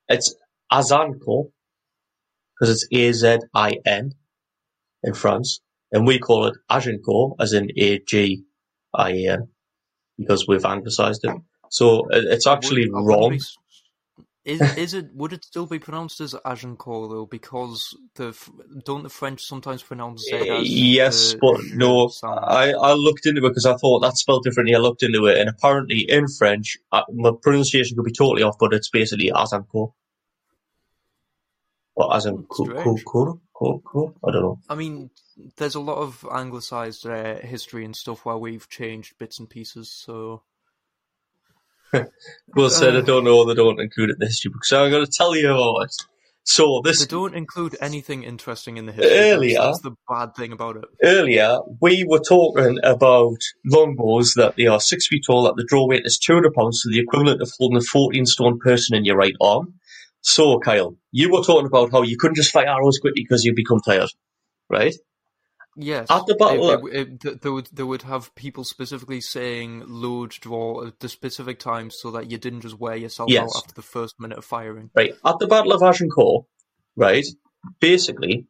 It's 0.08 0.34
Azancourt 0.72 1.50
because 2.54 2.70
it's 2.70 2.86
A 2.92 3.12
Z 3.12 3.38
I 3.52 3.76
N 3.84 4.12
in 5.02 5.14
France, 5.14 5.60
and 5.92 6.06
we 6.06 6.18
call 6.18 6.46
it 6.46 6.54
Agincourt 6.70 7.34
as 7.40 7.52
in 7.52 7.70
A 7.76 7.98
G 7.98 8.44
I 8.94 9.12
N 9.12 9.48
because 10.16 10.46
we've 10.46 10.64
anglicised 10.64 11.24
it. 11.24 11.34
So 11.70 12.06
it's 12.10 12.46
actually 12.46 12.88
wrong. 12.90 13.38
Is 14.48 14.60
is 14.78 14.94
it? 14.94 15.14
Would 15.14 15.34
it 15.34 15.44
still 15.44 15.66
be 15.66 15.78
pronounced 15.78 16.20
as 16.20 16.34
Agincourt 16.44 17.10
though? 17.10 17.26
Because 17.26 17.94
the 18.14 18.36
don't 18.84 19.02
the 19.02 19.10
French 19.10 19.44
sometimes 19.44 19.82
pronounce 19.82 20.26
it 20.32 20.48
as 20.48 20.68
Yes, 20.68 21.32
the 21.32 21.38
but 21.38 21.60
no. 21.74 22.08
sound? 22.08 22.40
I, 22.42 22.72
I 22.72 22.94
looked 22.94 23.26
into 23.26 23.44
it 23.44 23.50
because 23.50 23.66
I 23.66 23.76
thought 23.76 24.00
that's 24.00 24.20
spelled 24.20 24.44
differently. 24.44 24.74
I 24.74 24.78
looked 24.78 25.02
into 25.02 25.26
it, 25.26 25.38
and 25.38 25.50
apparently 25.50 26.00
in 26.00 26.26
French, 26.28 26.78
uh, 26.90 27.02
my 27.12 27.32
pronunciation 27.42 27.96
could 27.96 28.06
be 28.06 28.12
totally 28.12 28.42
off, 28.42 28.56
but 28.58 28.72
it's 28.72 28.88
basically 28.88 29.30
Azancourt. 29.30 29.92
Or 31.94 32.10
Azancourt. 32.10 32.70
Strange. 32.70 33.04
Court, 33.04 33.38
court, 33.52 33.84
court? 33.84 34.14
I 34.26 34.30
don't 34.30 34.42
know. 34.42 34.60
I 34.68 34.76
mean, 34.76 35.10
there's 35.56 35.74
a 35.74 35.80
lot 35.80 35.98
of 35.98 36.26
anglicised 36.32 37.06
uh, 37.06 37.36
history 37.40 37.84
and 37.84 37.94
stuff 37.94 38.24
where 38.24 38.38
we've 38.38 38.68
changed 38.68 39.18
bits 39.18 39.40
and 39.40 39.50
pieces. 39.50 39.90
So 39.90 40.42
Will 42.54 42.70
said, 42.70 42.96
I 42.96 43.00
don't 43.00 43.24
know, 43.24 43.44
they 43.44 43.54
don't 43.54 43.80
include 43.80 44.10
it 44.10 44.14
in 44.14 44.18
the 44.20 44.26
history 44.26 44.50
book, 44.50 44.64
so 44.64 44.84
I'm 44.84 44.90
going 44.90 45.04
to 45.04 45.10
tell 45.10 45.36
you 45.36 45.50
about 45.50 45.84
it. 45.84 45.94
So 46.44 46.80
they 46.82 46.92
don't 47.06 47.34
include 47.34 47.76
anything 47.78 48.24
interesting 48.24 48.78
in 48.78 48.86
the 48.86 48.92
history. 48.92 49.10
books. 49.10 49.20
Earlier- 49.20 49.60
that's 49.60 49.80
the 49.82 49.94
bad 50.08 50.34
thing 50.34 50.52
about 50.52 50.76
it. 50.76 50.84
earlier, 51.02 51.58
we 51.82 52.04
were 52.08 52.20
talking 52.20 52.78
about 52.82 53.36
longbows 53.66 54.32
that 54.36 54.56
they 54.56 54.66
are 54.66 54.80
six 54.80 55.06
feet 55.08 55.24
tall, 55.26 55.42
that 55.42 55.56
the 55.56 55.66
draw 55.68 55.86
weight 55.86 56.06
is 56.06 56.18
200 56.18 56.54
pounds, 56.54 56.80
so 56.82 56.90
the 56.90 57.00
equivalent 57.00 57.42
of 57.42 57.52
holding 57.58 57.76
a 57.76 57.82
14 57.82 58.24
stone 58.24 58.58
person 58.58 58.96
in 58.96 59.04
your 59.04 59.16
right 59.16 59.34
arm. 59.42 59.74
So, 60.22 60.58
Kyle, 60.58 60.96
you 61.12 61.30
were 61.30 61.42
talking 61.42 61.66
about 61.66 61.92
how 61.92 62.02
you 62.02 62.16
couldn't 62.16 62.36
just 62.36 62.50
fire 62.50 62.66
arrows 62.66 62.98
quickly 62.98 63.22
because 63.22 63.44
you'd 63.44 63.54
become 63.54 63.80
tired, 63.80 64.08
right? 64.70 64.94
Yes, 65.80 66.08
At 66.10 66.26
the 66.26 66.34
battle- 66.34 66.86
it, 66.88 66.96
it, 66.96 67.00
it, 67.08 67.20
th- 67.20 67.40
they 67.40 67.50
would 67.50 67.68
they 67.72 67.84
would 67.84 68.02
have 68.02 68.34
people 68.34 68.64
specifically 68.64 69.20
saying 69.20 69.84
load 69.86 70.30
draw 70.30 70.86
at 70.88 70.98
the 70.98 71.08
specific 71.08 71.60
times 71.60 71.96
so 72.00 72.10
that 72.10 72.28
you 72.30 72.36
didn't 72.36 72.62
just 72.62 72.78
wear 72.80 72.96
yourself 72.96 73.30
Yes. 73.30 73.44
out 73.54 73.62
after 73.62 73.74
the 73.74 73.82
first 73.82 74.18
minute 74.18 74.38
of 74.38 74.44
firing. 74.44 74.90
Right, 74.94 75.12
at 75.24 75.38
the 75.38 75.46
Battle 75.46 75.72
of 75.72 75.82
Agincourt, 75.82 76.46
right, 76.96 77.24
basically, 77.78 78.46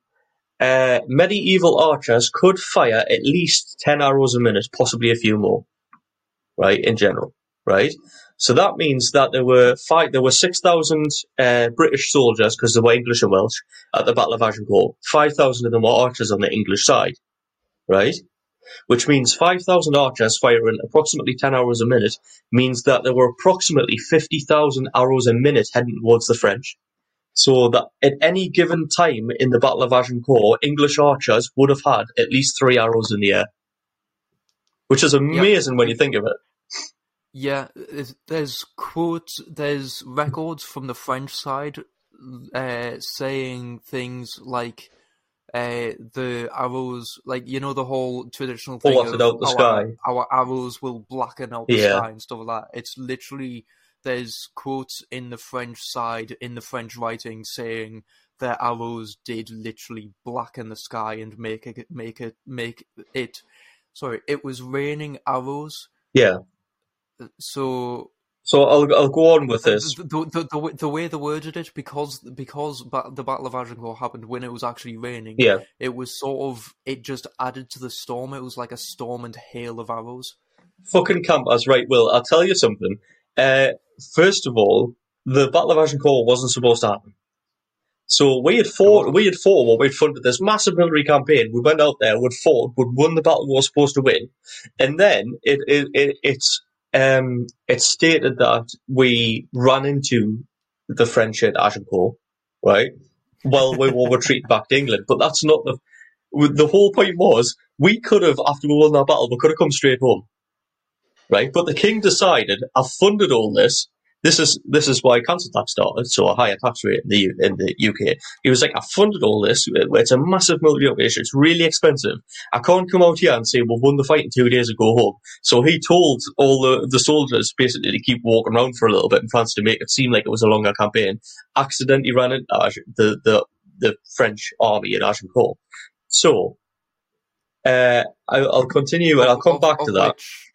uh, 0.59 1.01
medieval 1.07 1.79
archers 1.79 2.31
could 2.33 2.59
fire 2.59 3.05
at 3.11 3.23
least 3.23 3.77
10 3.81 4.01
arrows 4.01 4.35
a 4.35 4.41
minute, 4.41 4.67
possibly 4.77 5.11
a 5.11 5.15
few 5.15 5.37
more, 5.37 5.67
right, 6.57 6.81
in 6.83 6.97
general, 6.97 7.35
right? 7.67 7.93
So 8.39 8.55
that 8.55 8.77
means 8.77 9.11
that 9.13 9.33
there 9.33 9.45
were 9.45 9.75
five, 9.77 10.13
there 10.13 10.23
were 10.23 10.31
6,000 10.31 11.07
uh, 11.39 11.71
British 11.71 12.13
soldiers, 12.13 12.55
because 12.55 12.73
they 12.73 12.81
were 12.81 12.93
English 12.93 13.23
and 13.23 13.33
Welsh, 13.33 13.61
at 13.95 14.07
the 14.07 14.13
Battle 14.13 14.33
of 14.33 14.43
Agincourt. 14.43 14.95
5,000 15.11 15.67
of 15.67 15.73
them 15.73 15.83
were 15.83 15.91
archers 15.91 16.31
on 16.31 16.41
the 16.41 16.51
English 16.51 16.85
side, 16.85 17.15
right? 17.89 18.15
Which 18.87 19.09
means 19.09 19.35
5,000 19.35 19.97
archers 19.97 20.39
firing 20.39 20.79
approximately 20.85 21.35
10 21.35 21.53
arrows 21.53 21.81
a 21.81 21.87
minute 21.87 22.15
means 22.53 22.85
that 22.85 23.03
there 23.03 23.15
were 23.15 23.29
approximately 23.29 23.97
50,000 23.99 24.89
arrows 24.95 25.27
a 25.27 25.35
minute 25.35 25.69
heading 25.75 25.99
towards 26.01 26.27
the 26.27 26.35
French. 26.35 26.77
So 27.33 27.71
that 27.71 27.87
at 28.03 28.15
any 28.21 28.49
given 28.49 28.89
time 28.89 29.31
in 29.41 29.51
the 29.51 29.59
Battle 29.59 29.83
of 29.83 29.93
Agincourt, 29.93 30.61
English 30.63 30.99
archers 30.99 31.51
would 31.57 31.71
have 31.71 31.83
had 31.85 32.05
at 32.17 32.31
least 32.31 32.57
three 32.59 32.79
arrows 32.79 33.11
in 33.13 33.21
the 33.21 33.33
air. 33.33 33.47
Which 34.87 35.03
is 35.03 35.15
amazing 35.15 35.77
when 35.77 35.89
you 35.89 35.97
think 35.97 36.15
of 36.15 36.25
it. 36.25 36.37
Yeah, 37.33 37.69
there's- 37.75 38.15
there's 38.27 38.65
quotes, 38.77 39.41
there's 39.49 40.03
records 40.07 40.63
from 40.65 40.87
the 40.87 40.95
French 40.95 41.33
side 41.35 41.79
uh, 42.55 42.97
saying 42.99 43.79
things 43.81 44.39
like 44.43 44.91
uh, 45.55 45.93
the 46.15 46.51
arrows, 46.55 47.19
like 47.25 47.47
you 47.49 47.59
know, 47.61 47.73
the 47.73 47.85
whole 47.85 48.29
traditional 48.29 48.79
thing 48.81 48.99
of 48.99 49.19
out 49.21 49.39
the 49.41 49.47
our, 49.47 49.53
sky? 49.53 49.93
our 50.07 50.27
arrows 50.33 50.83
will 50.83 50.99
blacken 51.09 51.55
out 51.55 51.69
the 51.69 51.77
Yeah. 51.77 51.97
sky 51.99 52.11
and 52.11 52.21
stuff 52.21 52.41
like 52.45 52.65
that. 52.73 52.79
It's 52.79 52.99
literally 52.99 53.65
there's 54.03 54.49
quotes 54.55 55.03
in 55.11 55.31
the 55.31 55.39
French 55.39 55.79
side 55.81 56.33
in 56.41 56.55
the 56.55 56.61
French 56.61 56.97
writing 56.97 57.45
saying 57.45 58.05
their 58.41 58.61
arrows 58.63 59.17
did 59.25 59.49
literally 59.51 60.13
blacken 60.25 60.69
the 60.69 60.77
sky 60.77 61.15
and 61.15 61.39
make 61.39 61.67
it 61.67 61.87
make 61.91 62.21
it 62.21 62.37
make 62.47 62.85
it. 63.15 63.43
Sorry, 63.95 64.21
it 64.29 64.45
was 64.45 64.61
raining 64.61 65.19
arrows. 65.27 65.89
Yeah. 66.13 66.39
So 67.39 68.11
So 68.43 68.65
I'll 68.65 68.95
I'll 68.95 69.09
go 69.09 69.35
on 69.35 69.47
with 69.47 69.65
this. 69.65 69.95
the, 69.95 70.05
the, 70.05 70.25
the, 70.33 70.49
the, 70.53 70.59
way- 70.59 70.73
the 70.73 70.89
way 70.89 71.07
they 71.09 71.17
worded 71.17 71.57
it, 71.57 71.73
because 71.75 72.19
because 72.21 72.85
the 72.91 73.25
Battle 73.25 73.47
of 73.47 73.55
Agincourt 73.55 73.99
happened 73.99 74.25
when 74.27 74.43
it 74.45 74.53
was 74.53 74.63
actually 74.65 74.97
raining, 74.97 75.37
Yeah. 75.39 75.59
it 75.79 75.95
was 75.95 76.19
sort 76.19 76.51
of 76.57 76.75
it 76.87 77.03
just 77.03 77.27
added 77.39 77.71
to 77.71 77.79
the 77.79 77.91
storm. 77.91 78.33
It 78.35 78.43
was 78.43 78.57
like 78.57 78.73
a 78.73 78.77
storm 78.77 79.25
and 79.25 79.37
hail 79.53 79.81
of 79.81 79.91
arrows. 79.91 80.37
Fucking 80.85 81.25
campers, 81.25 81.67
right? 81.67 81.87
Will 81.89 82.11
I'll 82.11 82.23
tell 82.23 82.45
you 82.45 82.55
something. 82.55 82.97
Uh, 83.37 83.73
first 84.15 84.47
of 84.47 84.57
all, 84.57 84.95
the 85.27 85.51
Battle 85.51 85.73
of 85.73 85.79
Agincourt 85.79 86.27
wasn't 86.27 86.53
supposed 86.53 86.81
to 86.83 86.89
happen. 86.89 87.15
So 88.11 88.41
we 88.41 88.57
had 88.57 88.67
fought, 88.67 89.13
we 89.13 89.27
had 89.27 89.35
fought 89.35 89.67
what 89.67 89.79
we'd 89.79 89.93
funded 89.95 90.23
this 90.23 90.41
massive 90.41 90.77
military 90.79 91.05
campaign. 91.05 91.51
We 91.53 91.61
went 91.61 91.81
out 91.83 91.97
there, 92.01 92.19
we'd 92.19 92.33
fought, 92.33 92.73
we'd 92.77 92.95
won 92.95 93.15
the 93.17 93.21
battle 93.21 93.47
we 93.47 93.55
were 93.55 93.61
supposed 93.63 93.97
to 93.97 94.01
win, 94.01 94.31
and 94.79 94.99
then 94.99 95.33
it 95.43 95.59
it, 95.69 95.89
it 95.93 96.17
it's 96.23 96.63
um 96.95 97.47
it 97.67 97.83
stated 97.83 98.39
that 98.39 98.69
we 98.89 99.49
ran 99.53 99.85
into 99.85 100.45
the 100.89 101.07
French 101.07 101.43
at 101.43 101.57
Agincourt, 101.57 102.17
right? 102.65 102.91
While 103.43 103.77
we 103.77 103.91
were 103.91 104.11
retreating 104.11 104.49
back 104.49 104.69
to 104.69 104.77
England, 104.77 105.05
but 105.07 105.19
that's 105.19 105.45
not 105.45 105.65
the 105.65 105.79
the 106.33 106.67
whole 106.67 106.93
point 106.93 107.17
was 107.17 107.57
we 107.79 108.01
could 108.01 108.23
have 108.23 108.39
after 108.47 108.69
we 108.69 108.75
won 108.75 108.93
that 108.93 109.07
battle 109.07 109.29
we 109.31 109.39
could 109.39 109.51
have 109.51 109.59
come 109.59 109.71
straight 109.71 110.01
home, 110.01 110.25
right? 111.31 111.53
But 111.53 111.67
the 111.67 111.75
king 111.75 112.01
decided 112.01 112.63
I've 112.75 112.91
funded 112.91 113.33
all 113.33 113.53
this. 113.53 113.89
This 114.25 114.41
is 114.41 114.59
this 114.65 114.89
is 114.89 115.01
why 115.01 115.21
council 115.21 115.51
tax 115.55 115.71
started, 115.73 116.07
so 116.07 116.27
a 116.29 116.35
higher 116.35 116.57
tax 116.65 116.81
rate 116.85 117.01
in 117.05 117.09
the 117.09 117.25
in 117.39 117.57
the 117.57 117.75
UK. 117.89 118.17
He 118.43 118.51
was 118.51 118.61
like, 118.63 118.73
I 118.77 118.81
funded 118.93 119.23
all 119.23 119.43
this. 119.43 119.65
It's 119.69 120.11
a 120.11 120.19
massive 120.19 120.59
military 120.61 120.91
operation. 120.91 121.21
It's 121.21 121.35
really 121.35 121.65
expensive. 121.65 122.17
I 122.53 122.59
can't 122.59 122.91
come 122.91 123.03
out 123.03 123.21
here 123.21 123.33
and 123.33 123.47
say 123.47 123.61
we've 123.61 123.81
won 123.81 123.97
the 123.97 124.03
fight 124.03 124.25
in 124.25 124.31
two 124.35 124.49
days 124.49 124.69
and 124.69 124.77
go 124.77 124.97
home. 124.97 125.15
So 125.43 125.63
he 125.63 125.81
told 125.87 126.21
all 126.37 126.61
the, 126.63 126.89
the 126.91 126.99
soldiers 126.99 127.55
basically 127.57 127.93
to 127.93 128.03
keep 128.03 128.21
walking 128.25 128.55
around 128.57 128.75
for 128.77 128.89
a 128.89 128.93
little 128.93 129.09
bit 129.09 129.23
in 129.23 129.29
France 129.29 129.55
to 129.55 129.63
make 129.63 129.81
it 129.81 129.89
seem 129.91 130.11
like 130.11 130.25
it 130.27 130.31
was 130.31 130.43
a 130.43 130.49
longer 130.49 130.73
campaign. 130.73 131.21
Accidentally 131.57 132.13
ran 132.13 132.33
into 132.33 132.47
the 132.97 133.21
the 133.25 133.47
the 133.79 133.97
French 134.17 134.51
army 134.61 134.97
at 134.97 135.03
Agincourt. 135.03 135.57
So 136.09 136.57
uh, 137.65 138.03
I, 138.29 138.39
I'll 138.39 138.67
continue 138.67 139.21
and 139.21 139.29
I'll 139.31 139.41
come 139.41 139.57
Of- 139.57 139.61
back 139.63 139.81
of 139.81 139.87
to 139.87 139.93
that. 139.93 140.15
Which, 140.17 140.48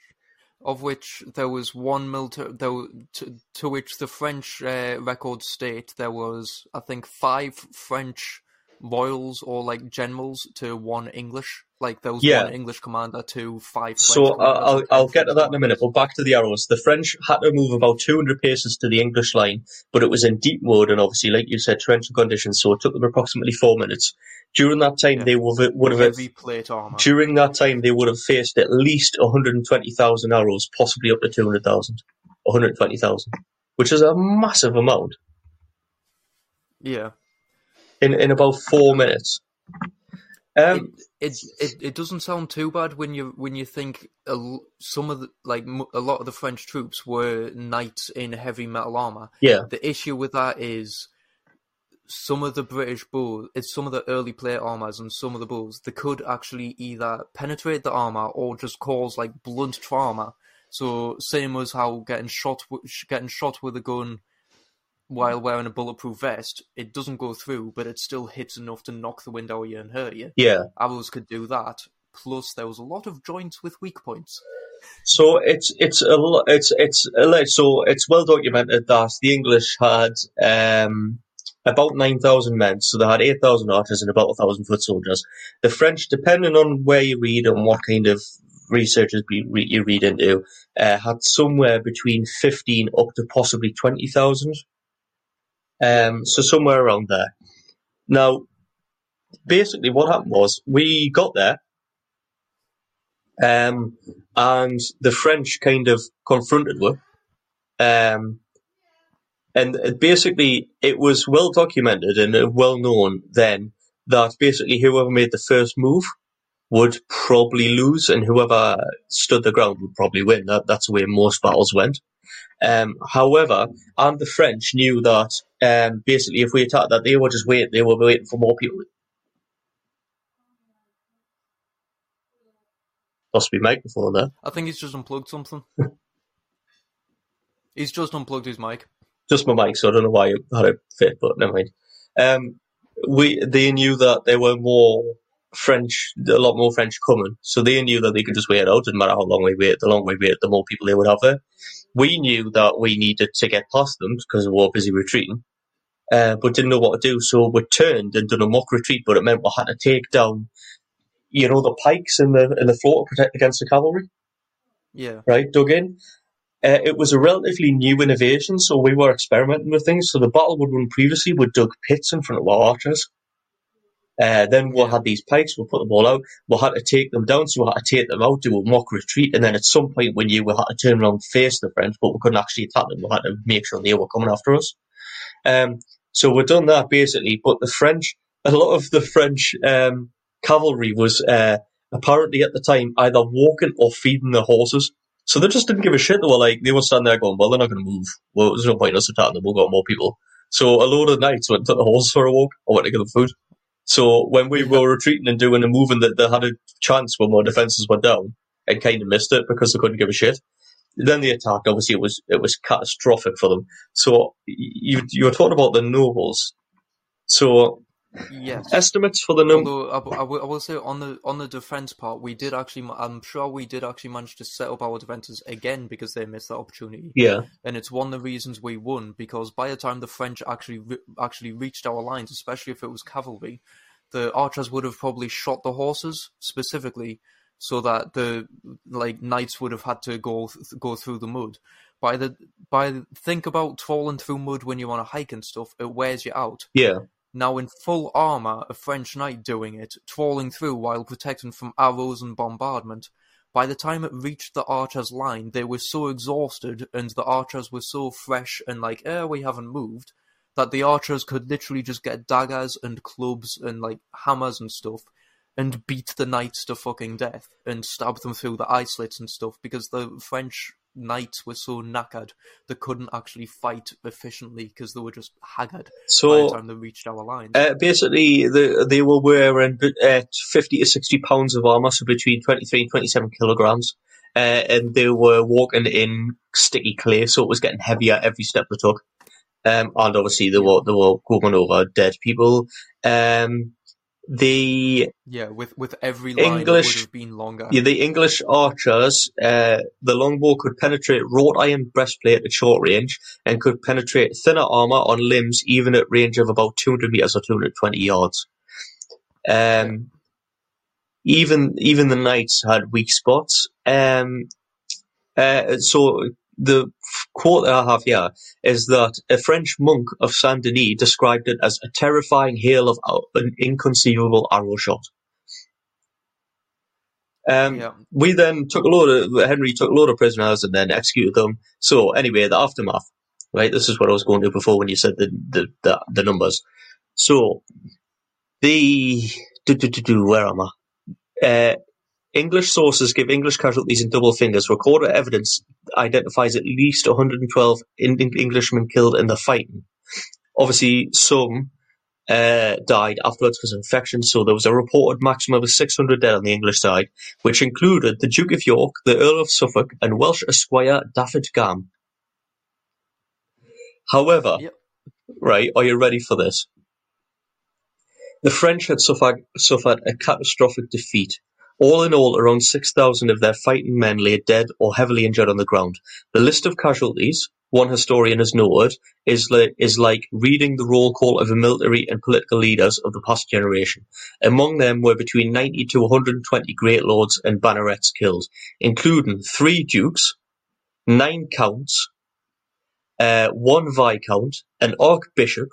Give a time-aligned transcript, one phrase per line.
[0.64, 6.12] of which there was one military, to, to which the French uh, records state there
[6.12, 8.43] was, I think, five French
[8.84, 11.64] royals or like generals to one English.
[11.80, 12.44] Like there was Yeah.
[12.44, 13.98] one English commander to five.
[13.98, 15.80] French So uh, I'll I'll get to that in a minute.
[15.82, 16.68] But back to the arrows.
[16.70, 20.24] The French had to move about 200 paces to the English line, but it was
[20.24, 22.60] in deep mud and obviously, like you said, torrential conditions.
[22.62, 24.14] So it took them approximately four minutes.
[24.56, 25.24] During that time, Yeah.
[25.24, 26.98] they would have, would have heavy plate armor.
[27.00, 32.04] during that time they would have faced at least 120,000 arrows, possibly up to 200,000,
[32.44, 33.34] 120,000,
[33.78, 35.16] which is a massive amount
[36.82, 37.12] Yeah.
[38.04, 39.40] In in about four minutes.
[40.56, 45.10] Um, it, it it doesn't sound too bad when you when you think a some
[45.10, 49.30] of the like a lot of the French troops were knights in heavy metal armor.
[49.42, 51.08] yeah, The issue with that is
[52.08, 55.40] some of the British bows, it's some of the early plate armors and some of
[55.40, 60.34] the bows, they could actually either penetrate the armor or just cause like blunt trauma.
[60.70, 62.64] So same as how getting shot
[63.10, 64.20] getting shot with a gun
[65.14, 68.92] while wearing a bulletproof vest, it doesn't go through, but it still hits enough to
[68.92, 70.64] knock the wind out of you and hurt you yeah.
[70.80, 71.80] arrows could do that.
[72.16, 74.42] Plus, there was a lot of joints with weak points.
[75.06, 76.18] So it's it's a
[76.48, 80.12] it's it's a so it's well documented that the English had
[80.42, 81.20] um,
[81.66, 84.84] about nine thousand men, so they had eight thousand archers and about a thousand foot
[84.84, 85.24] soldiers.
[85.62, 88.22] The French, depending on where you read and what kind of
[88.70, 90.44] researchers you read into,
[90.78, 94.54] uh, had somewhere between fifteen up to possibly twenty thousand.
[95.84, 97.36] Um, so somewhere around there.
[98.08, 98.44] Now,
[99.46, 101.58] basically, what happened was we got there.
[103.42, 103.98] Um,
[104.36, 106.98] and the French kind of confronted with.
[107.80, 108.40] Um,
[109.56, 113.74] and basically, it was well documented and well known then
[114.08, 116.04] that basically whoever made the first move
[116.70, 118.78] would probably lose, and whoever
[119.08, 120.46] stood the ground would probably win.
[120.48, 122.00] That, that's the way most battles went.
[122.64, 125.30] Um, however, and the French knew that
[125.64, 127.70] um, basically if we attacked that, they were just waiting.
[127.72, 128.80] They were waiting for more people.
[133.34, 134.30] Must be microphone there.
[134.44, 135.64] I think he's just unplugged something.
[137.76, 138.88] he's just unplugged his mic.
[139.30, 141.72] just my mic, so I don't know why it had it fit, but never mind.
[142.20, 142.60] Um,
[143.08, 145.04] we they knew that there were more
[145.56, 148.70] French, a lot more French coming, so they knew that they could just wait it
[148.70, 148.84] out.
[148.86, 149.78] Didn't matter how long we wait.
[149.80, 151.40] The longer we wait, the more people they would have there.
[151.96, 155.44] We knew that we needed to get past them because we were busy retreating,
[156.12, 157.20] uh, but didn't know what to do.
[157.20, 160.10] So we turned and done a mock retreat, but it meant we had to take
[160.12, 160.50] down,
[161.30, 164.10] you know, the pikes in the in the floor to protect against the cavalry
[164.94, 165.22] Yeah.
[165.28, 165.98] right, dug in.
[166.64, 170.10] Uh, it was a relatively new innovation, so we were experimenting with things.
[170.12, 173.10] So the battle would run previously, we dug pits in front of our archers.
[174.22, 176.22] Uh, then we had these pikes, we put them all out.
[176.48, 178.70] We had to take them down, so we had to take them out, do a
[178.70, 181.26] mock retreat, and then at some point we knew we had to turn around and
[181.26, 183.00] face the French, but we couldn't actually attack them.
[183.02, 184.76] We had to make sure they were coming after us.
[185.46, 185.80] Um,
[186.12, 188.16] so we've done that basically, but the French,
[188.46, 190.12] a lot of the French um,
[190.44, 191.58] cavalry was uh,
[191.92, 194.92] apparently at the time either walking or feeding their horses.
[195.26, 196.20] So they just didn't give a shit.
[196.22, 198.06] They were like, they were standing there going, well, they're not going to move.
[198.34, 199.44] Well, there's no point in us attacking them.
[199.46, 200.18] We've got more people.
[200.50, 202.92] So a load of knights went took the horses for a walk or went to
[202.92, 203.32] get them food.
[203.86, 207.34] So when we were retreating and doing a moving that they had a chance when
[207.34, 208.36] our defences were down
[208.68, 210.40] and kind of missed it because they couldn't give a shit.
[210.96, 213.66] Then the attack Obviously, it was it was catastrophic for them.
[213.94, 216.54] So you you were talking about the nobles.
[217.26, 217.84] So
[218.32, 218.72] Yes.
[218.72, 219.72] estimates for the number.
[219.72, 222.54] Although I, I will- I will say on the on the defense part, we did
[222.54, 222.88] actually.
[222.96, 226.50] I'm sure we did actually manage to set up our defenses again because they missed
[226.50, 227.12] that opportunity.
[227.16, 230.44] Yeah, and it's one of the reasons we won because by the time the French
[230.48, 233.62] actually re- actually reached our lines, especially if it was cavalry,
[234.12, 237.20] the archers would have probably shot the horses specifically,
[237.58, 238.48] so that the
[238.90, 241.58] like knights would have had to go th- go through the mud.
[242.02, 242.36] By the
[242.70, 245.74] by, the- think about falling through mud when you're on a hike and stuff.
[245.80, 246.68] It wears you out.
[246.74, 247.00] yeah.
[247.36, 252.22] Now, in full armor, a French knight doing it, trawling through while protecting from arrows
[252.22, 253.10] and bombardment.
[253.54, 257.72] By the time it reached the archers' line, they were so exhausted, and the archers
[257.72, 260.12] were so fresh and like, eh, we haven't moved,
[260.56, 265.02] that the archers could literally just get daggers and clubs and like hammers and stuff,
[265.58, 269.30] and beat the knights to fucking death, and stab them through the eye slits and
[269.30, 272.34] stuff, because the French knights were so knackered
[272.68, 276.76] they couldn't actually fight efficiently because they were just haggard so, by the time they
[276.76, 277.50] reached our lines.
[277.56, 280.22] uh, basically, the, they were wearing uh,
[280.52, 283.96] fifty to sixty pounds of armor, so between twenty three and twenty seven kilograms.
[284.36, 288.66] Uh, and they were walking in sticky clay, so it was getting heavier every step
[288.68, 289.04] they took.
[289.64, 292.68] Um, and obviously they were they were going over dead people.
[293.04, 293.74] Um,
[294.28, 297.68] the yeah, with with every line it would English- have been longer.
[297.72, 303.20] Yeah, the English archers, uh, the longbow could penetrate wrought iron breastplate at short range
[303.46, 307.42] and could penetrate thinner armor on limbs even at range of about 200 meters or
[307.46, 308.48] 220 yards.
[309.48, 310.12] Um,
[311.26, 313.68] even even the knights had weak spots.
[313.86, 314.48] Um,
[315.36, 316.88] uh, so the
[317.36, 318.30] quote that I have here
[318.64, 323.00] is that a French monk of Saint Denis described it as a terrifying hail of
[323.36, 325.02] an inconceivable arrow shot.
[327.50, 330.74] Um, yeah, we then took a load of Henry took a load of prisoners and
[330.74, 331.60] then executed them.
[331.80, 333.10] So anyway, the aftermath,
[333.54, 333.72] right?
[333.72, 336.24] This is what I was going to before when you said the the the, the
[336.24, 336.62] numbers.
[337.16, 337.64] So
[338.62, 339.22] the
[339.66, 340.70] do, do, do, do, where am I?
[341.46, 341.76] Uh,
[342.34, 344.70] English sources give English casualties in double fingers.
[344.70, 345.62] Recorded evidence
[345.98, 349.84] identifies at least 112 in- in- Englishmen killed in the fighting.
[350.58, 351.70] Obviously, some
[352.30, 356.34] uh, died afterwards because of infection, so there was a reported maximum of 600 dead
[356.36, 357.08] on the English side,
[357.42, 361.90] which included the Duke of York, the Earl of Suffolk, and Welsh Esquire Dafydd Gam.
[364.10, 364.74] However, Yep.
[365.42, 366.68] right, are you ready for this?
[368.42, 371.40] The French had suffered, suffered a catastrophic defeat.
[371.84, 375.58] All in all, around 6,000 of their fighting men lay dead or heavily injured on
[375.58, 376.00] the ground.
[376.34, 378.96] The list of casualties, one historian has noted,
[379.26, 383.12] is, li- is like reading the roll call of the military and political leaders of
[383.12, 384.06] the past generation.
[384.42, 388.46] Among them were between 90 to 120 great lords and bannerets killed,
[388.80, 390.36] including three dukes,
[391.06, 392.08] nine counts,
[393.20, 395.68] uh, one viscount, an archbishop,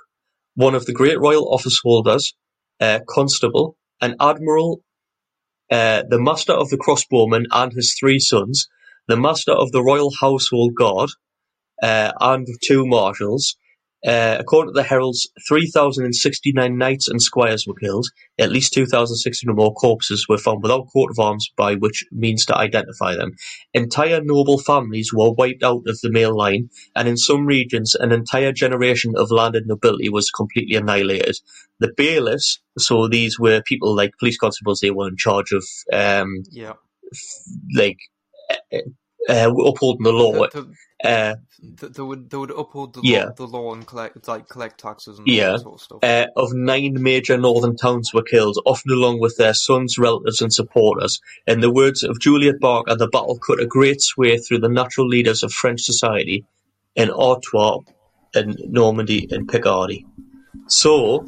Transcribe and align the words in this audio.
one 0.57 0.75
of 0.75 0.87
the 0.87 0.93
great 0.93 1.21
royal 1.21 1.55
office 1.55 1.81
holders, 1.85 2.35
uh, 2.81 2.99
constable, 3.09 3.77
an 4.01 4.17
admiral, 4.21 4.83
uh, 5.71 6.05
the 6.09 6.21
master 6.21 6.53
of 6.53 6.71
the 6.71 6.79
crossbowmen 6.79 7.45
and 7.53 7.73
his 7.73 7.97
three 7.99 8.19
sons, 8.21 8.69
the 9.09 9.17
master 9.17 9.53
of 9.53 9.73
the 9.73 9.83
royal 9.83 10.13
household 10.21 10.75
guard, 10.75 11.11
uh, 11.83 12.13
and 12.21 12.47
two 12.65 12.87
marshals. 12.87 13.57
Uh, 14.07 14.37
according 14.41 14.73
to 14.73 14.79
the 14.79 14.87
heralds, 14.87 15.31
3,069 15.47 16.79
knights 16.79 17.09
and 17.09 17.21
squires 17.21 17.67
were 17.67 17.75
killed. 17.75 18.07
At 18.39 18.51
least 18.51 18.73
2,600 18.73 19.55
more 19.55 19.75
corpses 19.75 20.27
were 20.29 20.39
found 20.39 20.63
without 20.63 20.87
coat 20.93 21.11
of 21.11 21.19
arms 21.19 21.51
by 21.57 21.75
which 21.75 22.05
means 22.11 22.47
to 22.47 22.57
identify 22.57 23.15
them. 23.15 23.33
Entire 23.75 24.23
noble 24.23 24.59
families 24.59 25.13
were 25.13 25.33
wiped 25.33 25.63
out 25.63 25.83
of 25.87 26.01
the 26.01 26.11
male 26.11 26.35
line, 26.37 26.71
and 26.97 27.09
in 27.09 27.17
some 27.19 27.45
regions, 27.47 27.95
an 27.95 28.13
entire 28.13 28.53
generation 28.53 29.13
of 29.17 29.31
landed 29.31 29.65
nobility 29.67 30.09
was 30.09 30.31
completely 30.31 30.77
annihilated. 30.77 31.37
The 31.79 31.93
bailiffs, 31.97 32.61
so 32.79 33.09
these 33.09 33.39
were 33.39 33.63
people 33.63 33.95
like 33.95 34.13
police 34.19 34.39
constables, 34.39 34.81
they 34.81 34.91
were 34.91 35.09
in 35.09 35.17
charge 35.17 35.53
of, 35.53 35.65
um, 35.93 36.43
yeah. 36.51 36.75
like, 37.75 37.99
uh, 39.29 39.51
upholding 39.67 40.05
the 40.05 40.13
law. 40.13 40.47
Uh, 41.03 41.35
they 41.63 42.03
would 42.03 42.29
they 42.31 42.37
would 42.37 42.51
uphold 42.51 42.95
the 42.95 43.01
Yeah. 43.03 43.27
law, 43.27 43.33
the 43.37 43.47
law 43.47 43.73
and 43.75 43.87
collect 43.87 44.29
like 44.29 44.49
collect 44.49 44.81
taxes 44.81 45.19
and 45.19 45.27
Yeah. 45.29 45.57
sort 45.57 45.75
of 45.75 45.81
stuff. 45.81 45.99
uh, 46.03 46.27
of 46.37 46.53
nine 46.53 47.03
major 47.03 47.37
northern 47.39 47.77
towns 47.77 48.13
were 48.13 48.23
killed, 48.23 48.59
often 48.67 48.93
along 48.93 49.21
with 49.21 49.37
their 49.37 49.55
sons, 49.55 49.97
relatives, 49.99 50.43
and 50.43 50.53
supporters. 50.53 51.21
In 51.47 51.61
the 51.61 51.71
words 51.71 52.03
of 52.03 52.21
Juliet 52.21 52.61
Barker, 52.61 52.97
the 52.97 53.09
battle 53.09 53.39
cut 53.39 53.61
a 53.61 53.67
great 53.67 54.01
sway 54.03 54.39
through 54.39 54.61
the 54.61 54.69
natural 54.69 55.07
leaders 55.09 55.43
of 55.43 55.53
French 55.53 55.81
society 55.83 56.45
in 56.95 57.11
Artois 57.11 57.79
and 58.35 58.59
Normandy 58.69 59.27
and 59.31 59.49
Picardy. 59.49 60.05
So, 60.67 61.27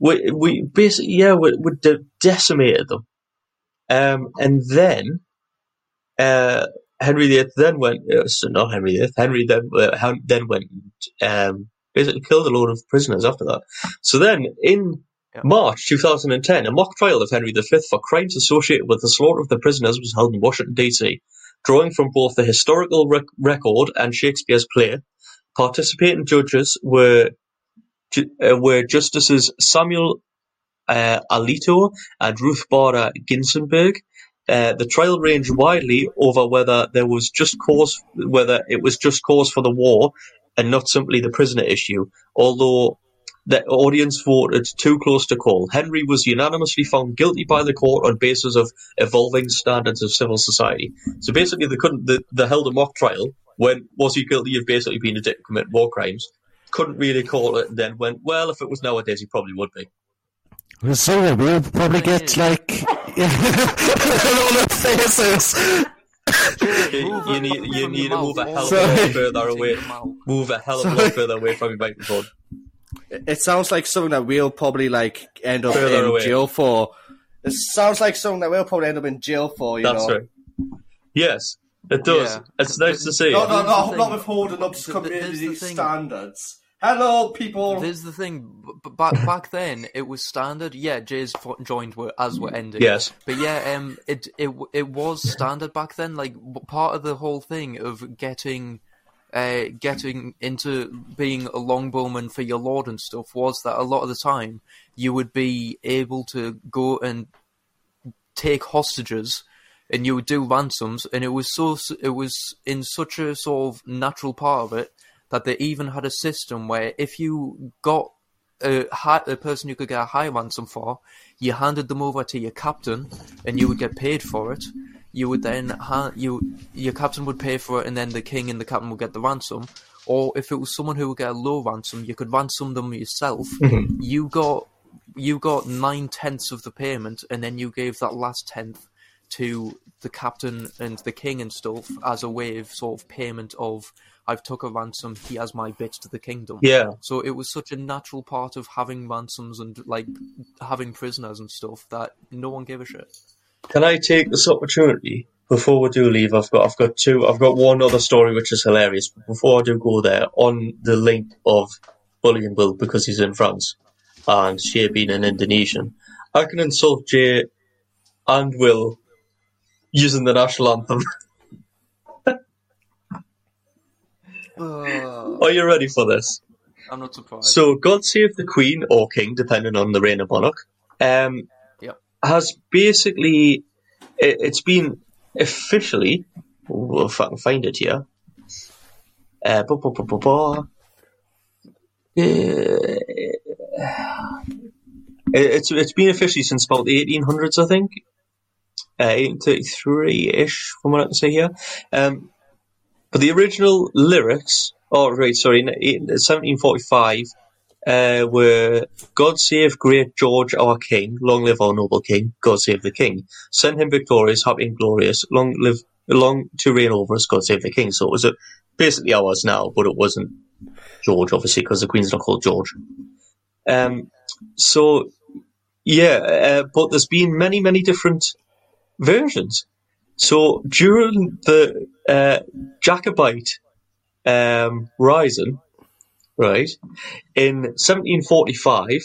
we, 0.00 0.30
we 0.32 0.62
basically, 0.62 1.12
yeah, 1.14 1.34
we, 1.34 1.56
we 1.58 1.72
decimated 2.20 2.88
them. 2.88 3.06
Um, 3.88 4.28
and 4.38 4.62
then, 4.68 5.20
uh, 6.18 6.66
Henry 7.00 7.28
VIII 7.28 7.46
then 7.56 7.78
went, 7.80 8.00
uh, 8.12 8.26
so 8.28 8.48
not 8.48 8.72
Henry 8.72 8.96
VIII, 8.96 9.10
Henry 9.16 9.46
then, 9.46 9.70
uh, 9.76 10.14
then 10.24 10.48
went, 10.48 10.66
um, 11.22 11.68
basically 11.94 12.22
killed 12.22 12.46
a 12.46 12.50
load 12.50 12.70
of 12.70 12.82
prisoners 12.90 13.24
after 13.24 13.44
that. 13.46 13.62
So 14.02 14.18
then, 14.18 14.46
in 14.62 15.04
Yeah. 15.34 15.42
March 15.44 15.88
2010, 15.88 16.66
a 16.66 16.72
mock 16.72 16.96
trial 16.96 17.22
of 17.22 17.30
Henry 17.30 17.52
V 17.52 17.62
for 17.90 18.00
crimes 18.00 18.36
associated 18.36 18.86
with 18.88 19.00
the 19.02 19.08
slaughter 19.10 19.40
of 19.42 19.48
the 19.48 19.58
prisoners 19.60 19.98
was 20.00 20.14
held 20.16 20.34
in 20.34 20.40
Washington, 20.40 20.74
D.C. 20.74 21.20
Drawing 21.64 21.92
from 21.92 22.10
both 22.14 22.36
the 22.36 22.44
historical 22.44 23.08
rec- 23.08 23.34
record 23.38 23.92
and 23.96 24.14
Shakespeare's 24.14 24.66
play, 24.72 24.98
participating 25.56 26.26
judges 26.26 26.78
were 26.82 27.30
ju- 28.12 28.30
uh, 28.42 28.56
were 28.58 28.84
Justices 28.84 29.52
Samuel 29.60 30.20
uh, 30.88 31.20
Alito 31.32 31.92
and 32.20 32.40
Ruth 32.40 32.64
Bader 32.70 33.12
Ginsburg. 33.26 33.96
Uh, 34.48 34.72
the 34.72 34.86
trial 34.86 35.20
ranged 35.20 35.54
widely 35.54 36.08
over 36.16 36.46
whether 36.46 36.88
there 36.92 37.06
was 37.06 37.30
just 37.30 37.58
cause, 37.58 38.02
whether 38.14 38.64
it 38.68 38.82
was 38.82 38.96
just 38.96 39.22
cause 39.22 39.50
for 39.50 39.62
the 39.62 39.70
war 39.70 40.12
and 40.56 40.70
not 40.70 40.88
simply 40.88 41.20
the 41.20 41.30
prisoner 41.30 41.62
issue. 41.62 42.06
Although 42.34 42.98
the 43.48 43.64
audience 43.64 44.20
voted 44.20 44.68
too 44.76 44.98
close 44.98 45.26
to 45.26 45.36
call. 45.36 45.68
Henry 45.72 46.02
was 46.06 46.26
unanimously 46.26 46.84
found 46.84 47.16
guilty 47.16 47.44
by 47.44 47.62
the 47.62 47.72
court 47.72 48.06
on 48.06 48.18
basis 48.18 48.56
of 48.56 48.70
evolving 48.98 49.48
standards 49.48 50.02
of 50.02 50.12
civil 50.12 50.36
society. 50.36 50.92
So 51.20 51.32
basically, 51.32 51.66
they 51.66 51.76
couldn't. 51.76 52.06
They, 52.06 52.46
held 52.46 52.68
a 52.68 52.72
mock 52.72 52.94
trial 52.94 53.28
when 53.56 53.88
was 53.96 54.14
he 54.14 54.26
guilty 54.26 54.58
of 54.58 54.66
basically 54.66 54.98
being 54.98 55.16
a 55.16 55.22
dick, 55.22 55.38
commit 55.46 55.70
war 55.70 55.88
crimes. 55.88 56.28
Couldn't 56.70 56.98
really 56.98 57.22
call 57.22 57.56
it, 57.56 57.70
and 57.70 57.78
then 57.78 57.96
went 57.96 58.20
well. 58.22 58.50
If 58.50 58.60
it 58.60 58.68
was 58.68 58.82
nowadays, 58.82 59.20
he 59.20 59.26
probably 59.26 59.54
would 59.54 59.70
be. 59.74 59.88
So 60.94 61.34
we'll 61.34 61.60
probably 61.60 62.00
get 62.00 62.36
like 62.36 62.84
all 62.88 64.52
their 64.54 64.66
faces. 64.70 65.54
You, 66.92 67.22
you 67.32 67.40
need 67.40 67.74
you 67.74 67.88
need 67.88 68.08
to 68.10 68.16
move 68.16 68.38
a 68.38 68.44
hell 68.44 68.66
of 68.66 68.72
a 68.72 68.76
lot 68.76 69.12
further 69.12 69.48
away. 69.48 69.76
Move 70.26 70.50
a 70.50 70.58
hell 70.58 70.80
of 70.80 70.92
a 70.92 70.94
lot 71.02 71.12
further 71.12 71.36
away 71.36 71.54
from 71.56 71.70
your 71.70 71.78
microphone. 71.78 72.24
It 73.10 73.40
sounds 73.40 73.72
like 73.72 73.86
something 73.86 74.10
that 74.10 74.24
we'll 74.26 74.50
probably 74.50 74.88
like 74.88 75.26
end 75.42 75.64
up 75.64 75.74
Further 75.74 76.04
in 76.04 76.10
away. 76.10 76.20
jail 76.24 76.46
for. 76.46 76.90
It 77.42 77.52
sounds 77.52 78.00
like 78.00 78.14
something 78.16 78.40
that 78.40 78.50
we'll 78.50 78.64
probably 78.64 78.88
end 78.88 78.98
up 78.98 79.04
in 79.04 79.20
jail 79.20 79.48
for. 79.48 79.78
You 79.80 79.84
That's 79.84 80.06
know. 80.06 80.14
right. 80.14 80.28
Yes, 81.14 81.56
it 81.90 82.04
does. 82.04 82.34
Yeah. 82.34 82.40
It's 82.58 82.78
nice 82.78 83.04
to 83.04 83.12
see. 83.12 83.32
No, 83.32 83.46
no, 83.46 83.56
Here's 83.56 83.64
no, 83.66 83.90
the 83.90 83.96
not 83.96 84.04
thing. 84.08 84.12
with 84.12 84.24
holding 84.24 84.62
up 84.62 84.74
Th- 84.74 84.84
th- 84.84 84.94
here's 84.94 85.04
the 85.04 85.20
community 85.24 85.54
thing. 85.54 85.74
standards. 85.74 86.57
Hello, 86.80 87.30
people. 87.30 87.80
There's 87.80 88.02
the 88.02 88.12
thing. 88.12 88.62
b- 88.64 88.72
b- 88.84 88.90
Back 88.96 89.26
back 89.26 89.50
then, 89.50 89.86
it 89.94 90.02
was 90.02 90.24
standard. 90.24 90.76
Yeah, 90.76 91.00
Jay's 91.00 91.34
joined 91.64 91.96
were 91.96 92.12
as 92.18 92.38
were 92.38 92.54
ending. 92.54 92.82
Yes. 92.82 93.12
but 93.26 93.36
yeah, 93.38 93.74
um, 93.76 93.98
it 94.06 94.28
it 94.38 94.50
it 94.72 94.88
was 94.88 95.28
standard 95.28 95.72
back 95.72 95.96
then. 95.96 96.14
Like 96.14 96.36
part 96.68 96.94
of 96.94 97.02
the 97.02 97.16
whole 97.16 97.40
thing 97.40 97.80
of 97.80 98.16
getting, 98.16 98.78
uh, 99.32 99.64
getting 99.80 100.34
into 100.40 101.02
being 101.16 101.46
a 101.46 101.58
longbowman 101.58 102.30
for 102.30 102.42
your 102.42 102.58
lord 102.60 102.86
and 102.86 103.00
stuff 103.00 103.34
was 103.34 103.60
that 103.64 103.76
a 103.78 103.82
lot 103.82 104.02
of 104.02 104.08
the 104.08 104.18
time 104.22 104.60
you 104.94 105.12
would 105.12 105.32
be 105.32 105.78
able 105.82 106.22
to 106.26 106.60
go 106.70 106.98
and 106.98 107.26
take 108.36 108.62
hostages 108.62 109.42
and 109.90 110.06
you 110.06 110.14
would 110.14 110.26
do 110.26 110.44
ransoms 110.44 111.06
and 111.06 111.24
it 111.24 111.28
was 111.28 111.52
so 111.52 111.76
it 112.00 112.10
was 112.10 112.54
in 112.64 112.84
such 112.84 113.18
a 113.18 113.34
sort 113.34 113.74
of 113.74 113.82
natural 113.86 114.32
part 114.32 114.60
of 114.62 114.72
it 114.78 114.92
that 115.30 115.44
they 115.44 115.56
even 115.58 115.88
had 115.88 116.04
a 116.04 116.10
system 116.10 116.68
where 116.68 116.94
if 116.98 117.18
you 117.18 117.72
got 117.82 118.12
a, 118.62 118.86
high, 118.92 119.22
a 119.26 119.36
person 119.36 119.68
you 119.68 119.76
could 119.76 119.88
get 119.88 120.02
a 120.02 120.06
high 120.06 120.28
ransom 120.28 120.66
for, 120.66 121.00
you 121.38 121.52
handed 121.52 121.88
them 121.88 122.02
over 122.02 122.24
to 122.24 122.38
your 122.38 122.50
captain, 122.50 123.08
and 123.44 123.58
you 123.58 123.68
would 123.68 123.78
get 123.78 123.96
paid 123.96 124.22
for 124.22 124.52
it. 124.52 124.64
You 125.12 125.28
would 125.28 125.42
then 125.42 125.70
ha- 125.70 126.12
you 126.14 126.56
your 126.74 126.92
captain 126.92 127.24
would 127.24 127.38
pay 127.38 127.58
for 127.58 127.80
it, 127.80 127.86
and 127.86 127.96
then 127.96 128.10
the 128.10 128.22
king 128.22 128.50
and 128.50 128.60
the 128.60 128.64
captain 128.64 128.90
would 128.90 128.98
get 128.98 129.12
the 129.12 129.20
ransom. 129.20 129.66
Or 130.06 130.32
if 130.36 130.50
it 130.50 130.56
was 130.56 130.74
someone 130.74 130.96
who 130.96 131.08
would 131.08 131.18
get 131.18 131.30
a 131.30 131.32
low 131.32 131.62
ransom, 131.62 132.04
you 132.04 132.14
could 132.14 132.32
ransom 132.32 132.74
them 132.74 132.92
yourself. 132.94 133.46
Mm-hmm. 133.60 134.00
You 134.00 134.28
got 134.28 134.68
you 135.16 135.38
got 135.38 135.66
nine 135.66 136.08
tenths 136.08 136.52
of 136.52 136.62
the 136.62 136.70
payment, 136.70 137.24
and 137.30 137.42
then 137.42 137.58
you 137.58 137.70
gave 137.70 137.98
that 137.98 138.14
last 138.14 138.48
tenth 138.48 138.86
to 139.30 139.78
the 140.00 140.08
captain 140.08 140.68
and 140.78 140.98
the 141.00 141.12
king 141.12 141.42
and 141.42 141.52
stuff 141.52 141.90
as 142.04 142.22
a 142.22 142.28
way 142.28 142.58
of 142.58 142.70
sort 142.70 143.00
of 143.00 143.08
payment 143.08 143.54
of 143.58 143.92
I've 144.28 144.42
took 144.42 144.62
a 144.62 144.68
ransom, 144.68 145.16
he 145.26 145.36
has 145.36 145.54
my 145.54 145.72
bit 145.72 145.94
to 146.02 146.08
the 146.08 146.18
kingdom. 146.18 146.58
Yeah. 146.60 146.90
So 147.00 147.20
it 147.20 147.30
was 147.30 147.50
such 147.50 147.72
a 147.72 147.76
natural 147.76 148.22
part 148.22 148.56
of 148.56 148.68
having 148.76 149.08
ransoms 149.08 149.58
and 149.58 149.82
like 149.86 150.06
having 150.60 150.92
prisoners 150.92 151.40
and 151.40 151.50
stuff 151.50 151.86
that 151.88 152.10
no 152.30 152.50
one 152.50 152.64
gave 152.64 152.82
a 152.82 152.84
shit. 152.84 153.16
Can 153.70 153.84
I 153.84 153.96
take 153.96 154.30
this 154.30 154.46
opportunity 154.46 155.26
before 155.48 155.80
we 155.80 155.88
do 155.88 156.10
leave? 156.10 156.34
I've 156.34 156.50
got 156.50 156.66
I've 156.66 156.76
got 156.76 156.98
two. 156.98 157.26
I've 157.26 157.38
got 157.38 157.56
one 157.56 157.80
other 157.80 157.98
story 157.98 158.34
which 158.34 158.52
is 158.52 158.62
hilarious. 158.62 159.08
But 159.08 159.26
before 159.26 159.60
I 159.60 159.62
do 159.62 159.78
go 159.78 160.02
there, 160.02 160.26
on 160.34 160.74
the 160.82 160.96
link 160.96 161.32
of 161.46 161.70
Bully 162.22 162.44
and 162.44 162.56
Will 162.56 162.74
because 162.74 163.06
he's 163.06 163.20
in 163.20 163.32
France 163.32 163.76
and 164.26 164.60
Shay 164.60 164.88
being 164.88 165.10
an 165.10 165.24
Indonesian, 165.24 165.94
I 166.34 166.44
can 166.44 166.60
insult 166.60 167.06
Jay 167.06 167.44
and 168.26 168.52
Will 168.58 168.98
using 169.90 170.24
the 170.24 170.34
national 170.34 170.74
anthem. 170.74 171.00
Are 174.60 175.50
you 175.50 175.64
ready 175.64 175.88
for 175.88 176.06
this? 176.06 176.40
I'm 176.90 177.00
not 177.00 177.14
surprised. 177.14 177.48
So, 177.48 177.74
God 177.76 178.04
Save 178.04 178.34
the 178.36 178.44
Queen 178.44 178.84
or 178.90 179.08
King, 179.08 179.34
depending 179.34 179.76
on 179.76 179.92
the 179.92 180.00
reign 180.00 180.20
of 180.20 180.30
monarch, 180.30 180.66
um, 181.00 181.48
Yep. 181.80 182.00
has 182.24 182.54
basically 182.70 183.64
it, 184.18 184.36
it's 184.40 184.62
been 184.62 185.00
officially. 185.38 186.24
oh, 186.70 187.04
If 187.06 187.20
I 187.20 187.28
can 187.28 187.36
find 187.36 187.64
it 187.64 187.76
here. 187.76 188.06
Uh, 189.44 189.62
bu- 189.62 189.78
bu- 189.78 189.92
bu- 189.92 190.04
bu- 190.04 190.18
bu- 190.18 190.68
Uh, 192.20 192.96
it's 195.32 195.70
it's 195.70 195.92
been 195.92 196.08
officially 196.08 196.42
since 196.42 196.64
about 196.66 196.84
the 196.86 197.04
1800s, 197.04 197.62
I 197.62 197.66
think. 197.66 197.90
Uh, 198.98 199.14
1833 199.14 200.30
ish, 200.34 200.74
from 200.82 200.92
what 200.92 201.02
I 201.02 201.04
can 201.04 201.14
see 201.14 201.30
here. 201.30 201.50
Um, 201.92 202.30
but 203.10 203.20
the 203.20 203.30
original 203.30 203.90
lyrics, 203.94 204.72
oh 204.90 205.10
right, 205.10 205.34
sorry, 205.34 205.60
in 205.60 205.70
eight- 205.80 206.02
1745, 206.02 207.24
uh, 207.86 208.26
were 208.30 208.86
"God 209.14 209.38
save 209.38 209.78
great 209.78 210.16
George 210.16 210.54
our 210.54 210.78
King, 210.78 211.16
long 211.20 211.44
live 211.44 211.60
our 211.60 211.74
noble 211.74 212.00
King. 212.00 212.34
God 212.42 212.60
save 212.60 212.82
the 212.82 212.90
King. 212.92 213.26
Send 213.50 213.80
him 213.80 213.90
victorious, 213.90 214.44
happy 214.44 214.66
and 214.66 214.76
glorious. 214.76 215.24
Long 215.30 215.54
live, 215.58 215.78
long 216.06 216.50
to 216.58 216.74
reign 216.74 216.92
over 216.92 217.14
us. 217.14 217.26
God 217.26 217.44
save 217.44 217.62
the 217.62 217.70
King." 217.70 217.92
So 217.92 218.06
it 218.06 218.10
was 218.10 218.24
a, 218.24 218.32
basically 218.76 219.14
ours 219.14 219.42
now, 219.44 219.72
but 219.74 219.86
it 219.86 219.96
wasn't 219.96 220.32
George, 221.04 221.32
obviously, 221.32 221.62
because 221.62 221.80
the 221.80 221.86
Queen's 221.86 222.12
not 222.12 222.20
called 222.20 222.42
George. 222.42 222.74
Um, 223.66 224.10
so 224.56 225.10
yeah, 225.84 226.18
uh, 226.18 226.64
but 226.74 226.90
there's 226.90 227.06
been 227.06 227.38
many, 227.38 227.60
many 227.60 227.82
different 227.82 228.24
versions. 228.98 229.66
So 230.18 230.62
during 230.68 231.38
the 231.44 231.86
uh, 232.08 232.40
Jacobite 232.82 233.50
um, 234.26 234.90
rising, 234.98 235.58
right, 236.36 236.68
in 237.34 237.62
1745, 237.62 239.00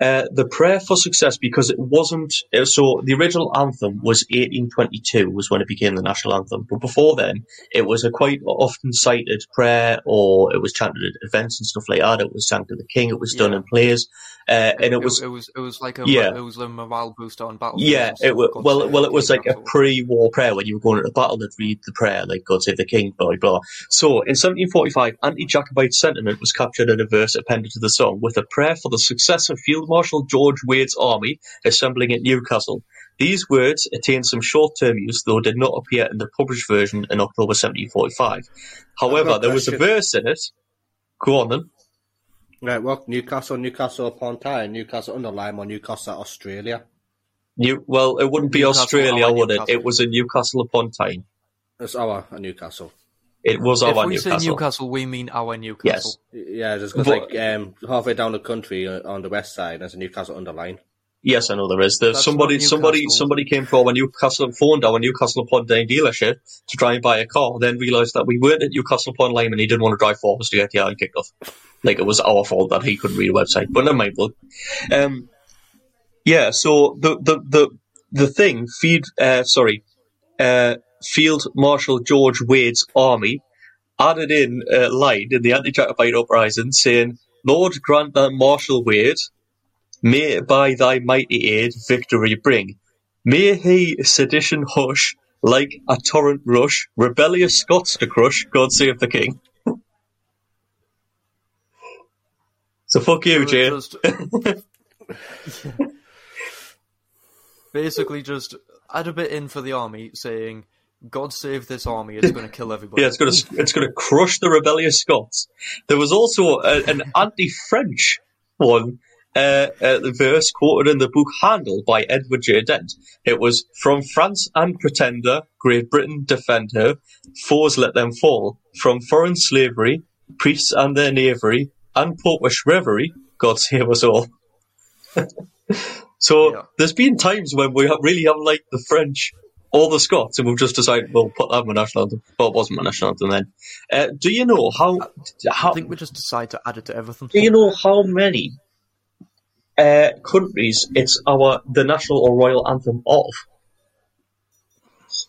uh, 0.00 0.24
the 0.32 0.46
prayer 0.46 0.80
for 0.80 0.96
success, 0.96 1.38
because 1.38 1.70
it 1.70 1.78
wasn't, 1.78 2.32
uh, 2.54 2.64
so 2.64 3.00
the 3.04 3.14
original 3.14 3.50
anthem 3.56 4.00
was 4.02 4.24
1822 4.30 5.30
was 5.30 5.50
when 5.50 5.60
it 5.60 5.68
became 5.68 5.96
the 5.96 6.02
national 6.02 6.34
anthem. 6.34 6.66
But 6.68 6.80
before 6.80 7.16
then, 7.16 7.44
it 7.72 7.86
was 7.86 8.04
a 8.04 8.10
quite 8.10 8.40
often 8.46 8.92
cited 8.92 9.42
prayer 9.52 10.00
or 10.06 10.54
it 10.54 10.60
was 10.62 10.72
chanted 10.72 11.02
at 11.02 11.26
events 11.28 11.60
and 11.60 11.66
stuff 11.66 11.84
like 11.88 12.00
that. 12.00 12.20
It 12.20 12.32
was 12.32 12.48
sang 12.48 12.64
to 12.66 12.76
the 12.76 12.86
king. 12.92 13.08
It 13.10 13.20
was 13.20 13.34
done 13.34 13.52
Yeah. 13.52 13.58
in 13.58 13.64
plays. 13.70 14.08
Uh, 14.48 14.72
and 14.80 14.94
it 14.94 15.02
was 15.04 15.20
it 15.20 15.26
was 15.26 15.50
it 15.54 15.60
was 15.60 15.78
like 15.82 15.98
a 15.98 16.04
Yeah. 16.06 16.34
it 16.34 16.40
was 16.40 16.56
a 16.56 16.66
morale 16.66 17.14
booster 17.18 17.44
on 17.44 17.58
battle. 17.58 17.78
yeah, 17.82 18.14
it 18.22 18.34
was, 18.34 18.48
well, 18.54 18.88
well, 18.88 19.04
it 19.04 19.12
was 19.12 19.28
like 19.28 19.44
a 19.44 19.60
pre-war 19.66 20.30
prayer 20.32 20.54
when 20.54 20.64
you 20.64 20.76
were 20.76 20.80
going 20.80 20.96
into 20.98 21.10
battle. 21.12 21.36
They'd 21.36 21.48
read 21.58 21.80
the 21.84 21.92
prayer, 21.92 22.24
like 22.26 22.44
"God 22.46 22.62
save 22.62 22.78
the 22.78 22.86
King," 22.86 23.12
blah 23.18 23.26
blah. 23.28 23.36
blah. 23.36 23.60
So, 23.90 24.22
in 24.22 24.36
1745, 24.36 25.16
anti-Jacobite 25.22 25.92
sentiment 25.92 26.40
was 26.40 26.52
captured 26.52 26.88
in 26.88 26.98
a 26.98 27.04
verse 27.04 27.34
appended 27.34 27.72
to 27.72 27.78
the 27.80 27.90
song, 27.90 28.20
with 28.22 28.38
a 28.38 28.44
prayer 28.50 28.74
for 28.74 28.88
the 28.88 28.96
success 28.96 29.50
of 29.50 29.58
Field 29.66 29.86
Marshal 29.88 30.24
George 30.24 30.60
Wade's 30.66 30.96
army 30.98 31.40
assembling 31.64 32.12
at 32.12 32.22
Newcastle. 32.22 32.82
These 33.18 33.48
words 33.48 33.88
attained 33.92 34.26
some 34.26 34.40
short-term 34.40 34.98
use, 34.98 35.22
though 35.24 35.40
did 35.40 35.56
not 35.56 35.72
appear 35.76 36.06
in 36.10 36.18
the 36.18 36.28
published 36.36 36.68
version 36.68 37.06
in 37.10 37.20
October 37.20 37.54
1745. 37.54 38.48
However, 38.98 39.38
there 39.38 39.52
was 39.52 39.66
a 39.68 39.76
verse 39.76 40.14
in 40.14 40.28
it. 40.28 40.40
Go 41.18 41.40
on 41.40 41.48
then. 41.48 41.70
Right, 42.60 42.82
well, 42.82 43.04
Newcastle, 43.06 43.56
Newcastle 43.56 44.06
upon 44.06 44.38
Tyne, 44.38 44.72
Newcastle 44.72 45.14
under 45.16 45.30
Lyme, 45.30 45.58
or 45.58 45.66
Newcastle, 45.66 46.20
Australia. 46.20 46.84
New, 47.56 47.82
well, 47.86 48.18
it 48.18 48.30
wouldn't 48.30 48.52
be 48.52 48.60
Newcastle, 48.60 48.82
Australia, 48.82 49.26
oh, 49.26 49.32
would 49.32 49.50
it? 49.50 49.54
Newcastle. 49.54 49.74
It 49.74 49.84
was 49.84 50.00
in 50.00 50.10
Newcastle 50.10 50.60
upon 50.60 50.90
Tyne. 50.90 51.24
It's 51.80 51.94
our 51.94 52.26
Newcastle. 52.38 52.92
It 53.44 53.60
was 53.60 53.82
our 53.82 53.90
If 53.92 53.96
our 53.96 54.06
we 54.06 54.14
Newcastle. 54.16 54.40
say 54.40 54.46
Newcastle, 54.48 54.90
we 54.90 55.06
mean 55.06 55.30
our 55.32 55.56
Newcastle. 55.56 56.20
Yes. 56.32 56.46
Yeah, 56.48 56.76
just 56.78 56.94
'cause, 56.94 57.06
But- 57.06 57.30
like 57.32 57.38
um, 57.40 57.74
halfway 57.86 58.14
down 58.14 58.32
the 58.32 58.40
country 58.40 58.86
uh, 58.88 59.00
on 59.08 59.22
the 59.22 59.28
west 59.28 59.54
side, 59.54 59.80
there's 59.80 59.94
a 59.94 59.98
Newcastle 59.98 60.36
under 60.36 60.52
Lyme. 60.52 60.78
Yes, 61.22 61.50
I 61.50 61.56
know 61.56 61.66
there 61.68 61.80
is. 61.80 61.98
There's 61.98 62.14
That's 62.16 62.24
somebody, 62.24 62.54
not 62.58 62.62
somebody, 62.62 62.98
Newcastle. 63.00 63.18
somebody 63.18 63.44
came 63.44 63.66
to 63.66 63.76
our 63.78 63.92
Newcastle 63.92 64.52
phoned 64.52 64.84
our 64.84 64.98
Newcastle 65.00 65.42
upon 65.42 65.66
Tyne 65.66 65.88
dealership 65.88 66.36
to 66.68 66.76
try 66.76 66.92
and 66.94 67.02
buy 67.02 67.18
a 67.18 67.26
car. 67.26 67.58
Then 67.58 67.78
realised 67.78 68.14
that 68.14 68.26
we 68.26 68.38
weren't 68.38 68.62
at 68.62 68.70
Newcastle 68.72 69.12
upon 69.14 69.32
Lyme 69.32 69.50
and 69.52 69.60
he 69.60 69.66
didn't 69.66 69.82
want 69.82 69.94
to 69.98 70.04
drive 70.04 70.20
for 70.20 70.36
us 70.40 70.48
to 70.50 70.56
get 70.56 70.70
the 70.70 70.78
yard 70.78 70.96
kicked 70.98 71.16
off. 71.16 71.30
Like 71.82 71.98
it 71.98 72.06
was 72.06 72.20
our 72.20 72.44
fault 72.44 72.70
that 72.70 72.82
he 72.84 72.96
couldn't 72.96 73.16
read 73.16 73.30
a 73.30 73.32
website. 73.32 73.66
But 73.70 73.84
never 73.84 73.96
mind. 73.96 74.14
Look, 74.16 74.36
um, 74.92 75.28
yeah. 76.24 76.50
So 76.50 76.96
the 77.00 77.18
the 77.20 77.40
the 77.48 77.68
the 78.12 78.26
thing 78.28 78.66
feed 78.80 79.02
uh, 79.20 79.42
sorry, 79.42 79.84
uh, 80.38 80.76
Field 81.04 81.46
Marshal 81.54 82.00
George 82.00 82.40
Wade's 82.42 82.86
army 82.94 83.42
added 83.98 84.30
in 84.30 84.62
uh, 84.72 84.88
a 84.88 84.90
line 84.90 85.28
in 85.30 85.42
the 85.42 85.52
anti-Jacobite 85.52 86.14
uprising 86.14 86.72
saying, 86.72 87.18
"Lord 87.44 87.80
grant 87.82 88.14
that 88.14 88.30
Marshal 88.32 88.84
Wade." 88.84 89.16
May 90.00 90.40
by 90.40 90.74
thy 90.74 91.00
mighty 91.00 91.48
aid 91.48 91.72
victory 91.88 92.36
bring. 92.36 92.78
May 93.24 93.56
he 93.56 94.02
sedition 94.04 94.64
hush 94.68 95.16
like 95.42 95.72
a 95.88 95.96
torrent 95.96 96.42
rush, 96.44 96.88
rebellious 96.96 97.56
Scots 97.56 97.96
to 97.96 98.06
crush. 98.06 98.46
God 98.52 98.72
save 98.72 98.98
the 98.98 99.08
king. 99.08 99.40
So 102.90 103.00
fuck 103.00 103.26
you, 103.26 103.44
Jay. 103.44 103.68
just- 103.68 103.96
basically, 107.74 108.22
just 108.22 108.54
add 108.94 109.06
a 109.08 109.12
bit 109.12 109.30
in 109.30 109.48
for 109.48 109.60
the 109.60 109.72
army, 109.72 110.10
saying, 110.14 110.64
"God 111.10 111.32
save 111.32 111.66
this 111.68 111.86
army! 111.86 112.16
It's 112.16 112.30
going 112.32 112.46
to 112.46 112.52
kill 112.52 112.72
everybody." 112.72 113.02
Yeah, 113.02 113.08
it's 113.08 113.16
gonna 113.16 113.60
it's 113.60 113.72
gonna 113.72 113.92
crush 113.92 114.38
the 114.40 114.50
rebellious 114.50 115.00
Scots. 115.00 115.48
There 115.88 115.96
was 115.98 116.12
also 116.12 116.60
a, 116.60 116.82
an 116.84 117.02
anti-French 117.14 118.18
one. 118.56 118.98
Uh, 119.36 119.68
uh, 119.80 119.98
the 119.98 120.12
verse 120.16 120.50
quoted 120.50 120.90
in 120.90 120.98
the 120.98 121.08
book 121.08 121.28
Handel 121.42 121.82
by 121.86 122.02
Edward 122.02 122.42
J. 122.42 122.62
Dent. 122.62 122.92
It 123.24 123.38
was 123.38 123.66
from 123.80 124.02
France 124.02 124.48
and 124.54 124.76
pretender, 124.80 125.42
Great 125.60 125.90
Britain 125.90 126.24
defend 126.26 126.70
her, 126.74 126.96
foes 127.46 127.78
let 127.78 127.94
them 127.94 128.10
fall. 128.12 128.58
From 128.80 129.00
foreign 129.00 129.36
slavery, 129.36 130.02
priests 130.38 130.72
and 130.72 130.96
their 130.96 131.12
knavery, 131.12 131.70
and 131.94 132.18
popish 132.18 132.64
reverie, 132.66 133.12
God 133.38 133.60
save 133.60 133.88
us 133.90 134.02
all. 134.02 134.26
so 136.18 136.52
Yeah. 136.54 136.62
there's 136.78 136.92
been 136.92 137.16
times 137.16 137.54
when 137.54 137.72
we 137.74 137.86
have 137.86 137.98
really 138.00 138.24
have 138.24 138.36
liked 138.42 138.64
the 138.72 138.82
French 138.88 139.32
or 139.72 139.90
the 139.90 140.00
Scots, 140.00 140.38
and 140.38 140.48
we've 140.48 140.58
just 140.58 140.76
decided 140.76 141.12
we'll 141.12 141.30
put 141.30 141.50
that 141.50 141.60
in 141.60 141.66
my 141.66 141.74
national 141.74 142.04
anthem. 142.04 142.22
Well, 142.38 142.48
it 142.48 142.54
wasn't 142.54 142.78
my 142.78 142.84
national 142.84 143.10
anthem 143.10 143.30
then. 143.30 143.52
Uh, 143.92 144.08
do 144.16 144.32
you 144.32 144.46
know 144.46 144.70
how? 144.76 144.98
how 145.50 145.70
I 145.70 145.74
think 145.74 145.88
we 145.90 145.96
just 145.96 146.14
decide 146.14 146.50
to 146.50 146.60
add 146.66 146.78
it 146.78 146.86
to 146.86 146.96
everything. 146.96 147.28
do 147.28 147.40
you 147.40 147.50
know 147.50 147.70
how 147.70 148.02
many 148.02 148.52
uh, 149.76 150.10
countries 150.24 150.88
it's 150.94 151.20
our 151.26 151.60
the 151.70 151.84
national 151.84 152.20
or 152.24 152.34
royal 152.36 152.66
anthem 152.68 153.02
of? 153.06 153.26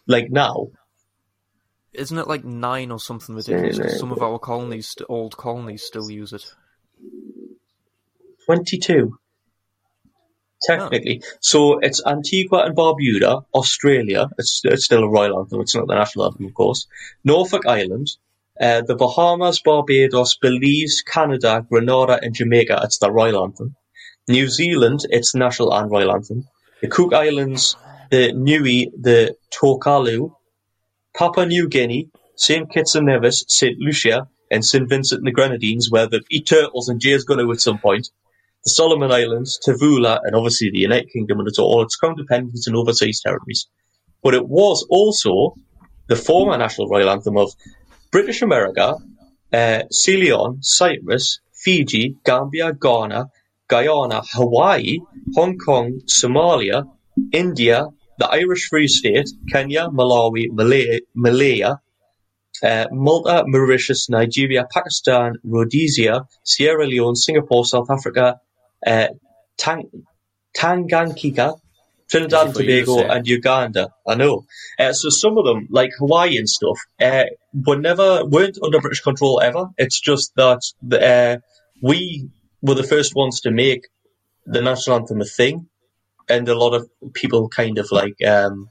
Like 0.07 0.29
now, 0.31 0.67
Isn't 1.93 2.17
it 2.17 2.27
like 2.27 2.43
nine 2.43 2.91
or 2.91 2.99
something 2.99 3.35
ridiculous? 3.35 3.99
some 3.99 4.11
of 4.11 4.21
our 4.21 4.39
colonies, 4.39 4.95
old 5.07 5.35
colonies, 5.37 5.83
still 5.83 6.09
use 6.09 6.33
it. 6.33 6.45
twenty-two. 8.45 9.19
Technically, 10.61 11.23
so 11.39 11.79
it's 11.79 12.01
Antigua 12.05 12.65
and 12.65 12.75
Barbuda, 12.75 13.45
Australia. 13.53 14.29
It's, 14.37 14.61
it's 14.65 14.85
still 14.85 15.03
a 15.03 15.09
royal 15.09 15.39
anthem. 15.39 15.61
It's 15.61 15.75
not 15.75 15.87
the 15.87 15.95
national 15.95 16.25
anthem, 16.25 16.45
of 16.47 16.53
course. 16.53 16.87
Norfolk 17.23 17.65
Island, 17.65 18.09
uh, 18.59 18.81
the 18.81 18.95
Bahamas, 18.95 19.61
Barbados, 19.61 20.37
Belize, 20.41 21.01
Canada, 21.01 21.65
Grenada, 21.69 22.19
and 22.21 22.35
Jamaica. 22.35 22.81
It's 22.83 22.99
the 22.99 23.11
royal 23.11 23.43
anthem. 23.43 23.75
New 24.27 24.49
Zealand, 24.49 24.99
it's 25.09 25.33
national 25.33 25.73
and 25.73 25.89
royal 25.89 26.11
anthem. 26.11 26.47
The 26.81 26.87
Cook 26.87 27.13
Islands, 27.13 27.77
the 28.11 28.33
Niue, 28.33 28.91
the 28.99 29.35
Tokelau, 29.51 30.35
Papua 31.15 31.45
New 31.45 31.69
Guinea, 31.69 32.09
St. 32.35 32.69
Kitts 32.71 32.95
and 32.95 33.07
Nevis, 33.07 33.45
St. 33.47 33.77
Lucia, 33.79 34.27
and 34.51 34.63
St. 34.63 34.87
Vincent 34.87 35.19
and 35.19 35.27
the 35.27 35.31
Grenadines, 35.31 35.89
where 35.89 36.07
the 36.07 36.21
eat 36.29 36.47
turtles 36.47 36.89
and 36.89 36.99
Jay's 36.99 37.23
going 37.23 37.39
to 37.39 37.51
at 37.51 37.59
some 37.59 37.79
point. 37.79 38.09
The 38.65 38.71
Solomon 38.71 39.11
Islands, 39.11 39.59
Tavula, 39.65 40.19
and 40.23 40.35
obviously 40.35 40.69
the 40.71 40.79
United 40.79 41.09
Kingdom 41.11 41.39
and 41.39 41.47
its 41.47 41.59
all 41.59 41.81
its 41.81 41.95
crown 41.95 42.15
dependents 42.15 42.67
and 42.67 42.75
overseas 42.75 43.21
territories. 43.21 43.67
But 44.21 44.33
it 44.33 44.47
was 44.47 44.85
also 44.89 45.55
the 46.07 46.15
former 46.15 46.57
national 46.57 46.89
royal 46.89 47.09
anthem 47.09 47.37
of 47.37 47.51
British 48.11 48.41
America, 48.41 48.95
uh, 49.53 49.83
Ceylon, 49.91 50.57
Cyprus, 50.61 51.39
Fiji, 51.53 52.15
Gambia, 52.25 52.73
Ghana, 52.73 53.27
Guyana, 53.69 54.23
Hawaii, 54.33 54.97
Hong 55.35 55.57
Kong, 55.57 56.01
Somalia, 56.07 56.83
India, 57.31 57.85
the 58.17 58.27
Irish 58.27 58.67
Free 58.69 58.87
State, 58.87 59.29
Kenya, 59.51 59.87
Malawi, 59.87 60.47
Malay, 60.51 60.99
Malaya, 61.15 61.79
uh, 62.63 62.85
Malta, 62.91 63.43
Mauritius, 63.45 64.09
Nigeria, 64.09 64.65
Pakistan, 64.69 65.35
Rhodesia, 65.43 66.23
Sierra 66.43 66.85
Leone, 66.85 67.15
Singapore, 67.15 67.63
South 67.65 67.89
Africa, 67.89 68.35
uh, 68.85 69.07
Tang- 69.57 69.89
Tanganyika, 70.55 71.59
Trinidad 72.09 72.47
and 72.47 72.55
Easy 72.55 72.63
for 72.63 72.63
you 72.63 72.79
to 72.79 72.85
Tobago, 72.85 73.13
and 73.13 73.27
Uganda. 73.27 73.89
I 74.07 74.15
know. 74.15 74.45
Uh, 74.79 74.93
so 74.93 75.09
some 75.09 75.37
of 75.37 75.45
them, 75.45 75.67
like 75.69 75.91
Hawaii 75.99 76.37
and 76.37 76.49
stuff, 76.49 76.79
uh, 77.01 77.25
were 77.53 77.77
never 77.77 78.25
weren't 78.25 78.57
under 78.63 78.79
British 78.79 79.01
control 79.01 79.41
ever. 79.41 79.69
It's 79.77 79.99
just 79.99 80.33
that 80.35 80.61
the, 80.81 81.05
uh, 81.05 81.37
we 81.81 82.29
were 82.61 82.75
the 82.75 82.83
first 82.83 83.15
ones 83.15 83.41
to 83.41 83.51
make 83.51 83.87
the 84.45 84.61
national 84.61 84.97
anthem 84.97 85.21
a 85.21 85.25
thing, 85.25 85.67
and 86.27 86.47
a 86.49 86.57
lot 86.57 86.73
of 86.73 86.89
people 87.13 87.49
kind 87.49 87.77
of 87.77 87.91
like 87.91 88.15
um, 88.27 88.69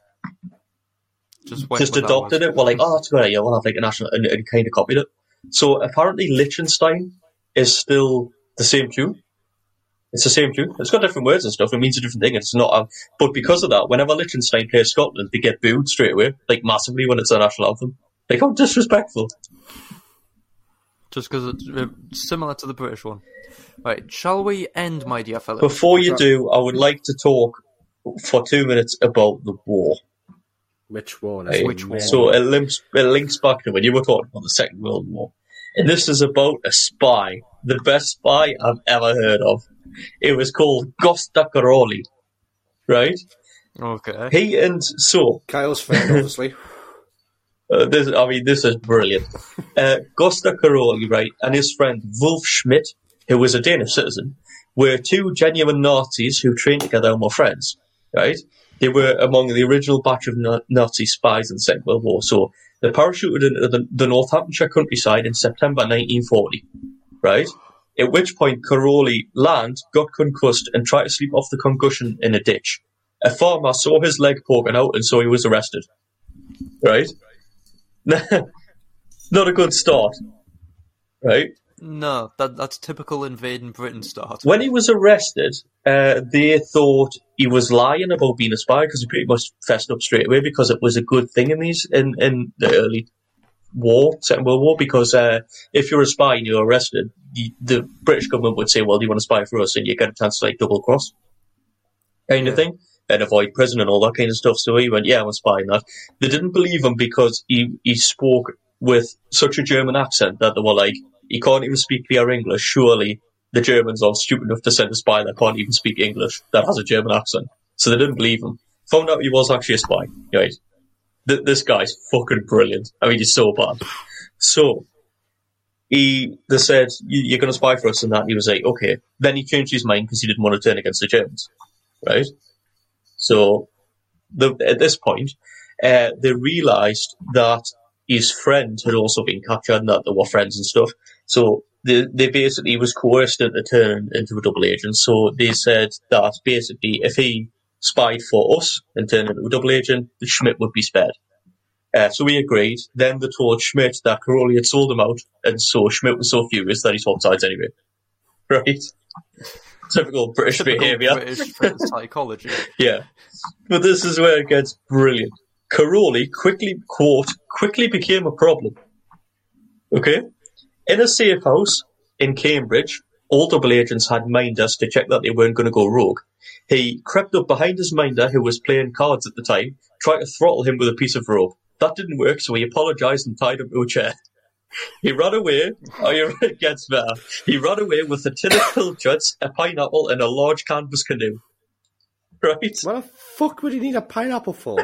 Just, 1.47 1.69
just 1.79 1.97
adopted 1.97 2.43
it. 2.43 2.55
Well, 2.55 2.67
like, 2.67 2.79
oh, 2.81 2.97
that's 2.97 3.09
a 3.13 3.15
good 3.15 3.25
idea. 3.25 3.43
We'll 3.43 3.55
have 3.55 3.65
like 3.65 3.77
a 3.77 3.81
national, 3.81 4.11
and, 4.11 4.27
and 4.27 4.47
kind 4.51 4.67
of 4.67 4.73
copied 4.73 4.99
it. 4.99 5.07
So 5.51 5.81
apparently, 5.81 6.29
Liechtenstein 6.31 7.13
is 7.55 7.77
still 7.77 8.31
the 8.57 8.65
same 8.65 8.91
tune. 8.91 9.23
It's 10.13 10.25
the 10.25 10.31
same 10.31 10.55
tune. 10.55 10.75
It's 10.79 10.91
got 10.91 11.03
different 11.03 11.27
words 11.27 11.45
and 11.45 11.53
stuff. 11.53 11.73
It 11.73 11.79
means 11.79 11.99
a 11.99 12.01
different 12.01 12.23
thing. 12.23 12.35
It's 12.35 12.55
not. 12.55 12.73
A, 12.75 12.89
but 13.19 13.35
because 13.35 13.63
of 13.63 13.71
that, 13.71 13.89
whenever 13.91 14.15
Liechtenstein 14.15 14.69
plays 14.71 14.91
Scotland, 14.91 15.29
they 15.33 15.39
get 15.39 15.61
booed 15.61 15.89
straight 15.89 16.13
away, 16.13 16.35
like 16.49 16.63
massively 16.65 17.07
when 17.07 17.19
it's 17.19 17.31
their 17.31 17.39
national 17.39 17.69
anthem. 17.69 17.99
Like, 18.31 18.41
how 18.41 18.51
disrespectful! 18.51 19.29
Just 21.11 21.31
because 21.31 21.47
it's 21.47 21.69
uh, 21.69 21.87
similar 22.13 22.55
to 22.55 22.67
the 22.67 22.75
British 22.75 23.05
one. 23.05 23.23
Right, 23.83 24.11
shall 24.13 24.45
we 24.45 24.69
end, 24.75 25.07
my 25.07 25.23
dear 25.23 25.41
fellow? 25.41 25.61
Before 25.61 25.99
you 25.99 26.17
do, 26.17 26.51
I 26.51 26.59
would 26.59 26.77
like 26.77 27.03
to 27.05 27.15
talk 27.23 27.63
for 28.25 28.45
two 28.47 28.67
minutes 28.67 28.97
about 29.01 29.45
the 29.45 29.55
war. 29.65 29.97
Which 30.89 31.23
one? 31.23 31.47
Right? 31.47 31.67
Which 31.67 31.87
war? 31.87 32.01
So 32.01 32.31
it 32.31 32.41
links, 32.41 32.83
it 32.95 33.03
links 33.03 33.39
back 33.39 33.65
to 33.65 33.73
when 33.73 33.85
you 33.85 33.93
were 33.93 34.03
talking 34.03 34.29
about 34.31 34.43
the 34.43 34.51
Second 34.51 34.81
World 34.81 35.07
War. 35.09 35.33
And 35.77 35.89
this 35.89 36.09
is 36.09 36.23
about 36.23 36.57
a 36.65 36.73
spy, 36.73 37.43
the 37.63 37.79
best 37.85 38.13
spy 38.13 38.55
I've 38.63 38.81
ever 38.87 39.15
heard 39.15 39.41
of. 39.41 39.63
It 40.20 40.36
was 40.36 40.51
called 40.51 40.93
Costa 41.01 41.48
Caroli, 41.52 42.05
right? 42.86 43.19
Okay. 43.81 44.28
He 44.32 44.59
and 44.59 44.82
so 44.82 45.43
Kyle's 45.47 45.81
friend, 45.81 46.10
obviously. 46.10 46.55
uh, 47.73 47.86
this, 47.86 48.09
I 48.09 48.27
mean, 48.27 48.44
this 48.44 48.65
is 48.65 48.77
brilliant. 48.77 49.27
Uh, 49.77 49.98
Costa 50.16 50.56
Caroli, 50.60 51.09
right, 51.09 51.31
and 51.43 51.55
his 51.55 51.73
friend 51.73 52.02
Wulf 52.20 52.44
Schmidt, 52.44 52.89
who 53.28 53.39
was 53.39 53.55
a 53.55 53.60
Danish 53.60 53.94
citizen, 53.94 54.36
were 54.74 54.98
two 54.98 55.32
genuine 55.35 55.81
Nazis 55.81 56.39
who 56.39 56.55
trained 56.55 56.82
together 56.82 57.10
and 57.10 57.20
were 57.20 57.31
friends, 57.31 57.77
right? 58.15 58.39
They 58.81 58.89
were 58.89 59.12
among 59.12 59.48
the 59.48 59.65
original 59.65 60.02
batch 60.02 60.28
of 60.28 60.36
Na- 60.36 60.60
Nazi 60.69 61.05
spies 61.05 61.51
in 61.51 61.56
the 61.56 61.60
Second 61.60 61.85
World 61.85 62.05
War. 62.05 62.23
So 62.23 62.52
they 62.81 62.90
parachuted 62.90 63.47
into 63.47 63.69
the, 63.69 63.86
the 63.90 64.06
Northamptonshire 64.06 64.69
countryside 64.69 65.27
in 65.27 65.35
September 65.35 65.81
1940, 65.81 66.65
right? 67.23 67.48
At 67.99 68.12
which 68.12 68.37
point 68.37 68.65
Caroli 68.66 69.29
landed, 69.35 69.79
got 69.93 70.12
concussed, 70.12 70.70
and 70.73 70.87
tried 70.87 71.05
to 71.05 71.11
sleep 71.11 71.35
off 71.35 71.49
the 71.51 71.59
concussion 71.59 72.16
in 72.20 72.35
a 72.35 72.41
ditch. 72.41 72.81
A 73.25 73.31
farmer 73.31 73.73
saw 73.73 74.01
his 74.01 74.19
leg 74.20 74.37
poking 74.47 74.77
out, 74.77 74.95
and 74.95 75.05
so 75.05 75.20
he 75.20 75.27
was 75.27 75.45
arrested. 75.45 75.85
Right? 76.85 77.09
Not 79.31 79.49
a 79.49 79.53
good 79.53 79.73
start. 79.73 80.15
Right? 81.23 81.51
No, 81.81 82.33
that 82.39 82.57
that's 82.57 82.79
typical 82.79 83.25
invading 83.25 83.73
Britain 83.73 84.03
start. 84.03 84.43
When 84.43 84.61
he 84.61 84.69
was 84.69 84.89
arrested, 84.89 85.55
uh, 85.87 86.23
they 86.33 86.59
thought 86.59 87.12
he 87.37 87.47
was 87.47 87.70
lying 87.70 88.11
about 88.11 88.37
being 88.37 88.53
a 88.53 88.57
spy 88.57 88.85
because 88.85 89.01
he 89.01 89.07
pretty 89.07 89.27
much 89.27 89.43
fessed 89.66 89.91
up 89.91 90.03
straight 90.03 90.27
away 90.27 90.41
because 90.41 90.70
it 90.70 90.79
was 90.83 90.97
a 90.97 91.03
good 91.03 91.31
thing 91.31 91.51
in 91.51 91.61
these 91.61 91.87
in, 91.93 92.15
in 92.19 92.53
the 92.59 92.75
early 92.75 93.09
war, 93.74 94.19
Second 94.20 94.45
World 94.45 94.62
War. 94.62 94.77
Because 94.78 95.15
uh, 95.15 95.40
if 95.73 95.90
you're 95.90 96.03
a 96.03 96.07
spy 96.07 96.36
and 96.36 96.47
you're 96.47 96.65
arrested, 96.65 97.11
the, 97.32 97.55
the 97.61 97.82
British 98.03 98.28
government 98.28 98.57
would 98.57 98.70
say, 98.70 98.82
"Well, 98.82 98.99
do 98.99 99.05
you 99.05 99.09
want 99.09 99.19
to 99.19 99.24
spy 99.24 99.45
for 99.45 99.61
us?" 99.61 99.77
and 99.77 99.86
you 99.86 99.97
get 99.97 100.11
a 100.11 100.15
chance 100.15 100.39
to 100.39 100.47
like 100.47 100.59
double 100.59 100.82
cross, 100.82 101.12
kind 102.31 102.49
of 102.49 102.57
thing, 102.57 102.78
and 103.09 103.23
avoid 103.23 103.55
prison 103.55 103.81
and 103.81 103.90
all 103.90 104.01
that 104.01 104.16
kind 104.16 104.31
of 104.31 104.36
stuff. 104.36 104.59
So 104.59 104.77
he 104.77 104.90
went, 104.90 105.07
"Yeah, 105.07 105.20
I'm 105.20 105.28
a 105.28 105.32
spy." 105.32 105.61
And 105.61 105.70
that 105.70 105.85
they 106.20 106.28
didn't 106.28 106.53
believe 106.53 106.85
him 106.85 106.95
because 106.97 107.45
he 107.49 107.78
he 107.85 107.95
spoke 107.95 108.53
with 108.81 109.16
such 109.31 109.59
a 109.59 109.62
German 109.62 109.97
accent 109.97 110.39
that 110.40 110.55
they 110.55 110.61
were 110.61 110.74
like, 110.74 110.95
"He 111.28 111.40
can't 111.40 111.65
even 111.65 111.77
speak 111.77 112.07
clear 112.09 112.31
English. 112.31 112.62
Surely." 112.62 113.20
the 113.53 113.61
Germans 113.61 114.03
are 114.03 114.15
stupid 114.15 114.45
enough 114.45 114.62
to 114.62 114.70
send 114.70 114.90
a 114.90 114.95
spy 114.95 115.24
that 115.24 115.39
can't 115.39 115.59
even 115.59 115.73
speak 115.73 115.99
English 115.99 116.43
that 116.53 116.66
has 116.66 116.78
a 116.78 116.85
German 116.85 117.12
accent. 117.12 117.49
So 117.77 117.90
they 117.90 117.97
didn't 117.97 118.16
believe 118.16 118.43
him. 118.43 118.59
Found 118.90 119.11
out 119.11 119.23
he 119.23 119.31
was 119.31 119.51
actually 119.51 119.77
a 119.77 119.78
spy. 119.78 120.07
Right. 120.35 120.55
Th- 121.29 121.45
this 121.45 121.63
guy's 121.63 121.95
fucking 122.11 122.45
brilliant. 122.47 122.93
I 123.03 123.09
mean, 123.09 123.19
he's 123.19 123.35
so 123.35 123.53
bad. 123.53 123.81
So, 124.39 124.87
he, 125.89 126.39
they 126.49 126.59
said, 126.59 126.89
"You- 127.07 127.25
you're 127.25 127.39
going 127.39 127.53
to 127.53 127.57
spy 127.57 127.77
for 127.77 127.89
us 127.89 128.03
and 128.03 128.13
that. 128.13 128.23
And 128.23 128.31
he 128.31 128.35
was 128.35 128.49
like, 128.49 128.65
okay. 128.65 128.99
Then 129.21 129.37
he 129.37 129.45
changed 129.45 129.73
his 129.73 129.85
mind 129.85 130.07
because 130.07 130.21
he 130.21 130.27
didn't 130.29 130.43
want 130.43 130.61
to 130.61 130.69
turn 130.69 130.79
against 130.79 131.01
the 131.01 131.07
Germans. 131.07 131.49
Right? 132.07 132.27
So, 133.17 133.69
the, 134.35 134.57
at 134.67 134.79
this 134.79 134.97
point, 134.97 135.33
uh, 135.83 136.11
they 136.21 136.33
realized 136.33 137.17
that 137.35 137.65
his 138.07 138.31
friend 138.31 138.79
had 138.85 138.95
also 138.95 139.25
been 139.25 139.43
captured 139.47 139.77
and 139.77 139.89
that 139.89 140.03
they 140.05 140.13
were 140.15 140.25
friends 140.25 140.57
and 140.57 140.65
stuff. 140.65 140.91
So 141.27 141.65
they, 141.85 142.07
they 142.13 142.29
basically 142.31 142.77
was 142.77 142.93
coerced 142.93 143.41
into 143.41 143.63
turning 143.63 144.09
into 144.13 144.37
a 144.37 144.43
double 144.43 144.65
agent. 144.65 144.97
So 144.97 145.33
they 145.39 145.53
said 145.53 145.91
that 146.11 146.33
basically 146.45 147.01
if 147.03 147.15
he 147.17 147.51
spied 147.81 148.21
for 148.31 148.57
us 148.57 148.81
and 148.97 149.09
turned 149.09 149.31
into 149.31 149.43
a 149.45 149.51
double 149.51 149.71
agent, 149.71 150.09
that 150.21 150.27
Schmidt 150.27 150.59
would 150.61 150.73
be 150.73 150.83
spared. 150.83 151.13
Uh, 151.97 152.11
so 152.11 152.25
we 152.25 152.37
agreed. 152.37 152.79
Then 152.95 153.19
they 153.19 153.29
told 153.37 153.63
Schmidt 153.63 153.97
that 154.05 154.21
Caroli 154.25 154.57
had 154.57 154.67
sold 154.67 154.93
him 154.93 155.01
out, 155.01 155.19
and 155.45 155.61
so 155.61 155.89
Schmidt 155.89 156.19
was 156.19 156.31
so 156.31 156.47
furious 156.49 156.83
that 156.83 156.93
he 156.93 156.99
swapped 156.99 157.23
sides 157.23 157.45
anyway. 157.45 157.69
right? 158.51 158.81
Typical 159.91 160.33
British 160.33 160.59
Typical 160.59 160.81
behaviour. 160.81 161.15
British 161.15 161.53
psychology. 161.89 162.51
Yeah. 162.79 163.05
But 163.69 163.83
this 163.83 164.05
is 164.05 164.19
where 164.19 164.39
it 164.41 164.49
gets 164.49 164.79
brilliant. 164.89 165.33
Caroli 165.71 166.29
quickly, 166.29 166.77
quote, 166.89 167.29
quickly 167.51 167.89
became 167.89 168.27
a 168.27 168.33
problem. 168.33 168.75
Okay? 169.95 170.23
In 170.87 171.01
a 171.01 171.09
safe 171.09 171.45
house 171.45 171.83
in 172.19 172.35
Cambridge, 172.35 173.03
all 173.29 173.49
double 173.49 173.73
agents 173.73 174.09
had 174.09 174.27
minders 174.27 174.77
to 174.77 174.89
check 174.89 175.09
that 175.09 175.23
they 175.23 175.31
weren't 175.31 175.55
going 175.55 175.67
to 175.67 175.71
go 175.71 175.87
rogue. 175.87 176.21
He 176.69 177.03
crept 177.05 177.35
up 177.35 177.47
behind 177.47 177.79
his 177.79 177.93
minder, 177.93 178.29
who 178.29 178.43
was 178.43 178.61
playing 178.61 178.93
cards 178.93 179.27
at 179.27 179.35
the 179.37 179.43
time, 179.43 179.77
tried 180.03 180.21
to 180.21 180.27
throttle 180.27 180.65
him 180.65 180.77
with 180.79 180.89
a 180.89 180.95
piece 180.95 181.15
of 181.15 181.29
rope. 181.29 181.57
That 181.81 181.95
didn't 181.97 182.19
work, 182.19 182.41
so 182.41 182.55
he 182.55 182.63
apologised 182.63 183.27
and 183.27 183.39
tied 183.39 183.61
him 183.61 183.71
to 183.71 183.83
a 183.83 183.87
chair. 183.87 184.15
He 185.01 185.13
ran 185.13 185.33
away. 185.33 185.73
Oh, 185.99 186.11
it 186.43 186.61
gets 186.61 186.87
better. 186.89 187.15
He 187.47 187.57
ran 187.57 187.81
away 187.81 188.03
with 188.03 188.27
a 188.27 188.35
tin 188.35 188.53
of 188.53 188.75
pilchards, 188.75 189.35
a 189.41 189.49
pineapple, 189.49 190.09
and 190.09 190.21
a 190.21 190.29
large 190.29 190.67
canvas 190.67 191.03
canoe. 191.03 191.39
Right? 192.41 192.79
What 192.83 193.03
the 193.07 193.11
fuck 193.37 193.63
would 193.63 193.73
he 193.73 193.81
need 193.81 193.97
a 193.97 194.03
pineapple 194.03 194.53
for? 194.53 194.79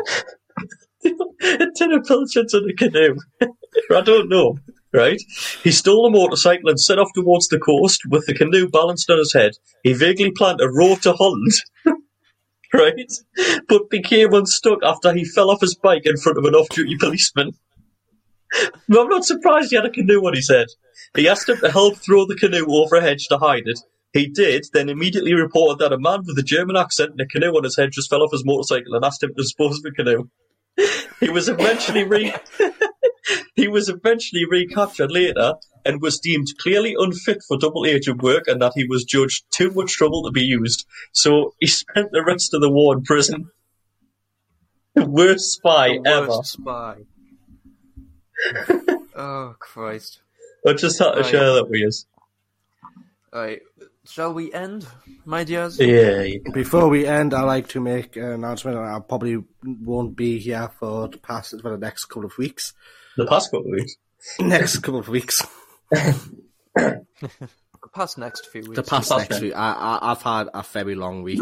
a 1.05 1.67
tin 1.77 1.93
of 1.93 2.05
pilchards 2.05 2.53
and 2.55 2.69
a 2.69 2.75
canoe. 2.75 3.17
I 3.95 4.01
don't 4.01 4.29
know. 4.29 4.59
Right? 4.95 5.21
He 5.65 5.73
stole 5.73 6.07
a 6.07 6.11
motorcycle 6.11 6.71
and 6.71 6.79
set 6.79 7.01
off 7.01 7.11
towards 7.15 7.49
the 7.49 7.59
coast 7.59 8.03
with 8.09 8.27
the 8.27 8.35
canoe 8.35 8.69
balanced 8.69 9.11
on 9.11 9.19
his 9.19 9.33
head. 9.33 9.53
He 9.83 9.93
vaguely 9.93 10.31
planned 10.31 10.61
a 10.61 10.69
row 10.69 10.95
to 11.03 11.13
Holland. 11.13 11.53
right? 12.73 13.13
But 13.69 13.91
became 13.91 14.33
unstuck 14.33 14.79
after 14.85 15.13
he 15.13 15.25
fell 15.25 15.51
off 15.51 15.61
his 15.61 15.75
bike 15.75 16.07
in 16.07 16.17
front 16.17 16.39
of 16.39 16.45
an 16.45 16.55
off 16.55 16.69
duty 16.69 16.97
policeman. 16.97 17.53
I'm 18.55 19.09
not 19.09 19.25
surprised 19.25 19.71
he 19.71 19.77
had 19.77 19.85
a 19.85 19.91
canoe 19.91 20.21
on 20.21 20.35
his 20.35 20.49
head. 20.49 20.69
He 21.17 21.29
asked 21.29 21.49
him 21.49 21.59
to 21.59 21.73
help 21.73 21.97
throw 21.97 22.25
the 22.27 22.37
canoe 22.37 22.67
over 22.69 22.97
a 22.97 23.01
hedge 23.01 23.27
to 23.29 23.39
hide 23.39 23.65
it. 23.67 23.81
He 24.13 24.29
did, 24.29 24.67
then 24.73 24.89
immediately 24.89 25.35
reported 25.35 25.81
that 25.81 25.93
a 25.93 25.99
man 25.99 26.23
with 26.25 26.39
a 26.39 26.43
German 26.43 26.77
accent 26.77 27.11
and 27.11 27.21
a 27.21 27.27
canoe 27.27 27.51
on 27.51 27.65
his 27.65 27.77
head 27.77 27.91
just 27.93 28.09
fell 28.09 28.23
off 28.23 28.31
his 28.31 28.45
motorcycle 28.45 28.95
and 28.95 29.05
asked 29.05 29.25
him 29.25 29.31
to 29.31 29.43
dispose 29.43 29.79
of 29.79 29.83
the 29.83 29.91
canoe. 29.91 30.29
He 31.21 31.31
was 31.31 31.49
eventually 31.49 32.05
re- 32.05 32.35
he 33.55 33.69
was 33.69 33.89
eventually 33.89 34.45
recaptured 34.49 35.11
later 35.11 35.55
and 35.85 36.01
was 36.03 36.19
deemed 36.19 36.49
clearly 36.61 36.95
unfit 36.99 37.39
for 37.47 37.57
double 37.59 37.87
agent 37.87 38.23
work 38.23 38.45
and 38.47 38.61
that 38.63 38.73
he 38.75 38.87
was 38.87 39.05
judged 39.05 39.45
too 39.51 39.71
much 39.71 39.93
trouble 39.93 40.23
to 40.25 40.31
be 40.31 40.43
used. 40.43 40.87
So 41.13 41.55
he 41.61 41.67
spent 41.67 42.11
the 42.13 42.25
rest 42.25 42.55
of 42.55 42.61
the 42.61 42.71
war 42.71 42.95
in 42.97 43.03
prison. 43.03 43.51
The 44.95 45.07
worst 45.07 45.53
spy 45.53 45.99
The 46.03 46.09
ever. 46.11 46.29
worst 46.29 46.53
spy. 46.53 46.97
oh 49.17 49.55
Christ! 49.59 50.21
I 50.67 50.73
just 50.75 50.99
had 50.99 51.13
to 51.13 51.21
Right. 51.21 51.31
share 51.31 51.55
that 51.55 51.65
with 51.69 51.81
you. 51.81 51.91
Right, 53.33 53.61
shall 54.07 54.33
we 54.35 54.53
end, 54.53 54.87
my 55.25 55.45
dears? 55.45 55.79
Yeah, 55.81 56.27
Before 56.53 56.89
we 56.89 57.07
end, 57.07 57.35
I'd 57.35 57.43
like 57.43 57.69
to 57.69 57.81
make 57.81 58.17
an 58.17 58.25
announcement. 58.33 58.77
I 58.79 58.99
probably 59.01 59.43
won't 59.65 60.17
be 60.17 60.39
here 60.39 60.71
for 60.79 61.09
the 61.09 61.19
past 61.19 61.55
for 61.61 61.71
the 61.71 61.79
next 61.79 62.07
couple 62.07 62.25
of 62.27 62.37
weeks. 62.39 62.73
the 63.17 63.27
past 63.27 63.51
couple 63.51 63.67
of 63.67 63.73
weeks. 63.73 63.97
Next 64.41 64.79
couple 64.79 65.01
of 65.01 65.09
weeks. 65.09 65.37
The 66.75 67.89
past 67.95 68.17
next 68.19 68.47
few 68.49 68.63
weeks. 68.63 68.77
The 68.77 68.83
past 68.83 69.11
past 69.11 69.19
next 69.21 69.31
next. 69.31 69.43
week. 69.43 69.55
I, 69.55 69.73
I, 69.73 70.11
I've 70.13 70.23
had 70.23 70.49
a 70.55 70.63
very 70.63 70.95
long 70.95 71.23
week. 71.23 71.41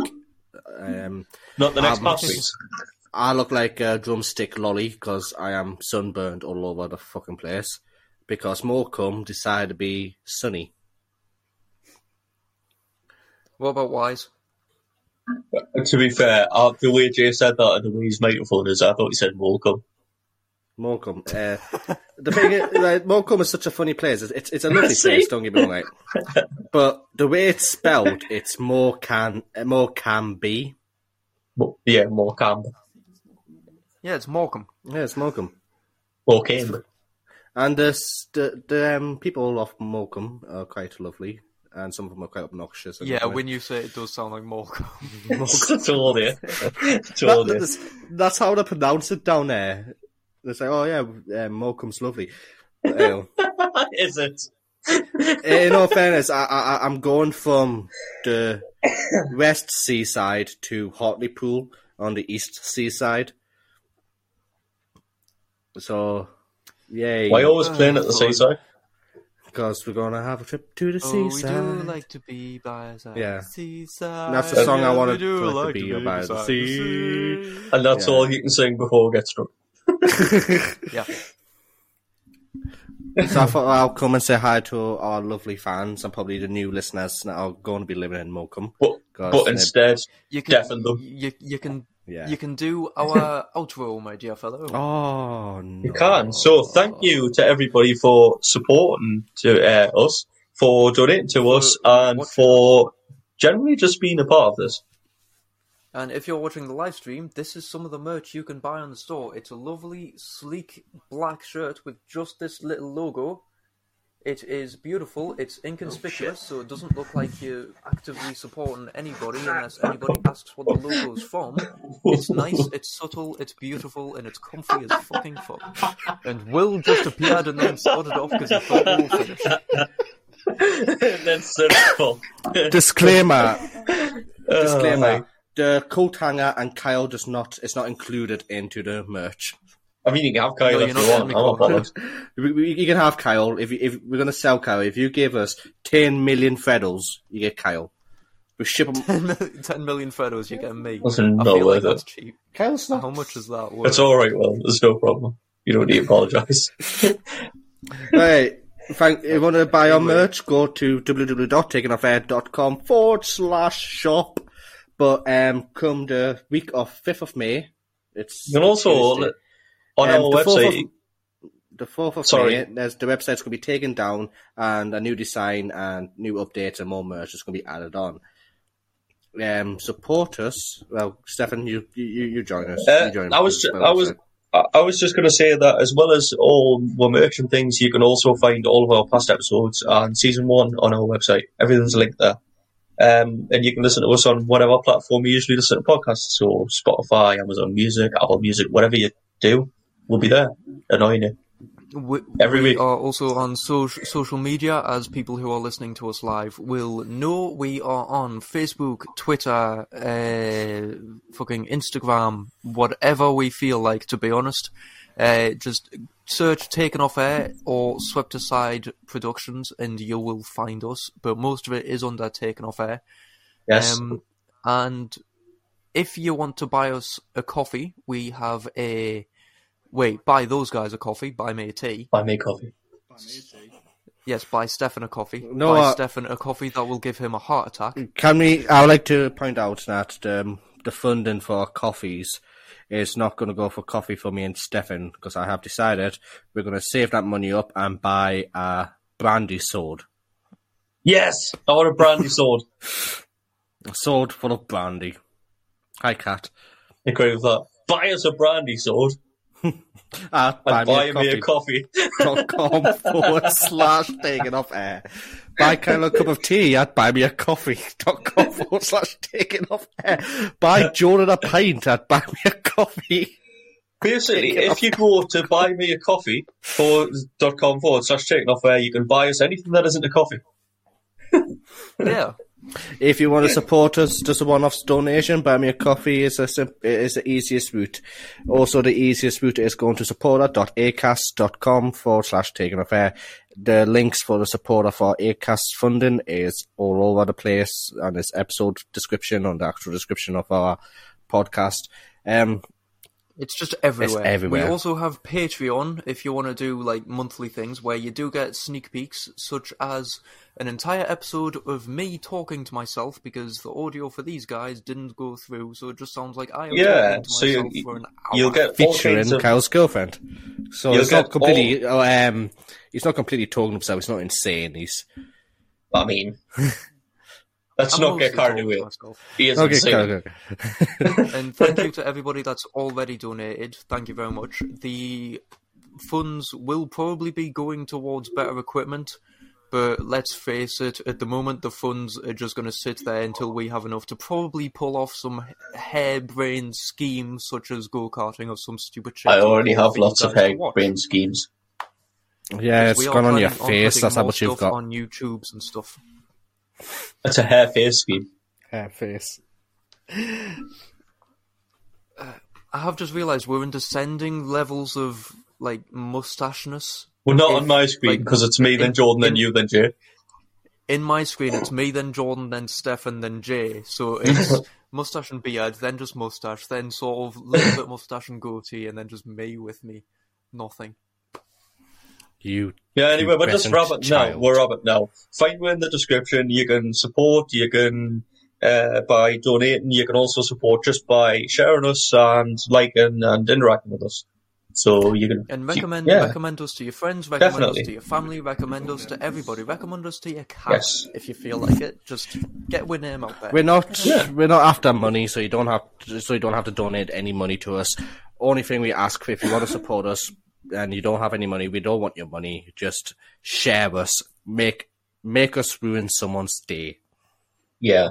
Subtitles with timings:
[0.80, 1.24] Um,
[1.58, 2.50] Not the next Um, past weeks.
[3.14, 7.78] I look like a drumstick lolly because I am sunburned all over the fucking place.
[8.26, 10.72] Because Morecambe decided to be sunny.
[13.62, 14.28] What about Wise?
[15.86, 18.82] To be fair, uh, the way Jay said that and the way his microphone is,
[18.82, 19.84] I thought he said Morecambe.
[20.76, 21.22] Morecambe.
[21.28, 21.58] Uh,
[22.18, 24.22] the thing is, like, Morecambe is such a funny place.
[24.22, 25.10] It's, it's, it's a lovely See?
[25.10, 25.70] place, don't get me wrong.
[25.70, 25.84] Like.
[26.72, 30.74] But the way it's spelled, it's more can more can be.
[31.56, 32.64] Mo- Yeah, Morecambe.
[34.02, 34.66] Yeah, it's Morecambe.
[34.84, 35.52] Yeah, it's Morecambe.
[36.26, 36.82] Morecambe.
[37.54, 37.92] And the
[38.32, 41.40] the, the um, people of Morecambe are quite lovely,
[41.74, 43.00] and some of them are quite obnoxious.
[43.00, 43.34] and Yeah, everything.
[43.34, 44.86] when you say it, it does sound like Morecambe.
[45.84, 46.32] Told you.
[46.42, 47.58] That- Told you.
[47.58, 47.78] that's,
[48.10, 49.96] that's how they pronounce it down there.
[50.44, 52.30] They say, "Oh yeah, um, Morecambe's lovely."
[52.82, 53.26] But,
[53.92, 54.42] Is it?
[55.44, 57.88] in all fairness, I, I I'm going from
[58.24, 58.60] the
[59.32, 61.68] west seaside to Hartlepool
[61.98, 63.32] on the east seaside.
[65.78, 66.28] So,
[66.88, 67.30] yay!
[67.30, 68.58] Why always playing at the seaside?
[69.52, 71.52] Because we're gonna have a trip to the oh, we seaside.
[71.52, 73.16] do like to be by the side.
[73.18, 73.40] Yeah.
[73.40, 74.32] Seaside.
[74.32, 76.44] That's the song I Yeah, wanted we do for it to like be by the
[76.44, 76.66] sea.
[76.78, 77.68] sea.
[77.72, 78.14] And that's Yeah.
[78.14, 79.48] all you can sing before we get struck.
[80.92, 81.04] Yeah.
[83.26, 86.48] So I thought I'll come and say hi to our lovely fans and probably the
[86.48, 88.72] new listeners that are going to be living in Morecambe.
[88.80, 89.98] But, 'Cause but instead,
[90.30, 90.98] You can, deafen them.
[91.02, 92.28] You, you can Yeah.
[92.28, 94.66] you can do our outro, my dear fellow.
[94.74, 95.82] Oh no!
[95.84, 96.32] You can.
[96.32, 102.18] So thank you to everybody for supporting to uh, us, for donating to us, and
[102.18, 102.32] watching.
[102.34, 102.92] for
[103.38, 104.82] generally just being a part of this.
[105.94, 108.60] And if you're watching the live stream, this is some of the merch you can
[108.60, 109.36] buy on the store.
[109.36, 113.42] It's a lovely, sleek black shirt with just this little logo.
[114.24, 115.34] It is beautiful.
[115.38, 120.68] It's inconspicuous, so it doesn't look like you're actively supporting anybody unless anybody asks what
[120.68, 121.56] the logo's from.
[122.04, 125.98] It's nice, it's subtle, it's beautiful, and it's comfy as fucking fuck.
[126.24, 129.46] And Will just appeared and then spotted off because he thought we were finished.
[130.46, 132.18] and then said fuck.
[132.70, 133.58] Disclaimer.
[133.88, 135.26] Uh, Disclaimer.
[135.54, 139.54] The coat hanger and Kyle does not is not included into the merch.
[140.04, 141.22] I mean, you can have Kyle No, if you're not you want.
[141.22, 141.86] I'm me not bothered.
[142.36, 144.80] We- we- You can have Kyle if you, if we're gonna sell Kyle.
[144.80, 147.92] If you give us ten million Feddles, you get Kyle.
[148.58, 149.02] We ship them.
[149.02, 151.00] 10 million, 10 million photos you're getting me.
[151.02, 152.06] That's I not feel like worth that's it.
[152.06, 152.34] cheap.
[152.54, 153.00] Kyle's not.
[153.02, 153.88] How much is that worth?
[153.88, 154.36] It's all right.
[154.36, 155.36] Well, there's no problem.
[155.64, 156.68] You don't need to apologise.
[158.12, 158.58] Right.
[158.92, 164.40] Thank, if you want to buy our merch, go to www.takenoffair.com forward slash shop.
[164.98, 167.68] But um, come the week of 5th of May,
[168.14, 169.32] it's You can also Tuesday.
[169.96, 170.84] On Um, our the 4th website.
[170.84, 170.90] Of,
[171.78, 172.52] the 4th of Sorry.
[172.56, 176.34] May, there's, the website's going to be taken down and a new design and new
[176.34, 178.20] updates and more merch is going to be added on.
[179.42, 180.82] Um, support us.
[180.90, 182.86] Well, Stefan, you you, you join us.
[182.86, 184.12] Uh, you join I was ju- I was.
[184.52, 187.50] I, I was just going to say that as well as all our merch and
[187.50, 191.00] things, you can also find all of our past episodes and season one on our
[191.00, 191.44] website.
[191.58, 192.36] Everything's linked there.
[193.00, 196.36] Um, and you can listen to us on whatever platform you usually listen to podcasts.
[196.36, 199.08] So Spotify, Amazon Music, Apple Music, whatever you
[199.40, 199.70] do,
[200.08, 200.48] we'll be there
[200.90, 201.36] annoying you.
[201.94, 202.80] We, Every we week.
[202.80, 207.04] are also on so- social media, as people who are listening to us live will
[207.04, 207.48] know.
[207.50, 214.70] We are on Facebook, Twitter, uh, fucking Instagram, whatever we feel like, to be honest.
[215.18, 221.10] Uh, just search Taken Off Air or Swept Aside Productions and you will find us.
[221.20, 223.02] But most of it is under Taken Off Air.
[223.68, 223.98] Yes.
[223.98, 224.22] Um,
[224.64, 225.14] and
[225.92, 229.26] if you want to buy us a coffee, we have a.
[229.92, 232.08] Wait, buy those guys a coffee, buy me a tea.
[232.10, 232.72] Buy me a coffee.
[233.08, 233.78] By me, too.
[234.26, 235.44] Yes, buy Stefan a coffee.
[235.52, 237.98] No, buy uh, Stefan a coffee that will give him a heart attack.
[238.14, 238.66] Can we?
[238.68, 242.40] I would like to point out that um, the funding for coffees
[242.88, 246.18] is not going to go for coffee for me and Stefan because I have decided
[246.54, 248.88] we're going to save that money up and buy a
[249.18, 250.02] brandy sword,
[251.04, 252.62] Yes, I want a brandy sword.
[253.86, 255.16] a sword full of brandy.
[256.00, 256.48] Hi, cat.
[257.06, 257.64] Agree with that.
[257.88, 259.14] Buy us a brandy sword
[259.64, 261.84] Uh, buy and buy me me a a coffee.
[261.84, 262.08] coffee.
[262.18, 265.02] dot com forward slash taken off air.
[265.58, 269.16] Buy Kyle a cup of tea at buy me a coffee dot com forward slash
[269.20, 270.18] taken off air.
[270.60, 273.38] Buy Jordan a pint at buy me a coffee.
[274.00, 277.08] Basically, if you go to buy me a coffee for
[277.38, 280.10] dot com forward slash taken off air, you can buy us anything that isn't a
[280.10, 280.40] coffee.
[281.98, 282.32] Yeah.
[283.00, 286.38] If you want to support us, just a one-off donation, buy me a coffee is
[286.38, 288.00] a sim- is the easiest route.
[288.48, 293.14] Also, the easiest route is going to supporter.acast.com forward slash taken off air.
[293.56, 298.30] The links for the supporter for Acast funding is all over the place on this
[298.34, 300.78] episode description, on the actual description of our
[301.30, 301.88] podcast.
[302.24, 302.62] Um,
[303.38, 304.24] It's just everywhere.
[304.24, 304.64] everywhere.
[304.64, 308.30] We also have Patreon if you want to do like monthly things where you do
[308.30, 310.20] get sneak peeks, such as
[310.58, 315.16] an entire episode of me talking to myself because the audio for these guys didn't
[315.16, 317.96] go through, so it just sounds like I am Yeah, talking to so you, for
[317.96, 318.36] an hour.
[318.36, 320.18] You'll get all featuring of Kyle's girlfriend.
[320.72, 321.84] So You'll it's not get completely.
[321.86, 322.50] oh, um,
[322.92, 324.02] he's not completely talking to himself.
[324.02, 324.74] He's not insane.
[324.74, 325.04] He's
[325.94, 326.38] I mean,
[327.78, 328.80] let's I'm not get carried away.
[329.36, 329.74] He is okay.
[329.74, 329.94] insane.
[329.94, 330.30] okay,
[331.00, 331.38] okay.
[331.38, 333.76] and thank you to everybody that's already donated.
[333.88, 334.62] Thank you very much.
[334.80, 335.40] The
[335.98, 339.16] funds will probably be going towards better equipment,
[339.70, 343.22] but let's face it, at the moment the funds are just going to sit there
[343.22, 345.44] until we have enough to probably pull off some
[345.74, 349.32] harebrained schemes such as go karting or some stupid shit.
[349.32, 351.48] I already have lots of guys to schemes.
[352.60, 353.94] Yeah, it's gone on your planning face.
[353.94, 354.72] putting That's how much you've got.
[354.72, 355.98] on YouTube's and stuff.
[357.24, 358.28] It's a hair face scheme.
[358.70, 359.40] Hair face.
[362.18, 367.06] I have just realised we're in descending levels of like mustacheness.
[367.24, 369.52] Well, not If, on my screen like, because it's me, then in- Jordan, then you,
[369.52, 369.92] then Jay.
[370.88, 373.82] in my screen, it's me, then Jordan, then Stefan, then Jay.
[373.84, 374.60] So it's
[374.92, 378.98] mustache and beard, then just mustache, then sort of little bit mustache and goatee, and
[378.98, 380.02] then just me with me.
[380.52, 380.96] Nothing.
[382.42, 382.74] You.
[382.94, 384.38] Yeah, anyway, but just Pubescent wrap it now.
[384.38, 385.10] We're wrap it now.
[385.32, 386.50] Find me in the description.
[386.50, 387.52] You can support.
[387.52, 388.24] You can
[388.62, 389.90] uh, by donating.
[389.90, 394.24] You can also support just by sharing us and liking and interacting with us.
[394.74, 396.24] So you can And recommend yeah.
[396.24, 397.80] recommend us to your friends, recommend Definitely.
[397.82, 401.06] us to your family, recommend us to everybody, recommend us to your cat Yes.
[401.14, 402.02] if you feel like it.
[402.06, 402.38] Just
[402.70, 403.50] get our name out there.
[403.52, 404.02] We're not.
[404.04, 404.30] Yeah.
[404.30, 405.82] We're not after money, so you don't have.
[406.06, 407.94] to, So you don't have to donate any money to us.
[408.40, 410.32] Only thing we ask if you want to support us
[410.72, 412.72] and you don't have any money, we don't want your money.
[412.76, 414.22] Just share us.
[414.46, 414.88] Make
[415.22, 416.98] make us ruin someone's day.
[417.80, 418.10] yeah.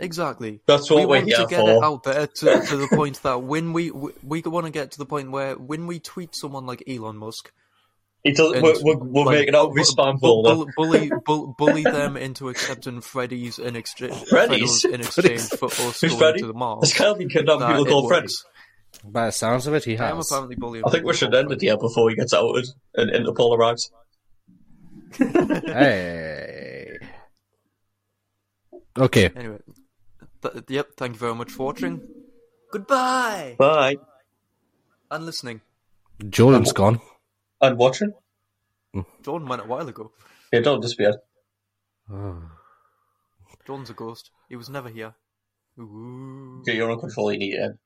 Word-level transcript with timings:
Exactly. 0.00 0.60
That's 0.64 0.88
what 0.88 1.00
we 1.00 1.06
we're 1.06 1.16
want 1.16 1.26
here 1.26 1.36
to 1.38 1.46
get 1.46 1.60
for. 1.60 1.70
it 1.72 1.82
out 1.82 2.04
there 2.04 2.26
to, 2.28 2.66
to 2.68 2.76
the 2.76 2.86
point 2.92 3.20
that 3.24 3.42
when 3.42 3.72
we 3.72 3.90
we, 3.90 4.12
we 4.22 4.40
want 4.42 4.66
to 4.66 4.70
get 4.70 4.92
to 4.92 4.98
the 4.98 5.04
point 5.04 5.32
where 5.32 5.56
when 5.56 5.88
we 5.88 5.98
tweet 5.98 6.36
someone 6.36 6.66
like 6.66 6.84
Elon 6.86 7.16
Musk, 7.16 7.52
It 8.22 8.36
does, 8.36 8.52
and, 8.52 8.62
we're, 8.62 8.76
we're, 8.80 8.96
we're 8.96 9.24
like, 9.24 9.38
making 9.40 9.56
out 9.56 9.70
bu- 9.70 9.80
with 9.80 9.88
spam 9.88 10.14
bu- 10.14 10.20
folder. 10.20 10.54
bu- 10.66 10.72
bully, 10.76 11.10
bu- 11.26 11.52
bully 11.58 11.82
them 11.82 12.16
into 12.16 12.48
accepting 12.48 13.00
Freddy's 13.00 13.58
in 13.58 13.74
exchange 13.74 14.14
Freddy's? 14.28 14.84
in 14.84 15.00
exchange 15.00 15.40
for 15.58 15.66
us 15.66 16.00
Who's 16.00 16.10
going 16.12 16.18
Freddy? 16.18 16.40
to 16.42 16.46
the 16.46 16.54
Mars. 16.54 16.82
There's 16.82 16.94
currently 16.94 17.26
kidnapping 17.28 17.60
that 17.60 17.68
people 17.70 17.86
it 17.86 17.90
called 17.90 18.04
was- 18.04 18.10
Freddy. 18.12 18.32
By 19.04 19.26
the 19.26 19.32
sounds 19.32 19.66
of 19.66 19.74
it, 19.74 19.84
he 19.84 19.96
I 19.98 20.10
am 20.10 20.16
has. 20.16 20.30
apparently 20.30 20.56
bullying. 20.56 20.84
I 20.86 20.90
think 20.90 21.04
we 21.04 21.14
should 21.14 21.34
end 21.34 21.52
it 21.52 21.60
here 21.60 21.76
before 21.76 22.10
he 22.10 22.16
gets 22.16 22.32
outed 22.34 22.66
and 22.94 23.10
into 23.10 23.32
polarized. 23.32 23.92
hey. 25.16 26.98
Okay. 28.98 29.30
Anyway, 29.36 29.58
th- 30.42 30.64
yep. 30.68 30.88
Thank 30.96 31.12
you 31.14 31.18
very 31.18 31.34
much 31.34 31.50
for 31.52 31.66
watching. 31.66 32.00
Goodbye 32.72 33.56
Bye. 33.58 33.96
and 35.10 35.24
listening. 35.24 35.60
Jordan's 36.28 36.72
gone. 36.72 37.00
And 37.60 37.78
watching? 37.78 38.12
Jordan 39.22 39.48
went 39.48 39.62
a 39.62 39.66
while 39.66 39.88
ago. 39.88 40.12
Yeah, 40.52 40.60
don't 40.60 40.80
disappear. 40.80 41.14
Jordan's 43.66 43.90
a 43.90 43.94
ghost. 43.94 44.30
He 44.48 44.56
was 44.56 44.68
never 44.68 44.88
here. 44.88 45.14
Ooh. 45.78 46.58
Okay, 46.62 46.76
you're 46.76 46.90
on 46.90 46.98
control, 46.98 47.32
you 47.32 47.38
need 47.38 47.52
to 47.56 47.62
end. 47.62 47.78